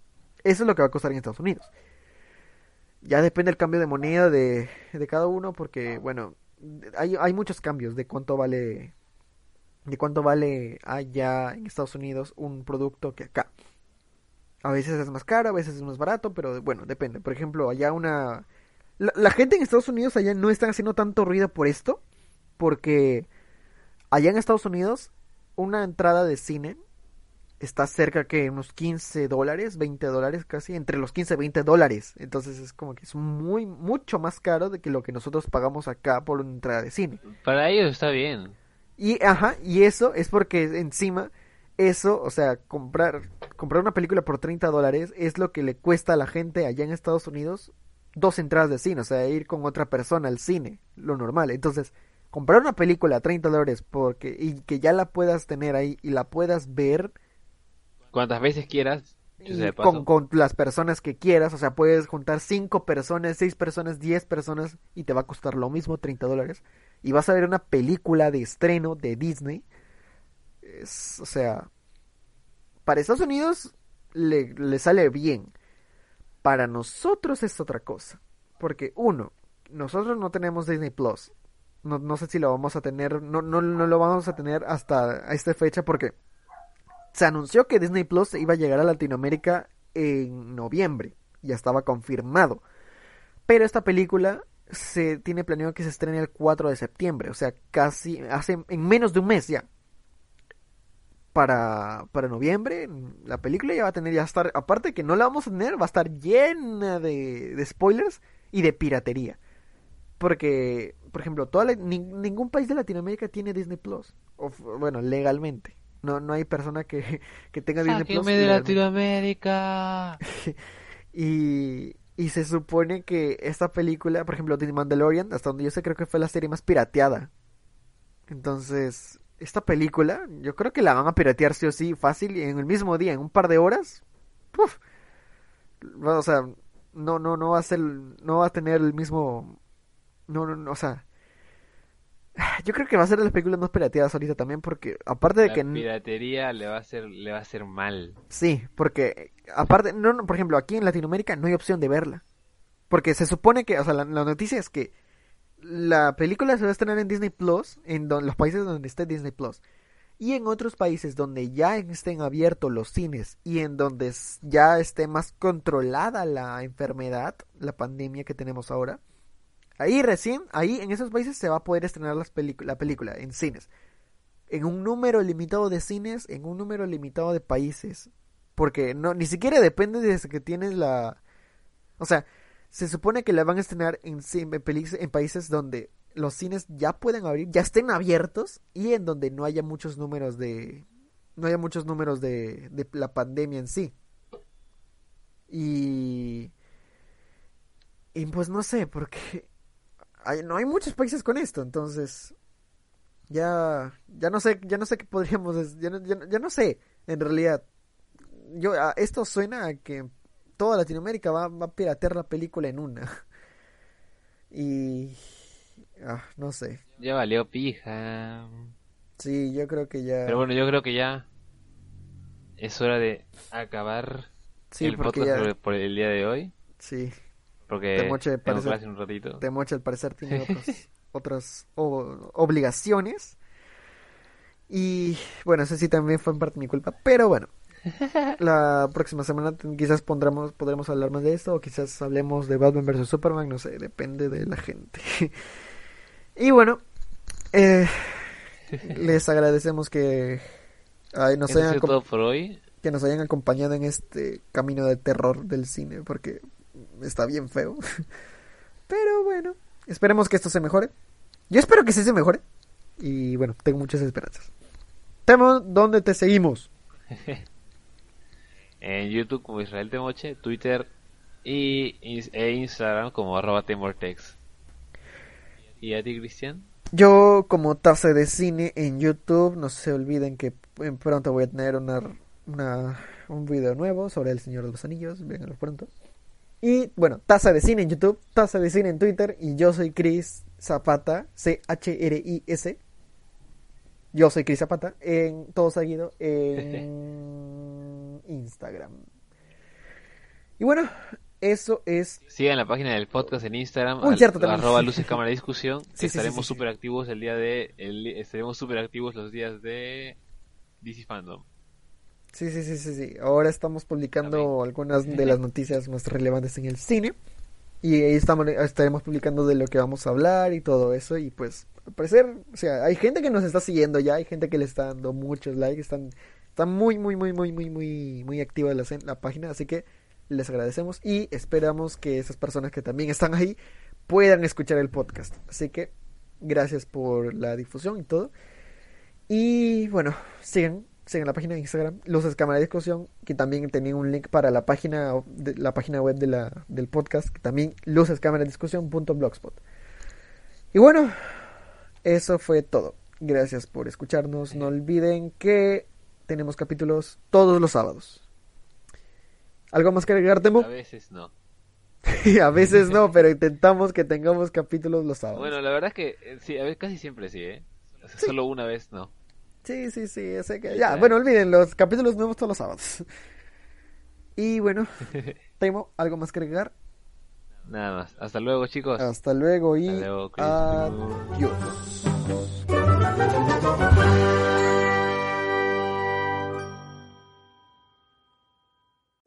eso 0.45 0.63
es 0.63 0.67
lo 0.69 0.77
que 0.77 0.83
va 0.83 0.87
a 0.87 0.93
costar 0.93 1.11
en 1.11 1.17
Estados 1.17 1.41
Unidos. 1.41 1.69
Ya 3.01 3.21
depende 3.21 3.51
el 3.51 3.57
cambio 3.57 3.81
de 3.81 3.87
moneda 3.89 4.31
de, 4.31 4.69
de 4.93 5.07
cada 5.09 5.27
uno, 5.27 5.53
porque, 5.53 5.99
bueno, 5.99 6.37
hay, 6.97 7.17
hay 7.19 7.33
muchos 7.33 7.61
cambios 7.61 7.97
de 7.97 8.07
cuánto 8.07 8.37
vale 8.37 8.95
de 9.89 9.99
cuánto 9.99 10.23
vale 10.23 10.79
allá 10.85 11.53
en 11.53 11.67
Estados 11.67 11.95
Unidos 11.95 12.33
un 12.37 12.65
producto 12.65 13.15
que 13.15 13.25
acá. 13.25 13.51
A 14.63 14.73
veces 14.73 15.01
es 15.01 15.11
más 15.11 15.25
caro, 15.25 15.49
a 15.49 15.53
veces 15.53 15.77
es 15.77 15.83
más 15.83 15.99
barato, 15.99 16.35
pero 16.35 16.61
bueno, 16.63 16.85
depende. 16.85 17.21
Por 17.21 17.33
ejemplo, 17.33 17.71
allá 17.71 17.93
una... 17.93 18.47
La, 18.99 19.31
gente 19.31 19.55
en 19.55 19.63
Estados 19.63 19.89
Unidos 19.89 20.17
allá 20.17 20.35
no 20.35 20.51
están 20.51 20.71
haciendo 20.71 20.93
tanto 20.93 21.25
ruido 21.25 21.49
por 21.49 21.69
esto, 21.69 22.03
porque 22.57 23.29
allá 24.11 24.31
en 24.31 24.37
Estados 24.37 24.67
Unidos 24.67 25.13
una 25.55 25.85
entrada 25.85 26.25
de 26.25 26.37
cine 26.37 26.77
está 27.61 27.87
cerca 27.87 28.25
que 28.25 28.51
unos 28.51 28.73
15 28.73 29.29
dólares, 29.29 29.79
20 29.79 30.07
dólares 30.07 30.45
casi, 30.45 30.75
entre 30.75 30.99
los 30.99 31.13
15 31.13 31.35
y 31.35 31.37
20 31.37 31.63
dólares. 31.63 32.15
Entonces 32.19 32.59
es 32.59 32.73
como 32.73 32.97
que 32.97 33.05
es 33.05 33.15
muy, 33.15 33.67
mucho 33.67 34.19
más 34.19 34.41
caro 34.41 34.69
de 34.69 34.81
que 34.81 34.91
lo 34.91 35.05
que 35.05 35.13
nosotros 35.13 35.47
pagamos 35.49 35.87
acá 35.87 36.25
por 36.25 36.41
una 36.41 36.51
entrada 36.51 36.83
de 36.83 36.91
cine. 36.91 37.21
Para 37.45 37.71
ellos 37.71 37.93
está 37.93 38.11
bien. 38.11 38.53
Y, 38.99 39.23
ajá, 39.25 39.57
y 39.63 39.85
eso 39.85 40.13
es 40.15 40.29
porque 40.29 40.65
encima, 40.79 41.31
eso, 41.79 42.21
o 42.21 42.31
sea, 42.31 42.57
comprar, 42.57 43.31
comprar 43.57 43.81
una 43.81 43.95
película 43.95 44.23
por 44.23 44.39
30 44.39 44.67
dólares 44.69 45.15
es 45.17 45.39
lo 45.39 45.53
que 45.53 45.63
le 45.63 45.77
cuesta 45.77 46.13
a 46.13 46.17
la 46.17 46.27
gente 46.27 46.67
allá 46.67 46.85
en 46.85 46.93
Estados 46.93 47.27
Unidos 47.29 47.73
dos 48.15 48.39
entradas 48.39 48.71
de 48.71 48.79
cine, 48.79 49.01
o 49.01 49.05
sea, 49.05 49.29
ir 49.29 49.47
con 49.47 49.65
otra 49.65 49.87
persona 49.87 50.29
al 50.29 50.39
cine, 50.39 50.81
lo 50.97 51.17
normal. 51.17 51.51
Entonces, 51.51 51.93
comprar 52.31 52.61
una 52.61 52.75
película 52.75 53.17
a 53.17 53.21
30 53.21 53.49
dólares 53.49 53.83
porque, 53.89 54.37
y 54.39 54.61
que 54.63 54.81
ya 54.81 54.93
la 54.93 55.11
puedas 55.11 55.47
tener 55.47 55.77
ahí 55.77 55.99
y 56.03 56.11
la 56.11 56.25
puedas 56.25 56.75
ver 56.75 57.13
Cuantas 58.11 58.41
veces 58.41 58.67
quieras. 58.67 59.17
con, 59.77 60.05
con 60.05 60.29
las 60.33 60.55
personas 60.55 61.01
que 61.01 61.17
quieras, 61.17 61.55
o 61.55 61.59
sea, 61.59 61.75
puedes 61.75 62.07
juntar 62.07 62.41
5 62.41 62.85
personas, 62.85 63.37
6 63.37 63.55
personas, 63.55 64.01
10 64.01 64.25
personas 64.27 64.79
y 64.95 65.05
te 65.05 65.13
va 65.13 65.23
a 65.23 65.27
costar 65.27 65.55
lo 65.55 65.71
mismo, 65.71 65.99
30 65.99 66.27
dólares. 66.27 66.63
Y 67.03 67.13
vas 67.13 67.29
a 67.29 67.35
ver 67.35 67.45
una 67.45 67.59
película 67.59 68.31
de 68.31 68.43
estreno 68.43 68.95
de 68.95 69.17
Disney. 69.17 69.65
Es, 70.63 71.21
o 71.21 71.27
sea, 71.27 71.71
para 72.85 73.01
Estados 73.01 73.21
Unidos 73.21 73.75
le, 74.13 74.55
le 74.55 74.79
sale 74.79 75.09
bien. 75.09 75.53
Para 76.43 76.67
nosotros 76.67 77.43
es 77.43 77.61
otra 77.61 77.81
cosa. 77.81 78.21
Porque 78.59 78.93
uno, 78.97 79.33
nosotros 79.71 80.19
no 80.19 80.31
tenemos 80.31 80.67
Disney 80.67 80.91
Plus. 80.91 81.33
No, 81.83 81.99
no 81.99 82.17
sé 82.17 82.27
si 82.27 82.39
lo 82.39 82.51
vamos 82.51 82.75
a 82.77 82.81
tener, 82.81 83.23
no, 83.23 83.41
no, 83.41 83.63
no 83.63 83.87
lo 83.87 83.99
vamos 83.99 84.27
a 84.29 84.35
tener 84.35 84.65
hasta 84.65 85.33
esta 85.33 85.55
fecha 85.55 85.85
porque 85.85 86.13
se 87.13 87.25
anunció 87.25 87.67
que 87.67 87.79
Disney 87.79 88.05
Plus 88.05 88.35
iba 88.35 88.55
a 88.55 88.57
llegar 88.57 88.81
a 88.81 88.85
Latinoamérica 88.85 89.69
en 89.95 90.57
noviembre. 90.57 91.15
Ya 91.43 91.55
estaba 91.55 91.83
confirmado. 91.83 92.63
Pero 93.47 93.65
esta 93.65 93.83
película 93.83 94.43
se 94.71 95.19
tiene 95.19 95.45
planeado 95.45 95.75
que 95.75 95.83
se 95.83 95.89
estrene 95.89 96.19
el 96.19 96.31
4 96.31 96.71
de 96.71 96.77
septiembre. 96.77 97.31
O 97.31 97.35
sea, 97.35 97.55
casi 97.71 98.21
hace 98.31 98.59
en 98.69 98.87
menos 98.87 99.13
de 99.13 99.21
un 99.21 99.27
mes 99.27 99.49
ya. 99.49 99.65
Para, 101.33 102.07
para 102.11 102.27
noviembre, 102.27 102.89
la 103.25 103.39
película 103.39 103.75
ya 103.75 103.85
va 103.85 103.91
a 103.91 103.93
tener, 103.93 104.13
ya 104.13 104.25
estar, 104.25 104.51
aparte 104.55 104.93
que 104.93 105.05
no 105.05 105.15
la 105.15 105.27
vamos 105.27 105.47
a 105.47 105.51
tener, 105.51 105.81
va 105.81 105.85
a 105.85 105.87
estar 105.87 106.11
llena 106.19 106.99
de, 106.99 107.55
de 107.55 107.67
spoilers 107.67 108.21
y 108.51 108.63
de 108.63 108.73
piratería. 108.73 109.39
Porque, 110.19 110.97
por 111.13 111.21
ejemplo, 111.21 111.47
toda 111.47 111.75
ningún 111.77 112.51
país 112.51 112.67
de 112.67 112.75
Latinoamérica 112.75 113.29
tiene 113.29 113.53
Disney 113.53 113.77
Plus. 113.77 114.15
O, 114.37 114.51
bueno, 114.79 115.01
legalmente. 115.01 115.77
No, 116.03 116.21
no 116.21 116.33
hay 116.33 116.45
persona 116.45 116.85
que, 116.85 117.21
que 117.53 117.63
tenga 117.63 117.85
Disney 117.85 118.05
Plus. 118.05 118.27
de 118.27 118.47
Latinoamérica. 118.47 120.19
y, 121.13 121.95
y 122.19 122.31
se 122.31 122.45
supone 122.45 123.05
que 123.05 123.39
esta 123.41 123.71
película, 123.71 124.25
por 124.25 124.35
ejemplo, 124.35 124.59
The 124.59 124.73
Mandalorian, 124.73 125.33
hasta 125.33 125.51
donde 125.51 125.63
yo 125.63 125.71
sé, 125.71 125.83
creo 125.83 125.95
que 125.95 126.05
fue 126.05 126.19
la 126.19 126.27
serie 126.27 126.49
más 126.49 126.63
pirateada. 126.63 127.31
Entonces, 128.27 129.21
esta 129.39 129.61
película, 129.61 130.27
yo 130.41 130.57
creo 130.57 130.73
que 130.73 130.83
la 130.83 130.95
van 130.95 131.07
a 131.07 131.15
piratear 131.15 131.55
sí 131.55 131.67
o 131.67 131.73
sí, 131.73 131.95
fácil, 131.95 132.37
en 132.37 132.59
el 132.59 132.67
mismo 132.67 132.99
día, 132.99 133.13
en 133.13 133.21
un 133.21 133.31
par 133.31 133.47
de 133.47 133.59
horas. 133.59 134.03
O 136.03 136.23
sea, 136.23 136.45
no, 136.93 137.21
no, 137.21 137.37
no 137.37 137.51
va 137.51 137.61
a 137.61 137.63
ser, 137.63 137.79
no 137.79 138.39
va 138.39 138.47
a 138.47 138.51
tener 138.51 138.81
el 138.81 138.95
mismo, 138.95 139.61
no, 140.27 140.45
no, 140.45 140.57
no 140.57 140.73
o 140.73 140.77
sea, 140.77 141.07
yo 142.65 142.73
creo 142.73 142.87
que 142.87 142.97
va 142.97 143.03
a 143.03 143.07
ser 143.07 143.19
de 143.19 143.25
las 143.25 143.33
películas 143.33 143.59
más 143.59 143.71
pirateadas 143.71 144.15
ahorita 144.15 144.35
también 144.35 144.61
porque 144.61 144.97
aparte 145.05 145.41
de 145.41 145.49
la 145.49 145.55
que 145.55 145.65
piratería 145.65 146.53
le 146.53 146.67
va 146.67 146.77
a 146.77 146.81
hacer 146.81 147.05
le 147.05 147.33
va 147.33 147.39
a 147.39 147.43
hacer 147.43 147.65
mal. 147.65 148.15
Sí, 148.29 148.63
porque 148.75 149.33
aparte 149.55 149.93
no, 149.93 150.13
no 150.13 150.27
por 150.27 150.37
ejemplo, 150.37 150.57
aquí 150.57 150.77
en 150.77 150.85
Latinoamérica 150.85 151.37
no 151.37 151.47
hay 151.47 151.55
opción 151.55 151.81
de 151.81 151.89
verla. 151.89 152.25
Porque 152.89 153.15
se 153.15 153.27
supone 153.27 153.65
que, 153.65 153.79
o 153.79 153.85
sea, 153.85 153.93
la, 153.93 154.05
noticia 154.05 154.59
es 154.59 154.71
que 154.71 154.93
la 155.61 156.17
película 156.17 156.57
se 156.57 156.63
va 156.63 156.71
a 156.71 156.73
estrenar 156.73 156.99
en 156.99 157.09
Disney 157.09 157.31
Plus, 157.31 157.79
en 157.85 158.09
los 158.09 158.35
países 158.35 158.65
donde 158.65 158.89
esté 158.89 159.05
Disney 159.05 159.31
Plus. 159.31 159.61
Y 160.19 160.33
en 160.33 160.47
otros 160.47 160.75
países 160.75 161.15
donde 161.15 161.51
ya 161.51 161.77
estén 161.77 162.23
abiertos 162.23 162.73
los 162.73 162.89
cines 162.89 163.39
y 163.45 163.61
en 163.61 163.77
donde 163.77 164.13
ya 164.43 164.81
esté 164.81 165.07
más 165.07 165.33
controlada 165.39 166.25
la 166.25 166.63
enfermedad, 166.65 167.37
la 167.61 167.77
pandemia 167.77 168.25
que 168.25 168.35
tenemos 168.35 168.71
ahora, 168.71 169.01
Ahí 169.79 170.03
recién, 170.03 170.43
ahí 170.51 170.81
en 170.81 170.91
esos 170.91 171.11
países 171.11 171.37
se 171.37 171.49
va 171.49 171.57
a 171.57 171.65
poder 171.65 171.85
estrenar 171.85 172.17
la 172.17 172.79
película 172.79 173.15
en 173.17 173.33
cines. 173.33 173.71
En 174.49 174.65
un 174.65 174.83
número 174.83 175.23
limitado 175.23 175.71
de 175.71 175.81
cines, 175.81 176.29
en 176.29 176.45
un 176.45 176.59
número 176.59 176.85
limitado 176.85 177.33
de 177.33 177.41
países. 177.41 178.11
Porque 178.57 178.93
no, 178.95 179.15
ni 179.15 179.27
siquiera 179.27 179.61
depende 179.61 180.01
de 180.01 180.19
que 180.29 180.41
tienes 180.41 180.75
la... 180.75 181.23
O 181.99 182.07
sea, 182.07 182.27
se 182.71 182.89
supone 182.89 183.23
que 183.23 183.33
la 183.33 183.45
van 183.45 183.59
a 183.59 183.61
estrenar 183.61 184.01
en, 184.03 184.21
en 184.33 185.11
países 185.11 185.49
donde 185.49 185.93
los 186.15 186.35
cines 186.35 186.67
ya 186.69 186.99
pueden 186.99 187.25
abrir, 187.25 187.49
ya 187.51 187.61
estén 187.61 187.91
abiertos 187.91 188.61
y 188.75 188.95
en 188.95 189.05
donde 189.05 189.31
no 189.31 189.45
haya 189.45 189.63
muchos 189.63 189.97
números 189.97 190.39
de... 190.39 190.87
No 191.37 191.47
haya 191.47 191.57
muchos 191.59 191.87
números 191.87 192.21
de, 192.21 192.69
de 192.73 192.89
la 192.95 193.15
pandemia 193.15 193.61
en 193.61 193.69
sí. 193.69 193.95
Y... 195.49 196.51
Y 198.13 198.27
pues 198.27 198.49
no 198.49 198.65
sé, 198.65 198.89
porque 198.89 199.47
no 200.45 200.57
hay 200.57 200.65
muchos 200.65 200.95
países 200.95 201.23
con 201.23 201.37
esto, 201.37 201.63
entonces 201.63 202.35
ya 203.29 203.93
ya 204.09 204.31
no 204.31 204.41
sé, 204.41 204.61
ya 204.65 204.79
no 204.79 204.87
sé 204.87 204.97
qué 204.97 205.05
podríamos, 205.05 205.79
ya 205.79 205.91
no, 205.91 206.03
ya, 206.03 206.39
no 206.39 206.51
sé, 206.51 206.79
en 207.07 207.21
realidad. 207.21 207.63
Yo 208.55 208.73
esto 208.97 209.25
suena 209.25 209.67
a 209.67 209.75
que 209.75 210.09
toda 210.57 210.79
Latinoamérica 210.79 211.31
va, 211.31 211.49
va 211.49 211.67
a 211.67 211.73
piratear 211.73 212.17
la 212.17 212.23
película 212.23 212.69
en 212.69 212.79
una. 212.79 213.11
Y 214.51 215.15
ah, 216.03 216.25
no 216.39 216.53
sé. 216.53 216.81
Ya 216.99 217.15
valió 217.15 217.51
pija. 217.51 218.49
Sí, 219.19 219.53
yo 219.53 219.67
creo 219.69 219.91
que 219.91 220.05
ya. 220.05 220.25
Pero 220.25 220.39
bueno, 220.39 220.55
yo 220.55 220.67
creo 220.67 220.81
que 220.81 220.95
ya 220.95 221.27
es 222.57 222.81
hora 222.81 222.99
de 222.99 223.25
acabar 223.51 224.31
el 224.81 224.97
podcast 224.97 225.55
por 225.61 225.75
el 225.75 225.95
día 225.95 226.09
de 226.09 226.27
hoy. 226.27 226.53
Sí. 226.79 227.13
Porque 227.69 227.99
Temoche, 227.99 228.39
parecer, 228.39 228.89
un 228.89 228.97
ratito. 228.97 229.39
Temoche 229.39 229.75
al 229.75 229.83
parecer 229.83 230.15
tiene 230.15 230.47
otras 231.13 231.69
obligaciones. 231.75 233.37
Y 234.71 235.17
bueno, 235.45 235.63
eso 235.63 235.77
sí 235.77 235.89
también 235.89 236.19
fue 236.19 236.33
en 236.33 236.39
parte 236.39 236.59
mi 236.59 236.67
culpa. 236.67 236.93
Pero 237.03 237.29
bueno, 237.29 237.49
la 238.39 238.89
próxima 238.93 239.23
semana 239.23 239.55
quizás 239.77 240.01
pondremos, 240.01 240.53
podremos 240.53 240.89
hablar 240.89 241.11
más 241.11 241.23
de 241.23 241.35
esto. 241.35 241.55
O 241.55 241.61
quizás 241.61 242.01
hablemos 242.01 242.49
de 242.49 242.57
Batman 242.57 242.87
vs. 242.87 243.07
Superman. 243.07 243.49
No 243.49 243.59
sé, 243.59 243.79
depende 243.79 244.31
de 244.31 244.47
la 244.47 244.57
gente. 244.57 245.01
y 246.37 246.51
bueno, 246.51 246.79
eh, 247.53 247.87
les 248.97 249.29
agradecemos 249.29 249.91
que 249.91 250.41
nos 251.37 251.55
hayan, 251.55 251.81
que 252.81 252.91
nos 252.91 253.05
hayan 253.05 253.21
acompañado 253.21 253.75
en 253.75 253.83
este 253.85 254.41
camino 254.53 254.87
de 254.87 254.97
terror 254.97 255.45
del 255.45 255.67
cine. 255.67 256.03
Porque 256.03 256.41
está 257.03 257.27
bien 257.27 257.49
feo. 257.49 257.77
Pero 258.87 259.25
bueno, 259.25 259.55
esperemos 259.87 260.29
que 260.29 260.37
esto 260.37 260.51
se 260.51 260.61
mejore. 260.61 260.91
Yo 261.51 261.61
espero 261.61 261.85
que 261.85 261.93
sí 261.93 262.03
se 262.03 262.13
mejore. 262.13 262.41
Y 262.99 263.37
bueno, 263.37 263.55
tengo 263.63 263.79
muchas 263.79 264.01
esperanzas. 264.01 264.51
Temo, 265.25 265.61
¿dónde 265.61 266.01
te 266.01 266.15
seguimos? 266.15 266.71
en 268.81 269.11
YouTube 269.11 269.43
como 269.43 269.61
Israel 269.61 269.91
Temoche, 269.91 270.35
Twitter 270.35 270.87
y, 271.45 271.97
e 272.03 272.53
Instagram 272.53 273.11
como 273.11 273.37
arroba 273.37 273.63
Temortex. 273.63 274.37
¿Y 275.81 275.95
a 275.95 276.03
ti, 276.03 276.19
Cristian? 276.19 276.65
Yo 276.91 277.47
como 277.49 277.77
taza 277.77 278.09
de 278.09 278.27
cine 278.27 278.73
en 278.75 278.99
YouTube, 279.01 279.57
no 279.57 279.69
se 279.69 279.93
olviden 279.93 280.37
que 280.37 280.53
pronto 280.99 281.33
voy 281.33 281.45
a 281.45 281.51
tener 281.51 281.77
una, 281.77 282.01
una, 282.47 282.99
un 283.29 283.45
video 283.45 283.75
nuevo 283.75 284.09
sobre 284.09 284.31
El 284.31 284.41
Señor 284.41 284.65
de 284.65 284.73
los 284.73 284.85
Anillos, 284.85 285.27
véanlo 285.27 285.55
pronto. 285.55 285.87
Y 286.61 286.91
bueno, 286.97 287.21
Taza 287.25 287.53
de 287.53 287.61
Cine 287.61 287.83
en 287.83 287.91
YouTube, 287.91 288.19
Taza 288.35 288.59
de 288.59 288.71
Cine 288.71 288.89
en 288.89 288.99
Twitter 288.99 289.37
y 289.41 289.55
yo 289.55 289.73
soy 289.73 289.93
Chris 289.93 290.45
Zapata, 290.61 291.27
C-H-R-I-S. 291.35 292.79
Yo 294.13 294.31
soy 294.31 294.45
Chris 294.45 294.59
Zapata, 294.59 294.95
en 295.01 295.53
todo 295.53 295.71
seguido 295.71 296.13
en 296.19 298.21
Instagram. 298.29 298.91
Y 300.59 300.65
bueno, 300.65 300.89
eso 301.41 301.83
es. 301.87 302.21
Sigan 302.27 302.57
la 302.57 302.67
página 302.67 302.95
del 302.95 303.07
podcast 303.07 303.45
en 303.45 303.55
Instagram, 303.55 304.01
arroba 304.03 304.83
luces 304.83 305.07
cámara 305.07 305.31
discusión. 305.31 305.83
estaremos 306.01 306.47
súper 306.47 306.67
activos 306.67 307.09
el 307.09 307.21
día 307.21 307.37
de. 307.37 307.75
estaremos 308.17 308.59
súper 308.59 308.79
activos 308.79 309.15
los 309.15 309.31
días 309.31 309.63
de 309.63 310.17
DC 310.81 311.05
Fandom. 311.05 311.45
Sí, 312.33 312.51
sí, 312.51 312.63
sí, 312.63 312.77
sí, 312.77 312.95
sí. 312.95 313.17
Ahora 313.21 313.49
estamos 313.49 313.85
publicando 313.85 314.63
algunas 314.63 315.07
de 315.07 315.27
las 315.27 315.39
noticias 315.39 315.89
más 315.89 316.07
relevantes 316.07 316.57
en 316.59 316.67
el 316.67 316.77
cine. 316.77 317.15
Y 317.81 318.03
ahí 318.03 318.15
estamos, 318.15 318.47
estaremos 318.49 319.03
publicando 319.03 319.47
de 319.47 319.55
lo 319.55 319.67
que 319.67 319.79
vamos 319.79 320.07
a 320.07 320.11
hablar 320.11 320.53
y 320.53 320.61
todo 320.61 320.95
eso. 320.95 321.17
Y 321.17 321.31
pues, 321.31 321.67
al 321.87 321.93
parecer, 321.95 322.27
o 322.53 322.57
sea, 322.57 322.85
hay 322.85 322.97
gente 322.97 323.23
que 323.23 323.31
nos 323.31 323.45
está 323.45 323.61
siguiendo 323.61 324.01
ya, 324.01 324.15
hay 324.15 324.25
gente 324.25 324.49
que 324.49 324.59
le 324.59 324.65
está 324.65 324.87
dando 324.87 325.13
muchos 325.13 325.57
likes, 325.57 325.81
están 325.81 326.11
Está 326.59 326.67
muy, 326.67 326.99
muy, 326.99 327.15
muy, 327.15 327.33
muy, 327.33 327.53
muy, 327.53 327.71
muy, 327.71 328.25
muy 328.25 328.41
activa 328.41 328.75
la, 328.75 328.83
la 329.05 329.21
página, 329.21 329.49
así 329.49 329.65
que 329.65 329.85
les 330.29 330.51
agradecemos 330.51 330.99
y 331.05 331.29
esperamos 331.31 331.97
que 331.97 332.19
esas 332.19 332.37
personas 332.37 332.73
que 332.73 332.83
también 332.83 333.11
están 333.11 333.33
ahí 333.33 333.57
puedan 334.09 334.43
escuchar 334.43 334.79
el 334.79 334.91
podcast. 334.91 335.37
Así 335.49 335.69
que 335.69 335.93
gracias 336.41 336.85
por 336.85 337.33
la 337.33 337.55
difusión 337.55 338.01
y 338.01 338.03
todo. 338.03 338.33
Y 339.29 339.87
bueno, 339.87 340.17
sigan, 340.41 340.85
sigan 341.09 341.27
la 341.27 341.33
página 341.33 341.55
de 341.55 341.61
Instagram, 341.61 342.01
Cámara 342.37 342.59
de 342.59 342.67
Discusión, 342.67 343.09
que 343.25 343.35
también 343.35 343.71
tenía 343.71 343.97
un 343.97 344.13
link 344.13 344.29
para 344.29 344.51
la 344.51 344.67
página, 344.67 345.15
de, 345.27 345.55
la 345.55 345.73
página 345.73 346.03
web 346.03 346.17
de 346.17 346.27
la, 346.27 346.65
del 346.69 346.89
podcast, 346.89 347.31
que 347.31 347.41
también 347.41 347.75
lucescámaradiscusión.blogspot. 347.85 349.61
Y 350.75 350.79
bueno, 350.79 351.11
eso 352.05 352.39
fue 352.39 352.63
todo. 352.63 352.95
Gracias 353.21 353.67
por 353.67 353.89
escucharnos. 353.89 354.55
No 354.55 354.67
olviden 354.67 355.31
que 355.33 355.87
tenemos 356.27 356.57
capítulos 356.57 357.19
todos 357.31 357.61
los 357.61 357.73
sábados. 357.73 358.29
¿Algo 359.73 359.93
más 359.93 360.07
que 360.07 360.13
agregar, 360.13 360.41
Temo? 360.41 360.61
A 360.61 360.69
veces 360.69 361.11
no. 361.11 361.31
a 362.43 362.51
veces 362.51 362.91
no, 362.91 363.11
pero 363.11 363.29
intentamos 363.29 363.93
que 363.93 364.05
tengamos 364.05 364.51
capítulos 364.51 365.05
los 365.05 365.19
sábados. 365.19 365.41
Bueno, 365.41 365.61
la 365.61 365.71
verdad 365.71 365.89
es 365.89 365.95
que 365.95 366.17
eh, 366.23 366.39
sí, 366.41 366.59
a 366.59 366.63
veces 366.63 366.77
casi 366.77 366.99
siempre 366.99 367.29
sí, 367.29 367.43
¿eh? 367.43 367.63
Solo 368.19 368.45
una 368.45 368.65
vez 368.65 368.93
no. 368.93 369.11
Sí, 369.69 369.91
sí, 369.91 370.09
sí, 370.09 370.43
sé 370.43 370.63
que... 370.63 370.79
Ya, 370.79 370.97
bueno, 370.97 371.17
olviden, 371.17 371.51
los 371.51 371.75
capítulos 371.75 372.17
nuevos 372.17 372.35
todos 372.37 372.49
los 372.49 372.57
sábados. 372.57 373.05
Y 374.35 374.61
bueno, 374.61 374.87
Temo, 375.59 375.93
¿algo 375.97 376.17
más 376.17 376.31
que 376.31 376.39
agregar? 376.39 376.73
Nada 377.67 377.97
más. 377.97 378.17
Hasta 378.21 378.39
luego, 378.39 378.69
chicos. 378.69 379.01
Hasta 379.01 379.35
luego 379.35 379.77
y 379.77 379.89
Hasta 379.89 380.07
luego, 380.07 380.33
adiós. 380.37 382.05